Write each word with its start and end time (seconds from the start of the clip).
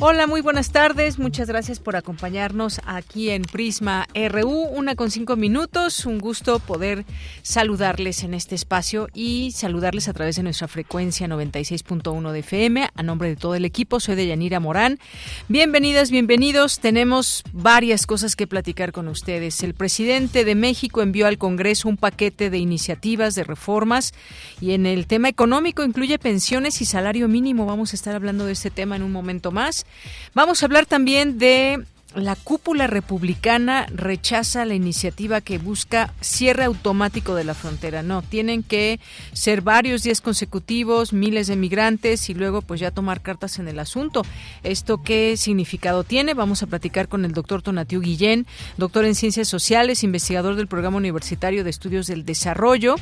Hola, 0.00 0.28
muy 0.28 0.42
buenas 0.42 0.70
tardes. 0.70 1.18
Muchas 1.18 1.48
gracias 1.48 1.80
por 1.80 1.96
acompañarnos 1.96 2.80
aquí 2.86 3.30
en 3.30 3.42
Prisma 3.42 4.06
RU, 4.14 4.48
una 4.48 4.94
con 4.94 5.10
cinco 5.10 5.34
minutos. 5.34 6.06
Un 6.06 6.20
gusto 6.20 6.60
poder 6.60 7.04
saludarles 7.42 8.22
en 8.22 8.32
este 8.32 8.54
espacio 8.54 9.08
y 9.12 9.50
saludarles 9.50 10.06
a 10.06 10.12
través 10.12 10.36
de 10.36 10.44
nuestra 10.44 10.68
frecuencia 10.68 11.26
96.1 11.26 12.30
de 12.30 12.38
FM. 12.38 12.88
A 12.94 13.02
nombre 13.02 13.30
de 13.30 13.34
todo 13.34 13.56
el 13.56 13.64
equipo, 13.64 13.98
soy 13.98 14.14
de 14.14 14.28
Yanira 14.28 14.60
Morán. 14.60 15.00
Bienvenidas, 15.48 16.12
bienvenidos. 16.12 16.78
Tenemos 16.78 17.42
varias 17.52 18.06
cosas 18.06 18.36
que 18.36 18.46
platicar 18.46 18.92
con 18.92 19.08
ustedes. 19.08 19.64
El 19.64 19.74
presidente 19.74 20.44
de 20.44 20.54
México 20.54 21.02
envió 21.02 21.26
al 21.26 21.38
Congreso 21.38 21.88
un 21.88 21.96
paquete 21.96 22.50
de 22.50 22.58
iniciativas 22.58 23.34
de 23.34 23.42
reformas 23.42 24.14
y 24.60 24.74
en 24.74 24.86
el 24.86 25.08
tema 25.08 25.28
económico 25.28 25.82
incluye 25.82 26.20
pensiones 26.20 26.80
y 26.82 26.84
salario 26.84 27.26
mínimo. 27.26 27.66
Vamos 27.66 27.92
a 27.92 27.96
estar 27.96 28.14
hablando 28.14 28.46
de 28.46 28.52
este 28.52 28.70
tema 28.70 28.94
en 28.94 29.02
un 29.02 29.10
momento 29.10 29.50
más. 29.50 29.86
Vamos 30.34 30.62
a 30.62 30.66
hablar 30.66 30.86
también 30.86 31.38
de 31.38 31.84
la 32.14 32.36
cúpula 32.36 32.86
republicana 32.86 33.86
rechaza 33.94 34.64
la 34.64 34.74
iniciativa 34.74 35.42
que 35.42 35.58
busca 35.58 36.14
cierre 36.20 36.64
automático 36.64 37.34
de 37.34 37.44
la 37.44 37.54
frontera. 37.54 38.02
No, 38.02 38.22
tienen 38.22 38.62
que 38.62 38.98
ser 39.34 39.60
varios 39.60 40.02
días 40.02 40.22
consecutivos, 40.22 41.12
miles 41.12 41.48
de 41.48 41.56
migrantes 41.56 42.30
y 42.30 42.34
luego 42.34 42.62
pues 42.62 42.80
ya 42.80 42.90
tomar 42.90 43.20
cartas 43.20 43.58
en 43.58 43.68
el 43.68 43.78
asunto. 43.78 44.22
¿Esto 44.62 45.02
qué 45.02 45.36
significado 45.36 46.02
tiene? 46.02 46.32
Vamos 46.32 46.62
a 46.62 46.66
platicar 46.66 47.08
con 47.08 47.26
el 47.26 47.32
doctor 47.32 47.62
Tonatiu 47.62 48.00
Guillén, 48.00 48.46
doctor 48.78 49.04
en 49.04 49.14
Ciencias 49.14 49.48
Sociales, 49.48 50.02
investigador 50.02 50.56
del 50.56 50.66
Programa 50.66 50.96
Universitario 50.96 51.62
de 51.62 51.70
Estudios 51.70 52.06
del 52.06 52.24
Desarrollo. 52.24 52.96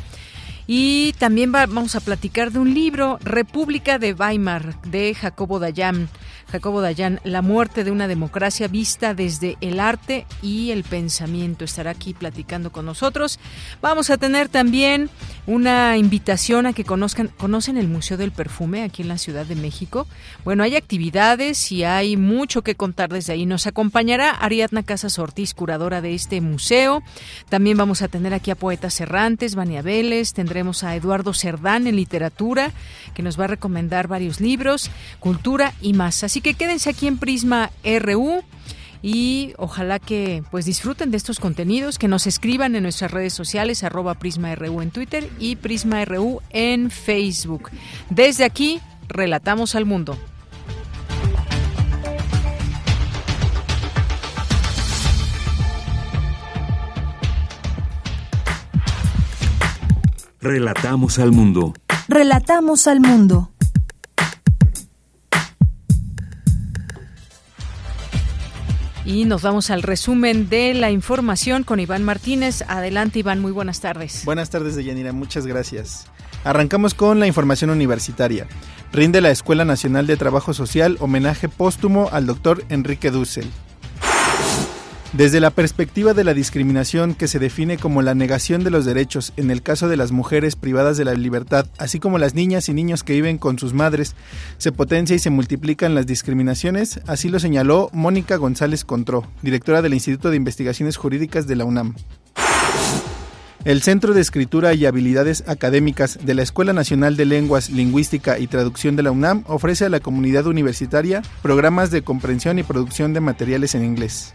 Y 0.66 1.12
también 1.18 1.52
vamos 1.52 1.94
a 1.94 2.00
platicar 2.00 2.50
de 2.50 2.58
un 2.58 2.74
libro, 2.74 3.18
República 3.22 4.00
de 4.00 4.14
Weimar, 4.14 4.82
de 4.82 5.14
Jacobo 5.14 5.60
Dayan. 5.60 6.08
Jacobo 6.50 6.80
Dayan, 6.80 7.20
La 7.24 7.42
muerte 7.42 7.84
de 7.84 7.90
una 7.90 8.08
democracia 8.08 8.68
vista 8.68 9.14
desde 9.14 9.56
el 9.60 9.80
arte 9.80 10.26
y 10.42 10.70
el 10.70 10.84
pensamiento. 10.84 11.64
Estará 11.64 11.90
aquí 11.90 12.14
platicando 12.14 12.70
con 12.70 12.86
nosotros. 12.86 13.38
Vamos 13.82 14.10
a 14.10 14.16
tener 14.16 14.48
también 14.48 15.10
una 15.46 15.96
invitación 15.96 16.66
a 16.66 16.72
que 16.72 16.84
conozcan, 16.84 17.28
conocen 17.36 17.76
el 17.76 17.88
Museo 17.88 18.16
del 18.16 18.32
Perfume 18.32 18.82
aquí 18.82 19.02
en 19.02 19.08
la 19.08 19.18
Ciudad 19.18 19.46
de 19.46 19.56
México. 19.56 20.06
Bueno, 20.44 20.62
hay 20.62 20.76
actividades 20.76 21.72
y 21.72 21.84
hay 21.84 22.16
mucho 22.16 22.62
que 22.62 22.74
contar 22.74 23.10
desde 23.10 23.32
ahí. 23.32 23.46
Nos 23.46 23.66
acompañará 23.66 24.30
Ariadna 24.30 24.82
Casas 24.82 25.18
Ortiz, 25.18 25.54
curadora 25.54 26.00
de 26.00 26.14
este 26.14 26.40
museo. 26.40 27.02
También 27.48 27.76
vamos 27.76 28.02
a 28.02 28.08
tener 28.08 28.34
aquí 28.34 28.50
a 28.50 28.56
poetas 28.56 29.00
errantes, 29.00 29.54
Vania 29.54 29.82
Vélez, 29.82 30.32
tendremos 30.32 30.84
a 30.84 30.94
Eduardo 30.94 31.32
Cerdán 31.32 31.86
en 31.86 31.96
literatura, 31.96 32.72
que 33.14 33.22
nos 33.22 33.38
va 33.38 33.44
a 33.44 33.48
recomendar 33.48 34.08
varios 34.08 34.40
libros, 34.40 34.90
cultura 35.20 35.72
y 35.80 35.92
más. 35.92 36.24
Así 36.24 36.35
que 36.40 36.54
quédense 36.54 36.90
aquí 36.90 37.06
en 37.06 37.18
Prisma 37.18 37.70
RU 37.84 38.42
y 39.02 39.52
ojalá 39.58 39.98
que 39.98 40.42
pues 40.50 40.64
disfruten 40.64 41.10
de 41.10 41.16
estos 41.16 41.38
contenidos, 41.38 41.98
que 41.98 42.08
nos 42.08 42.26
escriban 42.26 42.74
en 42.74 42.82
nuestras 42.82 43.10
redes 43.10 43.32
sociales, 43.32 43.84
arroba 43.84 44.14
PrismaRU 44.14 44.82
en 44.82 44.90
Twitter 44.90 45.30
y 45.38 45.56
PrismaRU 45.56 46.40
en 46.50 46.90
Facebook. 46.90 47.70
Desde 48.10 48.44
aquí, 48.44 48.80
relatamos 49.08 49.74
al 49.74 49.84
mundo. 49.84 50.18
Relatamos 60.40 61.18
al 61.18 61.32
mundo. 61.32 61.74
Relatamos 62.08 62.86
al 62.86 63.00
mundo. 63.00 63.50
Y 69.06 69.24
nos 69.24 69.42
vamos 69.42 69.70
al 69.70 69.84
resumen 69.84 70.48
de 70.48 70.74
la 70.74 70.90
información 70.90 71.62
con 71.62 71.78
Iván 71.78 72.02
Martínez. 72.02 72.62
Adelante, 72.66 73.20
Iván, 73.20 73.40
muy 73.40 73.52
buenas 73.52 73.80
tardes. 73.80 74.24
Buenas 74.24 74.50
tardes, 74.50 74.74
Deyanira, 74.74 75.12
muchas 75.12 75.46
gracias. 75.46 76.06
Arrancamos 76.42 76.92
con 76.92 77.20
la 77.20 77.28
información 77.28 77.70
universitaria. 77.70 78.48
Rinde 78.92 79.20
la 79.20 79.30
Escuela 79.30 79.64
Nacional 79.64 80.08
de 80.08 80.16
Trabajo 80.16 80.54
Social 80.54 80.96
homenaje 80.98 81.48
póstumo 81.48 82.08
al 82.10 82.26
doctor 82.26 82.64
Enrique 82.68 83.12
Dussel. 83.12 83.48
Desde 85.16 85.40
la 85.40 85.48
perspectiva 85.48 86.12
de 86.12 86.24
la 86.24 86.34
discriminación 86.34 87.14
que 87.14 87.26
se 87.26 87.38
define 87.38 87.78
como 87.78 88.02
la 88.02 88.14
negación 88.14 88.62
de 88.64 88.70
los 88.70 88.84
derechos 88.84 89.32
en 89.38 89.50
el 89.50 89.62
caso 89.62 89.88
de 89.88 89.96
las 89.96 90.12
mujeres 90.12 90.56
privadas 90.56 90.98
de 90.98 91.06
la 91.06 91.14
libertad, 91.14 91.64
así 91.78 91.98
como 91.98 92.18
las 92.18 92.34
niñas 92.34 92.68
y 92.68 92.74
niños 92.74 93.02
que 93.02 93.14
viven 93.14 93.38
con 93.38 93.58
sus 93.58 93.72
madres, 93.72 94.14
se 94.58 94.72
potencia 94.72 95.16
y 95.16 95.18
se 95.18 95.30
multiplican 95.30 95.94
las 95.94 96.06
discriminaciones, 96.06 97.00
así 97.06 97.30
lo 97.30 97.38
señaló 97.38 97.88
Mónica 97.94 98.36
González 98.36 98.84
Contró, 98.84 99.26
directora 99.40 99.80
del 99.80 99.94
Instituto 99.94 100.28
de 100.28 100.36
Investigaciones 100.36 100.98
Jurídicas 100.98 101.46
de 101.46 101.56
la 101.56 101.64
UNAM. 101.64 101.94
El 103.64 103.80
Centro 103.80 104.12
de 104.12 104.20
Escritura 104.20 104.74
y 104.74 104.84
Habilidades 104.84 105.44
Académicas 105.48 106.18
de 106.22 106.34
la 106.34 106.42
Escuela 106.42 106.74
Nacional 106.74 107.16
de 107.16 107.24
Lenguas, 107.24 107.70
Lingüística 107.70 108.38
y 108.38 108.48
Traducción 108.48 108.96
de 108.96 109.02
la 109.02 109.12
UNAM 109.12 109.44
ofrece 109.46 109.86
a 109.86 109.88
la 109.88 109.98
comunidad 110.00 110.46
universitaria 110.46 111.22
programas 111.40 111.90
de 111.90 112.02
comprensión 112.02 112.58
y 112.58 112.64
producción 112.64 113.14
de 113.14 113.20
materiales 113.20 113.74
en 113.74 113.84
inglés. 113.84 114.34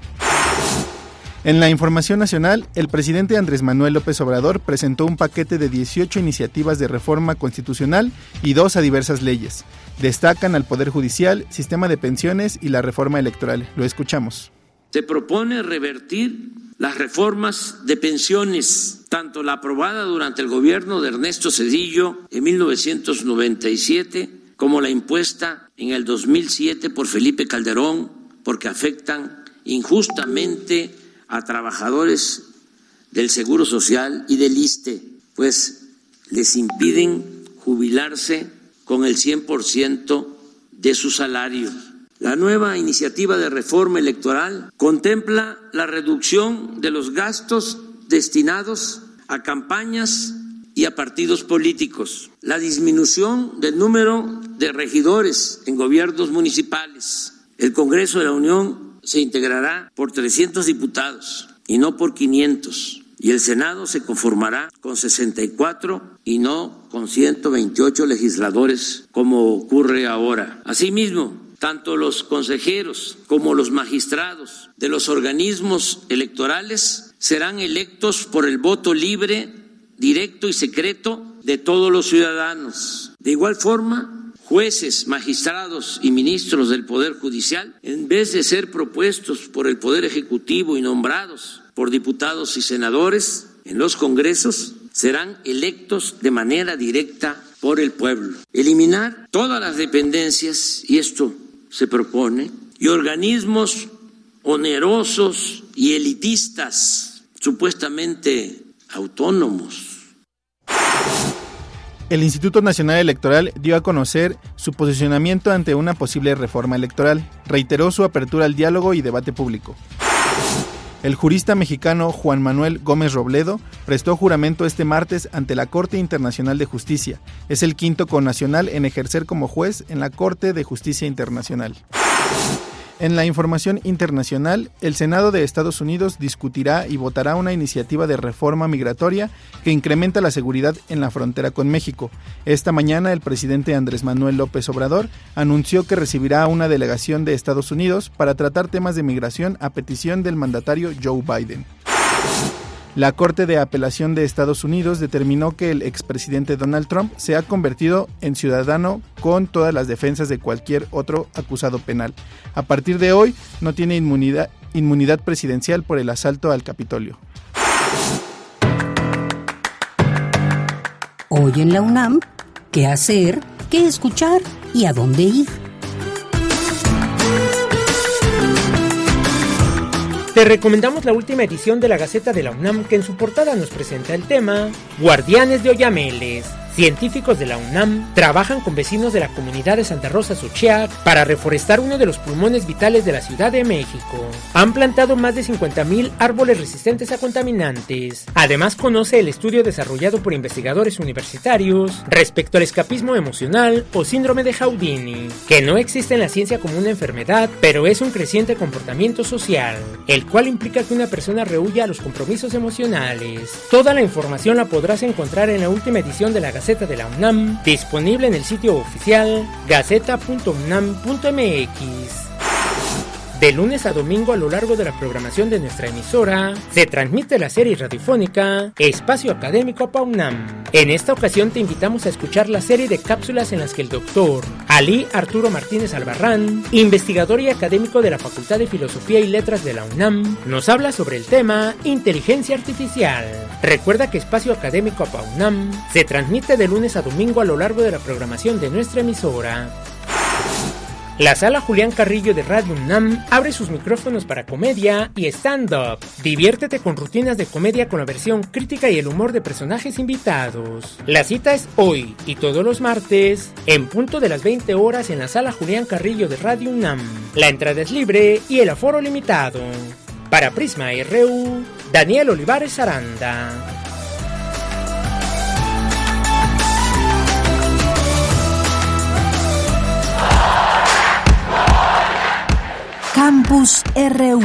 En 1.43 1.59
la 1.59 1.71
información 1.71 2.19
nacional, 2.19 2.67
el 2.75 2.87
presidente 2.87 3.35
Andrés 3.35 3.63
Manuel 3.63 3.95
López 3.95 4.21
Obrador 4.21 4.59
presentó 4.59 5.05
un 5.07 5.17
paquete 5.17 5.57
de 5.57 5.69
18 5.69 6.19
iniciativas 6.19 6.77
de 6.77 6.87
reforma 6.87 7.33
constitucional 7.33 8.11
y 8.43 8.53
dos 8.53 8.75
a 8.75 8.81
diversas 8.81 9.23
leyes. 9.23 9.65
Destacan 9.99 10.53
al 10.53 10.65
Poder 10.65 10.89
Judicial, 10.89 11.47
sistema 11.49 11.87
de 11.87 11.97
pensiones 11.97 12.59
y 12.61 12.69
la 12.69 12.83
reforma 12.83 13.17
electoral. 13.17 13.67
Lo 13.75 13.85
escuchamos. 13.85 14.51
Se 14.91 15.01
propone 15.01 15.63
revertir 15.63 16.51
las 16.77 16.99
reformas 16.99 17.87
de 17.87 17.97
pensiones, 17.97 19.05
tanto 19.09 19.41
la 19.41 19.53
aprobada 19.53 20.03
durante 20.03 20.43
el 20.43 20.47
gobierno 20.47 21.01
de 21.01 21.09
Ernesto 21.09 21.49
Cedillo 21.49 22.19
en 22.29 22.43
1997 22.43 24.29
como 24.57 24.79
la 24.79 24.89
impuesta 24.89 25.71
en 25.75 25.89
el 25.89 26.05
2007 26.05 26.91
por 26.91 27.07
Felipe 27.07 27.47
Calderón, 27.47 28.11
porque 28.43 28.67
afectan 28.67 29.40
injustamente 29.65 30.95
a 31.27 31.43
trabajadores 31.43 32.43
del 33.11 33.29
Seguro 33.29 33.65
Social 33.65 34.25
y 34.27 34.37
del 34.37 34.57
ISTE, 34.57 35.01
pues 35.35 35.83
les 36.29 36.55
impiden 36.55 37.45
jubilarse 37.57 38.49
con 38.85 39.05
el 39.05 39.17
100% 39.17 40.27
de 40.71 40.95
su 40.95 41.11
salario. 41.11 41.71
La 42.19 42.35
nueva 42.35 42.77
iniciativa 42.77 43.37
de 43.37 43.49
reforma 43.49 43.99
electoral 43.99 44.71
contempla 44.77 45.57
la 45.73 45.87
reducción 45.87 46.79
de 46.81 46.91
los 46.91 47.11
gastos 47.11 47.79
destinados 48.07 49.01
a 49.27 49.43
campañas 49.43 50.35
y 50.75 50.85
a 50.85 50.95
partidos 50.95 51.43
políticos, 51.43 52.29
la 52.41 52.59
disminución 52.59 53.59
del 53.59 53.77
número 53.77 54.41
de 54.57 54.71
regidores 54.71 55.61
en 55.65 55.75
gobiernos 55.75 56.31
municipales. 56.31 57.33
El 57.57 57.73
Congreso 57.73 58.19
de 58.19 58.25
la 58.25 58.31
Unión 58.31 58.90
se 59.03 59.19
integrará 59.19 59.91
por 59.95 60.11
300 60.11 60.65
diputados 60.65 61.49
y 61.67 61.77
no 61.77 61.97
por 61.97 62.13
500. 62.13 63.01
Y 63.19 63.31
el 63.31 63.39
Senado 63.39 63.85
se 63.85 64.03
conformará 64.03 64.69
con 64.81 64.97
64 64.97 66.19
y 66.23 66.39
no 66.39 66.87
con 66.89 67.07
128 67.07 68.05
legisladores 68.07 69.05
como 69.11 69.53
ocurre 69.53 70.07
ahora. 70.07 70.61
Asimismo, 70.65 71.39
tanto 71.59 71.97
los 71.97 72.23
consejeros 72.23 73.19
como 73.27 73.53
los 73.53 73.69
magistrados 73.69 74.71
de 74.77 74.89
los 74.89 75.09
organismos 75.09 76.01
electorales 76.09 77.13
serán 77.19 77.59
electos 77.59 78.25
por 78.25 78.47
el 78.47 78.57
voto 78.57 78.95
libre, 78.95 79.53
directo 79.99 80.49
y 80.49 80.53
secreto 80.53 81.23
de 81.43 81.57
todos 81.59 81.91
los 81.91 82.07
ciudadanos 82.07 83.13
De 83.19 83.31
igual 83.31 83.55
forma, 83.55 84.20
jueces, 84.51 85.07
magistrados 85.07 86.01
y 86.03 86.11
ministros 86.11 86.67
del 86.67 86.83
Poder 86.83 87.13
Judicial, 87.13 87.73
en 87.83 88.09
vez 88.09 88.33
de 88.33 88.43
ser 88.43 88.69
propuestos 88.69 89.47
por 89.47 89.65
el 89.65 89.77
Poder 89.77 90.03
Ejecutivo 90.03 90.75
y 90.75 90.81
nombrados 90.81 91.61
por 91.73 91.89
diputados 91.89 92.57
y 92.57 92.61
senadores 92.61 93.47
en 93.63 93.77
los 93.77 93.95
congresos, 93.95 94.73
serán 94.91 95.37
electos 95.45 96.15
de 96.21 96.31
manera 96.31 96.75
directa 96.75 97.41
por 97.61 97.79
el 97.79 97.93
pueblo. 97.93 98.39
Eliminar 98.51 99.29
todas 99.31 99.61
las 99.61 99.77
dependencias, 99.77 100.83
y 100.85 100.97
esto 100.97 101.33
se 101.69 101.87
propone, 101.87 102.51
y 102.77 102.89
organismos 102.89 103.87
onerosos 104.43 105.63
y 105.75 105.93
elitistas, 105.93 107.23
supuestamente 107.39 108.63
autónomos. 108.89 109.90
El 112.11 112.23
Instituto 112.23 112.61
Nacional 112.61 112.97
Electoral 112.97 113.53
dio 113.57 113.77
a 113.77 113.81
conocer 113.81 114.35
su 114.57 114.73
posicionamiento 114.73 115.49
ante 115.49 115.75
una 115.75 115.93
posible 115.93 116.35
reforma 116.35 116.75
electoral. 116.75 117.25
Reiteró 117.45 117.89
su 117.89 118.03
apertura 118.03 118.43
al 118.43 118.53
diálogo 118.53 118.93
y 118.93 119.01
debate 119.01 119.31
público. 119.31 119.77
El 121.03 121.15
jurista 121.15 121.55
mexicano 121.55 122.11
Juan 122.11 122.41
Manuel 122.41 122.79
Gómez 122.79 123.13
Robledo 123.13 123.61
prestó 123.85 124.17
juramento 124.17 124.65
este 124.65 124.83
martes 124.83 125.29
ante 125.31 125.55
la 125.55 125.67
Corte 125.67 125.97
Internacional 125.99 126.57
de 126.57 126.65
Justicia. 126.65 127.21
Es 127.47 127.63
el 127.63 127.77
quinto 127.77 128.07
connacional 128.07 128.67
en 128.67 128.83
ejercer 128.83 129.25
como 129.25 129.47
juez 129.47 129.85
en 129.87 130.01
la 130.01 130.09
Corte 130.09 130.51
de 130.51 130.65
Justicia 130.65 131.07
Internacional. 131.07 131.77
En 133.01 133.15
la 133.15 133.25
información 133.25 133.79
internacional, 133.83 134.69
el 134.79 134.93
Senado 134.93 135.31
de 135.31 135.43
Estados 135.43 135.81
Unidos 135.81 136.19
discutirá 136.19 136.87
y 136.87 136.97
votará 136.97 137.35
una 137.35 137.51
iniciativa 137.51 138.05
de 138.05 138.15
reforma 138.15 138.67
migratoria 138.67 139.31
que 139.63 139.71
incrementa 139.71 140.21
la 140.21 140.29
seguridad 140.29 140.75
en 140.87 141.01
la 141.01 141.09
frontera 141.09 141.49
con 141.49 141.67
México. 141.67 142.11
Esta 142.45 142.71
mañana, 142.71 143.11
el 143.11 143.19
presidente 143.19 143.73
Andrés 143.73 144.03
Manuel 144.03 144.37
López 144.37 144.69
Obrador 144.69 145.09
anunció 145.33 145.87
que 145.87 145.95
recibirá 145.95 146.45
una 146.45 146.67
delegación 146.67 147.25
de 147.25 147.33
Estados 147.33 147.71
Unidos 147.71 148.11
para 148.15 148.35
tratar 148.35 148.67
temas 148.67 148.93
de 148.93 149.01
migración 149.01 149.57
a 149.61 149.71
petición 149.71 150.21
del 150.21 150.35
mandatario 150.35 150.91
Joe 151.03 151.23
Biden. 151.23 151.65
La 152.93 153.13
Corte 153.13 153.45
de 153.45 153.57
Apelación 153.57 154.15
de 154.15 154.25
Estados 154.25 154.65
Unidos 154.65 154.99
determinó 154.99 155.55
que 155.55 155.71
el 155.71 155.81
expresidente 155.81 156.57
Donald 156.57 156.87
Trump 156.87 157.13
se 157.15 157.37
ha 157.37 157.41
convertido 157.41 158.09
en 158.19 158.35
ciudadano 158.35 159.01
con 159.21 159.47
todas 159.47 159.73
las 159.73 159.87
defensas 159.87 160.27
de 160.27 160.39
cualquier 160.39 160.87
otro 160.91 161.27
acusado 161.33 161.79
penal. 161.79 162.13
A 162.53 162.63
partir 162.63 162.99
de 162.99 163.13
hoy 163.13 163.33
no 163.61 163.73
tiene 163.73 163.95
inmunidad, 163.95 164.49
inmunidad 164.73 165.21
presidencial 165.21 165.83
por 165.83 165.99
el 165.99 166.09
asalto 166.09 166.51
al 166.51 166.63
Capitolio. 166.63 167.17
Hoy 171.29 171.61
en 171.61 171.71
la 171.71 171.81
UNAM, 171.81 172.19
¿qué 172.71 172.87
hacer? 172.87 173.39
¿Qué 173.69 173.87
escuchar? 173.87 174.41
¿Y 174.73 174.83
a 174.83 174.91
dónde 174.91 175.23
ir? 175.23 175.70
Te 180.33 180.45
recomendamos 180.45 181.03
la 181.03 181.11
última 181.11 181.43
edición 181.43 181.81
de 181.81 181.89
la 181.89 181.97
Gaceta 181.97 182.31
de 182.31 182.41
la 182.41 182.51
UNAM 182.51 182.85
que 182.85 182.95
en 182.95 183.03
su 183.03 183.17
portada 183.17 183.53
nos 183.53 183.69
presenta 183.69 184.15
el 184.15 184.23
tema 184.23 184.69
Guardianes 184.97 185.61
de 185.61 185.71
Oyameles. 185.71 186.60
Científicos 186.75 187.37
de 187.37 187.45
la 187.45 187.57
UNAM 187.57 188.13
trabajan 188.13 188.61
con 188.61 188.75
vecinos 188.75 189.11
de 189.11 189.19
la 189.19 189.27
comunidad 189.27 189.75
de 189.75 189.83
Santa 189.83 190.07
Rosa 190.07 190.35
Suchiac 190.35 190.89
para 191.03 191.25
reforestar 191.25 191.81
uno 191.81 191.97
de 191.97 192.05
los 192.05 192.17
pulmones 192.17 192.65
vitales 192.65 193.03
de 193.03 193.11
la 193.11 193.21
Ciudad 193.21 193.51
de 193.51 193.65
México. 193.65 194.25
Han 194.53 194.73
plantado 194.73 195.17
más 195.17 195.35
de 195.35 195.43
50.000 195.43 196.11
árboles 196.17 196.59
resistentes 196.59 197.11
a 197.11 197.17
contaminantes. 197.17 198.25
Además 198.35 198.75
conoce 198.75 199.19
el 199.19 199.27
estudio 199.27 199.63
desarrollado 199.63 200.23
por 200.23 200.33
investigadores 200.33 200.99
universitarios 200.99 202.03
respecto 202.07 202.57
al 202.57 202.63
escapismo 202.63 203.15
emocional 203.15 203.85
o 203.93 204.05
síndrome 204.05 204.43
de 204.43 204.53
Houdini, 204.53 205.27
que 205.49 205.61
no 205.61 205.77
existe 205.77 206.13
en 206.13 206.21
la 206.21 206.29
ciencia 206.29 206.59
como 206.59 206.77
una 206.77 206.89
enfermedad, 206.89 207.49
pero 207.59 207.85
es 207.85 207.99
un 207.99 208.11
creciente 208.11 208.55
comportamiento 208.55 209.25
social, 209.25 209.75
el 210.07 210.25
cual 210.25 210.47
implica 210.47 210.83
que 210.83 210.93
una 210.93 211.07
persona 211.07 211.43
rehuya 211.43 211.83
a 211.83 211.87
los 211.87 211.99
compromisos 211.99 212.53
emocionales. 212.53 213.51
Toda 213.69 213.93
la 213.93 214.01
información 214.01 214.55
la 214.55 214.65
podrás 214.65 215.03
encontrar 215.03 215.49
en 215.49 215.61
la 215.61 215.69
última 215.69 215.99
edición 215.99 216.33
de 216.33 216.39
la 216.39 216.51
Gaceta 216.61 216.85
de 216.85 216.95
la 216.95 217.07
UNAM, 217.07 217.63
disponible 217.63 218.27
en 218.27 218.35
el 218.35 218.43
sitio 218.43 218.75
oficial 218.75 219.49
gaceta.unam.mx. 219.67 222.30
De 223.41 223.51
lunes 223.51 223.87
a 223.87 223.91
domingo 223.91 224.33
a 224.33 224.37
lo 224.37 224.51
largo 224.51 224.75
de 224.75 224.83
la 224.83 224.91
programación 224.99 225.49
de 225.49 225.59
nuestra 225.59 225.87
emisora, 225.87 226.53
se 226.71 226.85
transmite 226.85 227.39
la 227.39 227.49
serie 227.49 227.75
radiofónica 227.75 228.71
Espacio 228.77 229.31
Académico 229.31 229.91
PAUNAM. 229.91 230.65
En 230.73 230.91
esta 230.91 231.13
ocasión 231.13 231.49
te 231.49 231.59
invitamos 231.59 232.05
a 232.05 232.09
escuchar 232.09 232.49
la 232.49 232.61
serie 232.61 232.87
de 232.87 232.99
cápsulas 232.99 233.51
en 233.51 233.59
las 233.61 233.73
que 233.73 233.81
el 233.81 233.89
doctor 233.89 234.43
Ali 234.67 235.07
Arturo 235.11 235.49
Martínez 235.49 235.95
Albarrán, 235.95 236.63
investigador 236.71 237.41
y 237.41 237.49
académico 237.49 238.03
de 238.03 238.11
la 238.11 238.19
Facultad 238.19 238.59
de 238.59 238.67
Filosofía 238.67 239.19
y 239.19 239.25
Letras 239.25 239.63
de 239.63 239.73
la 239.73 239.85
UNAM, 239.85 240.37
nos 240.45 240.69
habla 240.69 240.91
sobre 240.91 241.17
el 241.17 241.25
tema 241.25 241.73
Inteligencia 241.83 242.55
Artificial. 242.55 243.25
Recuerda 243.63 244.11
que 244.11 244.19
Espacio 244.19 244.53
Académico 244.53 245.07
PAUNAM 245.07 245.71
se 245.91 246.03
transmite 246.03 246.57
de 246.57 246.67
lunes 246.67 246.95
a 246.95 247.01
domingo 247.01 247.41
a 247.41 247.45
lo 247.45 247.57
largo 247.57 247.81
de 247.81 247.89
la 247.89 247.97
programación 247.97 248.61
de 248.61 248.69
nuestra 248.69 249.01
emisora. 249.01 249.67
La 251.19 251.35
sala 251.35 251.61
Julián 251.61 251.91
Carrillo 251.91 252.33
de 252.33 252.41
Radio 252.41 252.73
UNAM 252.73 253.23
abre 253.29 253.51
sus 253.51 253.69
micrófonos 253.69 254.25
para 254.25 254.45
comedia 254.45 255.11
y 255.15 255.27
stand-up. 255.27 255.99
Diviértete 256.23 256.79
con 256.79 256.95
rutinas 256.95 257.37
de 257.37 257.45
comedia 257.45 257.87
con 257.89 257.99
la 257.99 258.05
versión 258.05 258.41
crítica 258.43 258.89
y 258.89 258.97
el 258.97 259.07
humor 259.07 259.31
de 259.31 259.41
personajes 259.41 259.99
invitados. 259.99 260.97
La 261.05 261.23
cita 261.23 261.53
es 261.53 261.67
hoy 261.75 262.15
y 262.25 262.35
todos 262.35 262.63
los 262.63 262.81
martes, 262.81 263.51
en 263.67 263.87
punto 263.87 264.19
de 264.19 264.29
las 264.29 264.41
20 264.41 264.73
horas 264.73 265.09
en 265.09 265.19
la 265.19 265.27
sala 265.27 265.51
Julián 265.51 265.85
Carrillo 265.85 266.27
de 266.27 266.37
Radio 266.37 266.71
UNAM. 266.71 266.99
La 267.35 267.49
entrada 267.49 267.81
es 267.81 267.91
libre 267.91 268.41
y 268.49 268.61
el 268.61 268.69
aforo 268.69 268.99
limitado. 268.99 269.59
Para 270.29 270.51
Prisma 270.51 270.91
RU, 271.09 271.63
Daniel 271.91 272.31
Olivares 272.31 272.79
Aranda. 272.79 273.80
Campus 283.23 283.83
RU. 283.95 284.41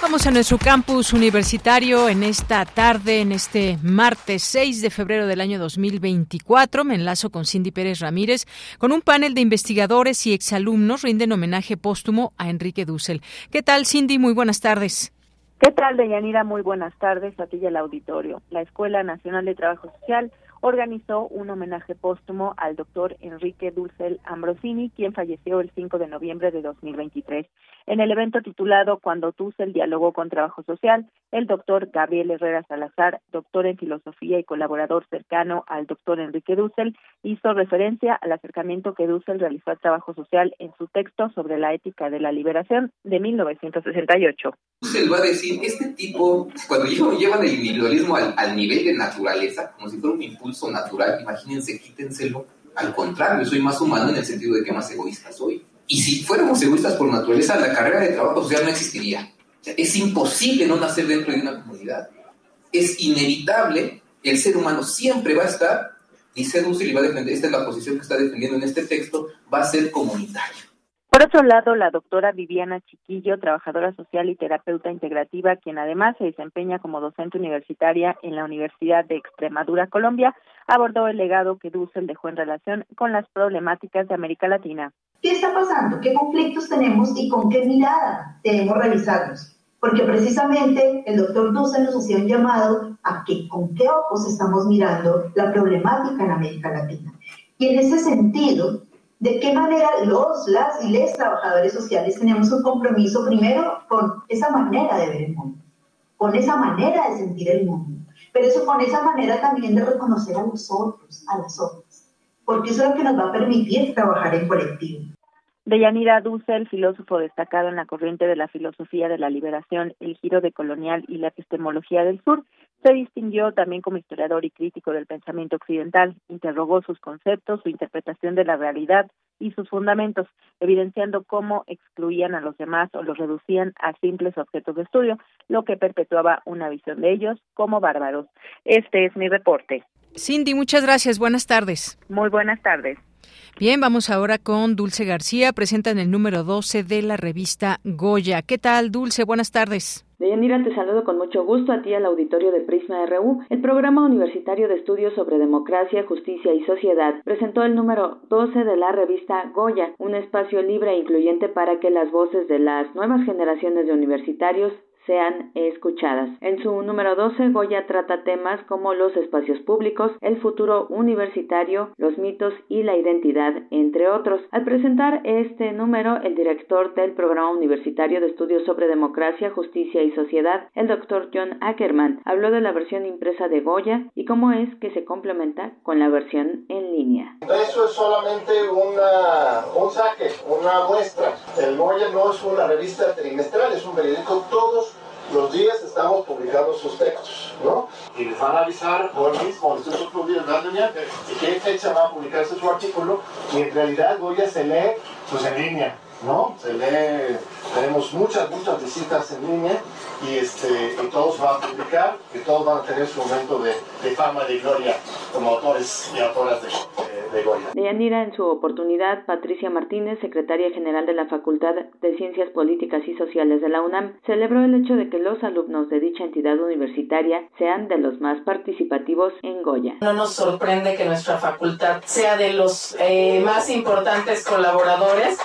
Vamos 0.00 0.24
a 0.24 0.30
nuestro 0.30 0.58
campus 0.58 1.12
universitario 1.12 2.08
en 2.08 2.22
esta 2.22 2.64
tarde, 2.64 3.20
en 3.20 3.32
este 3.32 3.78
martes 3.82 4.44
6 4.44 4.80
de 4.80 4.90
febrero 4.90 5.26
del 5.26 5.40
año 5.40 5.58
2024. 5.58 6.84
Me 6.84 6.94
enlazo 6.94 7.30
con 7.30 7.44
Cindy 7.44 7.72
Pérez 7.72 7.98
Ramírez 7.98 8.44
con 8.78 8.92
un 8.92 9.00
panel 9.00 9.34
de 9.34 9.40
investigadores 9.40 10.24
y 10.28 10.34
exalumnos 10.34 11.02
rinden 11.02 11.32
homenaje 11.32 11.76
póstumo 11.76 12.34
a 12.38 12.48
Enrique 12.48 12.84
Dussel. 12.84 13.22
¿Qué 13.50 13.64
tal, 13.64 13.86
Cindy? 13.86 14.20
Muy 14.20 14.34
buenas 14.34 14.60
tardes. 14.60 15.12
¿Qué 15.58 15.72
tal, 15.72 15.96
Deyanira? 15.96 16.44
Muy 16.44 16.62
buenas 16.62 16.96
tardes 16.98 17.38
a 17.40 17.48
ti 17.48 17.56
y 17.56 17.66
al 17.66 17.76
auditorio. 17.76 18.40
La 18.50 18.62
Escuela 18.62 19.02
Nacional 19.02 19.44
de 19.44 19.56
Trabajo 19.56 19.90
Social 19.98 20.30
organizó 20.62 21.26
un 21.26 21.50
homenaje 21.50 21.94
póstumo 21.94 22.54
al 22.56 22.76
doctor 22.76 23.16
Enrique 23.20 23.72
Dulcel 23.72 24.20
Ambrosini, 24.24 24.90
quien 24.90 25.12
falleció 25.12 25.60
el 25.60 25.70
5 25.74 25.98
de 25.98 26.06
noviembre 26.06 26.52
de 26.52 26.62
2023. 26.62 27.46
En 27.86 28.00
el 28.00 28.10
evento 28.10 28.40
titulado 28.42 28.98
Cuando 28.98 29.32
Dulcel 29.36 29.72
dialogó 29.72 30.12
con 30.12 30.30
Trabajo 30.30 30.62
Social, 30.62 31.06
el 31.32 31.46
doctor 31.46 31.90
Gabriel 31.92 32.30
Herrera 32.30 32.62
Salazar, 32.68 33.20
doctor 33.32 33.66
en 33.66 33.76
filosofía 33.76 34.38
y 34.38 34.44
colaborador 34.44 35.06
cercano 35.10 35.64
al 35.66 35.86
doctor 35.86 36.20
Enrique 36.20 36.54
Dussel, 36.54 36.96
hizo 37.22 37.52
referencia 37.54 38.14
al 38.14 38.32
acercamiento 38.32 38.94
que 38.94 39.06
Dussel 39.06 39.40
realizó 39.40 39.70
al 39.70 39.80
trabajo 39.80 40.14
social 40.14 40.54
en 40.58 40.72
su 40.78 40.86
texto 40.88 41.30
sobre 41.30 41.58
la 41.58 41.74
ética 41.74 42.10
de 42.10 42.20
la 42.20 42.32
liberación 42.32 42.92
de 43.02 43.18
1968. 43.18 44.50
Dussel 44.80 45.12
va 45.12 45.18
a 45.18 45.22
decir, 45.22 45.60
este 45.62 45.88
tipo, 45.94 46.48
cuando 46.68 46.86
llevan 47.18 47.42
el 47.42 47.54
individualismo 47.54 48.16
al, 48.16 48.34
al 48.36 48.56
nivel 48.56 48.84
de 48.84 48.94
naturaleza, 48.94 49.72
como 49.72 49.88
si 49.88 49.98
fuera 49.98 50.14
un 50.14 50.22
impulso 50.22 50.70
natural, 50.70 51.20
imagínense, 51.20 51.80
quítenselo. 51.80 52.46
Al 52.74 52.94
contrario, 52.94 53.44
soy 53.44 53.60
más 53.60 53.80
humano 53.80 54.10
en 54.10 54.16
el 54.16 54.24
sentido 54.24 54.54
de 54.54 54.64
que 54.64 54.72
más 54.72 54.90
egoísta 54.90 55.30
soy. 55.30 55.62
Y 55.86 56.00
si 56.00 56.24
fuéramos 56.24 56.62
egoístas 56.62 56.94
por 56.94 57.10
naturaleza, 57.10 57.58
la 57.58 57.72
carrera 57.72 58.00
de 58.00 58.12
trabajo 58.12 58.42
social 58.42 58.64
no 58.64 58.70
existiría. 58.70 59.32
es 59.64 59.96
imposible 59.96 60.66
no 60.66 60.76
nacer 60.76 61.06
dentro 61.06 61.32
de 61.32 61.40
una 61.40 61.62
comunidad. 61.62 62.08
Es 62.72 63.00
inevitable, 63.00 64.02
el 64.22 64.38
ser 64.38 64.56
humano 64.56 64.82
siempre 64.82 65.34
va 65.34 65.44
a 65.44 65.48
estar, 65.48 65.90
dice 66.34 66.62
Dussel 66.62 66.90
y 66.90 66.92
va 66.94 67.00
a 67.00 67.04
defender, 67.04 67.34
esta 67.34 67.46
es 67.46 67.52
la 67.52 67.64
posición 67.64 67.96
que 67.96 68.02
está 68.02 68.16
defendiendo 68.16 68.56
en 68.56 68.64
este 68.64 68.84
texto, 68.84 69.28
va 69.52 69.60
a 69.60 69.64
ser 69.64 69.90
comunitario. 69.90 70.72
Por 71.12 71.22
otro 71.22 71.42
lado, 71.42 71.76
la 71.76 71.90
doctora 71.90 72.32
Viviana 72.32 72.80
Chiquillo, 72.80 73.38
trabajadora 73.38 73.94
social 73.94 74.30
y 74.30 74.34
terapeuta 74.34 74.90
integrativa, 74.90 75.56
quien 75.56 75.76
además 75.76 76.16
se 76.16 76.24
desempeña 76.24 76.78
como 76.78 77.02
docente 77.02 77.36
universitaria 77.36 78.16
en 78.22 78.34
la 78.34 78.46
Universidad 78.46 79.04
de 79.04 79.16
Extremadura, 79.16 79.88
Colombia, 79.88 80.34
abordó 80.66 81.08
el 81.08 81.18
legado 81.18 81.58
que 81.58 81.68
Dussel 81.68 82.06
dejó 82.06 82.30
en 82.30 82.36
relación 82.36 82.86
con 82.96 83.12
las 83.12 83.28
problemáticas 83.28 84.08
de 84.08 84.14
América 84.14 84.48
Latina. 84.48 84.94
¿Qué 85.22 85.32
está 85.32 85.54
pasando? 85.54 86.00
¿Qué 86.00 86.12
conflictos 86.12 86.68
tenemos 86.68 87.10
y 87.16 87.28
con 87.28 87.48
qué 87.48 87.64
mirada 87.64 88.38
debemos 88.44 88.76
revisarlos? 88.76 89.52
porque 89.82 90.04
precisamente 90.04 91.02
el 91.06 91.16
doctor 91.16 91.52
Dussel 91.52 91.82
nos 91.82 91.96
hacía 91.96 92.18
un 92.18 92.28
llamado 92.28 92.96
a 93.02 93.24
que 93.24 93.48
con 93.48 93.74
qué 93.74 93.88
ojos 93.88 94.28
estamos 94.28 94.64
mirando 94.66 95.32
la 95.34 95.52
problemática 95.52 96.22
en 96.24 96.30
América 96.30 96.70
Latina. 96.70 97.12
Y 97.58 97.66
en 97.66 97.80
ese 97.80 97.98
sentido, 97.98 98.82
de 99.18 99.40
qué 99.40 99.52
manera 99.52 99.88
los, 100.04 100.46
las 100.46 100.84
y 100.84 100.90
les 100.90 101.12
trabajadores 101.14 101.72
sociales 101.72 102.16
tenemos 102.16 102.52
un 102.52 102.62
compromiso 102.62 103.26
primero 103.26 103.80
con 103.88 104.22
esa 104.28 104.50
manera 104.50 104.98
de 104.98 105.08
ver 105.08 105.22
el 105.22 105.34
mundo, 105.34 105.58
con 106.16 106.32
esa 106.36 106.54
manera 106.54 107.10
de 107.10 107.16
sentir 107.16 107.50
el 107.50 107.66
mundo, 107.66 108.08
pero 108.32 108.46
eso 108.46 108.64
con 108.64 108.80
esa 108.80 109.02
manera 109.02 109.40
también 109.40 109.74
de 109.74 109.84
reconocer 109.84 110.36
a 110.36 110.46
los 110.46 110.70
otros, 110.70 111.24
a 111.26 111.38
las 111.38 111.58
otras, 111.58 112.08
porque 112.44 112.70
eso 112.70 112.84
es 112.84 112.90
lo 112.90 112.94
que 112.94 113.02
nos 113.02 113.18
va 113.18 113.30
a 113.30 113.32
permitir 113.32 113.96
trabajar 113.96 114.32
en 114.36 114.46
colectivo. 114.46 115.11
Deyanira 115.64 116.20
Dussel, 116.20 116.68
filósofo 116.68 117.18
destacado 117.18 117.68
en 117.68 117.76
la 117.76 117.86
corriente 117.86 118.26
de 118.26 118.34
la 118.34 118.48
filosofía 118.48 119.08
de 119.08 119.16
la 119.16 119.30
liberación, 119.30 119.94
el 120.00 120.16
giro 120.16 120.40
de 120.40 120.50
colonial 120.50 121.04
y 121.06 121.18
la 121.18 121.28
epistemología 121.28 122.02
del 122.02 122.20
sur, 122.24 122.44
se 122.82 122.92
distinguió 122.92 123.52
también 123.52 123.80
como 123.80 123.96
historiador 123.96 124.44
y 124.44 124.50
crítico 124.50 124.90
del 124.90 125.06
pensamiento 125.06 125.54
occidental, 125.54 126.16
interrogó 126.28 126.82
sus 126.82 126.98
conceptos, 126.98 127.60
su 127.62 127.68
interpretación 127.68 128.34
de 128.34 128.44
la 128.44 128.56
realidad 128.56 129.08
y 129.38 129.52
sus 129.52 129.68
fundamentos, 129.68 130.26
evidenciando 130.58 131.22
cómo 131.22 131.62
excluían 131.68 132.34
a 132.34 132.40
los 132.40 132.56
demás 132.56 132.90
o 132.94 133.04
los 133.04 133.16
reducían 133.16 133.72
a 133.80 133.92
simples 134.00 134.36
objetos 134.36 134.74
de 134.74 134.82
estudio, 134.82 135.18
lo 135.46 135.64
que 135.64 135.76
perpetuaba 135.76 136.42
una 136.44 136.68
visión 136.70 137.00
de 137.00 137.12
ellos 137.12 137.40
como 137.54 137.78
bárbaros. 137.78 138.26
Este 138.64 139.04
es 139.04 139.16
mi 139.16 139.28
reporte. 139.28 139.84
Cindy, 140.16 140.54
muchas 140.54 140.82
gracias. 140.82 141.20
Buenas 141.20 141.46
tardes. 141.46 142.00
Muy 142.08 142.30
buenas 142.30 142.60
tardes. 142.62 142.98
Bien, 143.60 143.80
vamos 143.80 144.10
ahora 144.10 144.38
con 144.38 144.76
Dulce 144.76 145.04
García. 145.04 145.52
Presentan 145.52 145.98
el 145.98 146.10
número 146.10 146.42
12 146.42 146.82
de 146.84 147.02
la 147.02 147.16
revista 147.16 147.78
Goya. 147.84 148.42
¿Qué 148.42 148.58
tal, 148.58 148.90
Dulce? 148.90 149.24
Buenas 149.24 149.52
tardes. 149.52 150.06
Deyanira, 150.18 150.62
te 150.64 150.74
saludo 150.74 151.04
con 151.04 151.18
mucho 151.18 151.44
gusto 151.44 151.72
a 151.72 151.82
ti 151.82 151.92
al 151.92 152.06
auditorio 152.06 152.50
de 152.50 152.60
Prisma 152.60 153.04
RU. 153.06 153.42
El 153.50 153.60
programa 153.60 154.06
universitario 154.06 154.68
de 154.68 154.76
estudios 154.76 155.14
sobre 155.14 155.38
democracia, 155.38 156.04
justicia 156.04 156.54
y 156.54 156.64
sociedad 156.64 157.14
presentó 157.24 157.62
el 157.62 157.74
número 157.74 158.20
12 158.30 158.64
de 158.64 158.76
la 158.76 158.92
revista 158.92 159.50
Goya, 159.54 159.92
un 159.98 160.14
espacio 160.14 160.62
libre 160.62 160.92
e 160.92 160.98
incluyente 160.98 161.48
para 161.48 161.78
que 161.78 161.90
las 161.90 162.10
voces 162.10 162.48
de 162.48 162.58
las 162.58 162.94
nuevas 162.94 163.24
generaciones 163.26 163.86
de 163.86 163.92
universitarios 163.92 164.72
sean 165.06 165.50
escuchadas. 165.54 166.30
En 166.40 166.62
su 166.62 166.82
número 166.82 167.16
12, 167.16 167.50
Goya 167.50 167.86
trata 167.86 168.24
temas 168.24 168.60
como 168.64 168.94
los 168.94 169.16
espacios 169.16 169.58
públicos, 169.60 170.12
el 170.20 170.40
futuro 170.40 170.86
universitario, 170.88 171.90
los 171.96 172.18
mitos 172.18 172.54
y 172.68 172.82
la 172.82 172.96
identidad, 172.96 173.54
entre 173.70 174.08
otros. 174.08 174.40
Al 174.50 174.64
presentar 174.64 175.20
este 175.24 175.72
número, 175.72 176.18
el 176.22 176.34
director 176.34 176.94
del 176.94 177.12
Programa 177.12 177.50
Universitario 177.50 178.20
de 178.20 178.28
Estudios 178.28 178.64
sobre 178.64 178.88
Democracia, 178.88 179.50
Justicia 179.50 180.02
y 180.02 180.12
Sociedad, 180.12 180.68
el 180.74 180.88
doctor 180.88 181.30
John 181.32 181.58
Ackerman, 181.60 182.20
habló 182.24 182.50
de 182.50 182.60
la 182.60 182.72
versión 182.72 183.06
impresa 183.06 183.48
de 183.48 183.60
Goya 183.60 184.06
y 184.14 184.24
cómo 184.24 184.52
es 184.52 184.68
que 184.76 184.90
se 184.92 185.04
complementa 185.04 185.72
con 185.82 185.98
la 185.98 186.08
versión 186.08 186.64
en 186.68 186.92
línea. 186.92 187.36
Eso 187.42 187.84
es 187.86 187.92
solamente 187.92 188.52
una, 188.70 189.64
un 189.74 189.90
saque, 189.90 190.28
una 190.48 190.86
muestra. 190.88 191.34
El 191.60 191.76
Goya 191.76 192.08
no 192.12 192.30
es 192.30 192.42
una 192.44 192.66
revista 192.66 193.14
trimestral, 193.14 193.72
es 193.72 193.84
un 193.86 193.94
periódico 193.94 194.44
todos 194.50 194.91
los 195.32 195.52
días 195.52 195.82
estamos 195.82 196.26
publicando 196.26 196.74
sus 196.74 196.98
textos, 196.98 197.54
¿no? 197.64 197.88
Y 198.16 198.24
les 198.24 198.38
van 198.38 198.56
a 198.56 198.60
avisar 198.60 199.10
hoy 199.16 199.38
mismo, 199.38 199.76
estos 199.76 200.00
otros 200.00 200.28
días, 200.28 200.44
de 200.46 201.34
qué 201.40 201.60
fecha 201.60 201.92
va 201.92 202.06
a 202.06 202.10
publicarse 202.10 202.58
su 202.58 202.68
artículo, 202.68 203.20
y 203.52 203.62
en 203.62 203.74
realidad 203.74 204.18
Goya 204.18 204.48
se 204.48 204.64
lee 204.64 204.92
pues 205.30 205.44
en 205.44 205.62
línea, 205.62 205.96
¿no? 206.24 206.54
Se 206.58 206.72
lee, 206.72 207.36
tenemos 207.74 208.12
muchas, 208.14 208.50
muchas 208.50 208.82
visitas 208.82 209.32
en 209.32 209.46
línea, 209.46 209.80
y, 210.28 210.38
este, 210.38 210.96
y 211.02 211.06
todos 211.08 211.40
van 211.40 211.56
a 211.56 211.66
publicar, 211.66 212.16
y 212.34 212.38
todos 212.38 212.64
van 212.64 212.78
a 212.78 212.82
tener 212.82 213.06
su 213.06 213.20
momento 213.20 213.58
de, 213.58 213.72
de 214.02 214.14
fama, 214.14 214.44
de 214.44 214.58
gloria, 214.58 214.96
como 215.32 215.50
autores 215.50 216.12
y 216.16 216.20
autoras 216.20 216.62
de, 216.62 216.68
de, 216.68 217.36
de 217.36 217.42
Goya. 217.42 217.66
Deyanira, 217.74 218.22
en 218.22 218.34
su 218.34 218.44
oportunidad, 218.44 219.24
Patricia 219.26 219.70
Martínez, 219.70 220.20
secretaria 220.20 220.70
general 220.70 221.06
de 221.06 221.14
la 221.14 221.26
Facultad 221.26 221.74
de 222.00 222.16
Ciencias 222.16 222.50
Políticas 222.50 223.02
y 223.06 223.16
Sociales 223.16 223.60
de 223.60 223.68
la 223.68 223.80
UNAM, 223.80 224.18
celebró 224.26 224.64
el 224.64 224.74
hecho 224.74 224.94
de 224.94 225.10
que 225.10 225.18
los 225.18 225.42
alumnos 225.42 225.88
de 225.88 226.00
dicha 226.00 226.24
entidad 226.24 226.58
universitaria 226.58 227.48
sean 227.58 227.88
de 227.88 227.98
los 227.98 228.20
más 228.20 228.40
participativos 228.42 229.32
en 229.42 229.62
Goya. 229.62 229.94
No 230.00 230.12
nos 230.12 230.34
sorprende 230.34 230.94
que 230.96 231.04
nuestra 231.04 231.38
facultad 231.38 232.02
sea 232.04 232.36
de 232.36 232.52
los 232.52 232.96
eh, 233.00 233.40
más 233.44 233.68
importantes 233.70 234.44
colaboradores. 234.44 235.38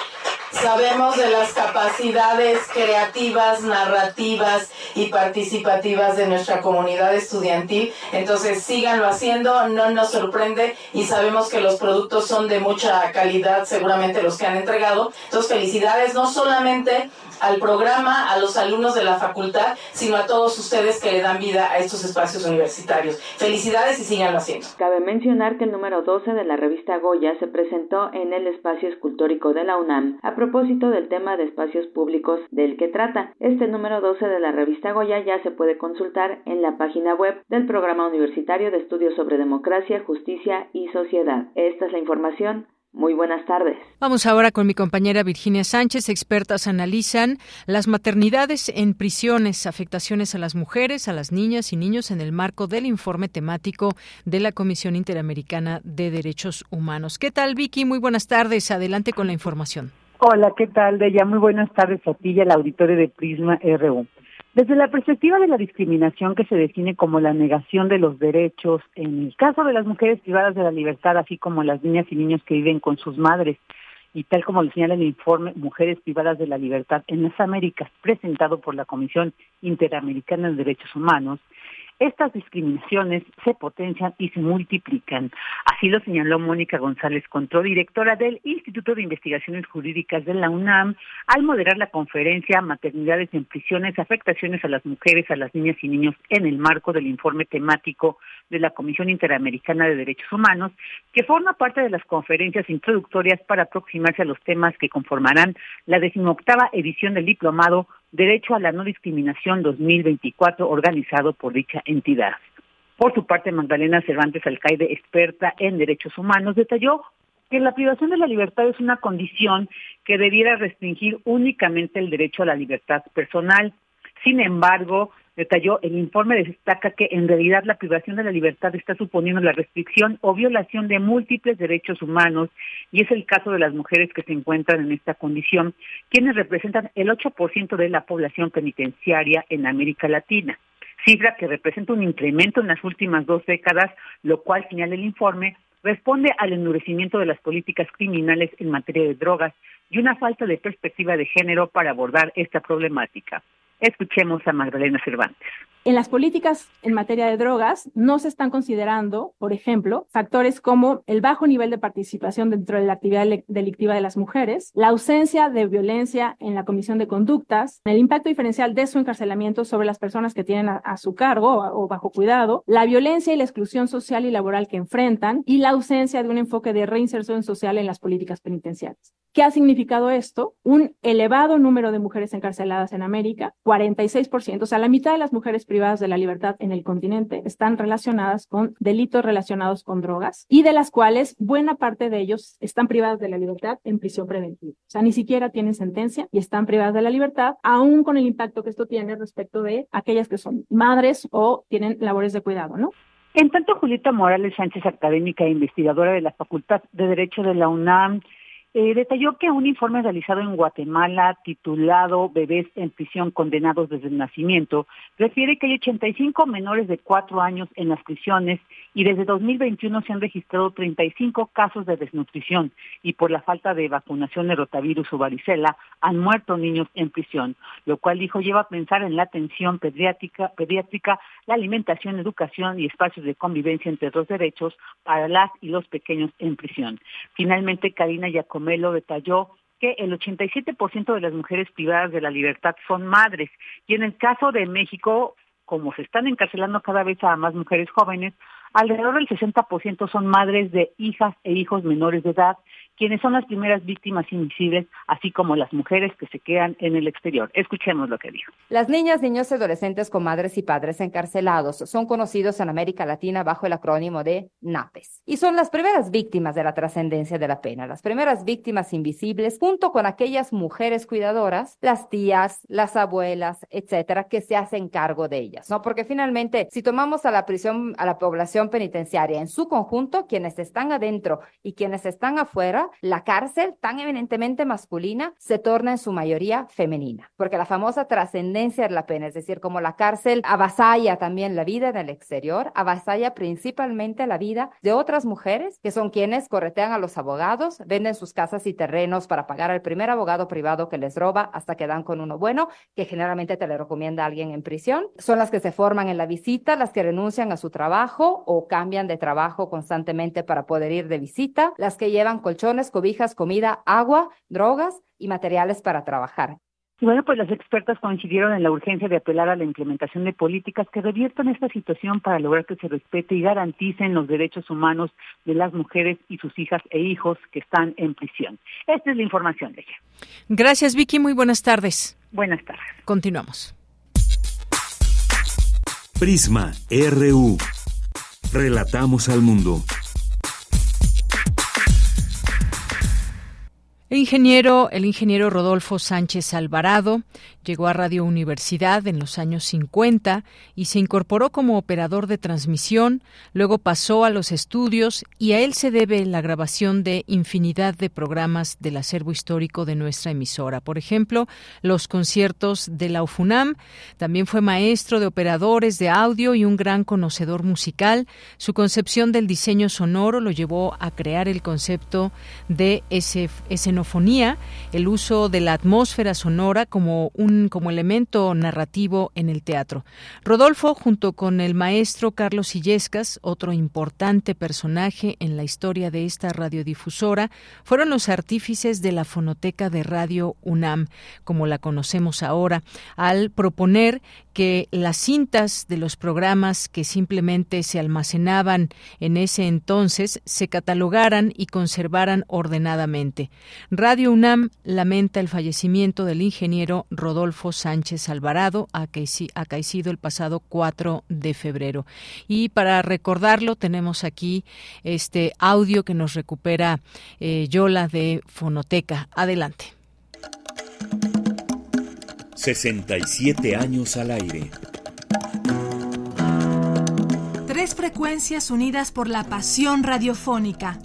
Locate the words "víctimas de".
266.12-266.64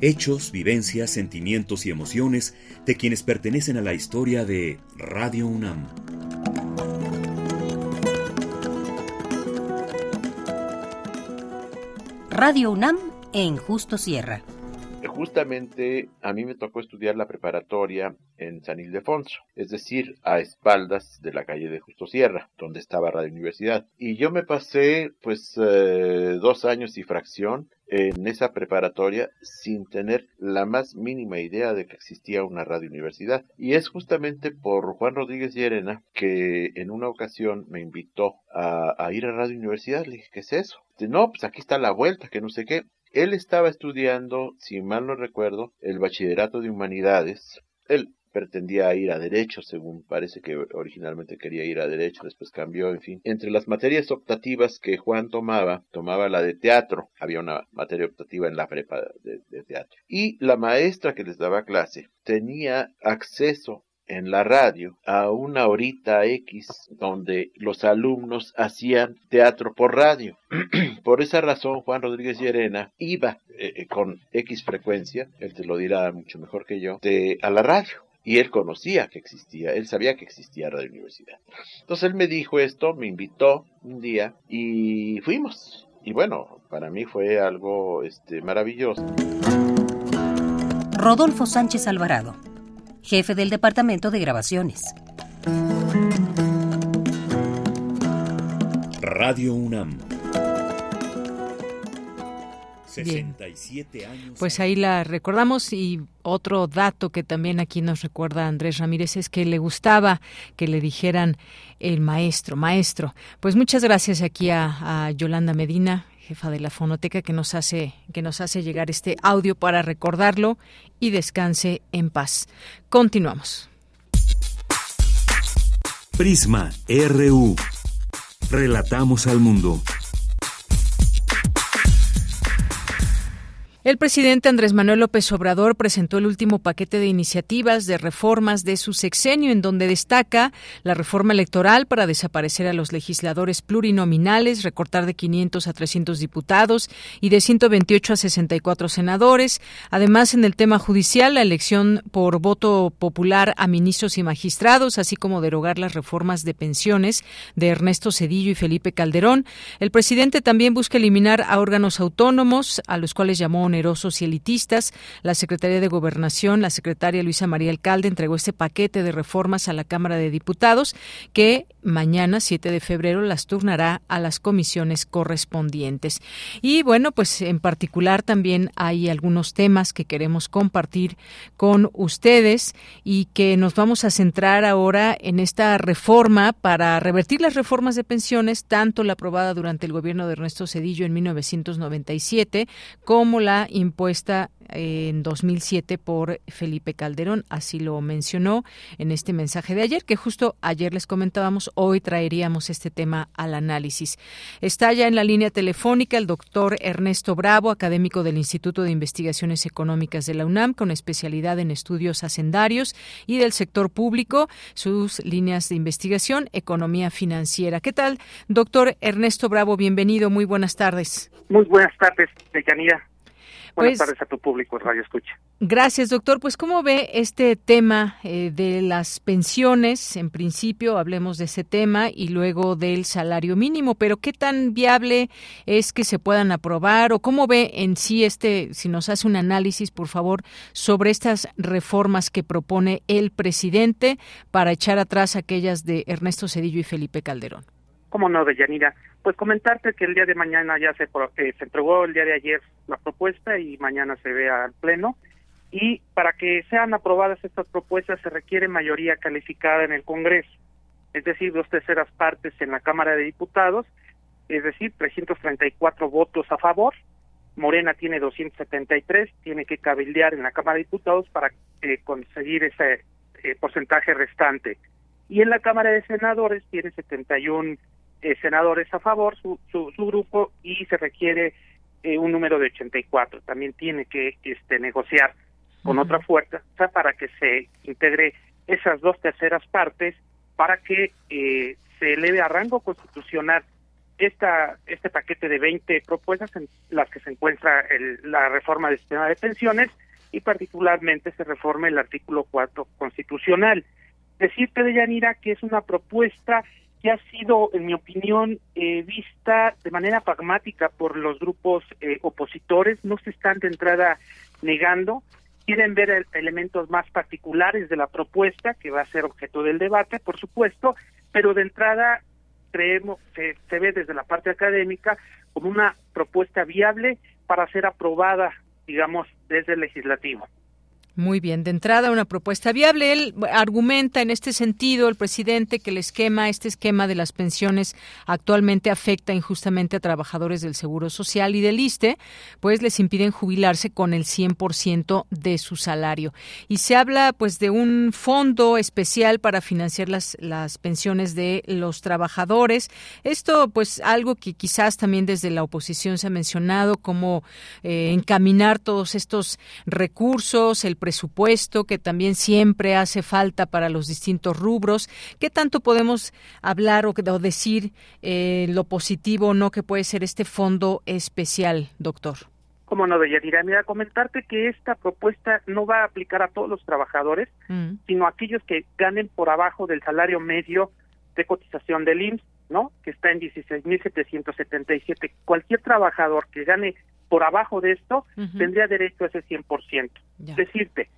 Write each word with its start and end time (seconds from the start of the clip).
Hechos, 0.00 0.52
vivencias, 0.52 1.10
sentimientos 1.10 1.84
y 1.84 1.90
emociones 1.90 2.54
de 2.86 2.96
quienes 2.96 3.24
pertenecen 3.24 3.76
a 3.78 3.80
la 3.80 3.94
historia 3.94 4.44
de 4.44 4.78
Radio 4.96 5.48
UNAM. 5.48 5.88
Radio 12.30 12.70
UNAM 12.70 12.96
en 13.32 13.56
Justo 13.56 13.98
Sierra 13.98 14.42
justamente 15.18 16.10
a 16.22 16.32
mí 16.32 16.44
me 16.44 16.54
tocó 16.54 16.78
estudiar 16.78 17.16
la 17.16 17.26
preparatoria 17.26 18.14
en 18.36 18.62
San 18.62 18.78
Ildefonso, 18.78 19.40
es 19.56 19.68
decir, 19.68 20.14
a 20.22 20.38
espaldas 20.38 21.20
de 21.20 21.32
la 21.32 21.44
calle 21.44 21.68
de 21.68 21.80
Justo 21.80 22.06
Sierra, 22.06 22.50
donde 22.56 22.78
estaba 22.78 23.10
Radio 23.10 23.32
Universidad. 23.32 23.88
Y 23.98 24.16
yo 24.16 24.30
me 24.30 24.44
pasé 24.44 25.10
pues 25.20 25.58
eh, 25.60 26.38
dos 26.40 26.64
años 26.64 26.96
y 26.98 27.02
fracción 27.02 27.68
en 27.90 28.26
esa 28.26 28.52
preparatoria 28.52 29.30
sin 29.40 29.86
tener 29.86 30.26
la 30.38 30.66
más 30.66 30.94
mínima 30.94 31.40
idea 31.40 31.74
de 31.74 31.86
que 31.86 31.96
existía 31.96 32.44
una 32.44 32.64
radio 32.64 32.88
universidad. 32.88 33.44
Y 33.56 33.74
es 33.74 33.88
justamente 33.88 34.50
por 34.50 34.94
Juan 34.94 35.14
Rodríguez 35.14 35.54
Llerena 35.54 36.02
que 36.12 36.70
en 36.74 36.90
una 36.90 37.08
ocasión 37.08 37.66
me 37.68 37.80
invitó 37.80 38.36
a, 38.54 39.10
ir 39.12 39.26
a 39.26 39.32
Radio 39.32 39.56
Universidad. 39.56 40.04
Le 40.04 40.16
dije, 40.16 40.28
¿qué 40.32 40.40
es 40.40 40.52
eso? 40.52 40.78
no, 41.00 41.30
pues 41.30 41.44
aquí 41.44 41.60
está 41.60 41.78
la 41.78 41.92
vuelta, 41.92 42.28
que 42.28 42.40
no 42.40 42.48
sé 42.48 42.64
qué. 42.64 42.82
Él 43.12 43.32
estaba 43.32 43.68
estudiando, 43.68 44.54
si 44.58 44.82
mal 44.82 45.06
no 45.06 45.14
recuerdo, 45.14 45.72
el 45.80 45.98
bachillerato 45.98 46.60
de 46.60 46.70
humanidades. 46.70 47.60
Él 47.88 48.14
pretendía 48.38 48.94
ir 48.94 49.10
a 49.10 49.18
derecho, 49.18 49.62
según 49.62 50.04
parece 50.04 50.40
que 50.40 50.56
originalmente 50.56 51.38
quería 51.38 51.64
ir 51.64 51.80
a 51.80 51.88
derecho, 51.88 52.22
después 52.22 52.52
cambió, 52.52 52.90
en 52.90 53.00
fin. 53.00 53.20
Entre 53.24 53.50
las 53.50 53.66
materias 53.66 54.12
optativas 54.12 54.78
que 54.78 54.96
Juan 54.96 55.28
tomaba, 55.28 55.82
tomaba 55.90 56.28
la 56.28 56.40
de 56.40 56.54
teatro, 56.54 57.08
había 57.18 57.40
una 57.40 57.66
materia 57.72 58.06
optativa 58.06 58.46
en 58.46 58.54
la 58.54 58.68
prepa 58.68 59.00
de, 59.24 59.62
teatro. 59.64 59.98
Y 60.06 60.36
la 60.38 60.56
maestra 60.56 61.16
que 61.16 61.24
les 61.24 61.36
daba 61.36 61.64
clase 61.64 62.10
tenía 62.22 62.92
acceso 63.02 63.82
en 64.06 64.30
la 64.30 64.44
radio 64.44 64.96
a 65.04 65.32
una 65.32 65.66
horita 65.66 66.24
X 66.24 66.68
donde 66.90 67.50
los 67.56 67.82
alumnos 67.82 68.54
hacían 68.56 69.16
teatro 69.30 69.74
por 69.74 69.96
radio. 69.96 70.38
por 71.02 71.22
esa 71.22 71.40
razón 71.40 71.80
Juan 71.80 72.02
Rodríguez 72.02 72.38
Llerena 72.38 72.92
iba 72.98 73.38
eh, 73.58 73.86
con 73.88 74.20
X 74.32 74.62
frecuencia, 74.64 75.28
él 75.40 75.54
te 75.54 75.64
lo 75.64 75.76
dirá 75.76 76.12
mucho 76.12 76.38
mejor 76.38 76.64
que 76.66 76.78
yo, 76.80 77.00
a 77.42 77.50
la 77.50 77.62
radio 77.62 78.07
y 78.24 78.38
él 78.38 78.50
conocía 78.50 79.08
que 79.08 79.18
existía, 79.18 79.72
él 79.72 79.86
sabía 79.86 80.16
que 80.16 80.24
existía 80.24 80.70
Radio 80.70 80.90
Universidad. 80.90 81.38
Entonces 81.80 82.08
él 82.10 82.14
me 82.14 82.26
dijo 82.26 82.58
esto, 82.58 82.94
me 82.94 83.06
invitó 83.06 83.64
un 83.82 84.00
día 84.00 84.34
y 84.48 85.20
fuimos. 85.20 85.88
Y 86.04 86.12
bueno, 86.12 86.60
para 86.68 86.90
mí 86.90 87.04
fue 87.04 87.40
algo 87.40 88.02
este, 88.02 88.40
maravilloso. 88.42 89.04
Rodolfo 90.92 91.46
Sánchez 91.46 91.86
Alvarado, 91.86 92.34
jefe 93.02 93.34
del 93.34 93.50
Departamento 93.50 94.10
de 94.10 94.20
Grabaciones. 94.20 94.82
Radio 99.00 99.54
UNAM 99.54 100.07
67 102.88 104.06
años. 104.06 104.38
Pues 104.38 104.60
ahí 104.60 104.74
la 104.76 105.04
recordamos 105.04 105.72
y 105.72 106.00
otro 106.22 106.66
dato 106.66 107.10
que 107.10 107.22
también 107.22 107.60
aquí 107.60 107.82
nos 107.82 108.02
recuerda 108.02 108.48
Andrés 108.48 108.78
Ramírez 108.78 109.16
es 109.16 109.28
que 109.28 109.44
le 109.44 109.58
gustaba 109.58 110.20
que 110.56 110.68
le 110.68 110.80
dijeran 110.80 111.36
el 111.80 112.00
maestro, 112.00 112.56
maestro. 112.56 113.14
Pues 113.40 113.56
muchas 113.56 113.84
gracias 113.84 114.22
aquí 114.22 114.50
a, 114.50 115.06
a 115.06 115.10
Yolanda 115.10 115.54
Medina, 115.54 116.06
jefa 116.20 116.50
de 116.50 116.60
la 116.60 116.70
fonoteca 116.70 117.22
que 117.22 117.32
nos 117.32 117.54
hace 117.54 117.94
que 118.12 118.22
nos 118.22 118.40
hace 118.40 118.62
llegar 118.62 118.90
este 118.90 119.16
audio 119.22 119.54
para 119.54 119.82
recordarlo 119.82 120.58
y 121.00 121.10
descanse 121.10 121.82
en 121.92 122.10
paz. 122.10 122.48
Continuamos. 122.88 123.68
Prisma 126.16 126.70
RU. 126.88 127.54
Relatamos 128.50 129.26
al 129.26 129.38
mundo. 129.38 129.80
El 133.88 133.96
presidente 133.96 134.50
Andrés 134.50 134.74
Manuel 134.74 135.00
López 135.00 135.32
Obrador 135.32 135.74
presentó 135.74 136.18
el 136.18 136.26
último 136.26 136.58
paquete 136.58 136.98
de 136.98 137.06
iniciativas 137.06 137.86
de 137.86 137.96
reformas 137.96 138.62
de 138.62 138.76
su 138.76 138.92
sexenio, 138.92 139.50
en 139.50 139.62
donde 139.62 139.86
destaca 139.86 140.52
la 140.82 140.92
reforma 140.92 141.32
electoral 141.32 141.86
para 141.86 142.06
desaparecer 142.06 142.66
a 142.66 142.74
los 142.74 142.92
legisladores 142.92 143.62
plurinominales, 143.62 144.62
recortar 144.62 145.06
de 145.06 145.14
500 145.14 145.68
a 145.68 145.72
300 145.72 146.18
diputados 146.18 146.90
y 147.22 147.30
de 147.30 147.40
128 147.40 148.12
a 148.12 148.16
64 148.16 148.90
senadores. 148.90 149.62
Además, 149.88 150.34
en 150.34 150.44
el 150.44 150.54
tema 150.54 150.78
judicial, 150.78 151.32
la 151.32 151.40
elección 151.40 152.02
por 152.10 152.40
voto 152.40 152.92
popular 152.98 153.54
a 153.56 153.68
ministros 153.68 154.18
y 154.18 154.22
magistrados, 154.22 154.98
así 154.98 155.16
como 155.16 155.40
derogar 155.40 155.78
las 155.78 155.94
reformas 155.94 156.44
de 156.44 156.52
pensiones 156.52 157.24
de 157.56 157.68
Ernesto 157.68 158.12
Cedillo 158.12 158.50
y 158.50 158.54
Felipe 158.54 158.92
Calderón. 158.92 159.46
El 159.80 159.90
presidente 159.90 160.42
también 160.42 160.74
busca 160.74 160.98
eliminar 160.98 161.46
a 161.48 161.58
órganos 161.58 162.00
autónomos, 162.00 162.82
a 162.86 162.98
los 162.98 163.14
cuales 163.14 163.38
llamó 163.38 163.64
onerosos 163.78 164.20
y 164.20 164.24
elitistas. 164.24 164.92
La 165.22 165.34
Secretaría 165.34 165.80
de 165.80 165.86
Gobernación, 165.86 166.60
la 166.60 166.70
secretaria 166.70 167.22
Luisa 167.22 167.46
María 167.46 167.70
Alcalde, 167.70 168.08
entregó 168.08 168.34
este 168.34 168.52
paquete 168.52 169.04
de 169.04 169.12
reformas 169.12 169.68
a 169.68 169.72
la 169.72 169.84
Cámara 169.84 170.16
de 170.16 170.30
Diputados 170.30 170.96
que 171.32 171.66
mañana, 171.82 172.40
7 172.40 172.70
de 172.70 172.80
febrero, 172.80 173.22
las 173.22 173.46
turnará 173.46 174.02
a 174.08 174.18
las 174.20 174.40
comisiones 174.40 175.06
correspondientes. 175.06 176.20
Y 176.60 176.82
bueno, 176.82 177.12
pues 177.12 177.40
en 177.42 177.60
particular 177.60 178.22
también 178.22 178.70
hay 178.76 179.08
algunos 179.08 179.54
temas 179.54 179.92
que 179.92 180.04
queremos 180.04 180.48
compartir 180.48 181.16
con 181.56 181.90
ustedes 181.94 182.74
y 183.04 183.26
que 183.26 183.56
nos 183.56 183.74
vamos 183.74 184.04
a 184.04 184.10
centrar 184.10 184.64
ahora 184.64 185.16
en 185.18 185.38
esta 185.40 185.78
reforma 185.78 186.52
para 186.52 187.00
revertir 187.00 187.40
las 187.40 187.54
reformas 187.54 187.94
de 187.94 188.04
pensiones, 188.04 188.64
tanto 188.64 189.04
la 189.04 189.14
aprobada 189.14 189.54
durante 189.54 189.86
el 189.86 189.92
gobierno 189.92 190.26
de 190.26 190.32
Ernesto 190.32 190.66
Cedillo 190.66 191.06
en 191.06 191.12
1997 191.14 192.68
como 193.04 193.40
la 193.40 193.57
impuesta 193.68 194.50
en 194.70 195.22
2007 195.22 195.98
por 195.98 196.40
Felipe 196.46 196.94
Calderón. 196.94 197.44
Así 197.48 197.80
lo 197.80 198.00
mencionó 198.00 198.64
en 198.98 199.10
este 199.10 199.32
mensaje 199.32 199.74
de 199.74 199.82
ayer, 199.82 200.04
que 200.04 200.16
justo 200.16 200.56
ayer 200.60 200.92
les 200.92 201.06
comentábamos, 201.06 201.70
hoy 201.74 202.00
traeríamos 202.00 202.70
este 202.70 202.90
tema 202.90 203.28
al 203.34 203.54
análisis. 203.54 204.18
Está 204.60 204.92
ya 204.92 205.06
en 205.08 205.14
la 205.14 205.24
línea 205.24 205.50
telefónica 205.50 206.18
el 206.18 206.26
doctor 206.26 206.76
Ernesto 206.80 207.34
Bravo, 207.34 207.70
académico 207.70 208.22
del 208.22 208.36
Instituto 208.36 208.82
de 208.82 208.90
Investigaciones 208.90 209.66
Económicas 209.66 210.26
de 210.26 210.34
la 210.34 210.46
UNAM, 210.46 210.74
con 210.74 210.90
especialidad 210.90 211.58
en 211.58 211.70
estudios 211.70 212.24
hacendarios 212.24 212.94
y 213.26 213.38
del 213.38 213.52
sector 213.52 213.90
público, 213.90 214.48
sus 214.74 215.24
líneas 215.24 215.68
de 215.68 215.76
investigación, 215.76 216.48
economía 216.52 217.10
financiera. 217.10 217.80
¿Qué 217.80 217.92
tal, 217.92 218.18
doctor 218.48 218.96
Ernesto 219.00 219.48
Bravo? 219.48 219.76
Bienvenido, 219.76 220.30
muy 220.30 220.44
buenas 220.44 220.76
tardes. 220.76 221.30
Muy 221.48 221.64
buenas 221.64 221.96
tardes, 221.98 222.28
Deyanira. 222.52 223.07
Buenas 223.78 223.96
pues, 223.96 224.08
tardes 224.08 224.22
a 224.22 224.26
tu 224.26 224.40
público, 224.40 224.76
Radio 224.76 225.02
Escucha. 225.02 225.38
Gracias, 225.60 226.08
doctor. 226.08 226.40
Pues, 226.40 226.56
¿cómo 226.56 226.82
ve 226.82 227.10
este 227.14 227.54
tema 227.54 228.16
eh, 228.24 228.50
de 228.52 228.82
las 228.82 229.20
pensiones? 229.20 230.16
En 230.16 230.30
principio, 230.30 230.98
hablemos 230.98 231.38
de 231.38 231.44
ese 231.44 231.62
tema 231.62 232.08
y 232.12 232.28
luego 232.28 232.74
del 232.74 233.04
salario 233.04 233.54
mínimo, 233.54 233.94
pero 233.94 234.16
¿qué 234.16 234.32
tan 234.32 234.74
viable 234.74 235.30
es 235.66 235.92
que 235.92 236.02
se 236.02 236.18
puedan 236.18 236.50
aprobar? 236.50 237.12
¿O 237.12 237.20
cómo 237.20 237.46
ve 237.46 237.70
en 237.74 237.96
sí 237.96 238.24
este, 238.24 238.74
si 238.74 238.88
nos 238.88 239.08
hace 239.08 239.28
un 239.28 239.36
análisis, 239.36 239.92
por 239.92 240.08
favor, 240.08 240.42
sobre 240.72 241.10
estas 241.10 241.46
reformas 241.56 242.30
que 242.30 242.42
propone 242.42 243.02
el 243.06 243.30
presidente 243.30 244.18
para 244.50 244.72
echar 244.72 244.98
atrás 244.98 245.36
aquellas 245.36 245.84
de 245.84 246.02
Ernesto 246.08 246.48
Cedillo 246.48 246.80
y 246.80 246.84
Felipe 246.84 247.22
Calderón? 247.22 247.64
¿Cómo 248.08 248.28
no, 248.28 248.44
Deyanira? 248.44 248.92
Pues 249.22 249.36
comentarte 249.36 249.92
que 249.94 250.04
el 250.04 250.14
día 250.14 250.26
de 250.26 250.34
mañana 250.34 250.78
ya 250.78 250.92
se, 250.94 251.04
eh, 251.04 251.54
se 251.58 251.64
entregó 251.64 252.04
el 252.04 252.14
día 252.14 252.24
de 252.24 252.34
ayer 252.34 252.60
la 252.86 252.96
propuesta 252.96 253.58
y 253.58 253.76
mañana 253.78 254.16
se 254.16 254.32
ve 254.32 254.48
al 254.48 254.72
Pleno. 254.74 255.16
Y 255.70 256.00
para 256.14 256.32
que 256.32 256.64
sean 256.70 256.94
aprobadas 256.94 257.42
estas 257.44 257.66
propuestas 257.68 258.20
se 258.22 258.30
requiere 258.30 258.68
mayoría 258.68 259.16
calificada 259.16 259.84
en 259.84 259.92
el 259.92 260.02
Congreso, 260.02 260.50
es 261.12 261.24
decir, 261.24 261.52
dos 261.52 261.68
terceras 261.68 262.10
partes 262.12 262.54
en 262.60 262.70
la 262.70 262.80
Cámara 262.80 263.16
de 263.16 263.24
Diputados, 263.24 263.86
es 264.48 264.62
decir, 264.62 264.92
334 264.96 266.08
votos 266.08 266.46
a 266.50 266.56
favor. 266.56 266.94
Morena 267.56 267.92
tiene 267.94 268.20
273, 268.20 269.30
tiene 269.42 269.66
que 269.66 269.78
cabildear 269.78 270.32
en 270.32 270.42
la 270.42 270.52
Cámara 270.52 270.76
de 270.76 270.84
Diputados 270.84 271.28
para 271.30 271.50
eh, 271.82 271.98
conseguir 272.04 272.64
ese 272.64 273.04
eh, 273.42 273.56
porcentaje 273.60 274.14
restante. 274.14 274.78
Y 275.28 275.42
en 275.42 275.50
la 275.50 275.58
Cámara 275.58 275.90
de 275.90 276.02
Senadores 276.02 276.64
tiene 276.70 276.92
71 276.92 277.76
eh, 278.22 278.36
senadores 278.40 278.92
a 278.92 278.98
favor, 278.98 279.36
su, 279.36 279.58
su, 279.70 280.06
grupo, 280.06 280.52
y 280.62 280.84
se 280.86 280.96
requiere 280.96 281.54
eh, 282.02 282.18
un 282.18 282.32
número 282.32 282.58
de 282.58 282.66
84. 282.66 283.40
También 283.42 283.72
tiene 283.72 284.04
que 284.06 284.36
este, 284.42 284.78
negociar 284.78 285.34
con 285.82 285.98
otra 285.98 286.20
fuerza 286.20 286.60
para 286.92 287.12
que 287.12 287.28
se 287.40 287.68
integre 287.84 288.34
esas 288.66 289.00
dos 289.00 289.18
terceras 289.20 289.66
partes 289.68 290.14
para 290.56 290.78
que 290.78 291.12
eh, 291.30 291.76
se 291.98 292.14
eleve 292.14 292.40
a 292.40 292.48
rango 292.48 292.80
constitucional 292.80 293.62
esta, 294.18 294.76
este 294.86 295.08
paquete 295.08 295.48
de 295.48 295.58
20 295.58 296.02
propuestas 296.06 296.54
en 296.56 296.68
las 296.90 297.08
que 297.08 297.20
se 297.20 297.30
encuentra 297.30 297.80
el, 297.80 298.18
la 298.24 298.48
reforma 298.48 298.88
del 298.88 298.98
sistema 298.98 299.28
de 299.28 299.36
pensiones 299.36 299.90
y 300.32 300.40
particularmente 300.40 301.30
se 301.32 301.44
reforme 301.44 301.88
el 301.88 301.98
artículo 301.98 302.44
4 302.50 302.86
constitucional. 302.98 303.84
Decirte, 304.38 304.82
de 304.82 304.94
Yanira, 304.94 305.34
que 305.34 305.52
es 305.52 305.62
una 305.62 305.80
propuesta 305.80 306.64
que 307.02 307.10
ha 307.10 307.18
sido, 307.30 307.70
en 307.72 307.86
mi 307.86 307.94
opinión, 307.94 308.58
eh, 308.74 309.02
vista 309.02 309.74
de 309.84 309.90
manera 309.90 310.20
pragmática 310.20 310.88
por 310.88 311.16
los 311.16 311.38
grupos 311.38 311.84
eh, 312.00 312.18
opositores, 312.22 312.98
no 313.04 313.16
se 313.18 313.30
están 313.30 313.58
de 313.58 313.68
entrada 313.68 314.18
negando 314.62 315.22
quieren 315.68 315.94
ver 315.94 316.26
elementos 316.32 316.88
más 316.88 317.10
particulares 317.10 317.90
de 317.90 317.96
la 317.96 318.06
propuesta, 318.06 318.72
que 318.72 318.90
va 318.90 319.02
a 319.02 319.06
ser 319.12 319.26
objeto 319.26 319.62
del 319.62 319.76
debate, 319.76 320.18
por 320.18 320.38
supuesto, 320.38 320.96
pero 321.30 321.52
de 321.52 321.60
entrada 321.60 322.22
creemos 322.70 323.20
se, 323.34 323.54
se 323.68 323.78
ve 323.78 323.92
desde 323.92 324.14
la 324.14 324.22
parte 324.22 324.48
académica 324.48 325.18
como 325.52 325.68
una 325.68 325.94
propuesta 326.14 326.64
viable 326.64 327.18
para 327.46 327.66
ser 327.66 327.84
aprobada, 327.84 328.54
digamos, 328.86 329.28
desde 329.50 329.74
el 329.74 329.80
legislativo. 329.80 330.48
Muy 331.18 331.40
bien, 331.40 331.64
de 331.64 331.72
entrada 331.72 332.12
una 332.12 332.26
propuesta 332.26 332.70
viable. 332.70 333.12
Él 333.12 333.34
argumenta 333.50 334.22
en 334.22 334.30
este 334.30 334.52
sentido, 334.52 335.08
el 335.08 335.16
presidente, 335.16 335.80
que 335.80 335.90
el 335.90 335.98
esquema, 335.98 336.48
este 336.48 336.68
esquema 336.68 337.08
de 337.08 337.16
las 337.16 337.32
pensiones 337.32 337.96
actualmente 338.24 338.88
afecta 338.88 339.34
injustamente 339.34 339.96
a 339.96 340.00
trabajadores 340.00 340.60
del 340.60 340.76
Seguro 340.76 341.10
Social 341.10 341.56
y 341.56 341.60
del 341.60 341.80
ISTE, 341.80 342.18
pues 342.60 342.82
les 342.82 343.00
impiden 343.00 343.32
jubilarse 343.32 343.90
con 343.90 344.14
el 344.14 344.26
100% 344.26 345.26
de 345.30 345.58
su 345.58 345.74
salario. 345.74 346.32
Y 346.68 346.76
se 346.76 346.94
habla 346.94 347.32
pues 347.36 347.58
de 347.58 347.70
un 347.70 348.12
fondo 348.12 348.78
especial 348.78 349.40
para 349.40 349.60
financiar 349.60 350.08
las, 350.08 350.36
las 350.38 350.78
pensiones 350.78 351.34
de 351.34 351.64
los 351.66 352.00
trabajadores. 352.00 352.90
Esto 353.24 353.66
pues 353.70 354.00
algo 354.04 354.36
que 354.36 354.52
quizás 354.52 354.96
también 354.96 355.26
desde 355.26 355.50
la 355.50 355.64
oposición 355.64 356.16
se 356.16 356.28
ha 356.28 356.30
mencionado, 356.30 356.96
como 356.96 357.42
eh, 357.82 358.12
encaminar 358.12 358.78
todos 358.78 359.16
estos 359.16 359.58
recursos, 359.84 360.84
el 360.84 360.94
presupuesto 361.08 361.84
que 361.84 361.96
también 361.96 362.34
siempre 362.34 362.94
hace 362.94 363.22
falta 363.22 363.64
para 363.64 363.88
los 363.88 364.08
distintos 364.08 364.58
rubros. 364.58 365.08
¿Qué 365.40 365.48
tanto 365.48 365.80
podemos 365.80 366.34
hablar 366.60 367.06
o, 367.06 367.14
decir 367.14 367.92
eh, 368.20 368.66
lo 368.68 368.84
positivo 368.84 369.48
o 369.48 369.54
no 369.54 369.70
que 369.70 369.82
puede 369.82 370.04
ser 370.04 370.22
este 370.22 370.44
fondo 370.44 371.00
especial, 371.06 371.88
doctor? 371.98 372.36
Como 372.84 373.06
no, 373.06 373.18
Deyanira, 373.18 373.62
mira, 373.62 373.84
comentarte 373.84 374.42
que 374.42 374.68
esta 374.68 374.96
propuesta 374.96 375.62
no 375.66 375.86
va 375.86 376.02
a 376.02 376.04
aplicar 376.04 376.42
a 376.42 376.48
todos 376.48 376.68
los 376.68 376.84
trabajadores, 376.84 377.48
mm. 377.68 377.92
sino 378.06 378.26
a 378.26 378.28
aquellos 378.28 378.62
que 378.64 378.84
ganen 378.98 379.28
por 379.28 379.48
abajo 379.48 379.86
del 379.86 380.02
salario 380.02 380.40
medio 380.40 380.90
de 381.36 381.46
cotización 381.46 382.04
del 382.04 382.20
IMSS, 382.20 382.44
¿no? 382.68 382.92
Que 383.02 383.12
está 383.12 383.30
en 383.30 383.40
16.777. 383.40 385.32
Cualquier 385.46 385.80
trabajador 385.80 386.48
que 386.52 386.64
gane 386.64 386.96
por 387.28 387.42
abajo 387.42 387.80
de 387.80 387.92
esto, 387.92 388.24
tendría 388.56 388.86
derecho 388.86 389.24
a 389.24 389.26
ese 389.28 389.44
100%. 389.44 390.10
Decirte, 390.38 391.08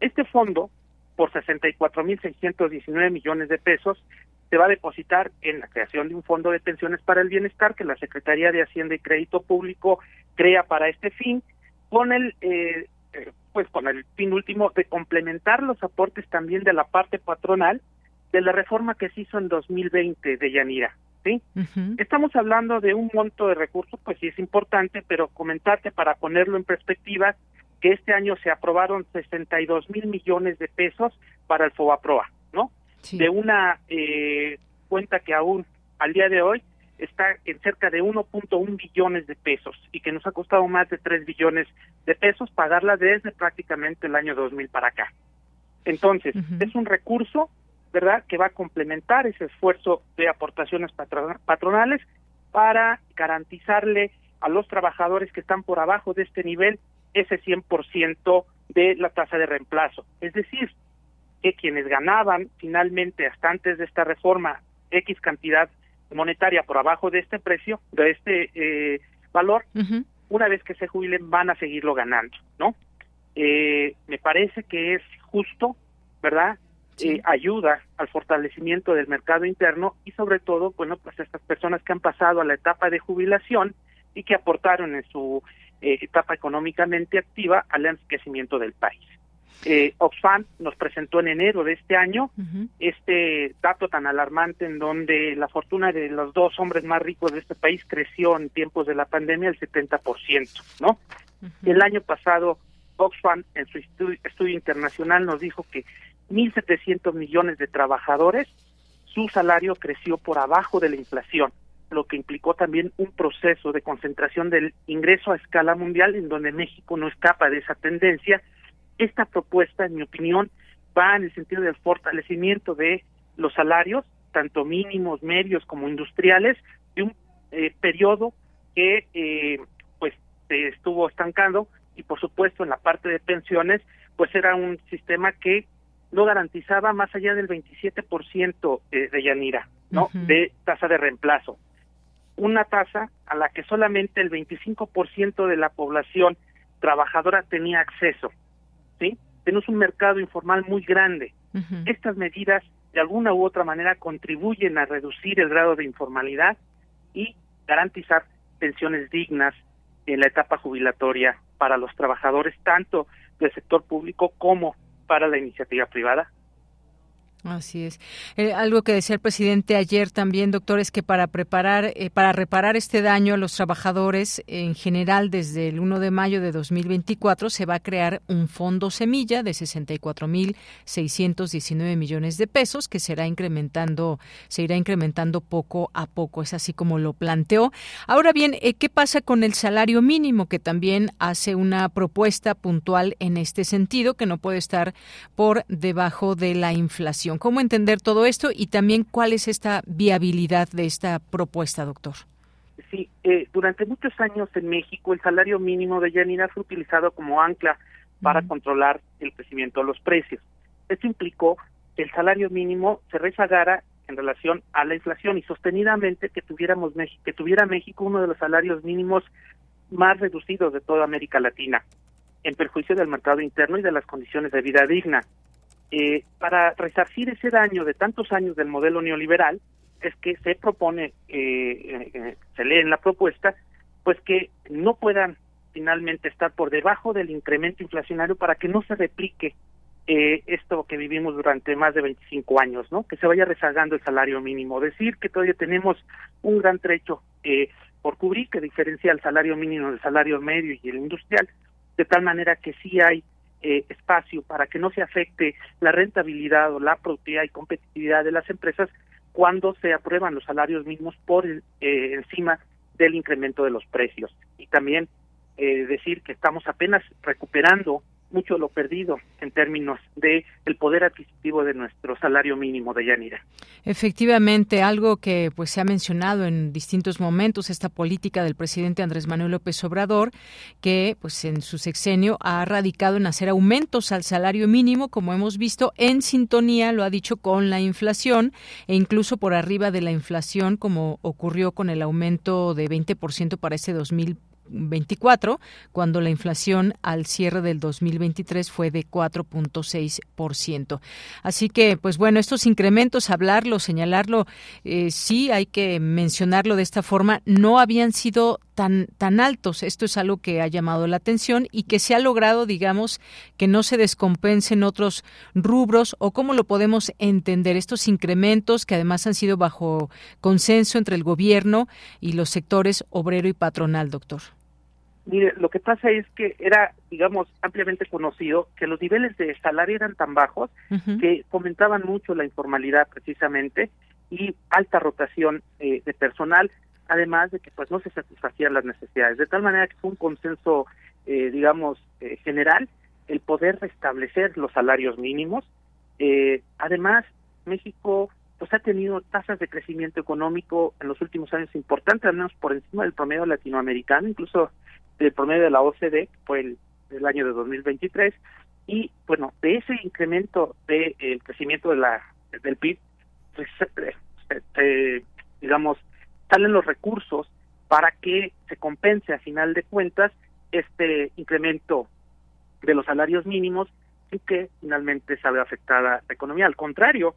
este 0.00 0.24
fondo, 0.24 0.70
por 1.16 1.30
64.619 1.30 3.10
millones 3.10 3.48
de 3.48 3.58
pesos, 3.58 4.02
se 4.50 4.56
va 4.58 4.66
a 4.66 4.68
depositar 4.68 5.30
en 5.40 5.60
la 5.60 5.68
creación 5.68 6.08
de 6.08 6.14
un 6.14 6.22
fondo 6.22 6.50
de 6.50 6.60
pensiones 6.60 7.00
para 7.02 7.22
el 7.22 7.28
bienestar 7.28 7.74
que 7.74 7.84
la 7.84 7.96
Secretaría 7.96 8.52
de 8.52 8.62
Hacienda 8.62 8.94
y 8.94 8.98
Crédito 8.98 9.40
Público 9.40 10.00
crea 10.34 10.64
para 10.64 10.88
este 10.88 11.10
fin, 11.10 11.42
con 11.88 12.12
el 12.12 12.34
eh, 12.40 12.86
eh, 13.12 13.32
pues 13.52 13.68
con 13.68 13.86
el 13.86 14.04
fin 14.16 14.32
último 14.32 14.70
de 14.74 14.84
complementar 14.84 15.62
los 15.62 15.82
aportes 15.82 16.26
también 16.28 16.64
de 16.64 16.72
la 16.72 16.84
parte 16.84 17.18
patronal 17.18 17.80
de 18.32 18.40
la 18.40 18.52
reforma 18.52 18.94
que 18.94 19.10
se 19.10 19.22
hizo 19.22 19.38
en 19.38 19.48
2020 19.48 20.38
de 20.38 20.50
Yanira. 20.50 20.96
¿Sí? 21.24 21.42
Estamos 21.98 22.34
hablando 22.34 22.80
de 22.80 22.94
un 22.94 23.10
monto 23.12 23.48
de 23.48 23.54
recursos, 23.54 23.98
pues 24.04 24.18
sí 24.18 24.28
es 24.28 24.38
importante, 24.38 25.02
pero 25.06 25.28
comentarte 25.28 25.90
para 25.90 26.14
ponerlo 26.14 26.56
en 26.56 26.64
perspectiva 26.64 27.36
que 27.80 27.92
este 27.92 28.12
año 28.12 28.36
se 28.42 28.50
aprobaron 28.50 29.06
62 29.12 29.90
mil 29.90 30.06
millones 30.06 30.58
de 30.58 30.68
pesos 30.68 31.18
para 31.46 31.64
el 31.64 31.72
FOBAPROA, 31.72 32.30
¿no? 32.52 32.70
De 33.12 33.28
una 33.28 33.80
eh, 33.88 34.58
cuenta 34.88 35.20
que 35.20 35.34
aún 35.34 35.66
al 35.98 36.12
día 36.12 36.28
de 36.28 36.42
hoy 36.42 36.62
está 36.98 37.36
en 37.44 37.58
cerca 37.60 37.90
de 37.90 38.02
1.1 38.02 38.76
billones 38.76 39.26
de 39.26 39.34
pesos 39.34 39.76
y 39.90 40.00
que 40.00 40.12
nos 40.12 40.24
ha 40.26 40.32
costado 40.32 40.66
más 40.68 40.88
de 40.88 40.98
3 40.98 41.26
billones 41.26 41.66
de 42.06 42.14
pesos 42.14 42.50
pagarla 42.50 42.96
desde 42.96 43.32
prácticamente 43.32 44.06
el 44.06 44.14
año 44.14 44.34
2000 44.34 44.68
para 44.68 44.88
acá. 44.88 45.12
Entonces, 45.84 46.34
es 46.60 46.74
un 46.76 46.86
recurso 46.86 47.50
¿verdad?, 47.92 48.24
que 48.26 48.38
va 48.38 48.46
a 48.46 48.50
complementar 48.50 49.26
ese 49.26 49.46
esfuerzo 49.46 50.02
de 50.16 50.28
aportaciones 50.28 50.90
patronales 51.44 52.00
para 52.50 53.00
garantizarle 53.14 54.10
a 54.40 54.48
los 54.48 54.66
trabajadores 54.68 55.32
que 55.32 55.40
están 55.40 55.62
por 55.62 55.78
abajo 55.78 56.14
de 56.14 56.22
este 56.22 56.42
nivel 56.42 56.78
ese 57.14 57.40
100% 57.40 58.44
de 58.70 58.94
la 58.96 59.10
tasa 59.10 59.36
de 59.36 59.46
reemplazo. 59.46 60.04
Es 60.20 60.32
decir, 60.32 60.70
que 61.42 61.52
quienes 61.54 61.86
ganaban 61.86 62.48
finalmente 62.58 63.26
hasta 63.26 63.50
antes 63.50 63.78
de 63.78 63.84
esta 63.84 64.04
reforma 64.04 64.60
X 64.90 65.20
cantidad 65.20 65.68
monetaria 66.12 66.62
por 66.62 66.78
abajo 66.78 67.10
de 67.10 67.20
este 67.20 67.38
precio, 67.38 67.80
de 67.92 68.10
este 68.10 68.50
eh, 68.54 69.00
valor, 69.32 69.64
una 70.28 70.48
vez 70.48 70.62
que 70.62 70.74
se 70.74 70.86
jubilen 70.86 71.30
van 71.30 71.50
a 71.50 71.54
seguirlo 71.56 71.94
ganando, 71.94 72.36
¿no? 72.58 72.74
Eh, 73.34 73.94
me 74.08 74.18
parece 74.18 74.62
que 74.64 74.94
es 74.94 75.02
justo, 75.22 75.76
¿verdad? 76.22 76.58
Eh, 77.00 77.20
ayuda 77.24 77.82
al 77.96 78.08
fortalecimiento 78.08 78.94
del 78.94 79.08
mercado 79.08 79.46
interno 79.46 79.96
y 80.04 80.12
sobre 80.12 80.40
todo, 80.40 80.72
bueno, 80.72 80.98
pues 80.98 81.18
estas 81.18 81.40
personas 81.40 81.82
que 81.82 81.92
han 81.92 82.00
pasado 82.00 82.40
a 82.40 82.44
la 82.44 82.54
etapa 82.54 82.90
de 82.90 82.98
jubilación 82.98 83.74
y 84.14 84.24
que 84.24 84.34
aportaron 84.34 84.94
en 84.94 85.02
su 85.04 85.42
eh, 85.80 85.98
etapa 86.02 86.34
económicamente 86.34 87.18
activa 87.18 87.64
al 87.70 87.86
enriquecimiento 87.86 88.58
del 88.58 88.74
país. 88.74 89.00
Eh, 89.64 89.94
Oxfam 89.98 90.44
nos 90.58 90.76
presentó 90.76 91.20
en 91.20 91.28
enero 91.28 91.64
de 91.64 91.74
este 91.74 91.96
año 91.96 92.30
este 92.80 93.54
dato 93.62 93.88
tan 93.88 94.06
alarmante 94.06 94.66
en 94.66 94.78
donde 94.78 95.36
la 95.36 95.48
fortuna 95.48 95.92
de 95.92 96.08
los 96.08 96.34
dos 96.34 96.58
hombres 96.58 96.84
más 96.84 97.00
ricos 97.00 97.32
de 97.32 97.38
este 97.38 97.54
país 97.54 97.84
creció 97.86 98.36
en 98.36 98.50
tiempos 98.50 98.86
de 98.86 98.96
la 98.96 99.04
pandemia 99.04 99.48
el 99.48 99.58
70%, 99.58 100.62
¿no? 100.80 100.98
El 101.64 101.80
año 101.80 102.00
pasado 102.00 102.58
Oxfam 102.96 103.44
en 103.54 103.66
su 103.66 103.78
estudio 103.78 104.54
internacional 104.54 105.24
nos 105.24 105.40
dijo 105.40 105.64
que 105.70 105.84
1.700 106.32 107.12
millones 107.14 107.58
de 107.58 107.66
trabajadores, 107.66 108.48
su 109.04 109.28
salario 109.28 109.74
creció 109.74 110.16
por 110.16 110.38
abajo 110.38 110.80
de 110.80 110.88
la 110.88 110.96
inflación, 110.96 111.52
lo 111.90 112.04
que 112.04 112.16
implicó 112.16 112.54
también 112.54 112.92
un 112.96 113.12
proceso 113.12 113.72
de 113.72 113.82
concentración 113.82 114.48
del 114.48 114.74
ingreso 114.86 115.32
a 115.32 115.36
escala 115.36 115.74
mundial 115.74 116.14
en 116.14 116.28
donde 116.28 116.52
México 116.52 116.96
no 116.96 117.08
escapa 117.08 117.50
de 117.50 117.58
esa 117.58 117.74
tendencia. 117.74 118.42
Esta 118.98 119.26
propuesta, 119.26 119.84
en 119.84 119.96
mi 119.96 120.02
opinión, 120.02 120.50
va 120.96 121.16
en 121.16 121.24
el 121.24 121.34
sentido 121.34 121.62
del 121.62 121.76
fortalecimiento 121.76 122.74
de 122.74 123.04
los 123.36 123.52
salarios, 123.54 124.04
tanto 124.32 124.64
mínimos, 124.64 125.22
medios 125.22 125.64
como 125.66 125.88
industriales, 125.88 126.56
de 126.94 127.02
un 127.04 127.14
eh, 127.50 127.74
periodo 127.80 128.32
que 128.74 129.06
eh, 129.12 129.58
pues 129.98 130.14
se 130.48 130.68
estuvo 130.68 131.08
estancando 131.08 131.68
y 131.96 132.02
por 132.02 132.18
supuesto 132.18 132.62
en 132.62 132.70
la 132.70 132.78
parte 132.78 133.08
de 133.08 133.18
pensiones 133.18 133.82
pues 134.16 134.34
era 134.34 134.54
un 134.54 134.78
sistema 134.88 135.32
que 135.32 135.66
no 136.12 136.24
garantizaba 136.24 136.92
más 136.92 137.14
allá 137.14 137.34
del 137.34 137.48
27% 137.48 138.80
eh, 138.92 139.08
de 139.10 139.22
Yanira, 139.22 139.68
¿no? 139.90 140.10
De 140.12 140.52
tasa 140.64 140.86
de 140.86 140.98
reemplazo. 140.98 141.58
Una 142.36 142.64
tasa 142.64 143.10
a 143.26 143.34
la 143.34 143.48
que 143.48 143.64
solamente 143.64 144.20
el 144.20 144.30
25% 144.30 145.46
de 145.46 145.56
la 145.56 145.70
población 145.70 146.36
trabajadora 146.80 147.42
tenía 147.42 147.80
acceso, 147.80 148.30
¿sí? 148.98 149.18
Tenemos 149.44 149.68
un 149.68 149.76
mercado 149.76 150.20
informal 150.20 150.64
muy 150.68 150.82
grande. 150.82 151.32
Estas 151.84 152.16
medidas, 152.16 152.62
de 152.94 153.00
alguna 153.00 153.34
u 153.34 153.44
otra 153.44 153.64
manera, 153.64 153.96
contribuyen 153.96 154.78
a 154.78 154.86
reducir 154.86 155.38
el 155.38 155.50
grado 155.50 155.76
de 155.76 155.84
informalidad 155.84 156.56
y 157.12 157.36
garantizar 157.66 158.24
pensiones 158.58 159.10
dignas 159.10 159.54
en 160.06 160.20
la 160.20 160.28
etapa 160.28 160.56
jubilatoria 160.56 161.36
para 161.58 161.76
los 161.76 161.94
trabajadores, 161.94 162.54
tanto 162.62 163.06
del 163.38 163.52
sector 163.52 163.82
público 163.82 164.32
como 164.38 164.74
para 165.12 165.28
la 165.28 165.36
iniciativa 165.36 165.84
privada. 165.84 166.32
Así 167.44 167.82
es. 167.82 167.98
Eh, 168.36 168.52
algo 168.52 168.82
que 168.82 168.92
decía 168.92 169.14
el 169.14 169.20
presidente 169.20 169.74
ayer 169.74 170.12
también, 170.12 170.52
doctor, 170.52 170.78
es 170.78 170.92
que 170.92 171.02
para 171.02 171.26
preparar, 171.26 171.92
eh, 171.96 172.08
para 172.08 172.30
reparar 172.30 172.76
este 172.76 173.02
daño 173.02 173.34
a 173.34 173.36
los 173.36 173.56
trabajadores 173.56 174.44
en 174.46 174.76
general 174.76 175.28
desde 175.28 175.66
el 175.66 175.80
1 175.80 175.98
de 175.98 176.12
mayo 176.12 176.40
de 176.40 176.52
2024 176.52 177.50
se 177.50 177.66
va 177.66 177.74
a 177.74 177.80
crear 177.80 178.22
un 178.28 178.46
fondo 178.46 178.92
semilla 178.92 179.42
de 179.42 179.50
64.619 179.50 181.96
millones 181.96 182.38
de 182.38 182.46
pesos 182.46 182.86
que 182.86 183.00
será 183.00 183.26
incrementando, 183.26 184.20
se 184.46 184.62
irá 184.62 184.76
incrementando 184.76 185.40
poco 185.40 185.90
a 185.94 186.06
poco. 186.06 186.42
Es 186.42 186.54
así 186.54 186.72
como 186.72 187.00
lo 187.00 187.12
planteó. 187.12 187.72
Ahora 188.06 188.32
bien, 188.32 188.56
eh, 188.60 188.74
¿qué 188.74 188.88
pasa 188.88 189.20
con 189.20 189.42
el 189.42 189.54
salario 189.54 190.00
mínimo 190.00 190.46
que 190.46 190.60
también 190.60 191.10
hace 191.18 191.56
una 191.56 191.88
propuesta 191.88 192.54
puntual 192.54 193.16
en 193.18 193.36
este 193.36 193.64
sentido 193.64 194.14
que 194.14 194.26
no 194.26 194.38
puede 194.38 194.58
estar 194.58 194.94
por 195.34 195.64
debajo 195.66 196.36
de 196.36 196.54
la 196.54 196.72
inflación? 196.72 197.31
¿Cómo 197.38 197.60
entender 197.60 198.00
todo 198.00 198.26
esto 198.26 198.50
y 198.54 198.68
también 198.68 199.04
cuál 199.04 199.32
es 199.32 199.48
esta 199.48 199.82
viabilidad 199.86 200.68
de 200.72 200.86
esta 200.86 201.18
propuesta, 201.18 201.84
doctor? 201.84 202.14
Sí, 202.90 203.08
eh, 203.24 203.48
durante 203.52 203.86
muchos 203.86 204.12
años 204.20 204.48
en 204.54 204.68
México 204.68 205.12
el 205.12 205.20
salario 205.20 205.58
mínimo 205.58 206.00
de 206.00 206.12
Yanina 206.12 206.48
fue 206.48 206.62
utilizado 206.62 207.10
como 207.10 207.40
ancla 207.40 207.78
para 208.20 208.42
controlar 208.42 209.00
el 209.20 209.32
crecimiento 209.32 209.80
de 209.80 209.86
los 209.86 210.00
precios. 210.00 210.42
Esto 210.88 211.06
implicó 211.06 211.56
que 211.96 212.02
el 212.02 212.10
salario 212.10 212.50
mínimo 212.50 213.00
se 213.10 213.18
rezagara 213.18 213.82
en 214.08 214.16
relación 214.16 214.62
a 214.72 214.84
la 214.84 214.94
inflación 214.94 215.38
y 215.38 215.42
sostenidamente 215.42 216.28
que 216.28 216.42
tuviéramos 216.42 216.92
que 217.24 217.32
tuviera 217.32 217.66
México 217.66 218.04
uno 218.04 218.20
de 218.20 218.28
los 218.28 218.38
salarios 218.38 218.84
mínimos 218.84 219.24
más 219.90 220.18
reducidos 220.20 220.72
de 220.72 220.80
toda 220.80 221.04
América 221.04 221.40
Latina. 221.40 221.82
en 222.44 222.56
perjuicio 222.56 222.96
del 222.96 223.06
mercado 223.06 223.40
interno 223.40 223.78
y 223.78 223.82
de 223.82 223.92
las 223.92 224.04
condiciones 224.04 224.50
de 224.50 224.62
vida 224.62 224.84
digna. 224.84 225.24
Eh, 225.92 226.24
para 226.38 226.72
resarcir 226.72 227.28
ese 227.28 227.50
daño 227.50 227.84
de 227.84 227.94
tantos 227.94 228.32
años 228.32 228.56
del 228.56 228.66
modelo 228.66 229.00
neoliberal, 229.02 229.60
es 230.00 230.16
que 230.16 230.36
se 230.38 230.56
propone, 230.56 231.12
eh, 231.28 232.10
eh, 232.12 232.36
se 232.56 232.64
lee 232.64 232.80
en 232.80 232.90
la 232.90 232.96
propuesta, 232.96 233.54
pues 234.02 234.20
que 234.22 234.50
no 234.68 234.94
puedan 234.94 235.36
finalmente 235.72 236.28
estar 236.28 236.52
por 236.52 236.70
debajo 236.70 237.12
del 237.12 237.30
incremento 237.30 237.82
inflacionario 237.82 238.36
para 238.36 238.56
que 238.56 238.68
no 238.68 238.82
se 238.82 238.94
replique 238.94 239.54
eh, 240.06 240.42
esto 240.46 240.84
que 240.84 240.96
vivimos 240.96 241.34
durante 241.34 241.76
más 241.76 241.94
de 241.94 242.02
25 242.02 242.60
años, 242.60 242.90
¿no? 242.90 243.04
Que 243.04 243.16
se 243.16 243.26
vaya 243.26 243.44
rezagando 243.44 243.94
el 243.94 244.02
salario 244.02 244.40
mínimo. 244.40 244.80
Decir 244.80 245.16
que 245.16 245.28
todavía 245.28 245.54
tenemos 245.54 245.96
un 246.42 246.58
gran 246.58 246.80
trecho 246.80 247.22
eh, 247.44 247.68
por 248.02 248.16
cubrir 248.16 248.48
que 248.48 248.60
diferencia 248.60 249.12
el 249.12 249.20
salario 249.20 249.56
mínimo 249.56 249.90
del 249.90 250.00
salario 250.00 250.40
medio 250.40 250.76
y 250.82 250.88
el 250.88 250.96
industrial, 250.96 251.48
de 251.96 252.04
tal 252.04 252.22
manera 252.22 252.56
que 252.56 252.72
sí 252.82 253.00
hay 253.00 253.22
eh, 253.62 253.84
espacio 253.88 254.42
para 254.42 254.66
que 254.66 254.78
no 254.78 254.90
se 254.90 255.02
afecte 255.02 255.54
la 255.80 255.92
rentabilidad 255.92 256.74
o 256.74 256.80
la 256.80 256.96
productividad 256.96 257.44
y 257.44 257.48
competitividad 257.48 258.24
de 258.24 258.32
las 258.32 258.48
empresas 258.50 258.88
cuando 259.32 259.74
se 259.76 259.92
aprueban 259.92 260.34
los 260.34 260.44
salarios 260.44 260.84
mínimos 260.86 261.16
por 261.24 261.46
eh, 261.46 261.62
encima 261.80 262.58
del 262.98 263.14
incremento 263.14 263.64
de 263.64 263.70
los 263.70 263.84
precios. 263.86 264.34
Y 264.58 264.66
también 264.66 265.08
eh, 265.56 265.86
decir 265.86 266.22
que 266.22 266.32
estamos 266.32 266.66
apenas 266.66 267.02
recuperando 267.22 268.02
mucho 268.32 268.58
lo 268.58 268.68
perdido 268.68 269.18
en 269.40 269.50
términos 269.50 269.98
de 270.16 270.44
el 270.64 270.76
poder 270.76 271.04
adquisitivo 271.04 271.64
de 271.64 271.74
nuestro 271.74 272.16
salario 272.18 272.56
mínimo 272.56 272.94
de 272.94 273.06
Yanira. 273.06 273.44
Efectivamente, 273.84 274.82
algo 274.82 275.16
que 275.16 275.50
pues 275.54 275.70
se 275.70 275.80
ha 275.80 275.84
mencionado 275.84 276.46
en 276.46 276.72
distintos 276.72 277.20
momentos 277.20 277.70
esta 277.70 277.88
política 277.88 278.44
del 278.44 278.54
presidente 278.54 279.02
Andrés 279.02 279.26
Manuel 279.26 279.50
López 279.50 279.82
Obrador, 279.84 280.30
que 280.80 281.16
pues 281.20 281.44
en 281.44 281.62
su 281.62 281.78
sexenio 281.78 282.38
ha 282.40 282.64
radicado 282.64 283.16
en 283.16 283.26
hacer 283.26 283.48
aumentos 283.48 284.12
al 284.12 284.22
salario 284.22 284.68
mínimo, 284.68 285.08
como 285.08 285.32
hemos 285.32 285.58
visto, 285.58 285.92
en 285.96 286.22
sintonía, 286.22 286.92
lo 286.92 287.02
ha 287.02 287.10
dicho, 287.10 287.36
con 287.36 287.70
la 287.70 287.80
inflación 287.80 288.52
e 288.86 288.94
incluso 288.94 289.36
por 289.36 289.54
arriba 289.54 289.90
de 289.90 290.00
la 290.00 290.12
inflación, 290.12 290.76
como 290.76 291.18
ocurrió 291.22 291.72
con 291.72 291.90
el 291.90 292.02
aumento 292.02 292.74
de 292.74 292.88
20% 292.88 293.58
para 293.58 293.74
este 293.74 293.92
2020 293.92 294.51
24, 294.68 295.60
cuando 295.92 296.20
la 296.20 296.30
inflación 296.30 296.94
al 297.02 297.26
cierre 297.26 297.62
del 297.62 297.80
2023 297.80 298.70
fue 298.70 298.90
de 298.90 299.06
4.6%. 299.06 301.00
Así 301.42 301.68
que, 301.68 301.96
pues 301.96 302.18
bueno, 302.18 302.40
estos 302.40 302.66
incrementos, 302.66 303.30
hablarlo, 303.30 303.78
señalarlo, 303.78 304.46
eh, 304.84 305.10
sí 305.10 305.50
hay 305.50 305.66
que 305.66 306.00
mencionarlo 306.00 306.76
de 306.76 306.82
esta 306.82 307.02
forma, 307.02 307.42
no 307.44 307.78
habían 307.78 308.12
sido 308.12 308.60
tan, 308.74 309.06
tan 309.18 309.40
altos. 309.40 309.82
Esto 309.82 310.04
es 310.04 310.16
algo 310.16 310.38
que 310.38 310.60
ha 310.60 310.66
llamado 310.66 311.06
la 311.06 311.16
atención 311.16 311.66
y 311.70 311.84
que 311.84 311.98
se 311.98 312.14
ha 312.14 312.18
logrado, 312.18 312.66
digamos, 312.66 313.20
que 313.56 313.68
no 313.68 313.82
se 313.82 313.96
descompensen 313.96 314.82
otros 314.82 315.24
rubros 315.54 316.16
o 316.18 316.32
cómo 316.32 316.54
lo 316.54 316.64
podemos 316.64 317.12
entender 317.18 317.76
estos 317.76 318.08
incrementos 318.08 318.86
que 318.86 318.94
además 318.94 319.26
han 319.26 319.34
sido 319.34 319.56
bajo 319.56 320.10
consenso 320.40 320.98
entre 320.98 321.16
el 321.16 321.24
gobierno 321.24 321.88
y 322.20 322.32
los 322.32 322.50
sectores 322.50 323.04
obrero 323.10 323.48
y 323.48 323.52
patronal, 323.52 324.10
doctor. 324.10 324.40
Mire, 325.24 325.52
lo 325.56 325.68
que 325.68 325.78
pasa 325.78 326.10
es 326.10 326.26
que 326.30 326.56
era, 326.58 326.94
digamos, 327.08 327.46
ampliamente 327.62 328.06
conocido 328.06 328.68
que 328.76 328.88
los 328.88 329.00
niveles 329.00 329.36
de 329.36 329.56
salario 329.60 329.94
eran 329.94 330.16
tan 330.16 330.34
bajos 330.34 330.70
que 331.20 331.44
fomentaban 331.48 332.02
mucho 332.04 332.34
la 332.34 332.44
informalidad 332.44 333.06
precisamente 333.08 333.90
y 334.30 334.56
alta 334.70 334.98
rotación 334.98 335.62
eh, 335.78 336.02
de 336.04 336.14
personal, 336.14 336.72
además 337.08 337.50
de 337.50 337.60
que 337.60 337.70
pues 337.70 337.90
no 337.90 338.00
se 338.00 338.10
satisfacían 338.10 338.74
las 338.74 338.84
necesidades. 338.84 339.38
De 339.38 339.46
tal 339.46 339.62
manera 339.62 339.86
que 339.86 339.96
fue 339.96 340.10
un 340.10 340.16
consenso, 340.16 340.86
eh, 341.26 341.50
digamos, 341.50 342.02
eh, 342.20 342.36
general 342.38 342.88
el 343.28 343.40
poder 343.40 343.78
restablecer 343.80 344.56
los 344.58 344.72
salarios 344.72 345.18
mínimos. 345.18 345.64
además, 346.78 347.24
México 347.64 348.30
pues 348.58 348.72
ha 348.74 348.78
tenido 348.78 349.22
tasas 349.22 349.58
de 349.58 349.66
crecimiento 349.66 350.20
económico 350.20 350.94
en 351.00 351.08
los 351.08 351.20
últimos 351.20 351.52
años 351.52 351.74
importantes, 351.74 352.26
al 352.26 352.36
menos 352.36 352.52
por 352.60 352.72
encima 352.72 353.02
del 353.02 353.12
promedio 353.12 353.44
latinoamericano, 353.44 354.28
incluso 354.28 354.70
del 355.18 355.32
promedio 355.32 355.64
de 355.64 355.70
la 355.70 355.80
OCDE, 355.80 356.28
fue 356.44 356.60
el, 356.60 356.78
el 357.10 357.26
año 357.26 357.44
de 357.44 357.52
2023, 357.52 358.32
y 358.86 359.10
bueno, 359.26 359.52
de 359.62 359.76
ese 359.76 359.94
incremento 360.02 360.76
del 360.86 361.16
de, 361.18 361.40
crecimiento 361.42 361.90
de 361.90 361.96
la 361.96 362.22
del 362.62 362.76
PIB, 362.76 362.98
pues, 363.54 363.68
eh, 364.76 365.22
digamos, 365.60 365.98
salen 366.52 366.72
los 366.72 366.84
recursos 366.84 367.50
para 367.88 368.10
que 368.10 368.52
se 368.68 368.76
compense 368.76 369.32
a 369.32 369.38
final 369.38 369.72
de 369.72 369.84
cuentas 369.84 370.32
este 370.70 371.32
incremento 371.36 372.08
de 372.82 372.92
los 372.94 373.06
salarios 373.06 373.46
mínimos 373.46 373.88
y 374.30 374.38
que 374.38 374.68
finalmente 374.82 375.38
se 375.38 375.50
ve 375.50 375.62
afectada 375.62 376.22
la 376.28 376.34
economía. 376.34 376.66
Al 376.66 376.76
contrario, 376.76 377.34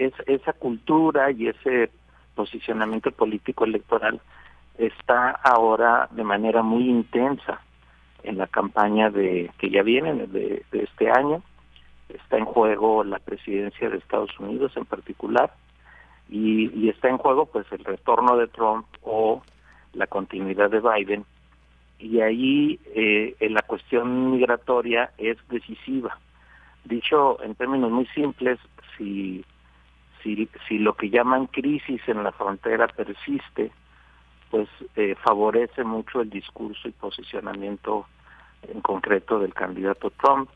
es, 0.06 0.14
esa 0.26 0.52
cultura 0.52 1.30
y 1.30 1.48
ese 1.48 1.90
posicionamiento 2.34 3.10
político 3.12 3.64
electoral 3.64 4.20
está 4.78 5.30
ahora 5.30 6.08
de 6.10 6.24
manera 6.24 6.62
muy 6.62 6.88
intensa 6.88 7.60
en 8.22 8.38
la 8.38 8.46
campaña 8.46 9.10
de 9.10 9.50
que 9.58 9.70
ya 9.70 9.82
viene 9.82 10.26
de, 10.26 10.64
este 10.72 11.10
año. 11.10 11.42
Está 12.08 12.38
en 12.38 12.44
juego 12.44 13.04
la 13.04 13.18
presidencia 13.18 13.88
de 13.88 13.98
Estados 13.98 14.38
Unidos 14.38 14.72
en 14.76 14.84
particular 14.84 15.52
y, 16.28 16.70
y 16.74 16.88
está 16.88 17.08
en 17.08 17.18
juego 17.18 17.46
pues 17.46 17.66
el 17.72 17.84
retorno 17.84 18.36
de 18.36 18.48
Trump 18.48 18.86
o 19.02 19.42
la 19.92 20.06
continuidad 20.06 20.70
de 20.70 20.80
Biden 20.80 21.24
y 22.00 22.20
ahí 22.20 22.80
eh, 22.94 23.36
la 23.40 23.62
cuestión 23.62 24.32
migratoria 24.32 25.12
es 25.18 25.36
decisiva. 25.48 26.18
Dicho 26.84 27.42
en 27.42 27.54
términos 27.54 27.90
muy 27.90 28.06
simples, 28.06 28.58
si 28.96 29.44
si, 30.22 30.48
si 30.68 30.78
lo 30.78 30.94
que 30.94 31.10
llaman 31.10 31.46
crisis 31.46 32.00
en 32.08 32.22
la 32.22 32.32
frontera 32.32 32.86
persiste, 32.88 33.72
pues 34.50 34.68
eh, 34.96 35.14
favorece 35.22 35.84
mucho 35.84 36.20
el 36.20 36.30
discurso 36.30 36.88
y 36.88 36.92
posicionamiento 36.92 38.06
en 38.62 38.80
concreto 38.80 39.38
del 39.38 39.54
candidato 39.54 40.10
Trump. 40.10 40.50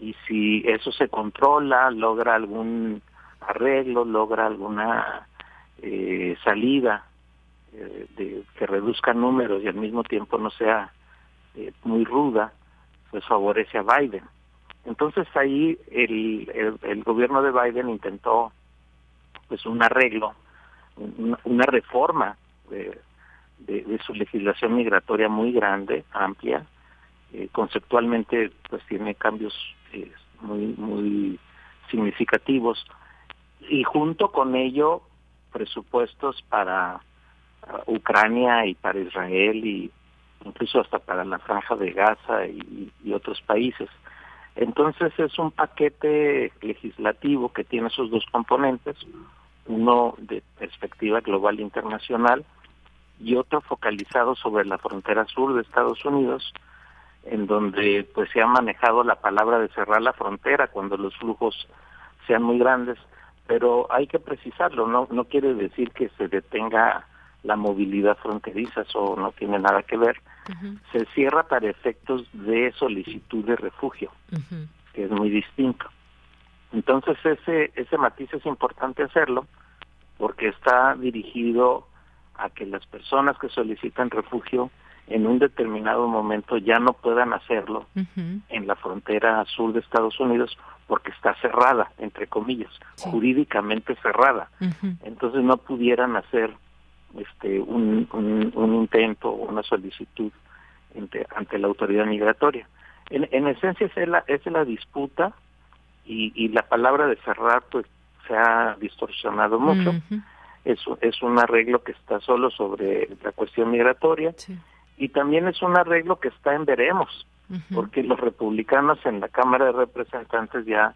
Y 0.00 0.14
si 0.26 0.62
eso 0.66 0.92
se 0.92 1.08
controla, 1.08 1.90
logra 1.90 2.34
algún 2.34 3.00
arreglo, 3.40 4.04
logra 4.04 4.46
alguna 4.46 5.26
eh, 5.80 6.36
salida 6.44 7.06
eh, 7.72 8.06
de 8.16 8.42
que 8.58 8.66
reduzca 8.66 9.14
números 9.14 9.62
y 9.62 9.68
al 9.68 9.76
mismo 9.76 10.02
tiempo 10.02 10.36
no 10.36 10.50
sea 10.50 10.92
muy 11.84 12.04
ruda, 12.04 12.52
pues 13.10 13.24
favorece 13.24 13.78
a 13.78 13.82
Biden. 13.82 14.24
Entonces 14.84 15.26
ahí 15.34 15.78
el, 15.90 16.76
el 16.82 17.02
gobierno 17.02 17.40
de 17.40 17.50
Biden 17.50 17.88
intentó 17.88 18.52
pues 19.48 19.64
un 19.66 19.82
arreglo, 19.82 20.34
una, 21.44 21.64
reforma 21.64 22.36
de, 22.70 23.00
su 24.04 24.14
legislación 24.14 24.76
migratoria 24.76 25.28
muy 25.28 25.52
grande, 25.52 26.04
amplia, 26.12 26.64
eh, 27.32 27.48
conceptualmente 27.52 28.50
pues 28.68 28.82
tiene 28.86 29.14
cambios 29.14 29.54
eh, 29.92 30.12
muy 30.40 30.74
muy 30.76 31.38
significativos 31.90 32.84
y 33.68 33.82
junto 33.84 34.30
con 34.30 34.54
ello 34.54 35.02
presupuestos 35.52 36.42
para 36.48 37.00
uh, 37.86 37.94
Ucrania 37.94 38.66
y 38.66 38.74
para 38.74 39.00
Israel 39.00 39.64
y 39.64 39.90
incluso 40.44 40.80
hasta 40.80 40.98
para 40.98 41.24
la 41.24 41.38
franja 41.38 41.76
de 41.76 41.90
Gaza 41.92 42.46
y, 42.46 42.92
otros 43.12 43.40
países. 43.42 43.88
Entonces 44.56 45.12
es 45.18 45.38
un 45.38 45.50
paquete 45.50 46.50
legislativo 46.62 47.52
que 47.52 47.62
tiene 47.62 47.88
esos 47.88 48.10
dos 48.10 48.24
componentes, 48.32 48.96
uno 49.66 50.14
de 50.18 50.42
perspectiva 50.58 51.20
global 51.20 51.60
internacional 51.60 52.44
y 53.20 53.36
otro 53.36 53.60
focalizado 53.60 54.34
sobre 54.34 54.64
la 54.64 54.78
frontera 54.78 55.26
sur 55.26 55.54
de 55.54 55.62
Estados 55.62 56.02
Unidos, 56.04 56.54
en 57.24 57.46
donde 57.46 58.08
pues 58.14 58.30
se 58.30 58.40
ha 58.40 58.46
manejado 58.46 59.04
la 59.04 59.16
palabra 59.16 59.58
de 59.58 59.68
cerrar 59.68 60.00
la 60.00 60.14
frontera 60.14 60.68
cuando 60.68 60.96
los 60.96 61.14
flujos 61.16 61.68
sean 62.26 62.42
muy 62.42 62.58
grandes, 62.58 62.98
pero 63.46 63.86
hay 63.90 64.06
que 64.06 64.18
precisarlo, 64.18 64.86
no 64.86 65.06
no 65.10 65.24
quiere 65.24 65.54
decir 65.54 65.90
que 65.90 66.08
se 66.16 66.28
detenga 66.28 67.06
la 67.42 67.56
movilidad 67.56 68.16
fronteriza, 68.18 68.82
eso 68.82 69.16
no 69.16 69.32
tiene 69.32 69.58
nada 69.58 69.82
que 69.82 69.96
ver. 69.96 70.16
Se 70.92 71.04
cierra 71.14 71.44
para 71.44 71.68
efectos 71.68 72.26
de 72.32 72.72
solicitud 72.72 73.44
de 73.44 73.56
refugio, 73.56 74.10
que 74.92 75.04
es 75.04 75.10
muy 75.10 75.30
distinto. 75.30 75.86
Entonces 76.72 77.16
ese 77.24 77.72
ese 77.74 77.96
matiz 77.96 78.32
es 78.34 78.44
importante 78.46 79.02
hacerlo 79.02 79.46
porque 80.18 80.48
está 80.48 80.94
dirigido 80.94 81.86
a 82.36 82.50
que 82.50 82.66
las 82.66 82.86
personas 82.86 83.38
que 83.38 83.48
solicitan 83.48 84.10
refugio 84.10 84.70
en 85.08 85.26
un 85.26 85.38
determinado 85.38 86.08
momento 86.08 86.56
ya 86.58 86.78
no 86.78 86.92
puedan 86.92 87.32
hacerlo 87.32 87.86
en 87.94 88.66
la 88.66 88.74
frontera 88.76 89.44
sur 89.46 89.72
de 89.72 89.80
Estados 89.80 90.18
Unidos 90.18 90.58
porque 90.86 91.10
está 91.10 91.34
cerrada, 91.40 91.92
entre 91.98 92.26
comillas, 92.26 92.70
jurídicamente 92.96 93.96
cerrada. 94.02 94.50
Entonces 95.04 95.42
no 95.42 95.56
pudieran 95.58 96.16
hacer 96.16 96.54
este 97.18 97.60
un, 97.60 98.08
un, 98.12 98.74
intento 98.74 99.30
o 99.30 99.48
una 99.48 99.62
solicitud 99.62 100.32
ante, 101.34 101.58
la 101.58 101.66
autoridad 101.66 102.06
migratoria. 102.06 102.68
En, 103.10 103.28
en 103.30 103.46
esencia 103.48 103.86
es 103.94 104.08
la, 104.08 104.24
es 104.26 104.44
la 104.46 104.64
disputa 104.64 105.32
y, 106.04 106.32
y 106.34 106.48
la 106.48 106.62
palabra 106.62 107.06
de 107.06 107.16
cerrar 107.16 107.62
pues 107.70 107.86
se 108.26 108.36
ha 108.36 108.76
distorsionado 108.80 109.58
mucho. 109.58 109.94
es, 110.64 110.80
es 111.00 111.22
un 111.22 111.38
arreglo 111.38 111.82
que 111.82 111.92
está 111.92 112.20
solo 112.20 112.50
sobre 112.50 113.08
la 113.22 113.32
cuestión 113.32 113.70
migratoria 113.70 114.34
y 114.98 115.08
también 115.10 115.46
es 115.48 115.62
un 115.62 115.76
arreglo 115.78 116.18
que 116.18 116.28
está 116.28 116.54
en 116.54 116.64
veremos, 116.64 117.26
porque 117.72 118.02
los 118.02 118.18
republicanos 118.18 118.98
en 119.04 119.20
la 119.20 119.28
Cámara 119.28 119.66
de 119.66 119.72
Representantes 119.72 120.66
ya 120.66 120.94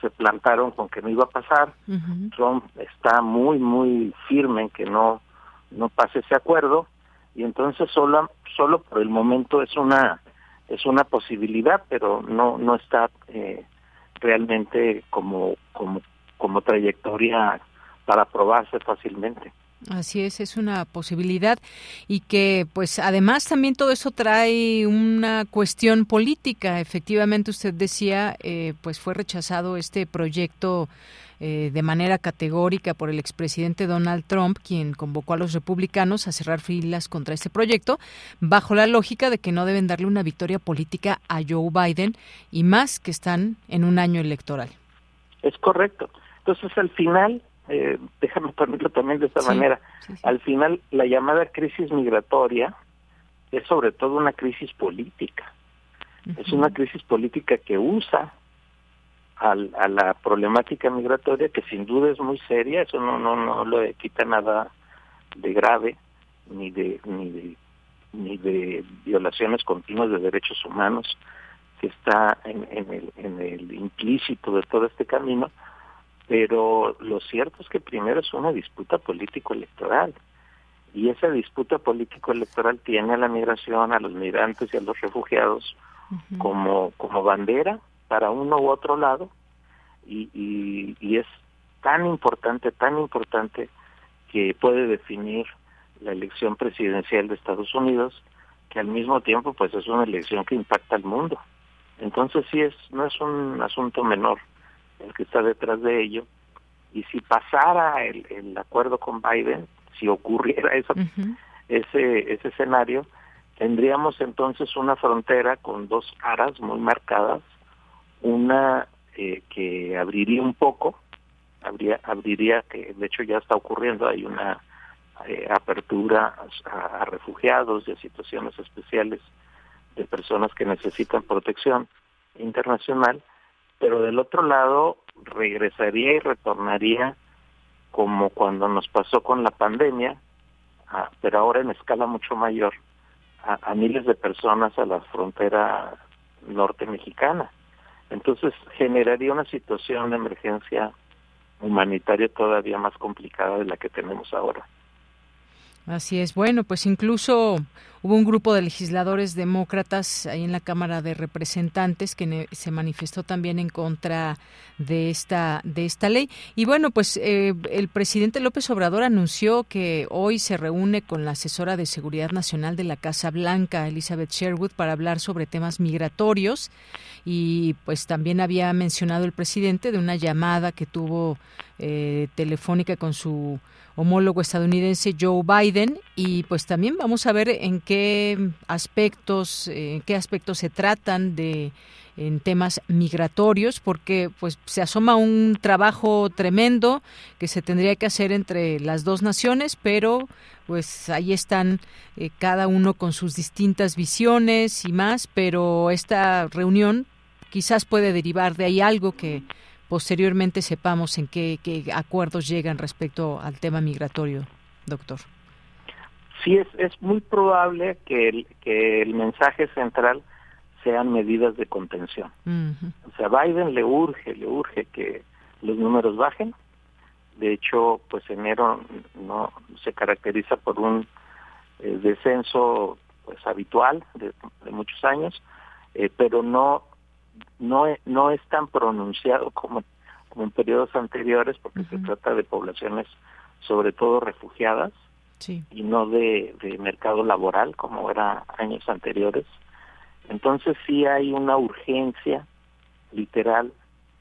se 0.00 0.08
plantaron 0.08 0.70
con 0.70 0.88
que 0.88 1.02
no 1.02 1.10
iba 1.10 1.24
a 1.24 1.28
pasar. 1.28 1.74
Trump 2.34 2.64
está 2.78 3.20
muy, 3.20 3.58
muy 3.58 4.14
firme 4.28 4.62
en 4.62 4.70
que 4.70 4.84
no, 4.84 5.20
no 5.70 5.88
pase 5.88 6.20
ese 6.20 6.34
acuerdo 6.34 6.86
y 7.34 7.44
entonces 7.44 7.90
solo, 7.90 8.30
solo 8.56 8.82
por 8.82 9.00
el 9.00 9.08
momento 9.08 9.62
es 9.62 9.76
una 9.76 10.20
es 10.68 10.86
una 10.86 11.04
posibilidad, 11.04 11.82
pero 11.88 12.22
no 12.22 12.58
no 12.58 12.76
está 12.76 13.10
eh, 13.28 13.64
realmente 14.20 15.04
como 15.10 15.56
como 15.72 16.00
como 16.38 16.60
trayectoria 16.62 17.60
para 18.06 18.22
aprobarse 18.22 18.78
fácilmente. 18.80 19.52
Así 19.88 20.20
es, 20.20 20.40
es 20.40 20.58
una 20.58 20.84
posibilidad 20.84 21.58
y 22.06 22.20
que 22.20 22.66
pues 22.72 22.98
además 22.98 23.46
también 23.46 23.74
todo 23.74 23.90
eso 23.92 24.10
trae 24.10 24.86
una 24.86 25.46
cuestión 25.46 26.04
política. 26.04 26.80
Efectivamente 26.80 27.50
usted 27.50 27.72
decía, 27.72 28.36
eh, 28.40 28.74
pues 28.82 29.00
fue 29.00 29.14
rechazado 29.14 29.78
este 29.78 30.06
proyecto 30.06 30.88
eh, 31.40 31.70
de 31.72 31.82
manera 31.82 32.18
categórica 32.18 32.92
por 32.92 33.08
el 33.08 33.18
expresidente 33.18 33.86
Donald 33.86 34.24
Trump, 34.26 34.58
quien 34.62 34.92
convocó 34.92 35.32
a 35.32 35.36
los 35.38 35.54
republicanos 35.54 36.28
a 36.28 36.32
cerrar 36.32 36.60
filas 36.60 37.08
contra 37.08 37.32
este 37.32 37.48
proyecto, 37.48 37.98
bajo 38.40 38.74
la 38.74 38.86
lógica 38.86 39.30
de 39.30 39.38
que 39.38 39.50
no 39.50 39.64
deben 39.64 39.86
darle 39.86 40.06
una 40.06 40.22
victoria 40.22 40.58
política 40.58 41.18
a 41.28 41.40
Joe 41.46 41.70
Biden 41.72 42.14
y 42.52 42.62
más 42.62 43.00
que 43.00 43.10
están 43.10 43.56
en 43.68 43.84
un 43.84 43.98
año 43.98 44.20
electoral. 44.20 44.68
Es 45.42 45.56
correcto. 45.58 46.10
Entonces, 46.38 46.76
al 46.76 46.90
final, 46.90 47.42
eh, 47.68 47.98
déjame 48.20 48.52
ponerlo 48.52 48.90
también 48.90 49.20
de 49.20 49.26
esta 49.26 49.42
manera, 49.42 49.80
al 50.22 50.40
final 50.40 50.80
la 50.90 51.06
llamada 51.06 51.46
crisis 51.46 51.90
migratoria 51.90 52.74
es 53.50 53.66
sobre 53.66 53.92
todo 53.92 54.16
una 54.16 54.32
crisis 54.32 54.72
política. 54.74 55.54
Es 56.36 56.52
una 56.52 56.70
crisis 56.70 57.02
política 57.02 57.56
que 57.56 57.78
usa 57.78 58.34
al, 59.40 59.70
a 59.78 59.88
la 59.88 60.14
problemática 60.14 60.90
migratoria, 60.90 61.48
que 61.48 61.62
sin 61.62 61.86
duda 61.86 62.10
es 62.10 62.20
muy 62.20 62.38
seria, 62.40 62.82
eso 62.82 63.00
no, 63.00 63.18
no, 63.18 63.34
no 63.34 63.64
le 63.64 63.94
quita 63.94 64.24
nada 64.24 64.70
de 65.34 65.52
grave, 65.54 65.96
ni 66.50 66.70
de, 66.70 67.00
ni 67.06 67.30
de, 67.30 67.56
ni 68.12 68.36
de 68.36 68.84
violaciones 69.04 69.64
continuas 69.64 70.10
de 70.10 70.18
derechos 70.18 70.62
humanos, 70.66 71.16
que 71.80 71.86
está 71.86 72.36
en, 72.44 72.68
en, 72.70 72.92
el, 72.92 73.12
en 73.16 73.40
el 73.40 73.72
implícito 73.72 74.52
de 74.52 74.62
todo 74.62 74.84
este 74.84 75.06
camino, 75.06 75.50
pero 76.28 76.96
lo 77.00 77.18
cierto 77.20 77.62
es 77.62 77.68
que 77.70 77.80
primero 77.80 78.20
es 78.20 78.34
una 78.34 78.52
disputa 78.52 78.98
político-electoral 78.98 80.12
y 80.92 81.08
esa 81.08 81.30
disputa 81.30 81.78
político-electoral 81.78 82.78
tiene 82.80 83.14
a 83.14 83.16
la 83.16 83.28
migración, 83.28 83.92
a 83.92 84.00
los 84.00 84.12
migrantes 84.12 84.72
y 84.74 84.76
a 84.76 84.80
los 84.80 85.00
refugiados 85.00 85.76
como, 86.38 86.92
como 86.98 87.22
bandera 87.22 87.80
para 88.10 88.32
uno 88.32 88.58
u 88.58 88.68
otro 88.68 88.96
lado 88.96 89.30
y, 90.04 90.28
y, 90.34 90.96
y 90.98 91.18
es 91.18 91.26
tan 91.80 92.04
importante, 92.06 92.72
tan 92.72 92.98
importante 92.98 93.68
que 94.32 94.52
puede 94.60 94.88
definir 94.88 95.46
la 96.00 96.10
elección 96.10 96.56
presidencial 96.56 97.28
de 97.28 97.36
Estados 97.36 97.72
Unidos, 97.72 98.20
que 98.68 98.80
al 98.80 98.88
mismo 98.88 99.20
tiempo 99.20 99.52
pues 99.52 99.72
es 99.74 99.86
una 99.86 100.02
elección 100.02 100.44
que 100.44 100.56
impacta 100.56 100.96
al 100.96 101.04
mundo. 101.04 101.38
Entonces 102.00 102.44
sí 102.50 102.60
es 102.60 102.74
no 102.90 103.06
es 103.06 103.20
un 103.20 103.62
asunto 103.62 104.02
menor 104.02 104.40
el 104.98 105.14
que 105.14 105.22
está 105.22 105.40
detrás 105.42 105.80
de 105.80 106.02
ello 106.02 106.26
y 106.92 107.04
si 107.04 107.20
pasara 107.20 108.04
el, 108.04 108.26
el 108.28 108.58
acuerdo 108.58 108.98
con 108.98 109.22
Biden, 109.22 109.68
si 110.00 110.08
ocurriera 110.08 110.74
eso, 110.74 110.94
ese 111.68 112.32
ese 112.32 112.48
escenario, 112.48 113.06
tendríamos 113.56 114.20
entonces 114.20 114.74
una 114.74 114.96
frontera 114.96 115.56
con 115.58 115.86
dos 115.86 116.12
caras 116.18 116.58
muy 116.58 116.80
marcadas, 116.80 117.42
una 118.22 118.88
eh, 119.16 119.42
que 119.48 119.96
abriría 119.96 120.42
un 120.42 120.54
poco, 120.54 120.98
abriría, 121.62 122.62
que 122.62 122.94
de 122.94 123.06
hecho 123.06 123.22
ya 123.22 123.38
está 123.38 123.54
ocurriendo, 123.54 124.08
hay 124.08 124.24
una 124.24 124.60
eh, 125.26 125.46
apertura 125.50 126.34
a, 126.64 127.04
refugiados 127.04 127.86
y 127.86 127.92
a 127.92 127.96
situaciones 127.96 128.58
especiales 128.58 129.20
de 129.96 130.04
personas 130.04 130.54
que 130.54 130.64
necesitan 130.64 131.22
protección 131.22 131.88
internacional, 132.38 133.22
pero 133.78 134.02
del 134.02 134.18
otro 134.18 134.42
lado 134.42 134.98
regresaría 135.24 136.14
y 136.14 136.18
retornaría 136.20 137.16
como 137.90 138.30
cuando 138.30 138.68
nos 138.68 138.88
pasó 138.88 139.22
con 139.22 139.42
la 139.42 139.50
pandemia, 139.50 140.16
pero 141.20 141.38
ahora 141.38 141.60
en 141.60 141.70
escala 141.70 142.06
mucho 142.06 142.36
mayor, 142.36 142.74
a, 143.42 143.74
miles 143.74 144.04
de 144.06 144.14
personas 144.14 144.78
a 144.78 144.84
la 144.84 145.00
frontera 145.00 145.96
norte 146.46 146.86
mexicana. 146.86 147.50
Entonces 148.10 148.52
generaría 148.76 149.32
una 149.32 149.44
situación 149.44 150.10
de 150.10 150.16
emergencia 150.16 150.92
humanitaria 151.60 152.28
todavía 152.28 152.78
más 152.78 152.96
complicada 152.98 153.58
de 153.58 153.64
la 153.64 153.76
que 153.76 153.88
tenemos 153.88 154.32
ahora. 154.34 154.66
Así 155.86 156.18
es. 156.18 156.34
Bueno, 156.34 156.62
pues 156.64 156.86
incluso 156.86 157.56
hubo 158.02 158.14
un 158.14 158.24
grupo 158.24 158.54
de 158.54 158.62
legisladores 158.62 159.34
demócratas 159.34 160.26
ahí 160.26 160.44
en 160.44 160.52
la 160.52 160.60
Cámara 160.60 161.02
de 161.02 161.14
Representantes 161.14 162.14
que 162.14 162.48
se 162.52 162.70
manifestó 162.70 163.22
también 163.22 163.58
en 163.58 163.68
contra 163.68 164.38
de 164.78 165.10
esta 165.10 165.60
de 165.64 165.86
esta 165.86 166.08
ley. 166.08 166.30
Y 166.54 166.64
bueno, 166.64 166.90
pues 166.90 167.16
eh, 167.16 167.54
el 167.70 167.88
presidente 167.88 168.40
López 168.40 168.70
Obrador 168.70 169.02
anunció 169.02 169.64
que 169.64 170.06
hoy 170.10 170.38
se 170.38 170.56
reúne 170.56 171.02
con 171.02 171.24
la 171.24 171.32
asesora 171.32 171.76
de 171.76 171.86
seguridad 171.86 172.30
nacional 172.30 172.76
de 172.76 172.84
la 172.84 172.96
Casa 172.96 173.30
Blanca, 173.30 173.88
Elizabeth 173.88 174.30
Sherwood, 174.30 174.70
para 174.76 174.92
hablar 174.92 175.18
sobre 175.18 175.46
temas 175.46 175.80
migratorios. 175.80 176.70
Y 177.24 177.74
pues 177.84 178.06
también 178.06 178.40
había 178.40 178.72
mencionado 178.72 179.24
el 179.24 179.32
presidente 179.32 179.92
de 179.92 179.98
una 179.98 180.16
llamada 180.16 180.72
que 180.72 180.86
tuvo 180.86 181.36
eh, 181.78 182.28
telefónica 182.34 182.96
con 182.96 183.12
su 183.12 183.60
homólogo 184.00 184.40
estadounidense 184.40 185.14
Joe 185.20 185.42
Biden 185.44 185.98
y 186.16 186.44
pues 186.44 186.64
también 186.64 186.96
vamos 186.96 187.26
a 187.26 187.32
ver 187.32 187.50
en 187.50 187.80
qué 187.82 188.50
aspectos 188.66 189.68
en 189.68 190.00
qué 190.00 190.16
aspectos 190.16 190.56
se 190.56 190.70
tratan 190.70 191.36
de 191.36 191.72
en 192.16 192.40
temas 192.40 192.80
migratorios 192.88 193.78
porque 193.78 194.30
pues 194.40 194.58
se 194.64 194.80
asoma 194.80 195.16
un 195.16 195.58
trabajo 195.60 196.30
tremendo 196.30 197.02
que 197.38 197.46
se 197.46 197.60
tendría 197.60 197.94
que 197.94 198.06
hacer 198.06 198.32
entre 198.32 198.80
las 198.80 199.04
dos 199.04 199.20
naciones 199.20 199.76
pero 199.76 200.28
pues 200.66 201.10
ahí 201.10 201.34
están 201.34 201.78
eh, 202.16 202.30
cada 202.38 202.68
uno 202.68 202.94
con 202.94 203.12
sus 203.12 203.34
distintas 203.34 203.96
visiones 203.96 204.86
y 204.86 204.92
más 204.92 205.26
pero 205.26 205.90
esta 205.90 206.48
reunión 206.48 207.06
quizás 207.50 207.84
puede 207.84 208.14
derivar 208.14 208.56
de 208.56 208.64
ahí 208.64 208.80
algo 208.80 209.12
que 209.12 209.42
posteriormente 209.90 210.62
sepamos 210.62 211.18
en 211.18 211.26
qué, 211.26 211.58
acuerdos 211.92 212.48
llegan 212.48 212.78
respecto 212.78 213.40
al 213.40 213.58
tema 213.58 213.80
migratorio, 213.80 214.46
doctor. 214.86 215.18
Sí, 216.44 216.56
es, 216.56 216.68
es 216.78 216.92
muy 217.02 217.20
probable 217.20 217.98
que 218.06 218.28
el, 218.28 218.46
que 218.60 219.02
el 219.02 219.14
mensaje 219.14 219.66
central 219.74 220.22
sean 220.84 221.12
medidas 221.12 221.56
de 221.56 221.66
contención. 221.66 222.30
O 222.46 223.16
sea, 223.16 223.28
Biden 223.28 223.74
le 223.74 223.82
urge, 223.82 224.34
le 224.34 224.46
urge 224.46 224.86
que 224.86 225.22
los 225.60 225.76
números 225.76 226.16
bajen. 226.16 226.54
De 227.36 227.52
hecho, 227.52 228.00
pues 228.08 228.22
enero 228.30 228.80
no 229.20 229.52
se 229.82 229.92
caracteriza 229.92 230.56
por 230.56 230.78
un 230.78 231.06
eh, 231.80 231.98
descenso 232.00 232.96
pues 233.24 233.44
habitual 233.44 234.04
de, 234.14 234.32
muchos 234.70 235.04
años, 235.04 235.42
eh, 235.94 236.10
pero 236.16 236.42
no 236.42 236.84
no, 237.58 237.84
no 238.06 238.30
es 238.30 238.40
tan 238.48 238.66
pronunciado 238.68 239.50
como, 239.50 239.82
como 240.28 240.44
en 240.44 240.50
periodos 240.50 240.94
anteriores 240.94 241.56
porque 241.58 241.84
se 241.84 241.98
trata 241.98 242.34
de 242.34 242.44
poblaciones 242.44 243.06
sobre 243.60 243.92
todo 243.92 244.20
refugiadas 244.20 244.92
y 245.70 245.82
no 245.82 246.06
de, 246.06 246.54
de 246.60 246.78
mercado 246.78 247.24
laboral 247.24 247.74
como 247.76 248.10
era 248.10 248.44
años 248.58 248.86
anteriores. 248.88 249.46
Entonces 250.28 250.76
sí 250.86 251.06
hay 251.06 251.32
una 251.32 251.56
urgencia 251.56 252.46
literal 253.12 253.72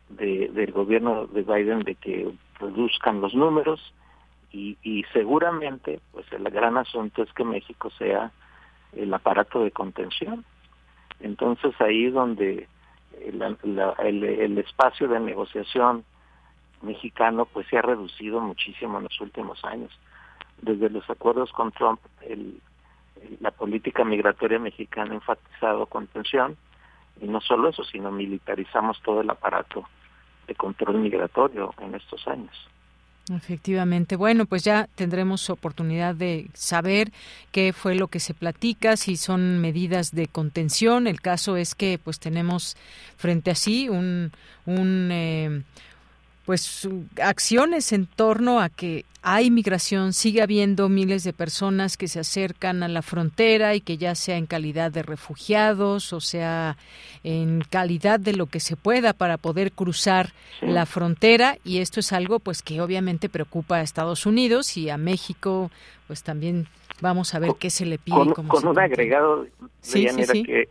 de, 0.10 0.50
del 0.50 0.72
gobierno 0.72 1.28
de 1.28 1.44
Biden 1.44 1.80
de 1.80 1.96
que 1.96 2.32
produzcan 2.58 3.22
los 3.22 3.34
números 3.36 3.94
y, 4.52 4.78
y 4.82 5.04
seguramente 5.14 6.00
pues 6.12 6.26
el 6.32 6.44
gran 6.46 6.78
asunto 6.78 7.24
es 7.24 7.32
que 7.34 7.44
México 7.44 7.90
sea 7.92 8.32
el 8.94 9.14
aparato 9.14 9.64
de 9.64 9.72
contención. 9.72 10.46
Entonces 11.20 11.74
ahí 11.80 12.10
es 13.22 13.38
donde 13.38 14.46
el, 14.46 14.58
espacio 14.58 15.08
de 15.08 15.20
negociación 15.20 16.04
mexicano 16.82 17.46
pues 17.46 17.68
se 17.68 17.78
ha 17.78 17.82
reducido 17.82 18.40
muchísimo 18.40 18.98
en 18.98 19.06
los 19.06 19.22
últimos 19.22 19.64
años. 19.66 19.92
Desde 20.62 20.90
los 20.90 21.10
acuerdos 21.10 21.52
con 21.52 21.72
Trump, 21.72 22.00
el, 22.22 22.62
la 23.40 23.52
política 23.52 24.04
migratoria 24.04 24.60
mexicana 24.60 25.12
ha 25.12 25.16
enfatizado 25.16 25.86
contención 25.86 26.58
y 27.22 27.28
no 27.28 27.42
solo 27.42 27.70
eso, 27.70 27.84
sino 27.84 28.12
militarizamos 28.12 29.02
todo 29.02 29.22
el 29.22 29.30
aparato 29.30 29.84
de 30.48 30.56
control 30.56 30.98
migratorio 31.00 31.74
en 31.80 31.96
estos 31.96 32.28
años. 32.28 32.70
Efectivamente. 33.36 34.16
Bueno, 34.16 34.46
pues 34.46 34.64
ya 34.64 34.90
tendremos 34.96 35.50
oportunidad 35.50 36.16
de 36.16 36.50
saber 36.54 37.12
qué 37.52 37.74
fue 37.74 37.94
lo 37.94 38.08
que 38.08 38.20
se 38.20 38.34
platica, 38.34 38.98
si 38.98 39.18
son 39.18 39.60
medidas 39.60 40.12
de 40.12 40.28
contención. 40.28 41.06
El 41.06 41.22
caso 41.22 41.56
es 41.56 41.76
que 41.76 42.00
pues 42.04 42.20
tenemos 42.20 42.76
frente 43.18 43.52
a 43.52 43.56
sí 43.56 43.88
un, 43.88 44.32
un 44.66 45.10
eh, 45.12 45.62
pues 46.50 46.90
acciones 47.22 47.94
en 47.94 48.08
torno 48.08 48.60
a 48.60 48.70
que 48.70 49.06
hay 49.22 49.52
migración, 49.52 50.14
sigue 50.14 50.42
habiendo 50.42 50.90
miles 50.90 51.24
de 51.24 51.32
personas 51.32 51.96
que 51.96 52.08
se 52.08 52.20
acercan 52.20 52.82
a 52.82 52.88
la 52.88 53.04
frontera 53.04 53.76
y 53.76 53.82
que 53.82 53.98
ya 53.98 54.16
sea 54.16 54.36
en 54.36 54.48
calidad 54.48 54.92
de 54.92 55.04
refugiados 55.04 56.12
o 56.12 56.20
sea 56.20 56.76
en 57.24 57.62
calidad 57.70 58.20
de 58.20 58.34
lo 58.34 58.48
que 58.48 58.60
se 58.60 58.76
pueda 58.76 59.14
para 59.14 59.38
poder 59.38 59.72
cruzar 59.72 60.30
la 60.62 60.88
frontera. 60.88 61.60
Y 61.64 61.82
esto 61.82 62.00
es 62.00 62.14
algo 62.14 62.40
pues 62.40 62.64
que 62.64 62.82
obviamente 62.82 63.30
preocupa 63.30 63.76
a 63.76 63.82
Estados 63.82 64.26
Unidos 64.26 64.76
y 64.76 64.90
a 64.90 64.98
México 64.98 65.70
pues 66.08 66.24
también 66.24 66.66
vamos 67.00 67.36
a 67.36 67.40
ver 67.40 67.52
qué 67.60 67.70
se 67.70 67.86
le 67.86 68.00
pide 68.00 68.34
con, 68.34 68.48
con 68.48 68.68
un 68.68 68.80
agregado 68.80 69.44
de 69.44 70.44
que 70.44 70.70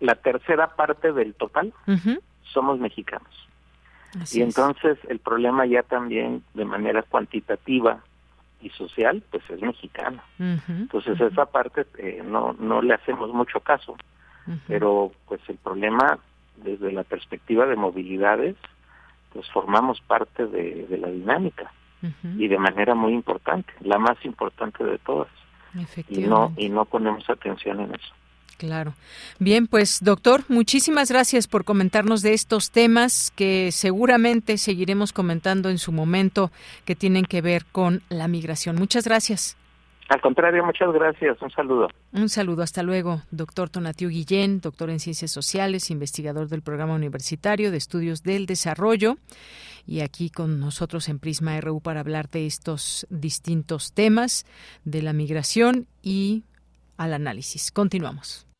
la 0.00 0.16
tercera 0.16 0.74
parte 0.74 1.12
del 1.12 1.34
total 1.34 1.72
somos 2.42 2.80
mexicanos 2.80 3.47
y 4.32 4.42
entonces 4.42 4.98
el 5.08 5.18
problema 5.18 5.66
ya 5.66 5.82
también 5.82 6.42
de 6.54 6.64
manera 6.64 7.02
cuantitativa 7.02 8.02
y 8.60 8.70
social, 8.70 9.22
pues 9.30 9.42
es 9.50 9.60
mexicano. 9.60 10.22
entonces 10.38 11.20
esa 11.20 11.46
parte 11.46 11.86
eh, 11.98 12.22
no, 12.24 12.54
no 12.58 12.82
le 12.82 12.94
hacemos 12.94 13.32
mucho 13.32 13.60
caso, 13.60 13.96
pero 14.66 15.12
pues 15.26 15.40
el 15.48 15.56
problema 15.56 16.18
desde 16.56 16.90
la 16.92 17.04
perspectiva 17.04 17.66
de 17.66 17.76
movilidades, 17.76 18.56
pues 19.32 19.48
formamos 19.50 20.00
parte 20.00 20.46
de, 20.46 20.86
de 20.86 20.98
la 20.98 21.08
dinámica. 21.08 21.72
Y 22.36 22.46
de 22.46 22.58
manera 22.58 22.94
muy 22.94 23.12
importante, 23.12 23.72
la 23.80 23.98
más 23.98 24.24
importante 24.24 24.84
de 24.84 24.98
todas. 24.98 25.28
Y 26.08 26.20
no, 26.20 26.52
y 26.56 26.68
no 26.68 26.84
ponemos 26.84 27.28
atención 27.28 27.80
en 27.80 27.94
eso. 27.94 28.14
Claro. 28.58 28.94
Bien, 29.38 29.68
pues 29.68 30.00
doctor, 30.02 30.42
muchísimas 30.48 31.10
gracias 31.10 31.46
por 31.46 31.64
comentarnos 31.64 32.22
de 32.22 32.34
estos 32.34 32.72
temas 32.72 33.32
que 33.36 33.70
seguramente 33.70 34.58
seguiremos 34.58 35.12
comentando 35.12 35.70
en 35.70 35.78
su 35.78 35.92
momento 35.92 36.50
que 36.84 36.96
tienen 36.96 37.24
que 37.24 37.40
ver 37.40 37.64
con 37.66 38.02
la 38.08 38.26
migración. 38.26 38.74
Muchas 38.74 39.04
gracias. 39.04 39.56
Al 40.08 40.20
contrario, 40.20 40.64
muchas 40.64 40.92
gracias. 40.92 41.40
Un 41.40 41.50
saludo. 41.50 41.88
Un 42.12 42.28
saludo. 42.28 42.62
Hasta 42.62 42.82
luego, 42.82 43.22
doctor 43.30 43.68
Tonatiu 43.68 44.08
Guillén, 44.08 44.60
doctor 44.60 44.90
en 44.90 44.98
Ciencias 44.98 45.30
Sociales, 45.30 45.90
investigador 45.90 46.48
del 46.48 46.62
Programa 46.62 46.94
Universitario 46.94 47.70
de 47.70 47.76
Estudios 47.76 48.22
del 48.22 48.46
Desarrollo. 48.46 49.18
Y 49.86 50.00
aquí 50.00 50.30
con 50.30 50.58
nosotros 50.58 51.08
en 51.08 51.20
Prisma 51.20 51.60
RU 51.60 51.80
para 51.80 52.00
hablar 52.00 52.28
de 52.28 52.46
estos 52.46 53.06
distintos 53.08 53.92
temas 53.92 54.46
de 54.84 55.02
la 55.02 55.12
migración 55.12 55.86
y 56.02 56.42
al 56.96 57.12
análisis. 57.12 57.70
Continuamos. 57.70 58.47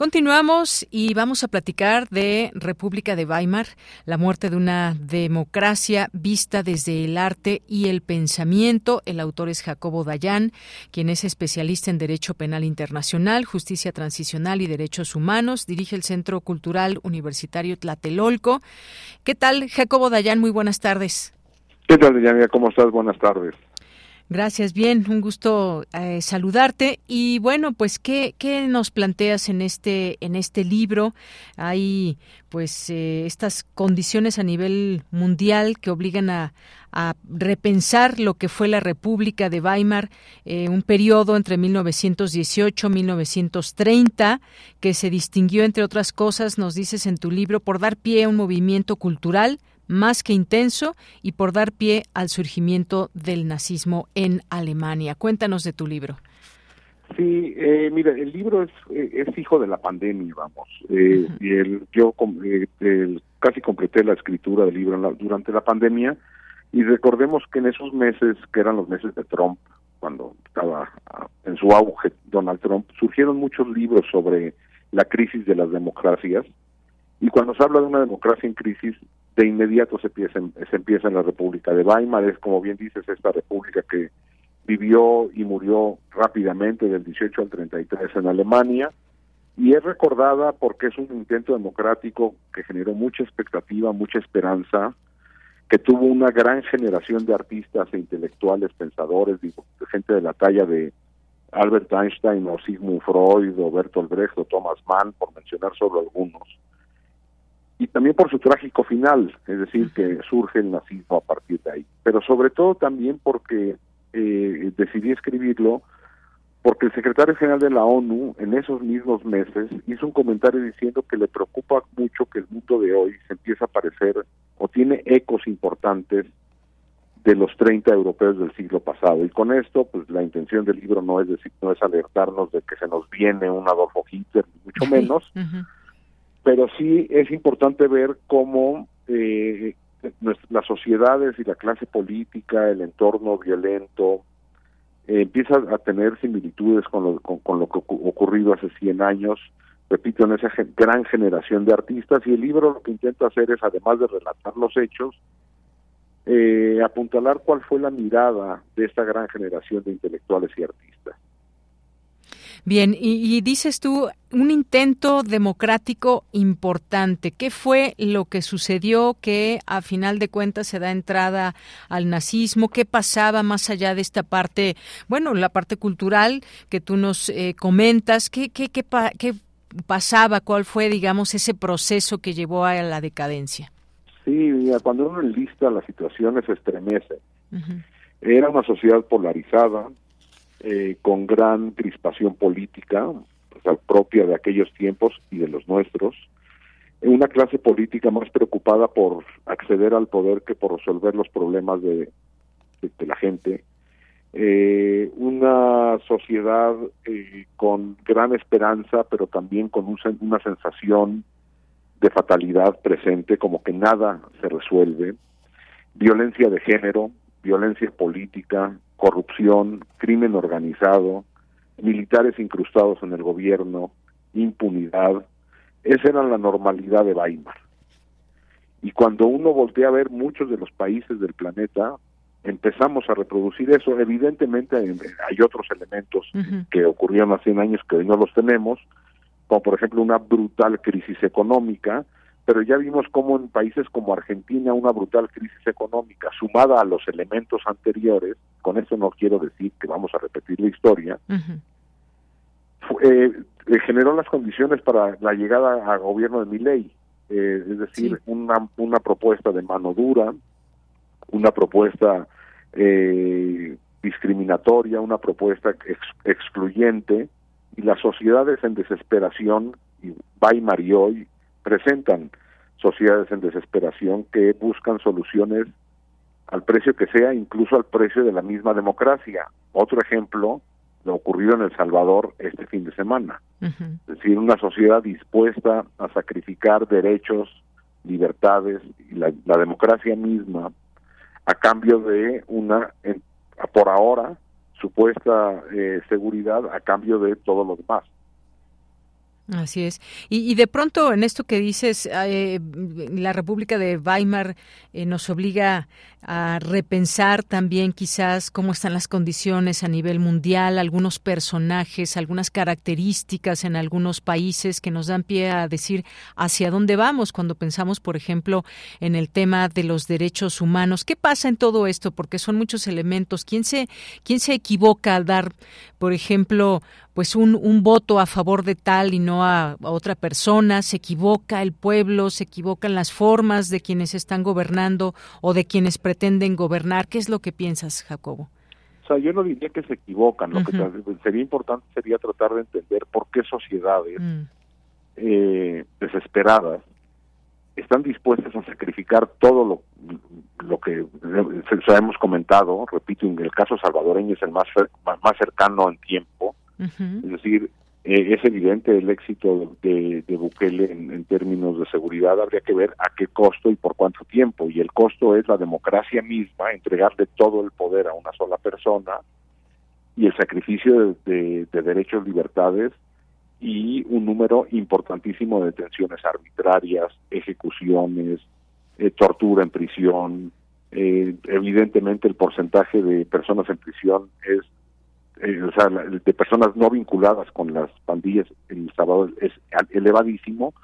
Continuamos 0.00 0.86
y 0.90 1.12
vamos 1.12 1.44
a 1.44 1.48
platicar 1.48 2.08
de 2.08 2.52
República 2.54 3.16
de 3.16 3.26
Weimar, 3.26 3.66
la 4.06 4.16
muerte 4.16 4.48
de 4.48 4.56
una 4.56 4.96
democracia 4.98 6.08
vista 6.14 6.62
desde 6.62 7.04
el 7.04 7.18
arte 7.18 7.60
y 7.68 7.90
el 7.90 8.00
pensamiento. 8.00 9.02
El 9.04 9.20
autor 9.20 9.50
es 9.50 9.62
Jacobo 9.62 10.02
Dayan, 10.02 10.52
quien 10.90 11.10
es 11.10 11.22
especialista 11.22 11.90
en 11.90 11.98
Derecho 11.98 12.32
Penal 12.32 12.64
Internacional, 12.64 13.44
Justicia 13.44 13.92
Transicional 13.92 14.62
y 14.62 14.68
Derechos 14.68 15.14
Humanos. 15.14 15.66
Dirige 15.66 15.96
el 15.96 16.02
Centro 16.02 16.40
Cultural 16.40 16.98
Universitario 17.02 17.76
Tlatelolco. 17.76 18.62
¿Qué 19.22 19.34
tal, 19.34 19.68
Jacobo 19.68 20.08
Dayan? 20.08 20.38
Muy 20.38 20.50
buenas 20.50 20.80
tardes. 20.80 21.34
¿Qué 21.86 21.98
tal, 21.98 22.18
Diana? 22.18 22.48
¿Cómo 22.48 22.70
estás? 22.70 22.90
Buenas 22.90 23.18
tardes. 23.18 23.54
Gracias, 24.32 24.74
bien, 24.74 25.04
un 25.08 25.20
gusto 25.20 25.84
eh, 25.92 26.22
saludarte 26.22 27.00
y 27.08 27.40
bueno, 27.40 27.72
pues 27.72 27.98
qué, 27.98 28.36
qué 28.38 28.68
nos 28.68 28.92
planteas 28.92 29.48
en 29.48 29.60
este 29.60 30.18
en 30.20 30.36
este 30.36 30.62
libro. 30.62 31.16
Hay 31.56 32.16
pues 32.48 32.90
eh, 32.90 33.26
estas 33.26 33.64
condiciones 33.74 34.38
a 34.38 34.44
nivel 34.44 35.02
mundial 35.10 35.80
que 35.80 35.90
obligan 35.90 36.30
a, 36.30 36.54
a 36.92 37.16
repensar 37.28 38.20
lo 38.20 38.34
que 38.34 38.48
fue 38.48 38.68
la 38.68 38.78
República 38.78 39.50
de 39.50 39.60
Weimar, 39.60 40.10
eh, 40.44 40.68
un 40.68 40.82
periodo 40.82 41.36
entre 41.36 41.56
1918 41.56 42.86
y 42.86 42.90
1930 42.90 44.40
que 44.78 44.94
se 44.94 45.10
distinguió 45.10 45.64
entre 45.64 45.82
otras 45.82 46.12
cosas, 46.12 46.56
nos 46.56 46.76
dices 46.76 47.06
en 47.06 47.16
tu 47.16 47.32
libro, 47.32 47.58
por 47.58 47.80
dar 47.80 47.96
pie 47.96 48.22
a 48.22 48.28
un 48.28 48.36
movimiento 48.36 48.94
cultural 48.94 49.58
más 49.90 50.22
que 50.22 50.32
intenso 50.32 50.94
y 51.20 51.32
por 51.32 51.52
dar 51.52 51.72
pie 51.72 52.04
al 52.14 52.28
surgimiento 52.28 53.10
del 53.12 53.46
nazismo 53.46 54.08
en 54.14 54.42
Alemania. 54.48 55.14
Cuéntanos 55.14 55.64
de 55.64 55.72
tu 55.72 55.86
libro. 55.86 56.16
Sí, 57.16 57.54
eh, 57.56 57.90
mira, 57.92 58.12
el 58.12 58.32
libro 58.32 58.62
es, 58.62 58.70
eh, 58.90 59.24
es 59.26 59.36
hijo 59.36 59.58
de 59.58 59.66
la 59.66 59.78
pandemia, 59.78 60.32
vamos. 60.36 60.68
Eh, 60.88 61.26
y 61.40 61.54
el, 61.54 61.82
yo 61.92 62.14
eh, 62.80 63.18
casi 63.40 63.60
completé 63.60 64.04
la 64.04 64.12
escritura 64.12 64.64
del 64.64 64.74
libro 64.74 65.16
durante 65.18 65.50
la 65.52 65.62
pandemia 65.62 66.16
y 66.72 66.84
recordemos 66.84 67.42
que 67.52 67.58
en 67.58 67.66
esos 67.66 67.92
meses, 67.92 68.36
que 68.52 68.60
eran 68.60 68.76
los 68.76 68.88
meses 68.88 69.12
de 69.16 69.24
Trump, 69.24 69.58
cuando 69.98 70.34
estaba 70.46 70.88
ah, 71.12 71.26
en 71.44 71.56
su 71.56 71.72
auge 71.72 72.12
Donald 72.26 72.60
Trump, 72.60 72.86
surgieron 72.98 73.36
muchos 73.36 73.68
libros 73.68 74.06
sobre 74.10 74.54
la 74.92 75.04
crisis 75.04 75.44
de 75.46 75.56
las 75.56 75.70
democracias. 75.72 76.46
Y 77.20 77.28
cuando 77.28 77.54
se 77.54 77.62
habla 77.62 77.80
de 77.80 77.86
una 77.86 78.00
democracia 78.00 78.46
en 78.46 78.54
crisis, 78.54 78.96
de 79.36 79.46
inmediato 79.46 79.98
se 79.98 80.08
empieza, 80.08 80.40
se 80.70 80.76
empieza 80.76 81.08
en 81.08 81.14
la 81.14 81.22
República 81.22 81.72
de 81.72 81.82
Weimar, 81.82 82.24
es 82.24 82.38
como 82.38 82.60
bien 82.60 82.76
dices, 82.76 83.08
esta 83.08 83.32
república 83.32 83.82
que 83.82 84.10
vivió 84.66 85.30
y 85.34 85.44
murió 85.44 85.98
rápidamente 86.10 86.86
del 86.88 87.04
18 87.04 87.42
al 87.42 87.48
33 87.48 88.16
en 88.16 88.26
Alemania. 88.26 88.90
Y 89.56 89.74
es 89.74 89.82
recordada 89.82 90.52
porque 90.52 90.86
es 90.86 90.98
un 90.98 91.08
intento 91.10 91.52
democrático 91.52 92.34
que 92.54 92.62
generó 92.62 92.94
mucha 92.94 93.22
expectativa, 93.22 93.92
mucha 93.92 94.18
esperanza, 94.18 94.94
que 95.68 95.78
tuvo 95.78 96.06
una 96.06 96.30
gran 96.30 96.62
generación 96.62 97.26
de 97.26 97.34
artistas 97.34 97.88
e 97.92 97.98
intelectuales, 97.98 98.72
pensadores, 98.72 99.40
de 99.40 99.52
gente 99.90 100.14
de 100.14 100.22
la 100.22 100.32
talla 100.32 100.64
de 100.64 100.92
Albert 101.52 101.92
Einstein 101.92 102.46
o 102.46 102.58
Sigmund 102.58 103.02
Freud 103.02 103.58
o 103.58 103.70
Bertolt 103.70 104.08
Brecht 104.08 104.38
o 104.38 104.44
Thomas 104.44 104.78
Mann, 104.86 105.12
por 105.12 105.34
mencionar 105.34 105.72
solo 105.76 106.00
algunos 106.00 106.42
y 107.80 107.86
también 107.86 108.14
por 108.14 108.30
su 108.30 108.38
trágico 108.38 108.84
final, 108.84 109.34
es 109.46 109.58
decir, 109.58 109.90
que 109.94 110.18
surge 110.28 110.58
el 110.58 110.70
nazismo 110.70 111.16
a 111.16 111.20
partir 111.22 111.58
de 111.62 111.70
ahí. 111.70 111.86
Pero 112.02 112.20
sobre 112.20 112.50
todo 112.50 112.74
también 112.74 113.18
porque 113.22 113.76
eh, 114.12 114.72
decidí 114.76 115.12
escribirlo, 115.12 115.80
porque 116.60 116.86
el 116.86 116.92
secretario 116.92 117.34
general 117.36 117.58
de 117.58 117.70
la 117.70 117.82
ONU 117.82 118.36
en 118.38 118.52
esos 118.52 118.82
mismos 118.82 119.24
meses 119.24 119.70
hizo 119.86 120.04
un 120.04 120.12
comentario 120.12 120.60
diciendo 120.60 121.02
que 121.08 121.16
le 121.16 121.26
preocupa 121.26 121.82
mucho 121.96 122.26
que 122.26 122.40
el 122.40 122.46
mundo 122.50 122.80
de 122.80 122.92
hoy 122.92 123.14
se 123.26 123.32
empieza 123.32 123.64
a 123.64 123.68
parecer 123.68 124.26
o 124.58 124.68
tiene 124.68 125.02
ecos 125.06 125.46
importantes 125.46 126.26
de 127.24 127.34
los 127.34 127.56
30 127.56 127.94
europeos 127.94 128.38
del 128.38 128.54
siglo 128.56 128.80
pasado. 128.80 129.24
Y 129.24 129.30
con 129.30 129.54
esto, 129.54 129.84
pues 129.84 130.08
la 130.10 130.22
intención 130.22 130.66
del 130.66 130.80
libro 130.80 131.00
no 131.00 131.18
es 131.22 131.28
decir, 131.28 131.50
no 131.62 131.72
es 131.72 131.82
alertarnos 131.82 132.52
de 132.52 132.60
que 132.60 132.76
se 132.76 132.88
nos 132.88 133.08
viene 133.08 133.50
un 133.50 133.66
Adolfo 133.66 134.04
Hitler, 134.10 134.44
mucho 134.66 134.84
menos, 134.84 135.32
pero 136.42 136.66
sí 136.78 137.06
es 137.10 137.30
importante 137.30 137.86
ver 137.86 138.16
cómo 138.26 138.88
eh, 139.08 139.74
las 140.50 140.66
sociedades 140.66 141.38
y 141.38 141.44
la 141.44 141.54
clase 141.54 141.86
política, 141.86 142.70
el 142.70 142.80
entorno 142.80 143.38
violento, 143.38 144.22
eh, 145.06 145.22
empieza 145.22 145.56
a 145.56 145.78
tener 145.78 146.18
similitudes 146.20 146.86
con 146.86 147.04
lo, 147.04 147.20
con, 147.20 147.58
lo 147.58 147.66
que 147.68 147.80
ocurrido 147.86 148.54
hace 148.54 148.70
100 148.78 149.02
años, 149.02 149.40
repito, 149.90 150.24
en 150.24 150.32
esa 150.32 150.50
gran 150.76 151.04
generación 151.04 151.64
de 151.64 151.74
artistas, 151.74 152.22
y 152.26 152.32
el 152.32 152.40
libro 152.40 152.72
lo 152.74 152.82
que 152.82 152.92
intenta 152.92 153.26
hacer 153.26 153.50
es, 153.50 153.62
además 153.62 153.98
de 153.98 154.06
relatar 154.06 154.56
los 154.56 154.76
hechos, 154.76 155.14
eh, 156.26 156.80
apuntalar 156.84 157.40
cuál 157.44 157.60
fue 157.62 157.80
la 157.80 157.90
mirada 157.90 158.62
de 158.76 158.84
esta 158.84 159.04
gran 159.04 159.28
generación 159.28 159.82
de 159.82 159.92
intelectuales 159.92 160.50
y 160.56 160.62
artistas. 160.62 161.16
Bien, 162.64 162.94
y, 162.98 163.40
dices 163.40 163.80
tú 163.80 164.08
un 164.32 164.50
intento 164.50 165.22
democrático 165.22 166.24
importante. 166.32 167.32
¿Qué 167.32 167.50
fue 167.50 167.94
lo 167.98 168.26
que 168.26 168.42
sucedió 168.42 169.16
que 169.20 169.60
a 169.66 169.82
final 169.82 170.18
de 170.18 170.28
cuentas 170.28 170.68
se 170.68 170.78
da 170.78 170.90
entrada 170.90 171.54
al 171.88 172.08
nazismo? 172.10 172.68
¿Qué 172.68 172.84
pasaba 172.84 173.42
más 173.42 173.70
allá 173.70 173.94
de 173.94 174.02
esta 174.02 174.22
parte, 174.22 174.76
bueno, 175.08 175.34
la 175.34 175.48
parte 175.48 175.76
cultural 175.76 176.42
que 176.68 176.80
tú 176.80 176.96
nos 176.96 177.28
eh, 177.30 177.54
comentas? 177.58 178.30
¿Qué, 178.30 178.50
qué, 178.50 178.68
qué, 178.68 178.84
qué 179.18 179.34
pasaba? 179.86 180.40
¿Cuál 180.40 180.64
fue, 180.64 180.88
digamos, 180.88 181.34
ese 181.34 181.54
proceso 181.54 182.18
que 182.18 182.34
llevó 182.34 182.64
a 182.64 182.74
la 182.82 183.00
decadencia? 183.00 183.72
Sí, 184.24 184.70
cuando 184.82 185.08
uno 185.08 185.20
enlista 185.20 185.70
las 185.70 185.84
situaciones 185.86 186.44
se 186.44 186.52
estremece. 186.52 187.16
Era 188.20 188.50
una 188.50 188.62
sociedad 188.62 189.02
polarizada, 189.02 189.88
eh, 190.60 190.96
con 191.02 191.26
gran 191.26 191.70
crispación 191.72 192.34
política, 192.34 193.06
propia 193.86 194.26
de 194.26 194.34
aquellos 194.34 194.72
tiempos 194.74 195.20
y 195.30 195.38
de 195.38 195.48
los 195.48 195.68
nuestros, 195.68 196.14
una 197.02 197.28
clase 197.28 197.58
política 197.58 198.10
más 198.10 198.28
preocupada 198.30 198.88
por 198.88 199.24
acceder 199.46 199.94
al 199.94 200.06
poder 200.06 200.42
que 200.42 200.54
por 200.54 200.76
resolver 200.76 201.14
los 201.14 201.28
problemas 201.28 201.80
de, 201.82 202.10
la 202.98 203.16
gente, 203.16 203.64
eh, 204.32 205.10
una 205.16 205.98
sociedad 206.06 206.74
eh, 207.06 207.46
con 207.56 207.96
gran 208.04 208.34
esperanza, 208.34 209.04
pero 209.04 209.26
también 209.26 209.68
con 209.68 209.96
una 210.20 210.38
sensación 210.40 211.24
de 212.00 212.10
fatalidad 212.10 212.80
presente, 212.80 213.38
como 213.38 213.62
que 213.62 213.72
nada 213.72 214.20
se 214.40 214.48
resuelve, 214.48 215.14
violencia 215.94 216.48
de 216.48 216.60
género, 216.60 217.10
violencia 217.42 217.90
política, 217.90 218.76
corrupción, 218.96 219.84
crimen 219.98 220.34
organizado, 220.34 221.24
militares 221.80 222.38
incrustados 222.38 223.02
en 223.02 223.12
el 223.12 223.22
gobierno, 223.22 223.90
impunidad. 224.34 225.24
Esa 225.82 226.08
era 226.08 226.22
la 226.22 226.38
normalidad 226.38 227.04
de 227.04 227.14
Weimar. 227.14 227.56
Y 228.82 228.92
cuando 228.92 229.26
uno 229.26 229.52
voltea 229.52 229.88
a 229.88 229.92
ver 229.92 230.10
muchos 230.10 230.50
de 230.50 230.56
los 230.56 230.70
países 230.70 231.20
del 231.20 231.32
planeta, 231.34 231.94
empezamos 232.44 233.08
a 233.08 233.14
reproducir 233.14 233.70
eso. 233.70 233.98
Evidentemente 233.98 234.76
hay 234.76 235.40
otros 235.42 235.66
elementos 235.74 236.30
que 236.70 236.84
ocurrieron 236.84 237.32
hace 237.32 237.44
100 237.44 237.58
años 237.58 237.80
que 237.88 237.96
hoy 237.96 238.06
no 238.06 238.16
los 238.16 238.32
tenemos, 238.32 238.78
como 239.46 239.62
por 239.62 239.74
ejemplo 239.74 240.00
una 240.00 240.18
brutal 240.18 240.80
crisis 240.80 241.22
económica, 241.22 242.04
pero 242.50 242.62
ya 242.62 242.78
vimos 242.78 243.06
cómo 243.12 243.36
en 243.36 243.46
países 243.46 243.88
como 243.90 244.12
Argentina 244.12 244.74
una 244.74 244.90
brutal 244.90 245.28
crisis 245.28 245.64
económica 245.68 246.30
sumada 246.36 246.80
a 246.80 246.84
los 246.84 247.06
elementos 247.06 247.62
anteriores, 247.64 248.36
con 248.60 248.76
eso 248.76 248.96
no 248.96 249.10
quiero 249.10 249.38
decir 249.38 249.70
que 249.80 249.86
vamos 249.86 250.10
a 250.16 250.18
repetir 250.18 250.58
la 250.58 250.66
historia, 250.66 251.20
eh, 253.02 253.32
generó 253.86 254.16
las 254.16 254.26
condiciones 254.26 254.82
para 254.82 255.16
la 255.20 255.32
llegada 255.32 255.92
al 255.92 256.00
gobierno 256.00 256.40
de 256.44 256.46
Milei. 256.46 256.90
eh, 257.28 257.64
es 257.70 257.78
decir, 257.78 258.20
una, 258.26 258.66
una 258.78 258.98
propuesta 258.98 259.52
de 259.52 259.62
mano 259.62 259.94
dura, 259.94 260.34
una 261.30 261.52
propuesta 261.52 262.26
eh, 262.72 263.76
discriminatoria, 264.02 265.00
una 265.00 265.18
propuesta 265.18 265.76
excluyente, 266.24 267.28
y 267.76 267.82
las 267.82 268.00
sociedades 268.00 268.58
en 268.64 268.74
desesperación, 268.74 269.76
y 270.02 270.14
Weimar 270.42 270.80
y 270.80 270.92
hoy 270.92 271.28
presentan 271.62 272.30
sociedades 272.76 273.30
en 273.30 273.40
desesperación 273.40 274.24
que 274.32 274.52
buscan 274.52 274.98
soluciones 274.98 275.66
al 276.46 276.64
precio 276.64 276.94
que 276.94 277.06
sea, 277.06 277.32
incluso 277.32 277.76
al 277.76 277.84
precio 277.84 278.24
de 278.24 278.32
la 278.32 278.42
misma 278.42 278.74
democracia. 278.74 279.46
Otro 279.72 280.00
ejemplo, 280.00 280.60
lo 281.04 281.14
ocurrido 281.14 281.54
en 281.54 281.62
El 281.62 281.76
Salvador 281.76 282.34
este 282.38 282.66
fin 282.66 282.84
de 282.84 282.94
semana. 282.94 283.40
Es 283.60 284.06
decir, 284.06 284.38
una 284.38 284.56
sociedad 284.56 285.02
dispuesta 285.02 285.84
a 285.98 286.08
sacrificar 286.08 286.88
derechos, 286.88 287.48
libertades 288.04 288.80
y 289.10 289.14
la, 289.14 289.30
democracia 289.58 290.16
misma 290.16 290.72
a 291.46 291.54
cambio 291.54 292.00
de 292.00 292.42
una, 292.48 292.92
por 293.72 293.88
ahora, 293.88 294.36
supuesta 294.80 295.62
eh, 295.72 296.00
seguridad 296.08 296.74
a 296.74 296.80
cambio 296.80 297.18
de 297.18 297.36
todo 297.36 297.64
lo 297.64 297.76
demás. 297.76 298.04
Así 299.52 299.82
es. 299.82 300.00
Y, 300.28 300.54
de 300.54 300.68
pronto, 300.68 301.12
en 301.12 301.24
esto 301.24 301.42
que 301.42 301.58
dices, 301.58 302.08
eh, 302.12 302.60
la 303.12 303.32
República 303.32 303.78
de 303.78 303.96
Weimar 303.96 304.54
eh, 304.92 305.06
nos 305.06 305.28
obliga 305.28 305.88
a 306.22 306.58
repensar 306.60 307.42
también 307.42 307.92
quizás 307.92 308.50
cómo 308.50 308.72
están 308.72 308.92
las 308.92 309.08
condiciones 309.08 309.82
a 309.82 309.88
nivel 309.88 310.20
mundial, 310.20 310.78
algunos 310.78 311.18
personajes, 311.18 312.16
algunas 312.16 312.50
características 312.50 313.64
en 313.64 313.74
algunos 313.74 314.20
países 314.20 314.80
que 314.80 314.90
nos 314.90 315.06
dan 315.06 315.22
pie 315.22 315.50
a 315.50 315.66
decir 315.66 316.04
hacia 316.36 316.70
dónde 316.70 316.96
vamos 316.96 317.32
cuando 317.32 317.54
pensamos, 317.54 318.00
por 318.00 318.16
ejemplo, 318.16 318.64
en 319.00 319.14
el 319.16 319.30
tema 319.30 319.68
de 319.68 319.82
los 319.82 320.06
derechos 320.06 320.60
humanos. 320.60 321.04
¿Qué 321.04 321.16
pasa 321.16 321.48
en 321.48 321.56
todo 321.56 321.86
esto? 321.86 322.10
Porque 322.12 322.38
son 322.38 322.56
muchos 322.56 322.86
elementos. 322.86 323.44
¿Quién 323.44 323.64
se, 323.64 323.88
quién 324.22 324.40
se 324.40 324.52
equivoca 324.52 325.16
al 325.16 325.24
dar, 325.24 325.54
por 325.98 326.12
ejemplo, 326.12 326.82
pues 327.20 327.36
un, 327.36 327.54
un 327.54 327.82
voto 327.82 328.18
a 328.18 328.24
favor 328.24 328.64
de 328.64 328.74
tal 328.74 329.12
y 329.12 329.18
no 329.18 329.44
a, 329.44 329.72
a 329.72 329.90
otra 329.90 330.14
persona? 330.14 330.80
¿Se 330.80 330.96
equivoca 330.96 331.60
el 331.60 331.74
pueblo? 331.74 332.30
¿Se 332.30 332.44
equivocan 332.44 332.94
las 332.94 333.12
formas 333.12 333.68
de 333.68 333.82
quienes 333.82 334.14
están 334.14 334.42
gobernando 334.42 335.14
o 335.42 335.52
de 335.52 335.66
quienes 335.66 335.98
pretenden 335.98 336.56
gobernar. 336.56 337.08
¿Qué 337.08 337.18
es 337.18 337.28
lo 337.28 337.40
que 337.40 337.52
piensas, 337.52 338.04
Jacobo? 338.04 338.48
O 339.04 339.06
sea, 339.06 339.18
yo 339.18 339.34
no 339.34 339.42
diría 339.42 339.68
que 339.68 339.82
se 339.82 339.92
equivocan. 339.92 340.50
Lo 340.50 340.64
que 340.64 340.72
sería 341.22 341.42
importante 341.42 341.84
sería 341.92 342.16
tratar 342.16 342.54
de 342.54 342.60
entender 342.60 343.04
por 343.12 343.26
qué 343.30 343.42
sociedades 343.42 344.18
mm. 344.18 344.42
eh, 345.16 345.84
desesperadas 346.00 346.80
están 347.76 348.02
dispuestas 348.02 348.56
a 348.56 348.64
sacrificar 348.64 349.28
todo 349.38 349.62
lo, 349.66 349.82
lo 350.66 350.78
que 350.80 351.04
se, 351.86 351.94
hemos 351.94 352.16
comentado, 352.16 352.86
repito, 352.90 353.26
en 353.26 353.38
el 353.38 353.50
caso 353.50 353.76
salvadoreño 353.76 354.32
es 354.32 354.42
el 354.42 354.52
más, 354.52 354.68
más 355.04 355.36
cercano 355.38 355.90
en 355.90 355.98
tiempo, 355.98 356.56
es 356.80 357.30
decir, 357.30 357.70
eh, 358.02 358.34
es 358.34 358.44
evidente 358.44 358.96
el 358.96 359.10
éxito 359.10 359.76
de, 359.82 360.24
Bukele 360.28 360.90
en, 360.90 361.24
términos 361.24 361.78
de 361.78 361.86
seguridad, 361.86 362.40
habría 362.40 362.60
que 362.60 362.72
ver 362.72 362.94
a 362.98 363.14
qué 363.14 363.26
costo 363.26 363.70
y 363.70 363.76
por 363.76 363.94
cuánto 363.94 364.24
tiempo. 364.24 364.70
Y 364.70 364.80
el 364.80 364.90
costo 364.92 365.36
es 365.36 365.46
la 365.48 365.58
democracia 365.58 366.22
misma, 366.22 366.72
entregarle 366.72 367.26
todo 367.36 367.62
el 367.62 367.70
poder 367.70 368.08
a 368.08 368.14
una 368.14 368.32
sola 368.32 368.56
persona 368.56 369.20
y 370.16 370.26
el 370.26 370.36
sacrificio 370.36 371.14
de, 371.26 371.66
derechos, 371.72 372.26
libertades 372.26 372.92
y 373.60 374.02
un 374.08 374.24
número 374.24 374.66
importantísimo 374.70 375.60
de 375.60 375.66
detenciones 375.66 376.24
arbitrarias, 376.24 377.12
ejecuciones, 377.30 378.40
eh, 378.98 379.10
tortura 379.10 379.62
en 379.62 379.70
prisión. 379.70 380.52
Eh, 380.92 381.34
evidentemente 381.44 382.26
el 382.26 382.34
porcentaje 382.34 383.02
de 383.02 383.26
personas 383.26 383.68
en 383.68 383.76
prisión 383.76 384.30
es 384.48 384.62
eh, 385.42 385.62
o 385.62 385.72
sea, 385.72 385.88
de 385.88 386.34
personas 386.34 386.76
no 386.76 386.90
vinculadas 386.90 387.50
con 387.52 387.72
las 387.72 387.90
pandillas 388.04 388.46
en 388.68 388.88
El 388.88 388.94
Salvador 388.94 389.32
es 389.40 389.52
elevadísimo, 389.90 390.74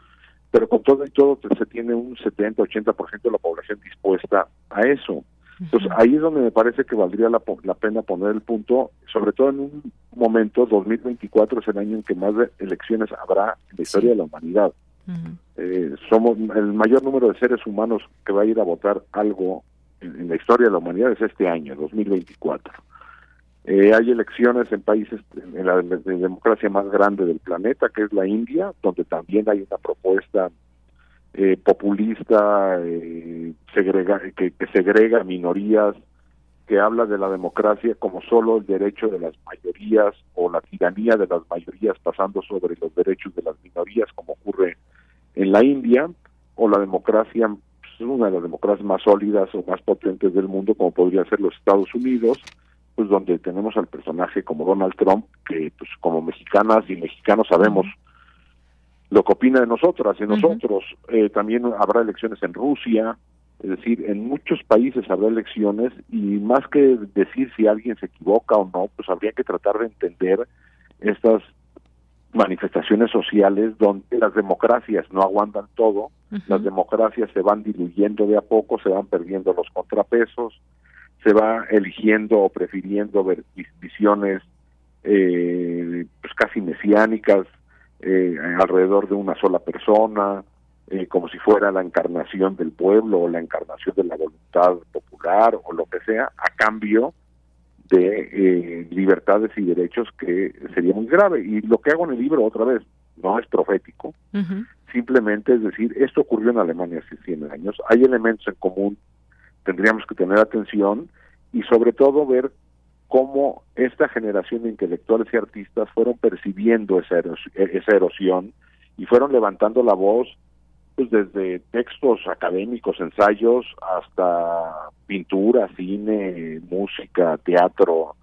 pero 0.51 0.69
con 0.69 0.83
todo 0.83 1.05
y 1.05 1.11
todo 1.11 1.39
se 1.59 1.67
tiene 1.67 1.95
un 1.95 2.17
70-80% 2.17 3.23
de 3.23 3.31
la 3.31 3.39
población 3.39 3.79
dispuesta 3.85 4.47
a 4.71 4.81
eso. 4.83 5.25
Entonces 5.61 5.91
ahí 5.97 6.15
es 6.15 6.21
donde 6.21 6.41
me 6.41 6.51
parece 6.51 6.85
que 6.85 6.95
valdría 6.95 7.31
la, 7.31 7.41
pena 7.75 8.03
poner 8.03 8.31
el 8.31 8.43
punto, 8.43 8.91
sobre 9.11 9.33
todo 9.33 9.51
en 9.51 9.61
un 9.61 9.93
momento, 10.15 10.67
2024 10.67 11.61
es 11.61 11.69
el 11.69 11.79
año 11.79 11.97
en 11.97 12.03
que 12.03 12.15
más 12.15 12.35
elecciones 12.59 13.11
habrá 13.13 13.57
en 13.71 13.77
la 13.77 13.83
historia 13.83 14.11
de 14.11 14.17
la 14.17 14.25
humanidad. 14.25 14.73
eh, 15.57 15.95
somos 16.11 16.37
el 16.39 16.73
mayor 16.73 17.03
número 17.03 17.33
de 17.33 17.39
seres 17.39 17.65
humanos 17.67 18.03
que 18.25 18.33
va 18.33 18.43
a 18.43 18.47
ir 18.47 18.59
a 18.61 18.65
votar 18.65 19.03
algo 19.13 19.63
en, 20.01 20.21
en 20.21 20.29
la 20.29 20.37
historia 20.37 20.67
de 20.67 20.73
la 20.73 20.79
humanidad 20.79 21.13
es 21.13 21.21
este 21.23 21.49
año, 21.49 21.75
2024. 21.77 22.73
Eh, 23.69 23.93
hay 23.93 24.13
elecciones 24.13 24.71
en 24.71 24.81
países, 24.81 25.21
en 25.35 25.67
la 25.67 25.83
democracia 25.83 26.71
más 26.71 26.89
grande 26.89 27.27
del 27.27 27.41
planeta, 27.41 27.89
que 27.89 28.05
es 28.05 28.13
la 28.13 28.25
India, 28.25 28.73
donde 28.81 29.05
también 29.05 29.49
hay 29.49 29.67
una 29.69 29.77
propuesta 29.79 30.53
eh, 31.35 31.57
populista 31.57 32.79
eh, 32.81 33.53
segrega, 33.75 34.21
que, 34.37 34.53
que 34.53 34.67
segrega 34.69 35.25
minorías, 35.25 35.97
que 36.69 36.79
habla 36.79 37.07
de 37.07 37.19
la 37.19 37.29
democracia 37.29 37.97
como 37.99 38.23
solo 38.23 38.59
el 38.59 38.67
derecho 38.67 39.09
de 39.09 39.19
las 39.19 39.35
mayorías 39.45 40.15
o 40.35 40.49
la 40.49 40.61
tiranía 40.61 41.17
de 41.17 41.27
las 41.27 41.43
mayorías 41.51 41.99
pasando 42.01 42.43
sobre 42.43 42.77
los 42.81 42.95
derechos 42.95 43.35
de 43.35 43.43
las 43.43 43.57
minorías, 43.65 44.09
como 44.15 44.35
ocurre 44.35 44.77
en 45.35 45.51
la 45.51 45.65
India, 45.65 46.09
o 46.55 46.69
la 46.69 46.79
democracia, 46.79 47.49
pues, 47.49 48.09
una 48.09 48.27
de 48.27 48.33
las 48.33 48.43
democracias 48.43 48.87
más 48.87 49.03
sólidas 49.03 49.53
o 49.55 49.65
más 49.69 49.83
potentes 49.83 50.33
del 50.35 50.47
mundo, 50.47 50.73
como 50.77 50.93
podría 50.93 51.25
ser 51.25 51.41
los 51.41 51.55
Estados 51.57 51.93
Unidos, 51.97 52.41
pues 52.97 53.09
donde 53.09 53.39
tenemos 53.39 53.77
al 53.77 53.87
personaje 53.87 54.43
como 54.43 54.65
Donald 54.65 54.95
Trump, 54.97 55.27
que 55.47 55.71
pues 55.79 55.91
como 56.01 56.23
mexicanas 56.23 56.89
y 56.89 56.97
mexicanos 56.97 57.47
sabemos 57.49 57.87
lo 59.11 59.23
que 59.23 59.35
opina 59.35 59.61
de 59.61 59.67
nosotras 59.67 60.17
y 60.19 60.25
nosotros. 60.25 60.83
Eh, 61.09 61.29
también 61.29 61.65
habrá 61.79 62.01
elecciones 62.01 62.43
en 62.43 62.55
Rusia, 62.55 63.17
es 63.63 63.71
decir, 63.71 64.05
en 64.09 64.27
muchos 64.27 64.63
países 64.65 65.09
habrá 65.11 65.29
elecciones 65.29 65.93
y 66.11 66.39
más 66.39 66.67
que 66.69 66.99
decir 67.15 67.53
si 67.55 67.67
alguien 67.67 67.97
se 67.97 68.07
equivoca 68.07 68.57
o 68.57 68.69
no, 68.73 68.89
pues 68.97 69.09
habría 69.11 69.33
que 69.33 69.45
tratar 69.45 69.79
de 69.79 69.87
entender 69.87 70.49
estas 71.01 71.43
manifestaciones 72.33 73.11
sociales 73.11 73.77
donde 73.79 74.19
las 74.19 74.35
democracias 74.35 75.07
no 75.13 75.21
aguantan 75.23 75.67
todo, 75.75 76.11
las 76.49 76.63
democracias 76.63 77.31
se 77.33 77.41
van 77.41 77.63
diluyendo 77.63 78.27
de 78.27 78.37
a 78.37 78.41
poco, 78.41 78.79
se 78.81 78.89
van 78.89 79.07
perdiendo 79.07 79.55
los 79.55 79.69
contrapesos, 79.71 80.61
se 81.27 81.33
va 81.33 81.67
eligiendo 81.71 82.39
o 82.39 82.49
prefiriendo 82.49 83.25
ver 83.25 83.43
visiones 83.81 84.43
eh, 85.03 86.07
pues 86.21 86.33
casi 86.35 86.61
mesiánicas 86.61 87.49
eh, 88.01 88.37
alrededor 88.61 89.09
de 89.09 89.17
una 89.17 89.35
sola 89.35 89.59
persona, 89.59 90.45
eh, 90.89 91.09
como 91.09 91.29
si 91.29 91.39
fuera 91.39 91.73
la 91.73 91.83
encarnación 91.83 92.55
del 92.55 92.71
pueblo 92.71 93.23
o 93.23 93.29
la 93.29 93.41
encarnación 93.41 93.97
de 93.97 94.05
la 94.05 94.17
voluntad 94.17 94.77
popular 94.93 95.59
o 95.65 95.73
lo 95.73 95.87
que 95.87 95.99
sea, 96.07 96.31
a 96.37 96.51
cambio 96.55 97.13
de 97.89 98.87
libertades 98.91 99.51
y 99.57 99.63
derechos 99.63 100.09
que 100.19 100.53
sería 100.75 100.95
muy 100.95 101.07
grave. 101.07 101.45
Y 101.45 101.61
lo 101.63 101.79
que 101.79 101.91
hago 101.91 102.05
en 102.05 102.13
el 102.13 102.21
libro, 102.21 102.45
otra 102.45 102.65
vez, 102.65 102.83
no 103.21 103.39
es 103.39 103.47
profético, 103.49 104.15
simplemente 104.93 105.55
es 105.55 105.63
decir, 105.63 105.93
esto 105.97 106.21
ocurrió 106.21 106.51
en 106.51 106.59
Alemania 106.59 107.03
hace 107.05 107.17
100 107.23 107.51
años, 107.51 107.77
hay 107.89 108.03
elementos 108.03 108.47
en 108.47 108.55
común 108.55 108.97
tendríamos 109.67 110.07
que 110.07 110.15
tener 110.15 110.39
atención 110.39 111.11
y 111.53 111.63
sobre 111.65 111.93
todo 111.93 112.27
ver 112.27 112.51
cómo 113.09 113.63
esta 113.75 114.09
generación 114.09 114.63
de 114.63 114.71
intelectuales 114.71 115.29
y 115.33 115.37
artistas 115.37 115.89
fueron 115.95 116.17
percibiendo 116.19 116.99
esa, 116.99 117.19
esa 117.55 117.97
erosión 117.97 118.53
y 118.97 119.05
fueron 119.05 119.33
levantando 119.33 119.83
la 119.83 119.95
voz 119.95 120.29
pues 120.95 121.11
desde 121.11 121.59
textos 121.73 122.21
académicos, 122.27 122.99
ensayos, 122.99 123.67
hasta 123.83 124.89
pintura, 125.07 125.69
cine, 125.77 126.61
música, 126.71 127.37
teatro, 127.45 128.17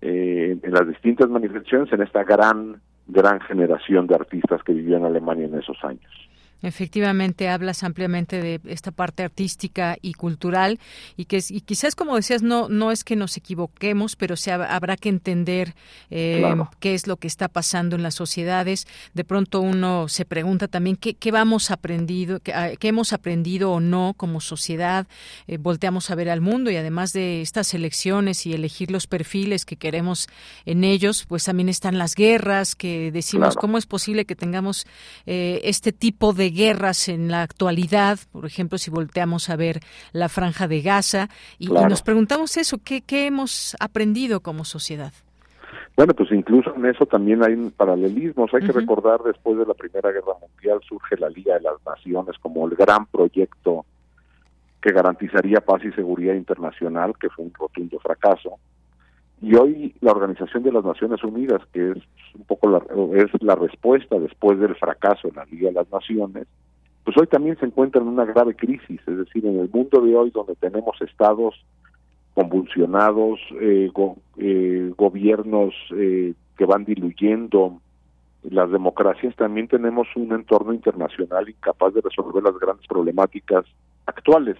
eh, 0.00 0.56
en 0.62 0.72
las 0.72 0.88
distintas 0.88 1.28
manifestaciones 1.28 1.92
en 1.92 2.00
esta 2.00 2.24
gran, 2.24 2.80
gran 3.08 3.40
generación 3.40 4.06
de 4.06 4.14
artistas 4.14 4.62
que 4.62 4.72
vivió 4.72 4.96
en 4.96 5.04
Alemania 5.04 5.46
en 5.46 5.58
esos 5.58 5.76
años. 5.84 6.27
Efectivamente, 6.62 7.48
hablas 7.48 7.84
ampliamente 7.84 8.42
de 8.42 8.60
esta 8.66 8.90
parte 8.90 9.22
artística 9.22 9.96
y 10.02 10.14
cultural 10.14 10.80
y 11.16 11.26
que 11.26 11.42
y 11.48 11.60
quizás, 11.60 11.94
como 11.94 12.16
decías, 12.16 12.42
no 12.42 12.68
no 12.68 12.90
es 12.90 13.04
que 13.04 13.14
nos 13.14 13.36
equivoquemos, 13.36 14.16
pero 14.16 14.36
se 14.36 14.50
habrá 14.50 14.96
que 14.96 15.08
entender 15.08 15.74
eh, 16.10 16.42
qué 16.80 16.94
es 16.94 17.06
lo 17.06 17.16
que 17.16 17.28
está 17.28 17.48
pasando 17.48 17.94
en 17.94 18.02
las 18.02 18.14
sociedades. 18.14 18.86
De 19.14 19.24
pronto 19.24 19.60
uno 19.60 20.08
se 20.08 20.24
pregunta 20.24 20.66
también 20.66 20.96
qué, 20.96 21.14
qué 21.14 21.30
vamos 21.30 21.70
aprendido, 21.70 22.40
qué, 22.40 22.52
ah, 22.52 22.70
qué, 22.78 22.88
hemos 22.88 23.12
aprendido 23.12 23.72
o 23.72 23.80
no 23.80 24.14
como 24.16 24.40
sociedad. 24.40 25.06
Eh, 25.46 25.58
volteamos 25.58 26.10
a 26.10 26.16
ver 26.16 26.28
al 26.28 26.40
mundo 26.40 26.70
y 26.70 26.76
además 26.76 27.12
de 27.12 27.40
estas 27.40 27.72
elecciones 27.74 28.46
y 28.46 28.52
elegir 28.52 28.90
los 28.90 29.06
perfiles 29.06 29.64
que 29.64 29.76
queremos 29.76 30.28
en 30.66 30.82
ellos, 30.82 31.24
pues 31.28 31.44
también 31.44 31.68
están 31.68 31.98
las 31.98 32.14
guerras 32.14 32.74
que 32.74 33.12
decimos 33.12 33.54
cómo 33.54 33.78
es 33.78 33.86
posible 33.86 34.24
que 34.24 34.34
tengamos 34.34 34.86
eh, 35.26 35.60
este 35.64 35.92
tipo 35.92 36.32
de 36.32 36.47
de 36.48 36.54
guerras 36.54 37.08
en 37.08 37.28
la 37.28 37.42
actualidad, 37.42 38.18
por 38.32 38.46
ejemplo, 38.46 38.78
si 38.78 38.90
volteamos 38.90 39.50
a 39.50 39.56
ver 39.56 39.80
la 40.12 40.28
franja 40.28 40.66
de 40.66 40.80
Gaza, 40.80 41.28
y, 41.58 41.68
nos 41.68 42.02
preguntamos 42.02 42.56
eso, 42.56 42.78
¿qué, 42.82 43.02
¿qué 43.02 43.26
hemos 43.26 43.76
aprendido 43.80 44.40
como 44.40 44.64
sociedad? 44.64 45.12
Bueno, 45.96 46.14
pues 46.14 46.30
incluso 46.32 46.74
en 46.74 46.86
eso 46.86 47.06
también 47.06 47.44
hay 47.44 47.56
paralelismos. 47.76 48.54
Hay 48.54 48.60
que 48.60 48.72
recordar, 48.72 49.20
después 49.24 49.58
de 49.58 49.66
la 49.66 49.74
Primera 49.74 50.10
Guerra 50.10 50.34
Mundial 50.40 50.78
surge 50.88 51.16
la 51.16 51.28
Liga 51.28 51.54
de 51.54 51.62
las 51.62 51.84
Naciones 51.84 52.36
como 52.40 52.66
el 52.66 52.76
gran 52.76 53.06
proyecto 53.06 53.84
que 54.80 54.92
garantizaría 54.92 55.60
paz 55.60 55.82
y 55.84 55.90
seguridad 55.92 56.34
internacional, 56.34 57.14
que 57.20 57.28
fue 57.28 57.46
un 57.46 57.52
rotundo 57.52 57.98
fracaso. 57.98 58.58
Y 59.40 59.54
hoy 59.54 59.94
la 60.00 60.12
Organización 60.12 60.62
de 60.64 60.72
las 60.72 60.84
Naciones 60.84 61.22
Unidas, 61.22 61.62
que 61.72 61.92
es 61.92 61.98
un 62.34 62.44
poco 62.44 62.68
la, 62.68 62.78
es 63.16 63.30
la 63.40 63.54
respuesta 63.54 64.18
después 64.18 64.58
del 64.58 64.74
fracaso 64.74 65.28
en 65.28 65.36
la 65.36 65.44
Liga 65.44 65.68
de 65.68 65.74
las 65.74 65.90
Naciones, 65.90 66.46
pues 67.04 67.16
hoy 67.16 67.26
también 67.26 67.56
se 67.58 67.66
encuentra 67.66 68.02
en 68.02 68.08
una 68.08 68.24
grave 68.24 68.54
crisis, 68.54 69.00
es 69.06 69.16
decir, 69.16 69.46
en 69.46 69.58
el 69.58 69.70
mundo 69.70 70.00
de 70.00 70.14
hoy 70.14 70.30
donde 70.30 70.54
tenemos 70.56 71.00
estados 71.00 71.54
convulsionados, 72.34 73.40
eh, 73.60 73.90
eh, 74.36 74.92
gobiernos 74.96 75.74
eh, 75.96 76.34
que 76.56 76.64
van 76.66 76.84
diluyendo 76.84 77.80
las 78.42 78.70
democracias, 78.70 79.34
también 79.36 79.68
tenemos 79.68 80.06
un 80.16 80.32
entorno 80.32 80.72
internacional 80.72 81.48
incapaz 81.48 81.94
de 81.94 82.00
resolver 82.00 82.42
las 82.42 82.58
grandes 82.58 82.86
problemáticas 82.86 83.64
actuales. 84.06 84.56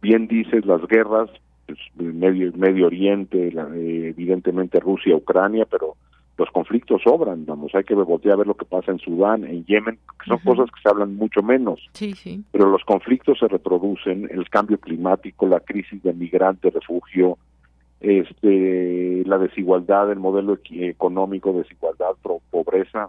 Bien 0.00 0.26
dices, 0.26 0.64
las 0.66 0.80
guerras, 0.86 1.30
pues, 1.66 1.78
Medio, 1.96 2.52
Medio 2.54 2.86
Oriente, 2.86 3.48
eh, 3.48 4.08
evidentemente 4.08 4.80
Rusia, 4.80 5.16
Ucrania, 5.16 5.66
pero 5.70 5.96
los 6.36 6.50
conflictos 6.50 7.02
sobran, 7.02 7.46
vamos, 7.46 7.74
hay 7.74 7.84
que 7.84 7.94
voltear 7.94 8.34
a 8.34 8.38
ver 8.38 8.46
lo 8.46 8.56
que 8.56 8.64
pasa 8.64 8.90
en 8.90 8.98
Sudán, 8.98 9.44
en 9.44 9.64
Yemen, 9.64 9.98
que 10.18 10.26
son 10.26 10.38
cosas 10.38 10.66
que 10.74 10.82
se 10.82 10.88
hablan 10.88 11.14
mucho 11.14 11.42
menos. 11.42 11.80
Sí, 11.92 12.12
sí. 12.14 12.42
Pero 12.50 12.68
los 12.70 12.82
conflictos 12.84 13.38
se 13.38 13.46
reproducen, 13.46 14.28
el 14.30 14.48
cambio 14.48 14.78
climático, 14.78 15.46
la 15.46 15.60
crisis 15.60 16.02
de 16.02 16.12
migrantes, 16.12 16.74
refugio, 16.74 17.38
este, 18.00 19.22
la 19.26 19.38
desigualdad, 19.38 20.10
el 20.10 20.18
modelo 20.18 20.58
económico, 20.70 21.52
desigualdad, 21.52 22.10
pobreza, 22.50 23.08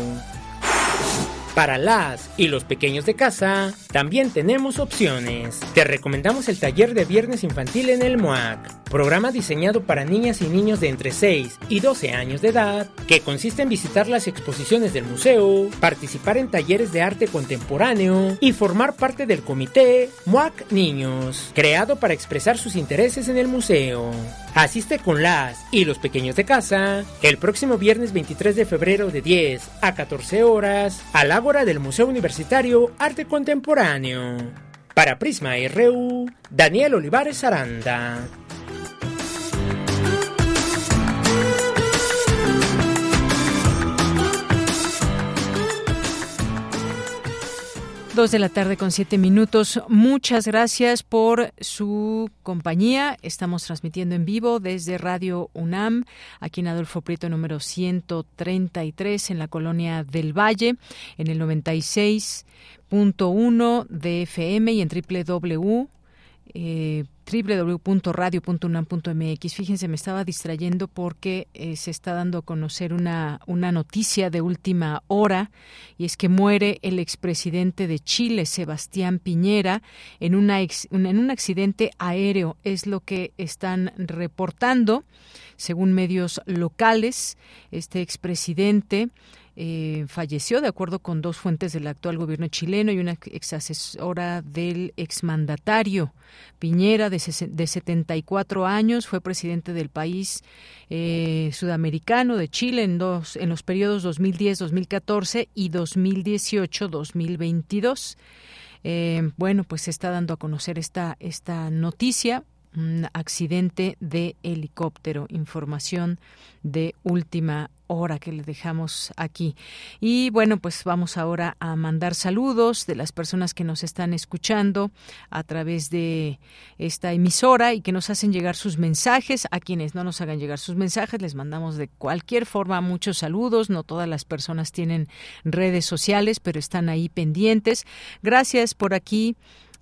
Para 1.56 1.78
las 1.78 2.30
y 2.38 2.48
los 2.48 2.64
pequeños 2.64 3.06
de 3.06 3.16
casa, 3.16 3.74
también 3.92 4.32
tenemos 4.32 4.80
opciones. 4.80 5.60
Te 5.74 5.84
recomendamos 5.84 6.48
el 6.48 6.60
taller 6.60 6.94
de 6.94 7.06
viernes 7.06 7.44
infantil 7.44 7.90
en 7.90 8.02
el 8.02 8.18
MOAC, 8.18 8.72
programa 8.90 9.32
diseñado 9.32 9.82
para 9.82 10.06
niñas 10.06 10.42
y 10.42 10.48
niños 10.48 10.80
de 10.80 10.90
entre 10.90 11.12
6 11.12 11.60
y 11.68 11.80
12 11.80 12.12
años 12.14 12.42
de 12.42 12.50
edad, 12.50 12.88
que 13.08 13.22
consiste 13.22 13.64
en 13.64 13.70
visitar 13.70 14.08
las 14.08 14.28
exposiciones 14.28 14.94
del 14.94 15.06
museo, 15.06 15.70
participar 15.80 16.38
en 16.38 16.50
talleres 16.50 16.94
de 16.94 17.02
arte 17.02 17.28
contemporáneo 17.28 18.38
y 18.40 18.54
formar 18.54 18.96
parte 18.96 19.26
del 19.26 19.42
comité 19.42 20.10
MOAC 20.26 20.72
Niños, 20.72 21.52
creado 21.56 21.98
para 21.98 22.14
expresar 22.14 22.58
sus 22.58 22.76
intereses 22.76 23.28
en 23.28 23.38
el 23.38 23.48
museo. 23.48 24.12
Asiste 24.60 25.00
con 25.00 25.24
las 25.24 25.66
y 25.72 25.86
los 25.86 26.00
pequeños 26.00 26.36
de 26.36 26.44
casa 26.44 27.06
el 27.22 27.38
próximo 27.38 27.78
viernes 27.78 28.12
23 28.12 28.58
de 28.58 28.66
febrero 28.66 29.10
de 29.10 29.22
10 29.22 29.70
a 29.82 29.96
14 29.96 30.44
horas 30.44 31.02
al 31.14 31.32
Ágora 31.32 31.64
del 31.64 31.80
Museo 31.80 32.08
Universitario 32.08 32.92
Arte 33.00 33.24
Contemporáneo. 33.24 34.36
Para 34.94 35.18
Prisma 35.18 35.54
RU, 35.74 36.30
Daniel 36.50 36.96
Olivares 36.96 37.46
Aranda. 37.46 38.28
Dos 48.20 48.32
de 48.32 48.40
la 48.40 48.50
tarde 48.50 48.76
con 48.76 48.92
siete 48.92 49.18
minutos. 49.18 49.82
Muchas 49.88 50.46
gracias 50.46 51.04
por 51.04 51.54
su 51.62 52.30
compañía. 52.44 53.18
Estamos 53.22 53.64
transmitiendo 53.64 54.14
en 54.14 54.26
vivo 54.26 54.60
desde 54.60 54.98
Radio 54.98 55.50
UNAM, 55.54 56.04
aquí 56.42 56.60
en 56.60 56.68
Adolfo 56.68 57.00
Prieto 57.00 57.30
número 57.30 57.62
133, 57.62 59.30
en 59.30 59.40
la 59.40 59.48
colonia 59.48 60.04
del 60.04 60.38
Valle, 60.38 60.76
en 61.18 61.28
el 61.28 61.40
96.1 61.40 63.88
de 63.88 64.24
FM 64.24 64.74
y 64.74 64.82
en 64.82 64.90
www. 64.90 65.88
Eh, 66.54 67.06
www.radio.unam.mx. 67.30 69.54
Fíjense, 69.54 69.88
me 69.88 69.96
estaba 69.96 70.24
distrayendo 70.24 70.88
porque 70.88 71.48
eh, 71.54 71.76
se 71.76 71.92
está 71.92 72.14
dando 72.14 72.40
a 72.40 72.42
conocer 72.42 72.94
una, 72.94 73.42
una 73.46 73.72
noticia 73.72 74.30
de 74.30 74.42
última 74.42 75.04
hora 75.08 75.52
y 75.98 76.06
es 76.06 76.18
que 76.18 76.30
muere 76.30 76.80
el 76.82 77.00
expresidente 77.00 77.88
de 77.88 78.00
Chile, 78.00 78.46
Sebastián 78.46 79.20
Piñera, 79.20 79.82
en, 80.20 80.36
una 80.36 80.60
en 80.60 80.70
un 80.92 81.32
accidente 81.32 81.92
aéreo. 82.00 82.58
Es 82.64 82.88
lo 82.88 83.02
que 83.02 83.34
están 83.38 83.94
reportando, 83.98 85.04
según 85.58 85.94
medios 85.94 86.42
locales. 86.46 87.38
Este 87.72 88.02
expresidente 88.02 89.10
eh, 89.62 90.06
falleció, 90.08 90.62
de 90.62 90.70
acuerdo 90.70 91.00
con 91.00 91.22
dos 91.22 91.36
fuentes 91.36 91.74
del 91.74 91.88
actual 91.88 92.18
gobierno 92.18 92.48
chileno 92.48 92.94
y 92.94 93.00
una 93.00 93.18
ex 93.26 93.52
asesora 93.52 94.42
del 94.42 94.94
exmandatario. 94.96 96.14
Piñera, 96.60 97.10
de, 97.10 97.22
de 97.50 97.68
74 97.68 98.66
años, 98.66 99.06
fue 99.06 99.20
presidente 99.20 99.74
del 99.74 99.90
país 99.90 100.46
eh, 100.90 101.50
sudamericano 101.52 102.38
de 102.38 102.48
Chile 102.48 102.84
en, 102.84 102.98
dos, 102.98 103.36
en 103.36 103.50
los 103.50 103.62
periodos 103.62 104.06
2010-2014 104.06 105.50
y 105.54 105.72
2018-2022. 105.72 108.16
Eh, 108.86 109.30
bueno, 109.36 109.66
pues 109.66 109.82
se 109.82 109.92
está 109.92 110.10
dando 110.10 110.36
a 110.36 110.38
conocer 110.38 110.80
esta, 110.80 111.18
esta 111.20 111.70
noticia 111.70 112.46
un 112.78 113.08
accidente 113.12 113.98
de 114.00 114.38
helicóptero. 114.42 115.26
Información 115.28 116.18
de 116.64 116.96
última 117.04 117.70
hora 117.90 118.20
que 118.20 118.32
le 118.32 118.44
dejamos 118.44 119.12
aquí. 119.18 119.56
Y 120.00 120.30
bueno, 120.30 120.58
pues 120.58 120.84
vamos 120.84 121.18
ahora 121.18 121.58
a 121.60 121.76
mandar 121.76 122.16
saludos 122.16 122.86
de 122.86 122.96
las 122.96 123.12
personas 123.12 123.54
que 123.54 123.64
nos 123.64 123.84
están 123.84 124.14
escuchando 124.14 124.92
a 125.30 125.44
través 125.44 125.90
de 125.90 126.40
esta 126.78 127.12
emisora 127.12 127.74
y 127.74 127.82
que 127.82 127.92
nos 127.92 128.10
hacen 128.10 128.32
llegar 128.32 128.56
sus 128.56 128.78
mensajes. 128.78 129.48
A 129.52 129.60
quienes 129.60 129.96
no 129.96 130.04
nos 130.04 130.22
hagan 130.22 130.40
llegar 130.40 130.60
sus 130.60 130.76
mensajes, 130.76 131.22
les 131.22 131.36
mandamos 131.36 131.78
de 131.78 131.88
cualquier 131.88 132.46
forma 132.46 132.80
muchos 132.80 133.18
saludos. 133.18 133.70
No 133.70 133.84
todas 133.84 134.08
las 134.08 134.24
personas 134.24 134.72
tienen 134.72 135.08
redes 135.44 135.86
sociales, 135.86 136.40
pero 136.40 136.60
están 136.60 136.90
ahí 136.90 137.10
pendientes. 137.10 137.86
Gracias 138.22 138.76
por 138.76 138.94
aquí 138.94 139.36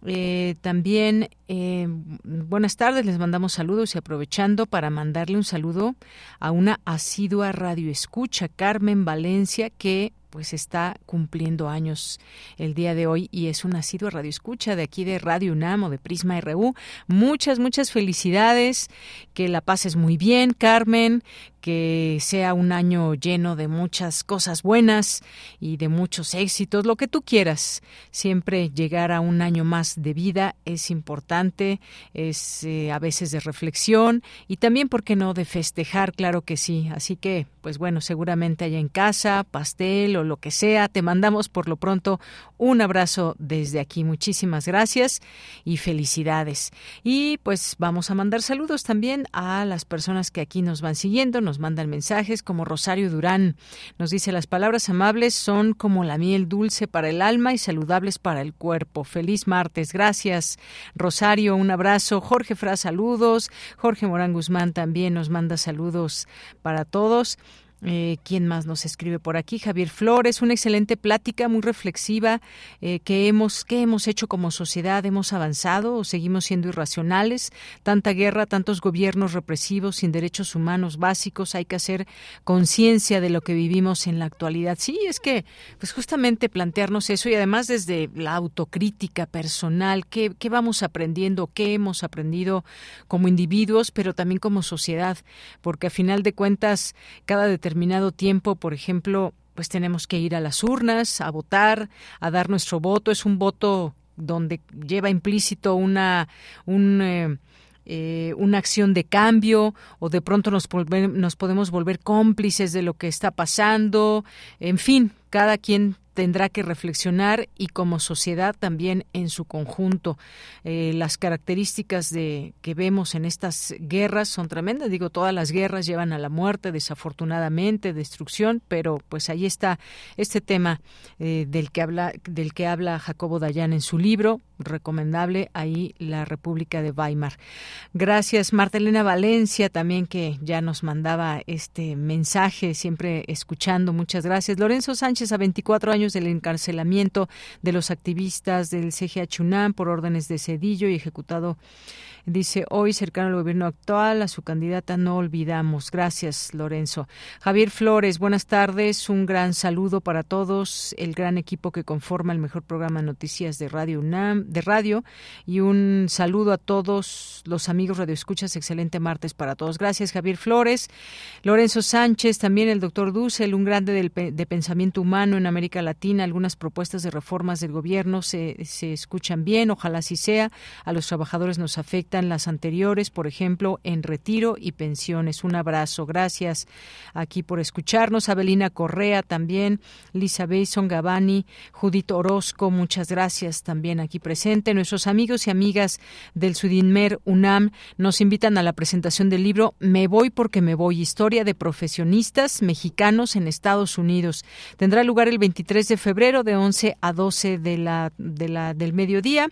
Eh, 0.06 0.56
también, 0.62 1.30
eh, 1.48 1.88
buenas 2.24 2.78
tardes, 2.78 3.06
les 3.06 3.18
mandamos 3.18 3.54
saludos 3.54 3.96
y 3.96 3.98
aprovechando 3.98 4.66
para 4.66 4.90
mandarle 4.90 5.38
un 5.38 5.44
saludo 5.44 5.96
a 6.40 6.52
una 6.52 6.80
asidua 6.86 7.52
radio 7.52 7.90
escucha, 7.90 8.48
Carmen 8.48 9.06
Valencia, 9.06 9.70
que 9.70 10.14
pues 10.30 10.54
está 10.54 10.98
cumpliendo 11.06 11.70
años 11.70 12.20
el 12.58 12.74
día 12.74 12.94
de 12.94 13.08
hoy 13.08 13.30
y 13.32 13.48
es 13.48 13.66
un 13.66 13.72
nacido 13.72 14.10
radio 14.10 14.30
escucha 14.30 14.76
de 14.76 14.84
aquí 14.84 15.04
de 15.04 15.20
Radio 15.20 15.54
UNAM 15.54 15.84
o 15.84 15.90
de 15.90 15.98
Prisma 15.98 16.40
RU. 16.42 16.76
Muchas, 17.08 17.60
muchas 17.60 17.92
felicidades, 17.92 18.90
que 19.34 19.48
la 19.48 19.62
pases 19.62 19.96
muy 19.96 20.18
bien, 20.18 20.54
Carmen, 20.54 21.24
que 21.68 22.20
sea 22.22 22.54
un 22.54 22.72
año 22.72 23.14
lleno 23.14 23.58
de 23.58 23.68
muchas 23.68 24.24
cosas 24.24 24.64
buenas 24.64 25.22
y 25.60 25.76
de 25.76 25.90
muchos 25.90 26.34
éxitos, 26.34 26.86
lo 26.86 26.96
que 26.96 27.10
tú 27.10 27.24
quieras. 27.24 27.82
Siempre 28.10 28.70
llegar 28.70 29.12
a 29.12 29.20
un 29.20 29.42
año 29.42 29.66
más 29.66 30.02
de 30.02 30.14
vida 30.14 30.56
es 30.64 30.90
importante, 30.90 31.82
es 32.14 32.64
eh, 32.64 32.94
a 32.94 33.00
veces 33.00 33.32
de 33.32 33.42
reflexión 33.42 34.24
y 34.48 34.56
también, 34.56 34.88
¿por 34.88 35.04
qué 35.04 35.18
no?, 35.18 35.34
de 35.34 35.44
festejar, 35.44 36.14
claro 36.14 36.42
que 36.42 36.56
sí. 36.56 36.88
Así 36.96 37.18
que, 37.18 37.48
pues 37.60 37.80
bueno, 37.80 38.00
seguramente 38.00 38.64
allá 38.64 38.80
en 38.80 38.88
casa, 38.88 39.44
pastel 39.44 40.16
o 40.16 40.24
lo 40.24 40.38
que 40.38 40.52
sea, 40.52 40.88
te 40.88 41.02
mandamos 41.02 41.50
por 41.50 41.68
lo 41.68 41.76
pronto 41.76 42.22
un 42.58 42.80
abrazo 42.80 43.36
desde 43.40 43.82
aquí. 43.82 44.06
Muchísimas 44.06 44.66
gracias 44.68 45.20
y 45.66 45.76
felicidades. 45.76 46.72
Y 47.04 47.40
pues 47.40 47.76
vamos 47.78 48.10
a 48.10 48.16
mandar 48.16 48.42
saludos 48.42 48.84
también 48.84 49.26
a 49.34 49.66
las 49.66 49.84
personas 49.84 50.32
que 50.32 50.40
aquí 50.40 50.62
nos 50.62 50.80
van 50.80 50.96
siguiendo, 50.96 51.42
nos 51.42 51.57
mandan 51.60 51.90
mensajes, 51.90 52.44
como 52.44 52.66
Rosario 52.66 53.10
Durán. 53.10 53.56
Nos 53.98 54.10
dice, 54.10 54.32
las 54.32 54.48
palabras 54.48 54.90
amables 54.90 55.34
son 55.34 55.74
como 55.74 56.04
la 56.04 56.18
miel 56.18 56.48
dulce 56.50 56.88
para 56.88 57.10
el 57.10 57.22
alma 57.22 57.54
y 57.54 57.58
saludables 57.58 58.20
para 58.20 58.42
el 58.42 58.54
cuerpo. 58.54 59.04
Feliz 59.04 59.48
martes. 59.48 59.94
Gracias, 59.94 60.58
Rosario. 60.96 61.56
Un 61.56 61.72
abrazo. 61.72 62.22
Jorge 62.22 62.56
Fra, 62.56 62.78
saludos. 62.78 63.50
Jorge 63.78 64.08
Morán 64.08 64.34
Guzmán 64.34 64.74
también 64.74 65.14
nos 65.14 65.30
manda 65.30 65.58
saludos 65.58 66.28
para 66.62 66.86
todos. 66.86 67.38
Eh, 67.84 68.18
¿Quién 68.24 68.48
más 68.48 68.66
nos 68.66 68.86
escribe 68.86 69.20
por 69.20 69.38
aquí? 69.38 69.60
Javier 69.60 69.90
Flores, 69.90 70.42
una 70.42 70.54
excelente 70.54 70.98
plática, 70.98 71.48
muy 71.48 71.62
reflexiva, 71.62 72.42
eh, 72.82 73.00
que 73.02 73.28
hemos, 73.28 73.66
¿qué 73.66 73.82
hemos 73.82 74.08
hecho 74.08 74.28
como 74.28 74.50
sociedad? 74.50 75.06
¿Hemos 75.06 75.32
avanzado 75.32 75.96
o 75.96 76.04
seguimos 76.04 76.46
siendo 76.46 76.70
irracionales? 76.70 77.52
Tanta 77.84 78.14
guerra, 78.14 78.48
tantos 78.48 78.82
gobiernos 78.82 79.34
represivos, 79.34 79.98
sin 79.98 80.12
derechos 80.12 80.56
humanos 80.56 80.98
básicos, 80.98 81.54
hay 81.54 81.66
que 81.66 81.76
hacer 81.76 82.08
conciencia 82.44 83.22
de 83.22 83.30
lo 83.30 83.42
que 83.42 83.54
vivimos 83.54 84.08
en 84.08 84.18
la 84.18 84.26
actualidad. 84.26 84.78
Sí, 84.80 85.00
es 85.08 85.20
que, 85.20 85.46
pues 85.78 85.94
justamente 85.94 86.50
plantearnos 86.50 87.12
eso 87.12 87.30
y 87.30 87.36
además 87.36 87.68
desde 87.68 88.10
la 88.16 88.34
autocrítica 88.34 89.28
personal, 89.28 90.08
¿qué, 90.08 90.34
qué 90.40 90.50
vamos 90.50 90.82
aprendiendo? 90.82 91.52
¿Qué 91.54 91.76
hemos 91.76 92.04
aprendido 92.04 92.66
como 93.08 93.28
individuos, 93.28 93.92
pero 93.92 94.16
también 94.16 94.40
como 94.40 94.64
sociedad? 94.64 95.18
Porque 95.62 95.88
a 95.88 95.92
final 95.92 96.24
de 96.24 96.34
cuentas, 96.34 96.96
cada 97.26 97.46
determinado 97.68 98.14
tiempo, 98.14 98.56
por 98.56 98.74
ejemplo, 98.74 99.34
pues 99.54 99.68
tenemos 99.68 100.08
que 100.08 100.18
ir 100.18 100.36
a 100.36 100.40
las 100.40 100.64
urnas, 100.64 101.20
a 101.20 101.30
votar, 101.32 101.90
a 102.22 102.32
dar 102.32 102.50
nuestro 102.50 102.80
voto. 102.80 103.12
Es 103.12 103.26
un 103.26 103.40
voto 103.40 103.94
donde 104.16 104.62
lleva 104.88 105.10
implícito 105.10 105.76
una, 105.76 106.30
un, 106.66 107.02
eh, 107.02 107.38
eh, 107.86 108.34
una 108.38 108.58
acción 108.58 108.94
de 108.94 109.04
cambio 109.04 109.76
o 110.00 110.08
de 110.08 110.22
pronto 110.22 110.50
nos, 110.50 110.70
nos 110.72 111.36
podemos 111.36 111.70
volver 111.70 112.00
cómplices 112.00 112.72
de 112.72 112.84
lo 112.84 112.94
que 112.94 113.10
está 113.10 113.32
pasando. 113.32 114.24
En 114.62 114.78
fin, 114.78 115.12
cada 115.30 115.58
quien 115.58 115.98
tendrá 116.18 116.50
que 116.50 116.64
reflexionar 116.64 117.48
y 117.60 117.68
como 117.68 118.00
sociedad 118.00 118.56
también 118.58 119.06
en 119.14 119.30
su 119.30 119.46
conjunto. 119.46 120.18
Eh, 120.64 120.92
las 120.96 121.20
características 121.20 122.10
de 122.10 122.56
que 122.64 122.74
vemos 122.74 123.14
en 123.14 123.24
estas 123.24 123.76
guerras 123.78 124.28
son 124.28 124.48
tremendas. 124.48 124.90
Digo, 124.90 125.12
todas 125.12 125.32
las 125.32 125.52
guerras 125.52 125.86
llevan 125.86 126.14
a 126.14 126.18
la 126.18 126.30
muerte, 126.30 126.72
desafortunadamente, 126.72 127.94
destrucción, 127.94 128.64
pero 128.68 129.00
pues 129.10 129.30
ahí 129.30 129.46
está 129.46 129.78
este 130.16 130.42
tema 130.42 130.82
eh, 131.20 131.46
del 131.48 131.70
que 131.70 131.84
habla 131.84 132.14
del 132.24 132.56
que 132.56 132.66
habla 132.66 132.98
Jacobo 132.98 133.38
Dayan 133.38 133.72
en 133.72 133.82
su 133.82 134.00
libro 134.00 134.42
recomendable 134.60 135.50
ahí 135.54 135.96
la 135.98 136.26
República 136.26 136.82
de 136.82 136.92
Weimar. 136.92 137.34
Gracias 137.94 138.54
Marta 138.54 138.78
Elena 138.78 139.04
Valencia 139.04 139.70
también 139.70 140.08
que 140.08 140.38
ya 140.42 140.62
nos 140.62 140.84
mandaba 140.84 141.42
este 141.48 141.96
mensaje 141.96 142.74
siempre 142.74 143.24
escuchando. 143.28 143.94
Muchas 143.94 144.26
gracias. 144.26 144.60
Lorenzo 144.60 144.96
Sánchez 144.96 145.32
a 145.32 145.38
24 145.38 145.92
años 145.92 146.14
del 146.14 146.28
encarcelamiento 146.28 147.30
de 147.62 147.72
los 147.72 147.92
activistas 147.92 148.70
del 148.70 148.92
CGH 148.92 149.42
UNAM 149.42 149.74
por 149.74 149.90
órdenes 149.90 150.28
de 150.28 150.40
Cedillo 150.40 150.88
y 150.88 150.96
ejecutado 150.96 151.58
Dice, 152.30 152.66
hoy 152.70 152.92
cercano 152.92 153.30
al 153.30 153.36
gobierno 153.36 153.66
actual, 153.66 154.22
a 154.22 154.28
su 154.28 154.42
candidata 154.42 154.98
no 154.98 155.16
olvidamos. 155.16 155.92
Gracias, 155.92 156.54
Lorenzo. 156.54 157.08
Javier 157.40 157.70
Flores, 157.70 158.20
buenas 158.20 158.48
tardes. 158.48 159.08
Un 159.08 159.26
gran 159.26 159.54
saludo 159.54 160.02
para 160.02 160.24
todos, 160.24 160.94
el 160.98 161.14
gran 161.14 161.38
equipo 161.38 161.72
que 161.72 161.86
conforma 161.86 162.34
el 162.34 162.40
mejor 162.40 162.64
programa 162.64 163.00
de 163.00 163.06
noticias 163.06 163.60
de 163.60 163.70
Radio 163.70 164.02
UNAM, 164.02 164.44
de 164.50 164.60
radio. 164.60 165.06
Y 165.46 165.62
un 165.62 166.08
saludo 166.10 166.52
a 166.52 166.58
todos 166.58 167.44
los 167.46 167.70
amigos 167.70 167.98
Radio 167.98 168.14
Escuchas. 168.14 168.58
Excelente 168.58 169.00
martes 169.00 169.34
para 169.34 169.56
todos. 169.56 169.78
Gracias, 169.78 170.12
Javier 170.12 170.36
Flores. 170.36 170.90
Lorenzo 171.44 171.82
Sánchez, 171.82 172.40
también 172.40 172.68
el 172.68 172.82
doctor 172.82 173.14
Dussel, 173.14 173.56
un 173.56 173.64
grande 173.64 173.94
del, 173.94 174.12
de 174.36 174.46
pensamiento 174.46 175.00
humano 175.00 175.38
en 175.38 175.46
América 175.46 175.82
Latina. 175.82 176.26
Algunas 176.26 176.58
propuestas 176.58 177.04
de 177.04 177.10
reformas 177.10 177.62
del 177.62 177.72
gobierno 177.72 178.22
se, 178.22 178.58
se 178.66 178.92
escuchan 178.92 179.46
bien. 179.46 179.72
Ojalá 179.72 180.00
así 180.00 180.18
sea. 180.18 180.52
A 180.84 180.92
los 180.92 181.08
trabajadores 181.08 181.58
nos 181.58 181.78
afecta 181.78 182.17
las 182.26 182.48
anteriores, 182.48 183.10
por 183.10 183.28
ejemplo, 183.28 183.80
en 183.84 184.04
retiro 184.04 184.56
y 184.60 184.74
pensiones. 184.74 185.44
Un 185.44 185.56
abrazo. 185.56 186.06
Gracias 186.06 186.68
aquí 187.14 187.44
por 187.44 187.60
escucharnos. 187.60 188.30
Abelina 188.30 188.70
Correa 188.70 189.24
también, 189.24 189.82
Lisa 190.14 190.46
Bason 190.46 190.88
Gavani, 190.88 191.46
Judith 191.72 192.12
Orozco, 192.12 192.72
muchas 192.72 193.10
gracias 193.10 193.64
también 193.64 194.00
aquí 194.00 194.20
presente. 194.20 194.74
Nuestros 194.74 195.08
amigos 195.08 195.48
y 195.48 195.52
amigas 195.52 196.00
del 196.34 196.56
Sudinmer 196.56 197.20
UNAM 197.26 197.72
nos 197.98 198.22
invitan 198.22 198.58
a 198.58 198.64
la 198.64 198.74
presentación 198.74 199.30
del 199.30 199.44
libro 199.44 199.76
Me 199.80 200.08
voy 200.08 200.30
porque 200.30 200.62
me 200.62 200.76
voy, 200.76 201.02
historia 201.02 201.44
de 201.44 201.56
profesionistas 201.56 202.62
mexicanos 202.62 203.36
en 203.36 203.48
Estados 203.48 203.98
Unidos. 203.98 204.46
Tendrá 204.78 205.04
lugar 205.04 205.28
el 205.28 205.38
23 205.38 205.88
de 205.88 205.98
febrero 205.98 206.44
de 206.44 206.56
11 206.56 206.98
a 207.02 207.14
12 207.14 207.58
de 207.58 207.78
la, 207.78 208.12
de 208.18 208.50
la, 208.50 208.74
del 208.74 208.94
mediodía 208.94 209.50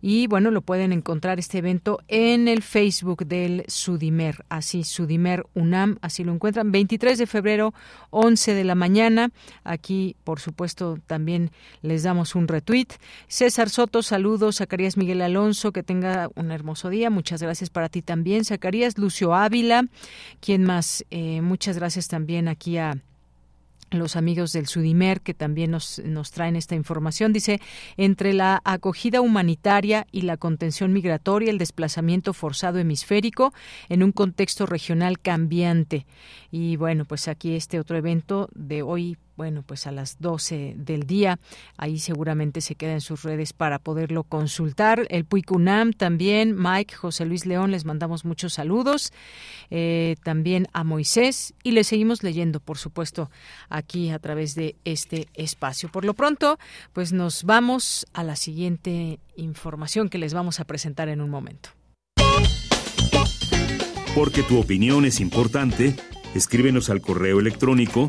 y 0.00 0.26
bueno, 0.26 0.50
lo 0.50 0.62
pueden 0.62 0.92
encontrar 0.92 1.38
este 1.38 1.58
evento 1.58 1.99
en 2.08 2.48
el 2.48 2.62
Facebook 2.62 3.26
del 3.26 3.64
Sudimer, 3.68 4.44
así 4.48 4.84
Sudimer 4.84 5.46
UNAM, 5.54 5.98
así 6.00 6.24
lo 6.24 6.32
encuentran, 6.32 6.72
23 6.72 7.18
de 7.18 7.26
febrero, 7.26 7.74
11 8.10 8.54
de 8.54 8.64
la 8.64 8.74
mañana. 8.74 9.30
Aquí, 9.64 10.16
por 10.24 10.40
supuesto, 10.40 10.98
también 11.06 11.50
les 11.82 12.02
damos 12.02 12.34
un 12.34 12.48
retweet. 12.48 12.88
César 13.28 13.70
Soto, 13.70 14.02
saludos. 14.02 14.56
Zacarías 14.56 14.96
Miguel 14.96 15.22
Alonso, 15.22 15.72
que 15.72 15.82
tenga 15.82 16.28
un 16.34 16.50
hermoso 16.50 16.88
día. 16.88 17.10
Muchas 17.10 17.42
gracias 17.42 17.70
para 17.70 17.88
ti 17.88 18.02
también, 18.02 18.44
Zacarías. 18.44 18.98
Lucio 18.98 19.34
Ávila, 19.34 19.86
¿quién 20.40 20.64
más? 20.64 21.04
Eh, 21.10 21.40
muchas 21.42 21.76
gracias 21.76 22.08
también 22.08 22.48
aquí 22.48 22.78
a 22.78 22.96
los 23.90 24.16
amigos 24.16 24.52
del 24.52 24.66
Sudimer 24.66 25.20
que 25.20 25.34
también 25.34 25.70
nos, 25.70 26.00
nos 26.04 26.30
traen 26.30 26.56
esta 26.56 26.74
información. 26.74 27.32
Dice, 27.32 27.60
entre 27.96 28.32
la 28.32 28.60
acogida 28.64 29.20
humanitaria 29.20 30.06
y 30.12 30.22
la 30.22 30.36
contención 30.36 30.92
migratoria, 30.92 31.50
el 31.50 31.58
desplazamiento 31.58 32.32
forzado 32.32 32.78
hemisférico 32.78 33.52
en 33.88 34.02
un 34.02 34.12
contexto 34.12 34.66
regional 34.66 35.18
cambiante. 35.18 36.06
Y 36.50 36.76
bueno, 36.76 37.04
pues 37.04 37.28
aquí 37.28 37.54
este 37.54 37.78
otro 37.78 37.96
evento 37.96 38.48
de 38.54 38.82
hoy 38.82 39.16
bueno, 39.40 39.62
pues 39.62 39.86
a 39.86 39.90
las 39.90 40.18
12 40.18 40.74
del 40.76 41.06
día. 41.06 41.38
Ahí 41.78 41.98
seguramente 41.98 42.60
se 42.60 42.74
queda 42.74 42.92
en 42.92 43.00
sus 43.00 43.22
redes 43.22 43.54
para 43.54 43.78
poderlo 43.78 44.22
consultar. 44.22 45.06
El 45.08 45.24
Puicunam 45.24 45.94
también, 45.94 46.54
Mike, 46.58 46.94
José 46.94 47.24
Luis 47.24 47.46
León, 47.46 47.70
les 47.70 47.86
mandamos 47.86 48.26
muchos 48.26 48.52
saludos. 48.52 49.14
Eh, 49.70 50.16
también 50.24 50.68
a 50.74 50.84
Moisés 50.84 51.54
y 51.62 51.70
le 51.70 51.84
seguimos 51.84 52.22
leyendo, 52.22 52.60
por 52.60 52.76
supuesto, 52.76 53.30
aquí 53.70 54.10
a 54.10 54.18
través 54.18 54.54
de 54.54 54.76
este 54.84 55.26
espacio. 55.32 55.88
Por 55.88 56.04
lo 56.04 56.12
pronto, 56.12 56.58
pues 56.92 57.14
nos 57.14 57.44
vamos 57.44 58.06
a 58.12 58.22
la 58.22 58.36
siguiente 58.36 59.20
información 59.36 60.10
que 60.10 60.18
les 60.18 60.34
vamos 60.34 60.60
a 60.60 60.66
presentar 60.66 61.08
en 61.08 61.22
un 61.22 61.30
momento. 61.30 61.70
Porque 64.14 64.42
tu 64.42 64.58
opinión 64.60 65.06
es 65.06 65.18
importante, 65.18 65.96
escríbenos 66.34 66.90
al 66.90 67.00
correo 67.00 67.40
electrónico 67.40 68.08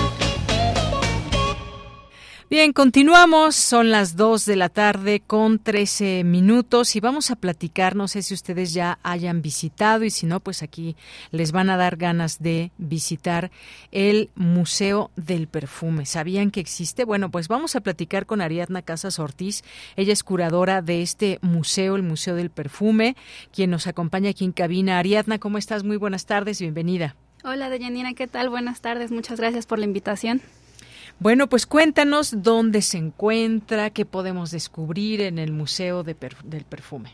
Bien, 2.51 2.73
continuamos. 2.73 3.55
Son 3.55 3.91
las 3.91 4.17
2 4.17 4.45
de 4.45 4.57
la 4.57 4.67
tarde 4.67 5.21
con 5.25 5.57
13 5.57 6.25
minutos 6.25 6.97
y 6.97 6.99
vamos 6.99 7.31
a 7.31 7.37
platicar. 7.37 7.95
No 7.95 8.09
sé 8.09 8.23
si 8.23 8.33
ustedes 8.33 8.73
ya 8.73 8.99
hayan 9.03 9.41
visitado 9.41 10.03
y 10.03 10.09
si 10.09 10.25
no, 10.25 10.41
pues 10.41 10.61
aquí 10.61 10.97
les 11.31 11.53
van 11.53 11.69
a 11.69 11.77
dar 11.77 11.95
ganas 11.95 12.43
de 12.43 12.71
visitar 12.77 13.51
el 13.93 14.31
Museo 14.35 15.11
del 15.15 15.47
Perfume. 15.47 16.05
¿Sabían 16.05 16.51
que 16.51 16.59
existe? 16.59 17.05
Bueno, 17.05 17.31
pues 17.31 17.47
vamos 17.47 17.77
a 17.77 17.79
platicar 17.79 18.25
con 18.25 18.41
Ariadna 18.41 18.81
Casas 18.81 19.17
Ortiz. 19.19 19.63
Ella 19.95 20.11
es 20.11 20.21
curadora 20.21 20.81
de 20.81 21.03
este 21.03 21.39
museo, 21.41 21.95
el 21.95 22.03
Museo 22.03 22.35
del 22.35 22.49
Perfume, 22.49 23.15
quien 23.53 23.69
nos 23.69 23.87
acompaña 23.87 24.31
aquí 24.31 24.43
en 24.43 24.51
cabina. 24.51 24.99
Ariadna, 24.99 25.39
¿cómo 25.39 25.57
estás? 25.57 25.85
Muy 25.85 25.95
buenas 25.95 26.25
tardes, 26.25 26.59
bienvenida. 26.59 27.15
Hola, 27.45 27.69
Deyanira, 27.69 28.11
¿qué 28.11 28.27
tal? 28.27 28.49
Buenas 28.49 28.81
tardes. 28.81 29.09
Muchas 29.09 29.39
gracias 29.39 29.65
por 29.65 29.79
la 29.79 29.85
invitación. 29.85 30.41
Bueno, 31.19 31.47
pues 31.47 31.65
cuéntanos 31.65 32.43
dónde 32.43 32.81
se 32.81 32.97
encuentra, 32.97 33.89
qué 33.89 34.05
podemos 34.05 34.51
descubrir 34.51 35.21
en 35.21 35.39
el 35.39 35.51
Museo 35.51 36.03
del 36.03 36.65
Perfume. 36.67 37.11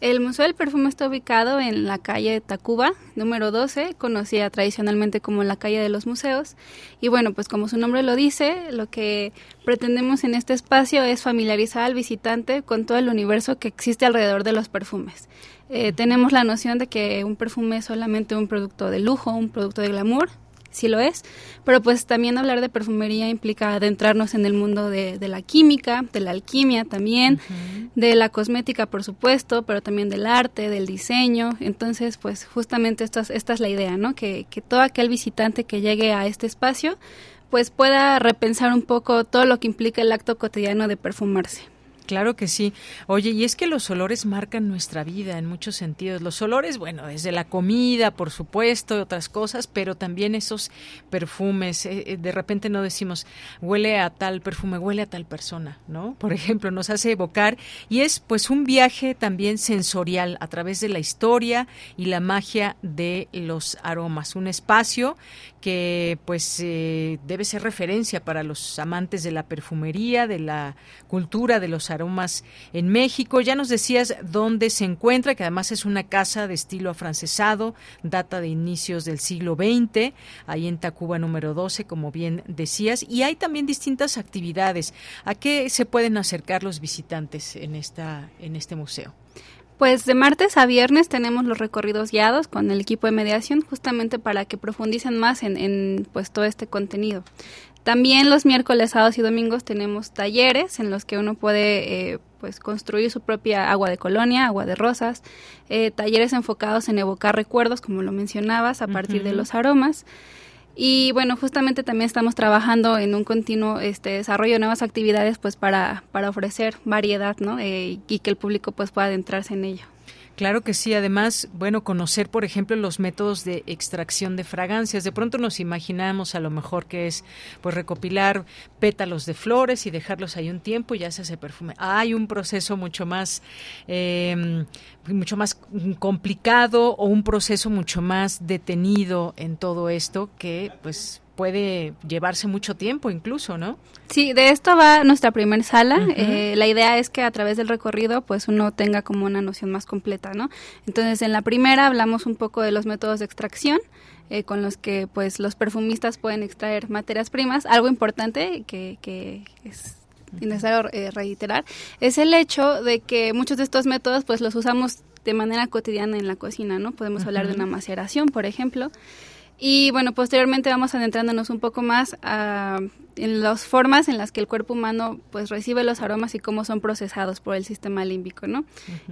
El 0.00 0.20
Museo 0.20 0.46
del 0.46 0.54
Perfume 0.54 0.88
está 0.88 1.06
ubicado 1.08 1.60
en 1.60 1.84
la 1.84 1.98
calle 1.98 2.40
Tacuba, 2.40 2.92
número 3.16 3.50
12, 3.50 3.96
conocida 3.98 4.48
tradicionalmente 4.48 5.20
como 5.20 5.44
la 5.44 5.56
calle 5.56 5.78
de 5.78 5.90
los 5.90 6.06
museos. 6.06 6.56
Y 7.02 7.08
bueno, 7.08 7.34
pues 7.34 7.48
como 7.48 7.68
su 7.68 7.76
nombre 7.76 8.02
lo 8.02 8.16
dice, 8.16 8.72
lo 8.72 8.88
que 8.88 9.34
pretendemos 9.62 10.24
en 10.24 10.34
este 10.34 10.54
espacio 10.54 11.02
es 11.02 11.20
familiarizar 11.20 11.82
al 11.82 11.92
visitante 11.92 12.62
con 12.62 12.86
todo 12.86 12.96
el 12.96 13.10
universo 13.10 13.58
que 13.58 13.68
existe 13.68 14.06
alrededor 14.06 14.42
de 14.42 14.52
los 14.52 14.70
perfumes. 14.70 15.28
Eh, 15.68 15.92
tenemos 15.92 16.32
la 16.32 16.44
noción 16.44 16.78
de 16.78 16.86
que 16.86 17.22
un 17.24 17.36
perfume 17.36 17.76
es 17.76 17.84
solamente 17.84 18.34
un 18.34 18.48
producto 18.48 18.88
de 18.88 19.00
lujo, 19.00 19.32
un 19.32 19.50
producto 19.50 19.82
de 19.82 19.88
glamour, 19.88 20.30
sí 20.70 20.88
lo 20.88 21.00
es, 21.00 21.22
pero 21.64 21.82
pues 21.82 22.06
también 22.06 22.38
hablar 22.38 22.60
de 22.60 22.68
perfumería 22.68 23.28
implica 23.28 23.74
adentrarnos 23.74 24.34
en 24.34 24.46
el 24.46 24.54
mundo 24.54 24.90
de, 24.90 25.18
la 25.20 25.42
química, 25.42 26.04
de 26.12 26.20
la 26.20 26.30
alquimia 26.30 26.84
también, 26.84 27.40
de 27.94 28.14
la 28.14 28.28
cosmética 28.28 28.86
por 28.86 29.04
supuesto, 29.04 29.62
pero 29.62 29.82
también 29.82 30.08
del 30.08 30.26
arte, 30.26 30.68
del 30.70 30.86
diseño, 30.86 31.56
entonces 31.60 32.16
pues 32.16 32.44
justamente 32.44 33.04
esta, 33.04 33.20
esta 33.20 33.52
es 33.52 33.60
la 33.60 33.68
idea, 33.68 33.96
¿no? 33.96 34.14
Que, 34.14 34.46
que 34.50 34.60
todo 34.60 34.80
aquel 34.80 35.08
visitante 35.08 35.64
que 35.64 35.80
llegue 35.80 36.12
a 36.12 36.26
este 36.26 36.46
espacio 36.46 36.98
pues 37.50 37.70
pueda 37.70 38.18
repensar 38.20 38.72
un 38.72 38.82
poco 38.82 39.24
todo 39.24 39.44
lo 39.44 39.58
que 39.58 39.66
implica 39.66 40.02
el 40.02 40.12
acto 40.12 40.38
cotidiano 40.38 40.86
de 40.86 40.96
perfumarse. 40.96 41.69
Claro 42.10 42.34
que 42.34 42.48
sí. 42.48 42.72
Oye, 43.06 43.30
y 43.30 43.44
es 43.44 43.54
que 43.54 43.68
los 43.68 43.88
olores 43.88 44.26
marcan 44.26 44.66
nuestra 44.66 45.04
vida 45.04 45.38
en 45.38 45.46
muchos 45.46 45.76
sentidos. 45.76 46.22
Los 46.22 46.42
olores, 46.42 46.76
bueno, 46.76 47.06
desde 47.06 47.30
la 47.30 47.44
comida, 47.44 48.10
por 48.10 48.32
supuesto, 48.32 49.00
otras 49.00 49.28
cosas, 49.28 49.68
pero 49.68 49.94
también 49.94 50.34
esos 50.34 50.72
perfumes. 51.08 51.86
Eh, 51.86 52.02
eh, 52.08 52.16
de 52.16 52.32
repente 52.32 52.68
no 52.68 52.82
decimos, 52.82 53.28
huele 53.62 54.00
a 54.00 54.10
tal 54.10 54.40
perfume, 54.40 54.78
huele 54.78 55.02
a 55.02 55.06
tal 55.06 55.24
persona, 55.24 55.78
¿no? 55.86 56.16
Por 56.18 56.32
ejemplo, 56.32 56.72
nos 56.72 56.90
hace 56.90 57.12
evocar 57.12 57.56
y 57.88 58.00
es 58.00 58.18
pues 58.18 58.50
un 58.50 58.64
viaje 58.64 59.14
también 59.14 59.56
sensorial 59.56 60.36
a 60.40 60.48
través 60.48 60.80
de 60.80 60.88
la 60.88 60.98
historia 60.98 61.68
y 61.96 62.06
la 62.06 62.18
magia 62.18 62.74
de 62.82 63.28
los 63.32 63.78
aromas. 63.84 64.34
Un 64.34 64.48
espacio 64.48 65.16
que 65.60 66.18
pues 66.24 66.60
eh, 66.60 67.18
debe 67.26 67.44
ser 67.44 67.62
referencia 67.62 68.24
para 68.24 68.42
los 68.42 68.78
amantes 68.78 69.22
de 69.22 69.30
la 69.30 69.44
perfumería, 69.44 70.26
de 70.26 70.38
la 70.38 70.76
cultura 71.06 71.60
de 71.60 71.68
los 71.68 71.90
aromas 71.90 72.44
en 72.72 72.88
México. 72.88 73.40
Ya 73.40 73.54
nos 73.54 73.68
decías 73.68 74.14
dónde 74.22 74.70
se 74.70 74.84
encuentra, 74.84 75.34
que 75.34 75.44
además 75.44 75.72
es 75.72 75.84
una 75.84 76.04
casa 76.04 76.46
de 76.48 76.54
estilo 76.54 76.90
afrancesado, 76.90 77.74
data 78.02 78.40
de 78.40 78.48
inicios 78.48 79.04
del 79.04 79.18
siglo 79.18 79.54
XX, 79.54 80.12
ahí 80.46 80.66
en 80.66 80.78
Tacuba 80.78 81.18
número 81.18 81.54
12, 81.54 81.84
como 81.84 82.10
bien 82.10 82.42
decías, 82.46 83.04
y 83.08 83.22
hay 83.22 83.36
también 83.36 83.66
distintas 83.66 84.18
actividades. 84.18 84.94
¿A 85.24 85.34
qué 85.34 85.68
se 85.68 85.84
pueden 85.84 86.16
acercar 86.16 86.62
los 86.62 86.80
visitantes 86.80 87.56
en 87.56 87.74
esta 87.74 88.30
en 88.40 88.56
este 88.56 88.76
museo? 88.76 89.14
Pues 89.80 90.04
de 90.04 90.12
martes 90.12 90.58
a 90.58 90.66
viernes 90.66 91.08
tenemos 91.08 91.46
los 91.46 91.56
recorridos 91.56 92.10
guiados 92.10 92.48
con 92.48 92.70
el 92.70 92.82
equipo 92.82 93.06
de 93.06 93.12
mediación 93.12 93.62
justamente 93.62 94.18
para 94.18 94.44
que 94.44 94.58
profundicen 94.58 95.16
más 95.16 95.42
en, 95.42 96.06
pues 96.12 96.30
todo 96.30 96.44
este 96.44 96.66
contenido. 96.66 97.24
También 97.82 98.28
los 98.28 98.44
miércoles, 98.44 98.90
sábados 98.90 99.16
y 99.16 99.22
domingos 99.22 99.64
tenemos 99.64 100.12
talleres 100.12 100.80
en 100.80 100.90
los 100.90 101.06
que 101.06 101.16
uno 101.16 101.32
puede 101.32 102.12
eh, 102.12 102.18
pues 102.40 102.60
construir 102.60 103.10
su 103.10 103.22
propia 103.22 103.70
agua 103.70 103.88
de 103.88 103.96
colonia, 103.96 104.44
agua 104.44 104.66
de 104.66 104.74
rosas, 104.74 105.22
eh, 105.70 105.90
talleres 105.90 106.34
enfocados 106.34 106.90
en 106.90 106.98
evocar 106.98 107.34
recuerdos, 107.34 107.80
como 107.80 108.02
lo 108.02 108.12
mencionabas, 108.12 108.82
a 108.82 108.86
partir 108.86 109.22
de 109.22 109.32
los 109.32 109.54
aromas. 109.54 110.04
Y 110.76 111.12
bueno, 111.12 111.36
justamente 111.36 111.82
también 111.82 112.06
estamos 112.06 112.34
trabajando 112.34 112.96
en 112.98 113.14
un 113.14 113.24
continuo 113.24 113.80
este, 113.80 114.10
desarrollo 114.10 114.54
de 114.54 114.58
nuevas 114.60 114.82
actividades 114.82 115.38
pues 115.38 115.56
para, 115.56 116.04
para 116.12 116.30
ofrecer 116.30 116.76
variedad 116.84 117.36
¿no? 117.38 117.58
Eh, 117.58 117.98
y 118.08 118.18
que 118.20 118.30
el 118.30 118.36
público 118.36 118.72
pues 118.72 118.90
pueda 118.90 119.08
adentrarse 119.08 119.54
en 119.54 119.64
ello. 119.64 119.84
Claro 120.40 120.62
que 120.62 120.72
sí. 120.72 120.94
Además, 120.94 121.50
bueno, 121.52 121.84
conocer, 121.84 122.30
por 122.30 122.46
ejemplo, 122.46 122.74
los 122.74 122.98
métodos 122.98 123.44
de 123.44 123.62
extracción 123.66 124.36
de 124.36 124.44
fragancias. 124.44 125.04
De 125.04 125.12
pronto 125.12 125.36
nos 125.36 125.60
imaginamos 125.60 126.34
a 126.34 126.40
lo 126.40 126.48
mejor 126.48 126.86
que 126.86 127.06
es 127.06 127.26
pues 127.60 127.74
recopilar 127.74 128.46
pétalos 128.78 129.26
de 129.26 129.34
flores 129.34 129.84
y 129.84 129.90
dejarlos 129.90 130.38
ahí 130.38 130.48
un 130.48 130.60
tiempo 130.60 130.94
y 130.94 131.00
ya 131.00 131.10
se 131.10 131.20
hace 131.20 131.36
perfume. 131.36 131.74
Hay 131.76 132.14
un 132.14 132.26
proceso 132.26 132.78
mucho 132.78 133.04
más, 133.04 133.42
eh, 133.86 134.64
mucho 135.08 135.36
más 135.36 135.60
complicado 135.98 136.94
o 136.94 137.04
un 137.04 137.22
proceso 137.22 137.68
mucho 137.68 138.00
más 138.00 138.46
detenido 138.46 139.34
en 139.36 139.58
todo 139.58 139.90
esto 139.90 140.30
que, 140.38 140.72
pues, 140.82 141.20
puede 141.40 141.94
llevarse 142.06 142.48
mucho 142.48 142.74
tiempo 142.76 143.08
incluso, 143.08 143.56
¿no? 143.56 143.78
Sí, 144.10 144.34
de 144.34 144.50
esto 144.50 144.76
va 144.76 145.04
nuestra 145.04 145.30
primer 145.30 145.64
sala. 145.64 146.06
Eh, 146.14 146.52
la 146.54 146.66
idea 146.66 146.98
es 146.98 147.08
que 147.08 147.22
a 147.22 147.30
través 147.30 147.56
del 147.56 147.66
recorrido 147.66 148.20
pues 148.20 148.46
uno 148.46 148.72
tenga 148.72 149.00
como 149.00 149.24
una 149.24 149.40
noción 149.40 149.70
más 149.70 149.86
completa, 149.86 150.34
¿no? 150.34 150.50
Entonces 150.86 151.22
en 151.22 151.32
la 151.32 151.40
primera 151.40 151.86
hablamos 151.86 152.26
un 152.26 152.36
poco 152.36 152.60
de 152.60 152.72
los 152.72 152.84
métodos 152.84 153.20
de 153.20 153.24
extracción. 153.24 153.78
Eh, 154.28 154.44
con 154.44 154.60
los 154.62 154.76
que 154.76 155.08
pues 155.12 155.40
los 155.40 155.54
perfumistas 155.54 156.18
pueden 156.18 156.42
extraer 156.42 156.90
materias 156.90 157.30
primas. 157.30 157.64
Algo 157.64 157.88
importante 157.88 158.62
que, 158.66 158.98
que 159.00 159.42
es 159.64 159.96
necesario 160.42 160.90
eh, 160.92 161.10
reiterar 161.10 161.64
es 162.00 162.18
el 162.18 162.34
hecho 162.34 162.82
de 162.82 163.00
que 163.00 163.32
muchos 163.32 163.56
de 163.56 163.64
estos 163.64 163.86
métodos 163.86 164.24
pues 164.24 164.42
los 164.42 164.54
usamos 164.54 164.98
de 165.24 165.32
manera 165.32 165.66
cotidiana 165.68 166.18
en 166.18 166.26
la 166.26 166.36
cocina, 166.36 166.78
¿no? 166.78 166.92
Podemos 166.92 167.26
hablar 167.26 167.46
de 167.46 167.54
una 167.54 167.66
maceración, 167.66 168.28
por 168.28 168.44
ejemplo. 168.44 168.90
Y 169.60 169.90
bueno, 169.90 170.12
posteriormente 170.12 170.70
vamos 170.70 170.94
adentrándonos 170.94 171.50
un 171.50 171.60
poco 171.60 171.82
más 171.82 172.16
a, 172.22 172.80
en 173.16 173.42
las 173.42 173.64
formas 173.64 174.08
en 174.08 174.16
las 174.16 174.32
que 174.32 174.40
el 174.40 174.46
cuerpo 174.46 174.72
humano 174.72 175.20
pues 175.30 175.50
recibe 175.50 175.84
los 175.84 176.00
aromas 176.00 176.34
y 176.34 176.38
cómo 176.38 176.64
son 176.64 176.80
procesados 176.80 177.40
por 177.40 177.54
el 177.54 177.66
sistema 177.66 178.04
límbico, 178.06 178.46
¿no? 178.46 178.64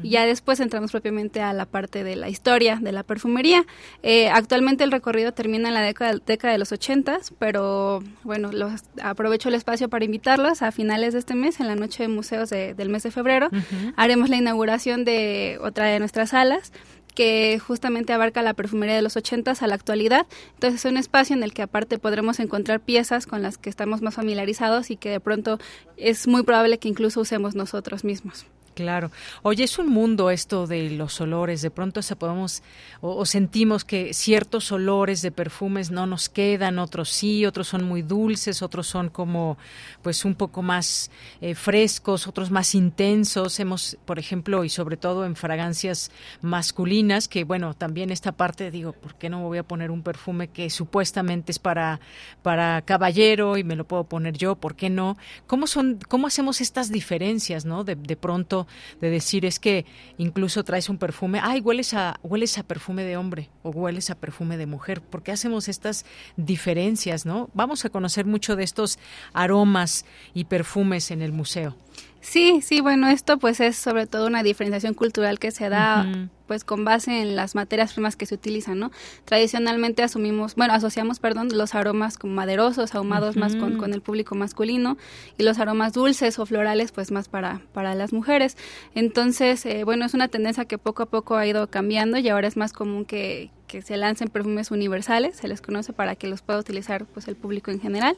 Y 0.03 0.11
ya 0.11 0.25
después 0.25 0.61
entramos 0.61 0.91
propiamente 0.91 1.43
a 1.43 1.53
la 1.53 1.67
parte 1.67 2.03
de 2.03 2.17
la 2.17 2.31
historia 2.31 2.79
de 2.81 2.93
la 2.93 3.03
perfumería. 3.03 3.67
Eh, 4.03 4.31
actualmente 4.31 4.85
el 4.85 4.91
recorrido 4.91 5.33
termina 5.33 5.69
en 5.69 5.75
la 5.75 5.83
década, 5.83 6.15
década 6.25 6.53
de 6.53 6.59
los 6.59 6.73
ochentas, 6.73 7.35
pero 7.39 8.03
bueno, 8.25 8.51
los, 8.51 8.73
aprovecho 9.03 9.51
el 9.51 9.55
espacio 9.55 9.91
para 9.91 10.07
invitarlos 10.07 10.63
a 10.63 10.73
finales 10.73 11.13
de 11.13 11.19
este 11.19 11.35
mes, 11.35 11.61
en 11.61 11.67
la 11.67 11.75
noche 11.75 12.05
de 12.05 12.09
museos 12.09 12.49
del 12.49 12.89
mes 12.89 13.03
de 13.03 13.11
febrero, 13.11 13.51
haremos 13.97 14.31
la 14.31 14.37
inauguración 14.37 15.05
de 15.05 15.59
otra 15.61 15.87
de 15.87 15.99
nuestras 15.99 16.31
salas 16.31 16.73
que 17.19 17.59
justamente 17.59 18.13
abarca 18.13 18.43
la 18.43 18.55
perfumería 18.55 18.95
de 18.95 19.03
los 19.03 19.17
ochentas 19.17 19.65
a 19.65 19.67
la 19.67 19.75
actualidad. 19.75 20.29
Entonces 20.55 20.85
es 20.85 20.89
un 20.89 20.97
espacio 20.97 21.35
en 21.35 21.43
el 21.43 21.53
que 21.53 21.63
aparte 21.63 21.99
podremos 21.99 22.39
encontrar 22.39 22.79
piezas 22.79 23.27
con 23.27 23.43
las 23.43 23.59
que 23.59 23.71
estamos 23.71 24.03
más 24.03 24.15
familiarizados 24.15 24.93
y 24.93 24.97
que 24.97 25.11
de 25.11 25.19
pronto 25.19 25.59
es 25.97 26.29
muy 26.29 26.45
probable 26.45 26.79
que 26.79 26.87
incluso 26.87 27.21
usemos 27.21 27.57
nosotros 27.57 28.05
mismos. 28.05 28.47
Claro. 28.79 29.11
Oye, 29.43 29.65
es 29.65 29.77
un 29.81 29.89
mundo 29.89 30.31
esto 30.31 30.69
de 30.69 30.91
los 30.91 31.21
olores. 31.21 31.63
De 31.63 31.71
pronto 31.73 32.01
se 32.01 32.15
podemos 32.15 32.63
o, 33.01 33.27
sentimos 33.27 33.85
que 33.85 34.15
ciertos 34.15 34.71
olores 34.71 35.21
de 35.21 35.33
perfumes 35.33 35.91
no 35.91 36.07
nos 36.07 36.29
quedan, 36.29 36.79
otros 36.79 37.09
sí, 37.09 37.45
otros 37.45 37.67
son 37.67 37.83
muy 37.83 38.03
dulces, 38.03 38.63
otros 38.63 38.87
son 38.87 39.09
como 39.09 39.59
pues 40.01 40.25
un 40.25 40.37
poco 40.37 40.63
más 40.63 41.11
eh, 41.41 41.57
frescos, 41.57 42.29
otros 42.29 42.53
más 42.53 42.77
intensos. 42.77 43.59
Hemos, 43.59 43.99
por 44.05 44.21
ejemplo, 44.21 44.63
y 44.63 44.69
sobre 44.69 44.97
todo 44.97 45.27
en 45.27 45.35
fragancias 45.35 46.13
masculinas, 46.41 47.27
que 47.27 47.43
bueno, 47.43 47.75
también 47.75 48.13
esta 48.13 48.31
parte 48.31 48.71
digo, 48.71 48.93
¿por 48.93 49.17
qué 49.17 49.29
no 49.29 49.39
me 49.39 49.47
voy 49.47 49.59
a 49.59 49.65
poner 49.65 49.91
un 49.91 50.05
perfume 50.05 50.47
que 50.49 50.71
supuestamente 50.71 51.51
es 51.51 51.59
para 51.59 51.99
para 52.43 52.83
caballero 52.83 53.57
y 53.57 53.65
me 53.65 53.75
lo 53.75 53.89
puedo 53.89 54.05
poner 54.05 54.39
yo? 54.39 54.55
¿Por 54.55 54.77
qué 54.77 54.89
no? 54.89 55.17
¿Cómo 55.49 55.67
son 55.67 55.99
cómo 56.07 56.29
hacemos 56.29 56.61
estas 56.61 56.93
diferencias, 56.93 57.65
no? 57.65 57.83
De, 57.83 57.97
de 57.97 58.15
pronto 58.15 58.68
de 59.01 59.11
decir 59.11 59.45
es 59.45 59.59
que 59.59 59.87
incluso 60.17 60.65
traes 60.65 60.89
un 60.89 60.99
perfume, 60.99 61.41
ay, 61.43 61.61
hueles 61.61 61.95
a, 61.95 62.19
hueles 62.23 62.59
a 62.59 62.63
perfume 62.63 63.05
de 63.05 63.17
hombre 63.17 63.51
o 63.63 63.71
hueles 63.71 64.11
a 64.11 64.15
perfume 64.15 64.57
de 64.57 64.67
mujer. 64.67 65.01
¿Por 65.01 65.23
qué 65.23 65.33
hacemos 65.33 65.69
estas 65.69 66.05
diferencias, 66.37 67.27
no? 67.27 67.51
Vamos 67.55 67.85
a 67.85 67.91
conocer 67.91 68.27
mucho 68.27 68.57
de 68.57 68.65
estos 68.65 68.99
aromas 69.33 70.05
y 70.35 70.45
perfumes 70.45 71.11
en 71.11 71.23
el 71.23 71.33
museo. 71.33 71.77
Sí, 72.21 72.61
sí, 72.63 72.81
bueno, 72.81 73.09
esto 73.09 73.39
pues 73.39 73.61
es 73.61 73.77
sobre 73.77 74.07
todo 74.07 74.27
una 74.27 74.43
diferenciación 74.43 74.95
cultural 74.95 75.39
que 75.39 75.51
se 75.51 75.69
da 75.69 76.07
pues 76.49 76.65
con 76.65 76.85
base 76.85 77.21
en 77.21 77.37
las 77.37 77.55
materias 77.55 77.93
primas 77.93 78.17
que 78.17 78.27
se 78.27 78.35
utilizan, 78.35 78.79
¿no? 78.79 78.91
Tradicionalmente 79.27 80.03
asumimos, 80.03 80.55
bueno, 80.57 80.73
asociamos, 80.73 81.21
perdón, 81.21 81.51
los 81.53 81.75
aromas 81.75 82.17
como 82.17 82.35
maderosos, 82.35 82.95
ahumados 82.95 83.37
más 83.37 83.55
con, 83.55 83.77
con, 83.77 83.93
el 83.93 84.01
público 84.01 84.35
masculino 84.35 84.97
y 85.37 85.43
los 85.43 85.59
aromas 85.59 85.93
dulces 85.93 86.39
o 86.39 86.47
florales 86.47 86.91
pues 86.91 87.13
más 87.13 87.29
para, 87.29 87.61
para 87.73 87.95
las 87.95 88.13
mujeres. 88.13 88.57
Entonces, 88.95 89.65
eh, 89.67 89.85
bueno, 89.85 90.07
es 90.07 90.15
una 90.15 90.29
tendencia 90.29 90.65
que 90.65 90.79
poco 90.79 91.03
a 91.03 91.07
poco 91.07 91.37
ha 91.37 91.47
ido 91.47 91.69
cambiando 91.69 92.19
y 92.19 92.29
ahora 92.31 92.49
es 92.49 92.57
más 92.57 92.73
común 92.73 93.05
que, 93.05 93.51
que 93.69 93.83
se 93.83 93.97
lancen 93.97 94.29
perfumes 94.29 94.71
universales, 94.71 95.37
se 95.37 95.47
les 95.47 95.61
conoce 95.61 95.93
para 95.93 96.17
que 96.17 96.27
los 96.27 96.43
pueda 96.43 96.59
utilizar 96.59 97.05
pues 97.05 97.29
el 97.29 97.37
público 97.37 97.71
en 97.71 97.81
general. 97.81 98.17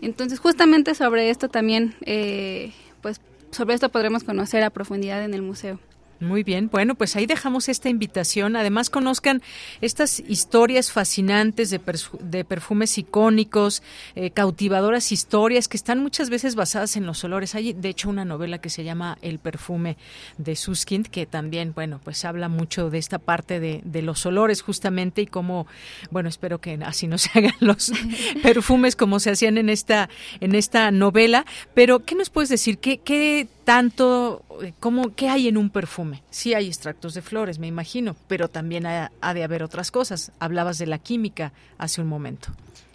Entonces, 0.00 0.38
justamente 0.38 0.94
sobre 0.94 1.28
esto 1.28 1.48
también, 1.48 1.96
eh, 2.02 2.72
pues 3.06 3.20
sobre 3.52 3.76
esto 3.76 3.88
podremos 3.90 4.24
conocer 4.24 4.64
a 4.64 4.70
profundidad 4.70 5.22
en 5.22 5.32
el 5.32 5.40
museo. 5.40 5.78
Muy 6.18 6.42
bien, 6.44 6.70
bueno, 6.72 6.94
pues 6.94 7.14
ahí 7.14 7.26
dejamos 7.26 7.68
esta 7.68 7.90
invitación. 7.90 8.56
Además, 8.56 8.88
conozcan 8.88 9.42
estas 9.82 10.20
historias 10.20 10.90
fascinantes 10.90 11.68
de, 11.68 11.80
de 12.20 12.44
perfumes 12.44 12.96
icónicos, 12.96 13.82
eh, 14.14 14.30
cautivadoras 14.30 15.12
historias 15.12 15.68
que 15.68 15.76
están 15.76 16.00
muchas 16.00 16.30
veces 16.30 16.54
basadas 16.54 16.96
en 16.96 17.04
los 17.04 17.22
olores. 17.22 17.54
Hay, 17.54 17.74
de 17.74 17.90
hecho, 17.90 18.08
una 18.08 18.24
novela 18.24 18.58
que 18.58 18.70
se 18.70 18.82
llama 18.82 19.18
El 19.20 19.38
perfume 19.38 19.98
de 20.38 20.56
Suskind, 20.56 21.08
que 21.08 21.26
también, 21.26 21.74
bueno, 21.74 22.00
pues 22.02 22.24
habla 22.24 22.48
mucho 22.48 22.88
de 22.88 22.96
esta 22.96 23.18
parte 23.18 23.60
de, 23.60 23.82
de 23.84 24.00
los 24.00 24.24
olores 24.24 24.62
justamente 24.62 25.20
y 25.20 25.26
cómo, 25.26 25.66
bueno, 26.10 26.30
espero 26.30 26.62
que 26.62 26.78
así 26.82 27.08
no 27.08 27.18
se 27.18 27.38
hagan 27.38 27.56
los 27.60 27.92
perfumes 28.42 28.96
como 28.96 29.20
se 29.20 29.30
hacían 29.30 29.58
en 29.58 29.68
esta, 29.68 30.08
en 30.40 30.54
esta 30.54 30.90
novela. 30.90 31.44
Pero, 31.74 32.04
¿qué 32.04 32.14
nos 32.14 32.30
puedes 32.30 32.48
decir? 32.48 32.78
¿Qué, 32.78 32.98
qué 32.98 33.48
tanto, 33.66 34.44
eh, 34.62 34.72
¿cómo, 34.78 35.12
¿qué 35.16 35.28
hay 35.28 35.48
en 35.48 35.56
un 35.56 35.70
perfume? 35.70 36.22
Sí 36.30 36.54
hay 36.54 36.68
extractos 36.68 37.14
de 37.14 37.20
flores, 37.20 37.58
me 37.58 37.66
imagino, 37.66 38.14
pero 38.28 38.46
también 38.46 38.86
ha, 38.86 39.10
de 39.34 39.42
haber 39.42 39.64
otras 39.64 39.90
cosas. 39.90 40.30
Hablabas 40.38 40.78
de 40.78 40.86
la 40.86 40.98
química 40.98 41.52
hace 41.76 42.00
un 42.00 42.06
momento. 42.06 42.50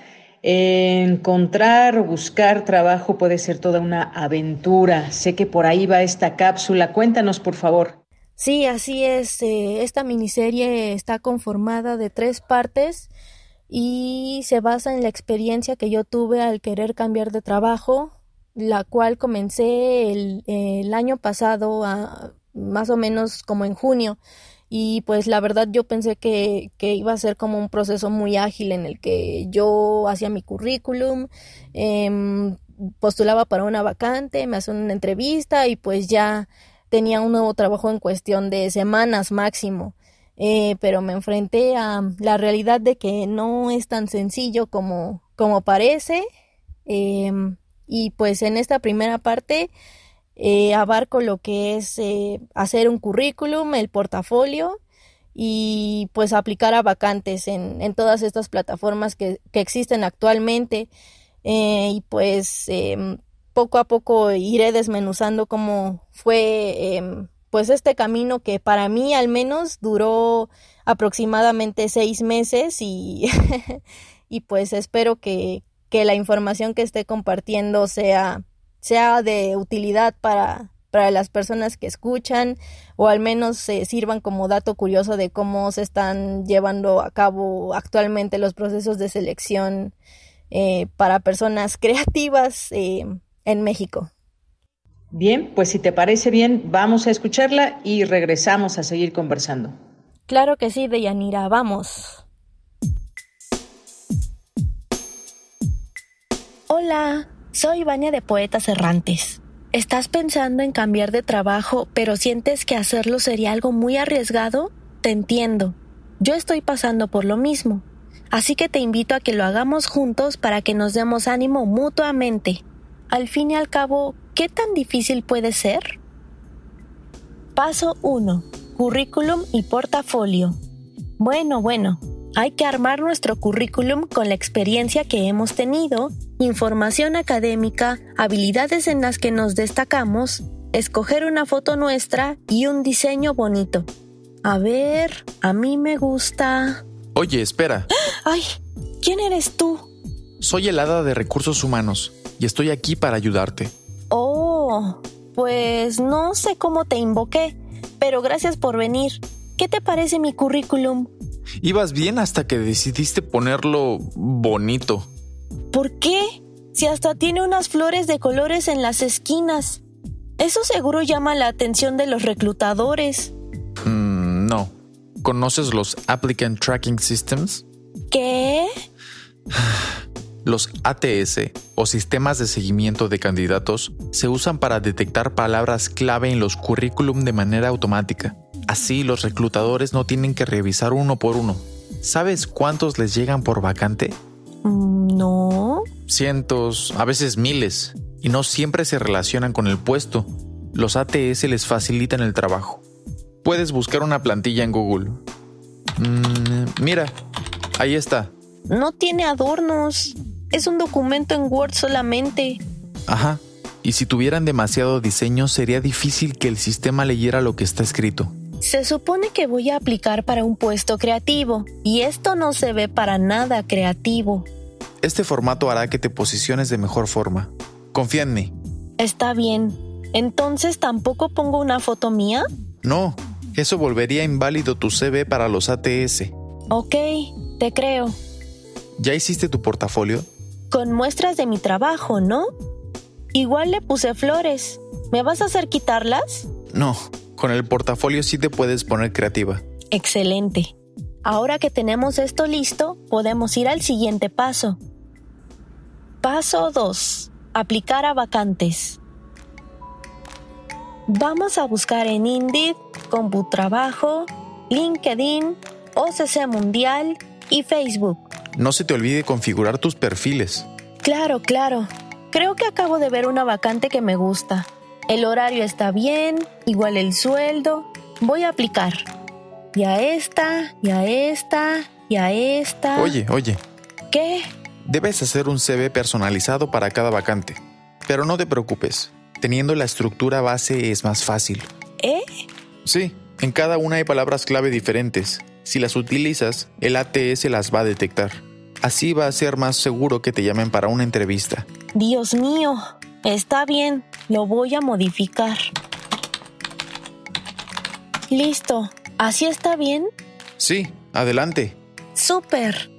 encontrar 0.41 1.97
o 1.97 2.05
buscar 2.05 2.63
trabajo 2.63 3.17
puede 3.17 3.39
ser 3.39 3.59
toda 3.59 3.81
una 3.81 4.03
aventura. 4.03 5.11
Sé 5.11 5.35
que 5.35 5.45
por 5.45 5.65
ahí 5.65 5.85
va 5.85 6.01
esta 6.01 6.37
cápsula. 6.37 6.93
Cuéntanos, 6.93 7.41
por 7.41 7.55
favor. 7.55 8.05
Sí, 8.35 8.65
así 8.65 9.03
es. 9.03 9.41
Eh, 9.41 9.83
esta 9.83 10.05
miniserie 10.05 10.93
está 10.93 11.19
conformada 11.19 11.97
de 11.97 12.09
tres 12.09 12.39
partes 12.39 13.09
y 13.67 14.43
se 14.45 14.61
basa 14.61 14.93
en 14.93 15.01
la 15.01 15.09
experiencia 15.09 15.75
que 15.75 15.89
yo 15.89 16.05
tuve 16.05 16.41
al 16.41 16.61
querer 16.61 16.95
cambiar 16.95 17.31
de 17.31 17.41
trabajo, 17.41 18.20
la 18.53 18.83
cual 18.83 19.17
comencé 19.17 20.11
el, 20.11 20.93
año 20.93 21.17
pasado, 21.17 21.83
más 22.53 22.89
o 22.89 22.97
menos 22.97 23.43
como 23.43 23.65
en 23.65 23.73
junio. 23.73 24.17
Y 24.69 25.01
pues 25.01 25.27
la 25.27 25.41
verdad 25.41 25.67
yo 25.69 25.83
pensé 25.83 26.15
que, 26.15 26.71
que, 26.77 26.95
iba 26.95 27.11
a 27.11 27.17
ser 27.17 27.35
como 27.35 27.57
un 27.57 27.69
proceso 27.69 28.09
muy 28.09 28.37
ágil 28.37 28.71
en 28.71 28.85
el 28.85 29.01
que 29.01 29.47
yo 29.49 30.07
hacía 30.07 30.29
mi 30.29 30.41
currículum, 30.41 31.27
em, 31.73 32.57
postulaba 32.99 33.45
para 33.45 33.65
una 33.65 33.83
vacante, 33.83 34.47
me 34.47 34.57
hacían 34.57 34.77
una 34.77 34.93
entrevista 34.93 35.67
y 35.67 35.75
pues 35.75 36.07
ya 36.07 36.47
tenía 36.89 37.21
un 37.21 37.31
nuevo 37.31 37.53
trabajo 37.53 37.89
en 37.89 37.99
cuestión 37.99 38.49
de 38.49 38.71
semanas 38.71 39.31
máximo. 39.31 39.95
Eh, 40.37 40.75
pero 40.79 41.01
me 41.01 41.13
enfrenté 41.13 41.75
a 41.77 42.01
la 42.19 42.37
realidad 42.37 42.81
de 42.81 42.97
que 42.97 43.27
no 43.27 43.71
es 43.71 43.87
tan 43.87 44.07
sencillo 44.07 44.67
como, 44.67 45.21
como 45.35 45.61
parece. 45.61 46.23
Em, 46.85 47.57
y 47.91 48.11
pues 48.11 48.41
en 48.41 48.55
esta 48.55 48.79
primera 48.79 49.17
parte 49.17 49.69
eh, 50.37 50.73
abarco 50.73 51.19
lo 51.19 51.39
que 51.39 51.75
es 51.75 51.99
eh, 51.99 52.39
hacer 52.55 52.87
un 52.87 52.99
currículum, 52.99 53.75
el 53.75 53.89
portafolio 53.89 54.79
y 55.33 56.09
pues 56.13 56.31
aplicar 56.31 56.73
a 56.73 56.83
vacantes 56.83 57.49
en, 57.49 57.81
en 57.81 57.93
todas 57.93 58.21
estas 58.21 58.47
plataformas 58.47 59.17
que, 59.17 59.41
que 59.51 59.59
existen 59.59 60.05
actualmente. 60.05 60.87
y 61.43 62.03
pues 62.07 62.65
em, 62.69 63.17
poco 63.53 63.77
a 63.77 63.83
poco 63.83 64.31
iré 64.31 64.71
desmenuzando 64.71 65.45
cómo 65.45 66.01
fue 66.11 66.95
em, 66.95 67.27
pues 67.49 67.69
este 67.69 67.95
camino 67.95 68.39
que 68.39 68.61
para 68.61 68.87
mí 68.87 69.13
al 69.13 69.27
menos 69.27 69.79
duró 69.81 70.49
aproximadamente 70.85 71.89
seis 71.89 72.21
meses 72.21 72.77
y, 72.79 73.29
y 74.29 74.41
pues 74.41 74.71
espero 74.71 75.17
que, 75.17 75.63
que, 75.91 76.05
la 76.05 76.15
información 76.15 76.73
que 76.73 76.81
esté 76.81 77.05
compartiendo 77.05 77.87
sea, 77.87 78.43
sea 78.79 79.21
de 79.21 79.55
utilidad 79.57 80.15
para, 80.19 80.71
para 80.89 81.11
las 81.11 81.29
personas 81.29 81.77
que 81.77 81.87
escuchan 81.87 82.57
o 82.95 83.07
al 83.07 83.19
menos 83.19 83.57
se 83.57 83.85
sirvan 83.85 84.21
como 84.21 84.47
dato 84.47 84.75
curioso 84.75 85.17
de 85.17 85.29
cómo 85.29 85.71
se 85.71 85.81
están 85.81 86.45
llevando 86.45 87.01
a 87.01 87.11
cabo 87.11 87.73
actualmente 87.73 88.37
los 88.37 88.53
procesos 88.53 88.97
de 88.97 89.09
selección 89.09 89.93
eh, 90.49 90.87
para 90.97 91.19
personas 91.19 91.77
creativas 91.79 92.71
eh, 92.71 93.05
en 93.45 93.61
México. 93.61 94.09
Bien, 95.11 95.51
pues 95.53 95.69
si 95.69 95.79
te 95.79 95.91
parece 95.91 96.31
bien, 96.31 96.63
vamos 96.71 97.05
a 97.05 97.11
escucharla 97.11 97.81
y 97.83 98.05
regresamos 98.05 98.77
a 98.77 98.83
seguir 98.83 99.11
conversando. 99.11 99.73
Claro 100.25 100.55
que 100.55 100.69
sí, 100.69 100.87
Deyanira, 100.87 101.49
vamos. 101.49 102.20
Hola, 106.73 107.27
soy 107.51 107.83
Vania 107.83 108.11
de 108.11 108.21
Poetas 108.21 108.69
Errantes. 108.69 109.41
¿Estás 109.73 110.07
pensando 110.07 110.63
en 110.63 110.71
cambiar 110.71 111.11
de 111.11 111.21
trabajo, 111.21 111.89
pero 111.93 112.15
sientes 112.15 112.63
que 112.63 112.77
hacerlo 112.77 113.19
sería 113.19 113.51
algo 113.51 113.73
muy 113.73 113.97
arriesgado? 113.97 114.71
Te 115.01 115.11
entiendo. 115.11 115.75
Yo 116.21 116.33
estoy 116.33 116.61
pasando 116.61 117.09
por 117.09 117.25
lo 117.25 117.35
mismo. 117.35 117.81
Así 118.29 118.55
que 118.55 118.69
te 118.69 118.79
invito 118.79 119.15
a 119.15 119.19
que 119.19 119.33
lo 119.33 119.43
hagamos 119.43 119.87
juntos 119.87 120.37
para 120.37 120.61
que 120.61 120.73
nos 120.73 120.93
demos 120.93 121.27
ánimo 121.27 121.65
mutuamente 121.65 122.63
al 123.09 123.27
fin 123.27 123.51
y 123.51 123.55
al 123.55 123.67
cabo, 123.67 124.15
¿qué 124.33 124.47
tan 124.47 124.73
difícil 124.73 125.23
puede 125.23 125.51
ser? 125.51 125.99
Paso 127.53 127.97
1. 128.01 128.45
Currículum 128.77 129.41
y 129.51 129.63
portafolio. 129.63 130.55
Bueno, 131.17 131.61
bueno, 131.61 131.99
hay 132.35 132.51
que 132.51 132.65
armar 132.65 133.01
nuestro 133.01 133.35
currículum 133.35 134.07
con 134.07 134.29
la 134.29 134.35
experiencia 134.35 135.03
que 135.03 135.27
hemos 135.27 135.53
tenido, 135.53 136.11
información 136.39 137.15
académica, 137.15 137.99
habilidades 138.17 138.87
en 138.87 139.01
las 139.01 139.17
que 139.17 139.31
nos 139.31 139.55
destacamos, 139.55 140.43
escoger 140.71 141.25
una 141.25 141.45
foto 141.45 141.75
nuestra 141.75 142.37
y 142.47 142.67
un 142.67 142.83
diseño 142.83 143.33
bonito. 143.33 143.85
A 144.43 144.57
ver, 144.57 145.25
a 145.41 145.53
mí 145.53 145.77
me 145.77 145.97
gusta... 145.97 146.85
Oye, 147.13 147.41
espera. 147.41 147.87
¡Ay! 148.25 148.41
¿Quién 149.01 149.19
eres 149.19 149.57
tú? 149.57 149.79
Soy 150.39 150.69
el 150.69 150.79
hada 150.79 151.03
de 151.03 151.13
recursos 151.13 151.63
humanos 151.63 152.13
y 152.39 152.45
estoy 152.45 152.69
aquí 152.69 152.95
para 152.95 153.17
ayudarte. 153.17 153.69
Oh, 154.09 155.01
pues 155.35 155.99
no 155.99 156.33
sé 156.33 156.55
cómo 156.57 156.85
te 156.85 156.97
invoqué, 156.97 157.55
pero 157.99 158.21
gracias 158.21 158.57
por 158.57 158.77
venir. 158.77 159.19
¿Qué 159.57 159.67
te 159.67 159.81
parece 159.81 160.17
mi 160.17 160.33
currículum? 160.33 161.07
Ibas 161.61 161.93
bien 161.93 162.19
hasta 162.19 162.47
que 162.47 162.57
decidiste 162.57 163.21
ponerlo 163.21 163.99
bonito. 164.15 165.07
¿Por 165.71 165.99
qué? 165.99 166.21
Si 166.73 166.87
hasta 166.87 167.15
tiene 167.15 167.43
unas 167.43 167.69
flores 167.69 168.07
de 168.07 168.19
colores 168.19 168.67
en 168.67 168.81
las 168.81 169.01
esquinas. 169.01 169.81
Eso 170.37 170.63
seguro 170.63 171.01
llama 171.01 171.35
la 171.35 171.47
atención 171.47 171.97
de 171.97 172.07
los 172.07 172.23
reclutadores. 172.23 173.33
Mm, 173.85 174.47
no. 174.47 174.69
¿Conoces 175.21 175.73
los 175.73 175.95
Applicant 176.07 176.59
Tracking 176.59 176.97
Systems? 176.97 177.65
¿Qué? 178.09 178.65
Los 180.43 180.69
ATS 180.83 181.51
o 181.75 181.85
sistemas 181.85 182.39
de 182.39 182.47
seguimiento 182.47 183.09
de 183.09 183.19
candidatos 183.19 183.93
se 184.11 184.27
usan 184.27 184.57
para 184.57 184.79
detectar 184.79 185.35
palabras 185.35 185.89
clave 185.89 186.31
en 186.31 186.39
los 186.39 186.55
currículum 186.55 187.23
de 187.23 187.33
manera 187.33 187.67
automática. 187.67 188.35
Así 188.67 189.03
los 189.03 189.21
reclutadores 189.21 189.93
no 189.93 190.05
tienen 190.05 190.33
que 190.33 190.45
revisar 190.45 190.93
uno 190.93 191.17
por 191.17 191.35
uno. 191.35 191.55
¿Sabes 192.01 192.47
cuántos 192.47 192.97
les 192.97 193.13
llegan 193.13 193.43
por 193.43 193.61
vacante? 193.61 194.13
Mm, 194.63 195.15
no. 195.15 195.83
Cientos, 196.07 196.93
a 196.97 197.05
veces 197.05 197.37
miles, 197.37 197.93
y 198.21 198.29
no 198.29 198.43
siempre 198.43 198.85
se 198.85 198.97
relacionan 198.97 199.53
con 199.53 199.67
el 199.67 199.77
puesto. 199.77 200.25
Los 200.73 200.95
ATS 200.95 201.43
les 201.43 201.65
facilitan 201.65 202.21
el 202.21 202.33
trabajo. 202.33 202.81
Puedes 203.43 203.71
buscar 203.71 204.03
una 204.03 204.23
plantilla 204.23 204.63
en 204.63 204.71
Google. 204.71 205.11
Mm, 205.97 206.81
mira, 206.81 207.05
ahí 207.77 207.95
está. 207.95 208.31
No 208.65 208.91
tiene 208.91 209.25
adornos. 209.25 210.15
Es 210.51 210.67
un 210.67 210.77
documento 210.77 211.35
en 211.35 211.51
Word 211.51 211.73
solamente. 211.73 212.59
Ajá. 213.07 213.39
Y 213.83 213.93
si 213.93 214.05
tuvieran 214.05 214.45
demasiado 214.45 215.01
diseño 215.01 215.47
sería 215.47 215.81
difícil 215.81 216.37
que 216.37 216.47
el 216.47 216.57
sistema 216.57 217.05
leyera 217.05 217.41
lo 217.41 217.55
que 217.55 217.63
está 217.63 217.83
escrito. 217.83 218.31
Se 218.59 218.85
supone 218.85 219.29
que 219.29 219.47
voy 219.47 219.71
a 219.71 219.77
aplicar 219.77 220.23
para 220.23 220.43
un 220.43 220.55
puesto 220.55 220.99
creativo, 220.99 221.65
y 221.83 222.01
esto 222.01 222.35
no 222.35 222.53
se 222.53 222.73
ve 222.73 222.87
para 222.87 223.17
nada 223.17 223.63
creativo. 223.63 224.45
Este 225.01 225.23
formato 225.23 225.71
hará 225.71 225.89
que 225.89 225.97
te 225.97 226.11
posiciones 226.11 226.69
de 226.69 226.77
mejor 226.77 227.07
forma. 227.07 227.49
Confía 227.91 228.21
en 228.21 228.33
mí. 228.35 228.53
Está 228.99 229.33
bien. 229.33 229.75
Entonces, 230.13 230.77
¿tampoco 230.77 231.29
pongo 231.29 231.59
una 231.59 231.79
foto 231.79 232.11
mía? 232.11 232.43
No, 232.83 233.15
eso 233.55 233.79
volvería 233.79 234.23
inválido 234.23 234.75
tu 234.75 234.91
CV 234.91 235.25
para 235.25 235.49
los 235.49 235.69
ATS. 235.69 236.31
Ok, 236.69 236.95
te 237.59 237.73
creo. 237.73 238.13
¿Ya 239.01 239.13
hiciste 239.13 239.49
tu 239.49 239.61
portafolio? 239.61 240.23
con 240.71 240.93
muestras 240.93 241.37
de 241.37 241.45
mi 241.45 241.59
trabajo, 241.59 242.21
¿no? 242.21 242.45
Igual 243.33 243.71
le 243.71 243.81
puse 243.81 244.15
flores. 244.15 244.79
¿Me 245.11 245.21
vas 245.21 245.41
a 245.41 245.45
hacer 245.45 245.67
quitarlas? 245.67 246.47
No, 246.73 246.95
con 247.35 247.51
el 247.51 247.65
portafolio 247.65 248.23
sí 248.23 248.37
te 248.37 248.49
puedes 248.49 248.85
poner 248.85 249.11
creativa. 249.11 249.61
Excelente. 249.91 250.75
Ahora 251.23 251.59
que 251.59 251.69
tenemos 251.69 252.17
esto 252.17 252.47
listo, 252.47 252.97
podemos 253.09 253.55
ir 253.57 253.67
al 253.67 253.81
siguiente 253.81 254.29
paso. 254.29 254.79
Paso 256.21 256.71
2. 256.71 257.31
Aplicar 257.53 258.05
a 258.05 258.13
vacantes. 258.13 258.99
Vamos 261.07 261.57
a 261.57 261.65
buscar 261.65 262.07
en 262.07 262.25
Indeed, 262.25 262.75
CompuTrabajo, 263.09 264.25
LinkedIn, 264.69 265.57
OCC 265.95 266.47
Mundial 266.47 267.17
y 267.49 267.63
Facebook. 267.63 268.30
No 268.57 268.71
se 268.71 268.83
te 268.83 268.93
olvide 268.93 269.23
configurar 269.23 269.77
tus 269.77 269.95
perfiles. 269.95 270.65
Claro, 271.01 271.41
claro. 271.41 271.87
Creo 272.31 272.55
que 272.55 272.65
acabo 272.65 272.99
de 272.99 273.09
ver 273.09 273.27
una 273.27 273.43
vacante 273.43 273.89
que 273.89 274.01
me 274.01 274.15
gusta. 274.15 274.65
El 275.09 275.25
horario 275.25 275.63
está 275.63 275.91
bien, 275.91 276.39
igual 276.65 276.97
el 276.97 277.13
sueldo. 277.13 277.91
Voy 278.19 278.43
a 278.43 278.49
aplicar. 278.49 278.93
y 279.73 279.83
a 279.83 280.01
esta, 280.01 280.75
y 280.81 280.89
a 280.89 281.05
esta, 281.05 281.89
y 282.09 282.17
a 282.17 282.31
esta. 282.31 283.01
Oye, 283.01 283.25
oye. 283.29 283.57
¿Qué? 284.11 284.41
Debes 284.85 285.21
hacer 285.21 285.47
un 285.47 285.59
CV 285.59 285.89
personalizado 285.89 286.71
para 286.71 286.91
cada 286.91 287.09
vacante. 287.09 287.55
Pero 288.07 288.25
no 288.25 288.37
te 288.37 288.45
preocupes, 288.45 289.11
teniendo 289.39 289.75
la 289.75 289.85
estructura 289.85 290.41
base 290.41 290.91
es 290.91 291.03
más 291.03 291.23
fácil. 291.23 291.63
¿Eh? 292.01 292.21
Sí, 292.83 293.15
en 293.39 293.51
cada 293.51 293.77
una 293.77 293.97
hay 293.97 294.03
palabras 294.03 294.45
clave 294.45 294.69
diferentes. 294.69 295.39
Si 295.63 295.79
las 295.79 295.95
utilizas, 295.95 296.69
el 296.79 296.95
ATS 296.95 297.45
las 297.45 297.73
va 297.73 297.81
a 297.81 297.83
detectar. 297.83 298.31
Así 298.81 299.13
va 299.13 299.27
a 299.27 299.31
ser 299.31 299.57
más 299.57 299.75
seguro 299.75 300.21
que 300.21 300.31
te 300.31 300.43
llamen 300.43 300.71
para 300.71 300.87
una 300.87 301.03
entrevista. 301.03 301.65
Dios 301.93 302.33
mío, 302.33 302.75
está 303.23 303.65
bien, 303.65 304.03
lo 304.27 304.47
voy 304.47 304.73
a 304.73 304.81
modificar. 304.81 305.57
Listo, 308.29 308.89
¿así 309.17 309.45
está 309.45 309.75
bien? 309.75 310.05
Sí, 310.57 310.87
adelante. 311.13 311.75
Súper. 312.13 312.89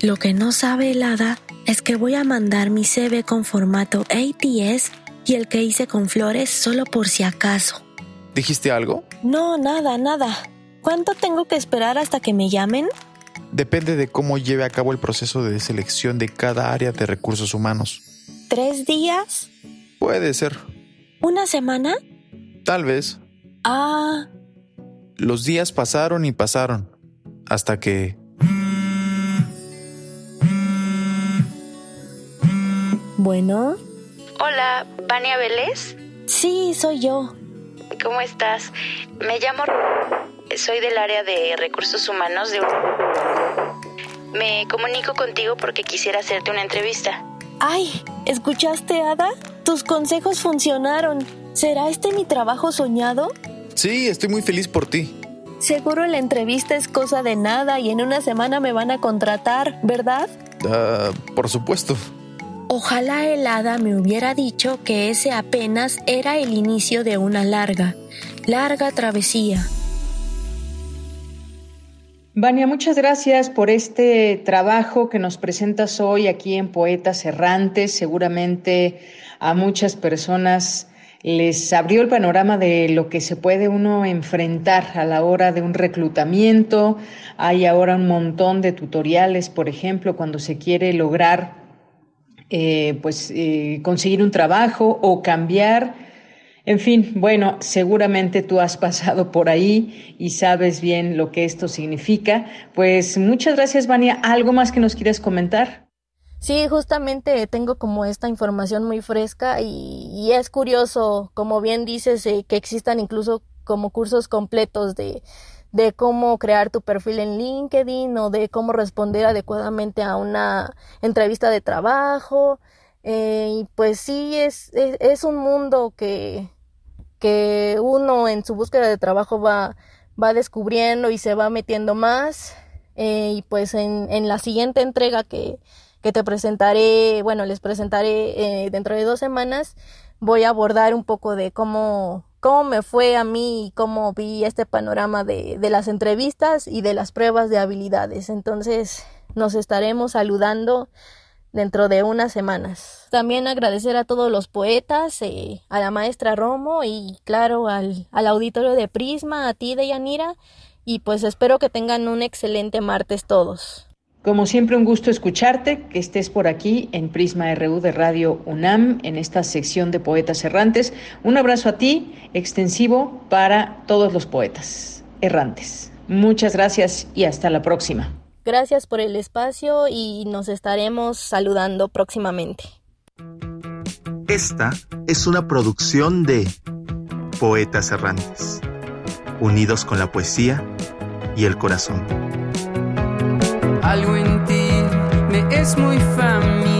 Lo 0.00 0.16
que 0.16 0.32
no 0.32 0.52
sabe 0.52 0.92
el 0.92 1.02
hada 1.02 1.38
es 1.66 1.82
que 1.82 1.96
voy 1.96 2.14
a 2.14 2.24
mandar 2.24 2.70
mi 2.70 2.84
CV 2.84 3.22
con 3.22 3.44
formato 3.44 4.00
ATS 4.02 4.92
y 5.26 5.34
el 5.34 5.48
que 5.48 5.62
hice 5.62 5.86
con 5.86 6.08
flores 6.08 6.50
solo 6.50 6.84
por 6.84 7.08
si 7.08 7.22
acaso. 7.22 7.82
¿Dijiste 8.34 8.70
algo? 8.70 9.04
No, 9.22 9.58
nada, 9.58 9.98
nada. 9.98 10.49
¿Cuánto 10.82 11.14
tengo 11.14 11.44
que 11.46 11.56
esperar 11.56 11.98
hasta 11.98 12.20
que 12.20 12.32
me 12.32 12.48
llamen? 12.48 12.88
Depende 13.52 13.96
de 13.96 14.08
cómo 14.08 14.38
lleve 14.38 14.64
a 14.64 14.70
cabo 14.70 14.92
el 14.92 14.98
proceso 14.98 15.42
de 15.42 15.60
selección 15.60 16.18
de 16.18 16.28
cada 16.28 16.72
área 16.72 16.92
de 16.92 17.06
recursos 17.06 17.54
humanos. 17.54 18.02
¿Tres 18.48 18.86
días? 18.86 19.50
Puede 19.98 20.34
ser. 20.34 20.56
¿Una 21.20 21.46
semana? 21.46 21.94
Tal 22.64 22.84
vez. 22.84 23.18
Ah. 23.64 24.28
Los 25.16 25.44
días 25.44 25.72
pasaron 25.72 26.24
y 26.24 26.32
pasaron. 26.32 26.96
Hasta 27.48 27.78
que... 27.80 28.16
Bueno. 33.18 33.76
Hola, 34.40 34.86
¿Vania 35.06 35.36
Vélez? 35.36 35.96
Sí, 36.26 36.72
soy 36.74 37.00
yo. 37.00 37.34
¿Cómo 38.02 38.20
estás? 38.22 38.72
Me 39.18 39.38
llamo... 39.38 39.64
Soy 40.56 40.80
del 40.80 40.98
área 40.98 41.22
de 41.22 41.54
recursos 41.56 42.08
humanos 42.08 42.50
de... 42.50 42.60
Me 44.32 44.66
comunico 44.68 45.14
contigo 45.14 45.56
porque 45.56 45.84
quisiera 45.84 46.20
hacerte 46.20 46.50
una 46.50 46.62
entrevista. 46.62 47.24
Ay, 47.60 48.02
¿escuchaste, 48.26 49.00
Ada? 49.00 49.30
Tus 49.64 49.84
consejos 49.84 50.40
funcionaron. 50.40 51.24
¿Será 51.52 51.88
este 51.88 52.12
mi 52.12 52.24
trabajo 52.24 52.72
soñado? 52.72 53.32
Sí, 53.74 54.08
estoy 54.08 54.28
muy 54.28 54.42
feliz 54.42 54.66
por 54.66 54.86
ti. 54.86 55.14
Seguro 55.60 56.06
la 56.06 56.18
entrevista 56.18 56.74
es 56.74 56.88
cosa 56.88 57.22
de 57.22 57.36
nada 57.36 57.78
y 57.78 57.90
en 57.90 58.00
una 58.00 58.20
semana 58.20 58.60
me 58.60 58.72
van 58.72 58.90
a 58.90 58.98
contratar, 58.98 59.78
¿verdad? 59.82 60.28
Ah, 60.68 61.10
por 61.36 61.48
supuesto. 61.48 61.96
Ojalá 62.68 63.26
el 63.26 63.46
hada 63.46 63.78
me 63.78 63.96
hubiera 63.96 64.34
dicho 64.34 64.78
que 64.84 65.10
ese 65.10 65.32
apenas 65.32 65.98
era 66.06 66.38
el 66.38 66.54
inicio 66.54 67.04
de 67.04 67.18
una 67.18 67.44
larga, 67.44 67.94
larga 68.46 68.90
travesía. 68.92 69.66
Vania, 72.34 72.68
muchas 72.68 72.96
gracias 72.96 73.50
por 73.50 73.70
este 73.70 74.40
trabajo 74.44 75.08
que 75.08 75.18
nos 75.18 75.36
presentas 75.36 75.98
hoy 75.98 76.28
aquí 76.28 76.54
en 76.54 76.68
Poetas 76.68 77.24
Errantes. 77.24 77.90
Seguramente 77.92 79.00
a 79.40 79.52
muchas 79.54 79.96
personas 79.96 80.86
les 81.22 81.72
abrió 81.72 82.02
el 82.02 82.08
panorama 82.08 82.56
de 82.56 82.88
lo 82.90 83.08
que 83.08 83.20
se 83.20 83.34
puede 83.34 83.66
uno 83.66 84.04
enfrentar 84.04 84.92
a 84.94 85.04
la 85.04 85.24
hora 85.24 85.50
de 85.50 85.60
un 85.60 85.74
reclutamiento. 85.74 86.98
Hay 87.36 87.66
ahora 87.66 87.96
un 87.96 88.06
montón 88.06 88.60
de 88.60 88.70
tutoriales, 88.70 89.50
por 89.50 89.68
ejemplo, 89.68 90.14
cuando 90.14 90.38
se 90.38 90.56
quiere 90.56 90.92
lograr 90.92 91.54
eh, 92.48 92.96
pues 93.02 93.32
eh, 93.34 93.80
conseguir 93.82 94.22
un 94.22 94.30
trabajo 94.30 95.00
o 95.02 95.20
cambiar. 95.20 96.09
En 96.64 96.78
fin, 96.78 97.12
bueno, 97.16 97.56
seguramente 97.60 98.42
tú 98.42 98.60
has 98.60 98.76
pasado 98.76 99.32
por 99.32 99.48
ahí 99.48 100.14
y 100.18 100.30
sabes 100.30 100.80
bien 100.80 101.16
lo 101.16 101.30
que 101.32 101.44
esto 101.44 101.68
significa. 101.68 102.46
Pues 102.74 103.16
muchas 103.18 103.56
gracias, 103.56 103.86
Vania. 103.86 104.18
¿Algo 104.22 104.52
más 104.52 104.72
que 104.72 104.80
nos 104.80 104.94
quieras 104.94 105.20
comentar? 105.20 105.88
Sí, 106.38 106.68
justamente 106.68 107.46
tengo 107.46 107.76
como 107.76 108.06
esta 108.06 108.28
información 108.28 108.84
muy 108.84 109.02
fresca 109.02 109.60
y, 109.60 110.32
es 110.32 110.48
curioso, 110.48 111.30
como 111.34 111.60
bien 111.60 111.84
dices, 111.84 112.24
eh, 112.24 112.44
que 112.48 112.56
existan 112.56 112.98
incluso 112.98 113.42
como 113.64 113.90
cursos 113.90 114.26
completos 114.26 114.94
de, 114.94 115.22
de 115.72 115.92
cómo 115.92 116.38
crear 116.38 116.70
tu 116.70 116.80
perfil 116.80 117.18
en 117.18 117.38
LinkedIn 117.38 118.16
o 118.18 118.30
de 118.30 118.48
cómo 118.48 118.72
responder 118.72 119.26
adecuadamente 119.26 120.02
a 120.02 120.16
una 120.16 120.74
entrevista 121.02 121.50
de 121.50 121.60
trabajo. 121.60 122.58
Eh, 123.02 123.60
y 123.60 123.64
pues 123.74 124.00
sí, 124.00 124.36
es, 124.36 124.70
es, 124.74 125.24
un 125.24 125.36
mundo 125.36 125.92
que, 125.96 126.48
que 127.18 127.78
uno 127.80 128.28
en 128.28 128.44
su 128.44 128.54
búsqueda 128.54 128.88
de 128.88 128.98
trabajo 128.98 129.40
va, 129.40 129.76
va 130.22 130.34
descubriendo 130.34 131.10
y 131.10 131.18
se 131.18 131.34
va 131.34 131.50
metiendo 131.50 131.94
más. 131.94 132.54
Eh, 132.96 133.32
y 133.36 133.42
pues 133.42 133.74
en, 133.74 134.08
en 134.10 134.28
la 134.28 134.38
siguiente 134.38 134.82
entrega 134.82 135.24
que, 135.24 135.58
que 136.02 136.12
te 136.12 136.24
presentaré, 136.24 137.22
bueno, 137.22 137.46
les 137.46 137.60
presentaré 137.60 138.64
eh, 138.64 138.70
dentro 138.70 138.94
de 138.94 139.04
dos 139.04 139.20
semanas, 139.20 139.76
voy 140.18 140.44
a 140.44 140.50
abordar 140.50 140.94
un 140.94 141.04
poco 141.04 141.36
de 141.36 141.50
cómo, 141.52 142.24
cómo 142.40 142.64
me 142.64 142.82
fue 142.82 143.16
a 143.16 143.24
mí 143.24 143.66
y 143.66 143.70
cómo 143.72 144.12
vi 144.12 144.44
este 144.44 144.66
panorama 144.66 145.24
de, 145.24 145.56
de 145.58 145.70
las 145.70 145.88
entrevistas 145.88 146.66
y 146.66 146.82
de 146.82 146.94
las 146.94 147.12
pruebas 147.12 147.50
de 147.50 147.58
habilidades. 147.58 148.28
Entonces, 148.28 149.04
nos 149.34 149.54
estaremos 149.54 150.12
saludando 150.12 150.88
dentro 151.52 151.88
de 151.88 152.02
unas 152.02 152.32
semanas. 152.32 153.06
También 153.10 153.46
agradecer 153.46 153.96
a 153.96 154.04
todos 154.04 154.30
los 154.30 154.48
poetas, 154.48 155.20
eh, 155.22 155.62
a 155.68 155.80
la 155.80 155.90
maestra 155.90 156.36
Romo 156.36 156.84
y 156.84 157.18
claro 157.24 157.68
al, 157.68 158.06
al 158.10 158.26
auditorio 158.26 158.72
de 158.72 158.88
Prisma, 158.88 159.48
a 159.48 159.54
ti 159.54 159.74
de 159.74 159.88
Yanira 159.88 160.34
y 160.84 161.00
pues 161.00 161.22
espero 161.22 161.58
que 161.58 161.70
tengan 161.70 162.08
un 162.08 162.22
excelente 162.22 162.80
martes 162.80 163.24
todos. 163.24 163.86
Como 164.22 164.44
siempre, 164.44 164.76
un 164.76 164.84
gusto 164.84 165.10
escucharte, 165.10 165.84
que 165.84 165.98
estés 165.98 166.28
por 166.28 166.46
aquí 166.46 166.90
en 166.92 167.08
Prisma 167.08 167.54
RU 167.54 167.80
de 167.80 167.90
Radio 167.90 168.42
UNAM, 168.44 168.98
en 169.02 169.16
esta 169.16 169.42
sección 169.42 169.90
de 169.90 169.98
Poetas 169.98 170.44
Errantes. 170.44 170.92
Un 171.24 171.38
abrazo 171.38 171.70
a 171.70 171.78
ti, 171.78 172.12
extensivo 172.34 173.22
para 173.30 173.82
todos 173.86 174.12
los 174.12 174.26
poetas 174.26 175.04
errantes. 175.22 175.90
Muchas 176.06 176.52
gracias 176.52 177.06
y 177.14 177.24
hasta 177.24 177.48
la 177.48 177.62
próxima. 177.62 178.19
Gracias 178.50 178.88
por 178.88 178.98
el 178.98 179.14
espacio 179.14 179.86
y 179.88 180.24
nos 180.24 180.48
estaremos 180.48 181.20
saludando 181.20 181.86
próximamente. 181.86 182.64
Esta 184.26 184.70
es 185.06 185.28
una 185.28 185.46
producción 185.46 186.24
de 186.24 186.52
Poetas 187.38 187.92
Errantes, 187.92 188.60
unidos 189.38 189.84
con 189.84 190.00
la 190.00 190.10
poesía 190.10 190.64
y 191.36 191.44
el 191.44 191.58
corazón. 191.58 192.04
Algo 193.82 194.16
en 194.16 194.44
ti 194.46 194.68
me 195.30 195.46
es 195.56 195.78
muy 195.78 196.00
familiar. 196.00 196.79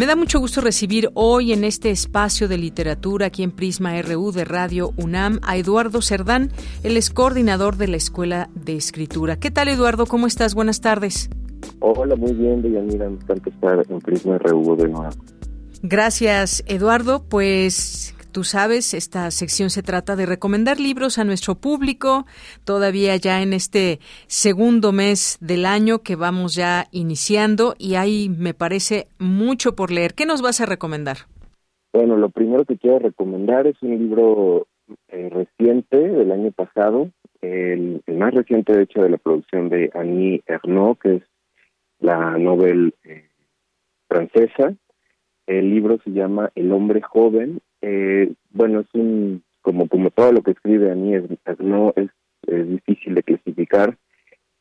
Me 0.00 0.06
da 0.06 0.16
mucho 0.16 0.40
gusto 0.40 0.62
recibir 0.62 1.10
hoy 1.12 1.52
en 1.52 1.62
este 1.62 1.90
espacio 1.90 2.48
de 2.48 2.56
literatura 2.56 3.26
aquí 3.26 3.42
en 3.42 3.50
Prisma 3.50 4.00
RU 4.00 4.32
de 4.32 4.46
Radio 4.46 4.94
UNAM 4.96 5.40
a 5.42 5.58
Eduardo 5.58 6.00
Cerdán, 6.00 6.52
el 6.82 6.96
es 6.96 7.10
coordinador 7.10 7.76
de 7.76 7.86
la 7.86 7.98
Escuela 7.98 8.48
de 8.54 8.76
Escritura. 8.76 9.36
¿Qué 9.36 9.50
tal 9.50 9.68
Eduardo? 9.68 10.06
¿Cómo 10.06 10.26
estás? 10.26 10.54
Buenas 10.54 10.80
tardes. 10.80 11.28
Hola, 11.80 12.16
muy 12.16 12.32
bien, 12.32 12.62
Deyanira. 12.62 13.10
Me 13.10 13.16
encanta 13.16 13.50
estar 13.50 13.84
en 13.90 13.98
Prisma 13.98 14.38
RU 14.38 14.74
de 14.74 14.88
nuevo. 14.88 15.10
Gracias, 15.82 16.64
Eduardo. 16.66 17.22
Pues 17.28 18.14
tú 18.30 18.44
sabes, 18.44 18.94
esta 18.94 19.30
sección 19.30 19.70
se 19.70 19.82
trata 19.82 20.16
de 20.16 20.26
recomendar 20.26 20.80
libros 20.80 21.18
a 21.18 21.24
nuestro 21.24 21.54
público, 21.54 22.26
todavía 22.64 23.16
ya 23.16 23.42
en 23.42 23.52
este 23.52 23.98
segundo 24.26 24.92
mes 24.92 25.38
del 25.40 25.66
año 25.66 26.00
que 26.00 26.16
vamos 26.16 26.54
ya 26.54 26.86
iniciando 26.92 27.74
y 27.78 27.96
hay, 27.96 28.28
me 28.28 28.54
parece, 28.54 29.08
mucho 29.18 29.74
por 29.74 29.90
leer. 29.90 30.14
¿Qué 30.14 30.26
nos 30.26 30.42
vas 30.42 30.60
a 30.60 30.66
recomendar? 30.66 31.18
Bueno, 31.92 32.16
lo 32.16 32.30
primero 32.30 32.64
que 32.64 32.78
quiero 32.78 33.00
recomendar 33.00 33.66
es 33.66 33.76
un 33.82 33.98
libro 33.98 34.66
eh, 35.08 35.28
reciente 35.28 35.96
del 35.96 36.30
año 36.30 36.52
pasado, 36.52 37.10
el, 37.40 38.02
más 38.06 38.34
reciente 38.34 38.72
de 38.76 38.84
hecho 38.84 39.02
de 39.02 39.10
la 39.10 39.18
producción 39.18 39.68
de 39.68 39.90
Annie 39.94 40.42
Ernaux, 40.46 40.98
que 41.00 41.16
es 41.16 41.22
la 41.98 42.38
novel 42.38 42.94
eh, 43.04 43.28
francesa. 44.08 44.74
El 45.46 45.70
libro 45.70 45.98
se 46.04 46.10
llama 46.10 46.50
El 46.54 46.72
hombre 46.72 47.00
joven. 47.02 47.60
Eh, 47.82 48.32
bueno, 48.50 48.80
es 48.80 48.86
un 48.94 49.42
como 49.62 49.88
como 49.88 50.10
todo 50.10 50.32
lo 50.32 50.42
que 50.42 50.52
escribe 50.52 50.90
Annie 50.90 51.22
Ernaux 51.44 51.96
es, 51.96 52.10
es 52.46 52.68
difícil 52.68 53.14
de 53.14 53.22
clasificar. 53.22 53.96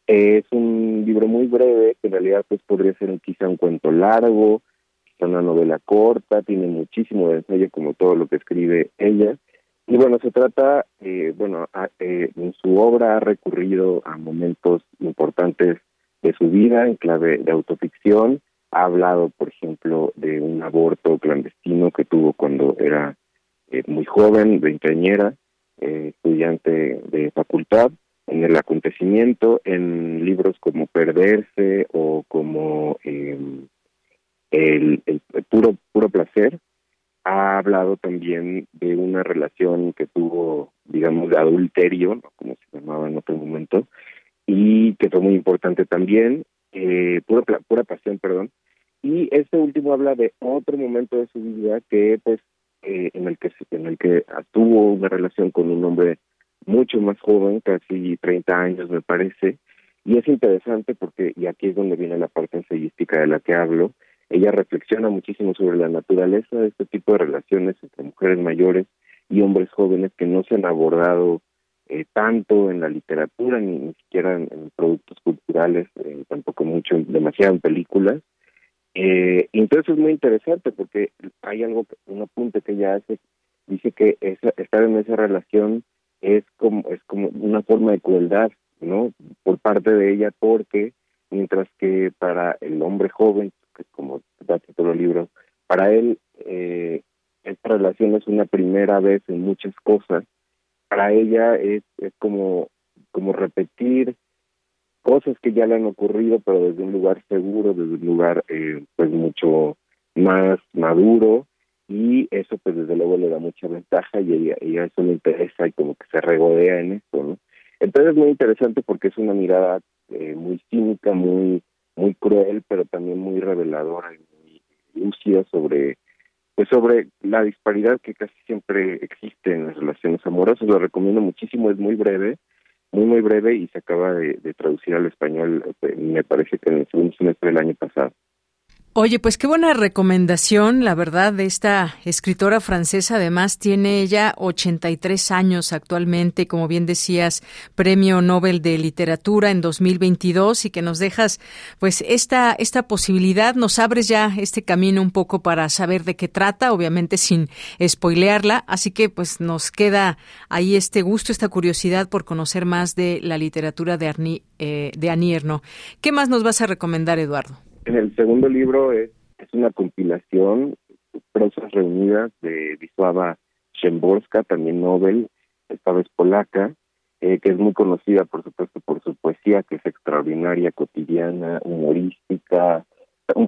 es 0.07 0.45
un 0.51 1.03
libro 1.05 1.27
muy 1.27 1.47
breve 1.47 1.95
que 2.01 2.07
en 2.07 2.13
realidad 2.13 2.45
pues 2.47 2.61
podría 2.63 2.93
ser 2.95 3.17
quizá 3.21 3.47
un 3.47 3.57
cuento 3.57 3.91
largo, 3.91 4.61
quizá 5.05 5.27
una 5.27 5.41
novela 5.41 5.79
corta, 5.83 6.41
tiene 6.41 6.67
muchísimo 6.67 7.29
de 7.29 7.37
ensayo 7.37 7.69
como 7.69 7.93
todo 7.93 8.15
lo 8.15 8.27
que 8.27 8.37
escribe 8.37 8.91
ella 8.97 9.37
y 9.89 9.97
bueno, 9.97 10.19
se 10.21 10.29
trata, 10.29 10.85
eh, 11.01 11.33
bueno, 11.35 11.67
eh, 11.97 12.29
en 12.35 12.53
su 12.53 12.77
obra 12.77 13.17
ha 13.17 13.19
recurrido 13.19 14.03
a 14.05 14.19
momentos 14.19 14.83
importantes 14.99 15.79
de 16.21 16.33
su 16.33 16.51
vida 16.51 16.85
en 16.85 16.95
clave 16.95 17.39
de 17.39 17.51
autoficción. 17.51 18.39
Ha 18.71 18.83
hablado, 18.83 19.29
por 19.29 19.49
ejemplo, 19.49 20.13
de 20.15 20.39
un 20.41 20.61
aborto 20.61 21.17
clandestino 21.17 21.91
que 21.91 22.05
tuvo 22.05 22.33
cuando 22.33 22.75
era 22.79 23.15
eh, 23.71 23.83
muy 23.87 24.05
joven, 24.05 24.59
veinteañera, 24.59 25.35
estudiante 25.77 27.01
de 27.09 27.31
facultad, 27.31 27.91
en 28.27 28.43
el 28.43 28.55
acontecimiento, 28.55 29.61
en 29.63 30.23
libros 30.23 30.57
como 30.59 30.87
Perderse 30.87 31.87
o 31.91 32.23
como 32.27 32.99
el, 33.03 33.69
el, 34.51 35.01
puro 35.49 35.75
puro 35.91 36.09
placer, 36.09 36.59
ha 37.23 37.57
hablado 37.57 37.97
también 37.97 38.67
de 38.71 38.95
una 38.95 39.23
relación 39.23 39.93
que 39.93 40.07
tuvo, 40.07 40.71
digamos, 40.85 41.29
de 41.29 41.37
adulterio, 41.37 42.21
como 42.35 42.55
se 42.55 42.79
llamaba 42.79 43.07
en 43.07 43.17
otro 43.17 43.35
momento, 43.35 43.87
y 44.45 44.95
que 44.95 45.09
fue 45.09 45.19
muy 45.19 45.35
importante 45.35 45.85
también, 45.85 46.43
eh, 46.71 47.21
pura, 47.25 47.59
pura 47.67 47.83
pasión, 47.83 48.19
perdón. 48.19 48.51
Y 49.01 49.29
este 49.31 49.57
último 49.57 49.93
habla 49.93 50.15
de 50.15 50.33
otro 50.39 50.77
momento 50.77 51.17
de 51.17 51.27
su 51.27 51.41
vida 51.41 51.79
que, 51.89 52.19
pues, 52.23 52.39
eh, 52.81 53.11
en 53.13 53.27
el 53.27 53.37
que 53.37 53.51
en 53.71 53.87
el 53.87 53.97
que 53.97 54.23
tuvo 54.51 54.93
una 54.93 55.09
relación 55.09 55.51
con 55.51 55.69
un 55.69 55.83
hombre 55.83 56.19
mucho 56.65 56.99
más 56.99 57.19
joven, 57.19 57.61
casi 57.61 58.17
30 58.17 58.61
años 58.61 58.89
me 58.89 59.01
parece, 59.01 59.57
y 60.05 60.17
es 60.17 60.27
interesante 60.27 60.95
porque, 60.95 61.33
y 61.35 61.45
aquí 61.45 61.67
es 61.67 61.75
donde 61.75 61.95
viene 61.95 62.17
la 62.17 62.27
parte 62.27 62.57
ensayística 62.57 63.19
de 63.19 63.27
la 63.27 63.39
que 63.39 63.53
hablo, 63.53 63.93
ella 64.29 64.51
reflexiona 64.51 65.09
muchísimo 65.09 65.53
sobre 65.55 65.77
la 65.77 65.89
naturaleza 65.89 66.55
de 66.55 66.67
este 66.67 66.85
tipo 66.85 67.13
de 67.13 67.19
relaciones 67.19 67.75
entre 67.81 68.03
mujeres 68.03 68.39
mayores 68.39 68.85
y 69.29 69.41
hombres 69.41 69.69
jóvenes 69.71 70.11
que 70.17 70.25
no 70.25 70.43
se 70.43 70.55
han 70.55 70.65
abordado 70.65 71.41
eh, 71.89 72.05
tanto 72.13 72.71
en 72.71 72.81
la 72.81 72.89
literatura 72.89 73.59
ni, 73.59 73.77
ni 73.79 73.93
siquiera 73.95 74.35
en, 74.35 74.71
productos 74.75 75.17
culturales, 75.23 75.87
eh, 76.03 76.23
tampoco 76.27 76.63
mucho, 76.63 76.97
demasiado 76.97 77.55
en 77.55 77.59
películas. 77.59 78.21
Eh, 78.93 79.49
entonces 79.53 79.93
es 79.93 79.99
muy 79.99 80.11
interesante 80.11 80.71
porque 80.71 81.11
hay 81.41 81.63
algo, 81.63 81.85
un 82.05 82.21
apunte 82.21 82.61
que 82.61 82.73
ella 82.73 82.95
hace, 82.95 83.19
dice 83.67 83.91
que 83.91 84.17
esa, 84.21 84.53
estar 84.57 84.83
en 84.83 84.97
esa 84.97 85.15
relación 85.15 85.83
es 86.21 86.43
como 86.57 86.87
es 86.89 87.01
como 87.03 87.29
una 87.29 87.61
forma 87.61 87.91
de 87.91 88.01
crueldad, 88.01 88.51
¿no? 88.81 89.11
Por 89.43 89.59
parte 89.59 89.91
de 89.91 90.13
ella, 90.13 90.31
porque 90.37 90.93
mientras 91.29 91.67
que 91.77 92.11
para 92.17 92.57
el 92.61 92.81
hombre 92.81 93.09
joven 93.09 93.51
como 93.91 94.21
da 94.41 94.59
título 94.59 94.93
libro, 94.93 95.29
para 95.67 95.91
él 95.91 96.19
eh, 96.45 97.01
esta 97.43 97.69
relación 97.69 98.15
es 98.15 98.27
una 98.27 98.45
primera 98.45 98.99
vez 98.99 99.21
en 99.27 99.41
muchas 99.41 99.73
cosas. 99.83 100.23
Para 100.89 101.13
ella 101.13 101.55
es, 101.55 101.83
es 101.99 102.11
como, 102.19 102.67
como 103.11 103.31
repetir 103.31 104.15
cosas 105.01 105.37
que 105.41 105.53
ya 105.53 105.65
le 105.65 105.75
han 105.75 105.85
ocurrido, 105.85 106.39
pero 106.39 106.61
desde 106.61 106.83
un 106.83 106.91
lugar 106.91 107.23
seguro, 107.29 107.73
desde 107.73 107.93
un 107.93 108.05
lugar 108.05 108.43
eh, 108.49 108.83
pues 108.95 109.09
mucho 109.09 109.77
más 110.15 110.59
maduro 110.73 111.47
y 111.87 112.27
eso 112.31 112.57
pues 112.57 112.75
desde 112.75 112.95
luego 112.95 113.17
le 113.17 113.29
da 113.29 113.39
mucha 113.39 113.67
ventaja 113.67 114.19
y 114.19 114.33
ella, 114.33 114.55
ella 114.59 114.85
eso 114.85 115.01
le 115.01 115.13
interesa 115.13 115.67
y 115.67 115.71
como 115.71 115.95
que 115.95 116.05
se 116.11 116.19
regodea 116.21 116.81
en 116.81 116.93
esto, 116.93 117.23
¿no? 117.23 117.37
Entonces 117.79 118.11
es 118.11 118.17
muy 118.17 118.29
interesante 118.29 118.81
porque 118.81 119.07
es 119.07 119.17
una 119.17 119.33
mirada 119.33 119.79
eh, 120.09 120.35
muy 120.35 120.61
cínica, 120.69 121.13
muy 121.13 121.63
muy 121.95 122.15
cruel, 122.15 122.63
pero 122.67 122.85
también 122.85 123.19
muy 123.19 123.39
reveladora 123.39 124.13
y 124.13 124.17
muy 124.17 124.61
lúcida 124.93 125.43
sobre 125.51 125.97
pues 126.59 126.67
sobre 126.67 127.07
la 127.21 127.41
disparidad 127.41 128.01
que 128.01 128.13
casi 128.13 128.33
siempre 128.45 128.95
existe 128.95 129.53
en 129.53 129.67
las 129.67 129.77
relaciones 129.77 130.19
amorosas. 130.25 130.67
Lo 130.67 130.77
recomiendo 130.77 131.21
muchísimo, 131.21 131.71
es 131.71 131.77
muy 131.77 131.95
breve, 131.95 132.35
muy 132.91 133.05
muy 133.05 133.21
breve 133.21 133.55
y 133.55 133.69
se 133.69 133.77
acaba 133.77 134.11
de, 134.13 134.33
de 134.33 134.53
traducir 134.53 134.93
al 134.93 135.05
español, 135.05 135.63
eh, 135.81 135.95
me 135.95 136.21
parece 136.25 136.57
que 136.57 136.69
en 136.69 136.79
el 136.79 136.87
segundo 136.89 137.15
semestre 137.17 137.47
del 137.51 137.59
año 137.59 137.75
pasado. 137.75 138.11
Oye, 138.93 139.19
pues 139.19 139.37
qué 139.37 139.45
buena 139.45 139.73
recomendación, 139.75 140.83
la 140.83 140.95
verdad, 140.95 141.31
de 141.31 141.45
esta 141.45 141.95
escritora 142.05 142.59
francesa. 142.59 143.17
Además, 143.17 143.59
tiene 143.59 144.01
ella 144.01 144.33
83 144.35 145.29
años 145.29 145.73
actualmente, 145.73 146.47
como 146.47 146.67
bien 146.67 146.87
decías, 146.87 147.43
Premio 147.75 148.23
Nobel 148.23 148.63
de 148.63 148.79
Literatura 148.79 149.51
en 149.51 149.61
2022 149.61 150.65
y 150.65 150.69
que 150.71 150.81
nos 150.81 150.97
dejas, 150.97 151.39
pues, 151.77 152.03
esta, 152.07 152.51
esta 152.53 152.87
posibilidad, 152.87 153.53
nos 153.53 153.77
abres 153.77 154.07
ya 154.07 154.33
este 154.35 154.63
camino 154.63 155.03
un 155.03 155.11
poco 155.11 155.43
para 155.43 155.69
saber 155.69 156.03
de 156.03 156.15
qué 156.15 156.27
trata, 156.27 156.73
obviamente 156.73 157.17
sin 157.17 157.47
spoilearla. 157.87 158.63
Así 158.67 158.89
que, 158.89 159.07
pues, 159.07 159.39
nos 159.39 159.69
queda 159.69 160.17
ahí 160.49 160.75
este 160.75 161.03
gusto, 161.03 161.31
esta 161.31 161.47
curiosidad 161.47 162.09
por 162.09 162.25
conocer 162.25 162.65
más 162.65 162.95
de 162.95 163.19
la 163.21 163.37
literatura 163.37 163.97
de, 163.97 164.07
Arni, 164.07 164.41
eh, 164.57 164.91
de 164.97 165.09
Anierno. 165.11 165.61
¿Qué 166.01 166.11
más 166.11 166.27
nos 166.27 166.41
vas 166.41 166.59
a 166.61 166.65
recomendar, 166.65 167.19
Eduardo? 167.19 167.68
En 167.89 167.97
el 167.97 168.15
segundo 168.15 168.47
libro 168.47 168.91
es, 168.91 169.09
es 169.39 169.51
una 169.51 169.71
compilación, 169.71 170.75
prosas 171.31 171.71
reunidas 171.71 172.31
de 172.39 172.77
Wisława 172.79 173.39
Szymborska, 173.81 174.43
también 174.43 174.79
Nobel, 174.79 175.27
esta 175.69 175.93
vez 175.93 176.05
polaca, 176.15 176.75
eh, 177.19 177.39
que 177.39 177.49
es 177.49 177.57
muy 177.57 177.73
conocida, 177.73 178.25
por 178.25 178.43
supuesto, 178.43 178.79
por 178.81 179.01
su 179.01 179.15
poesía, 179.15 179.63
que 179.63 179.77
es 179.77 179.85
extraordinaria, 179.87 180.71
cotidiana, 180.71 181.61
humorística, 181.63 182.85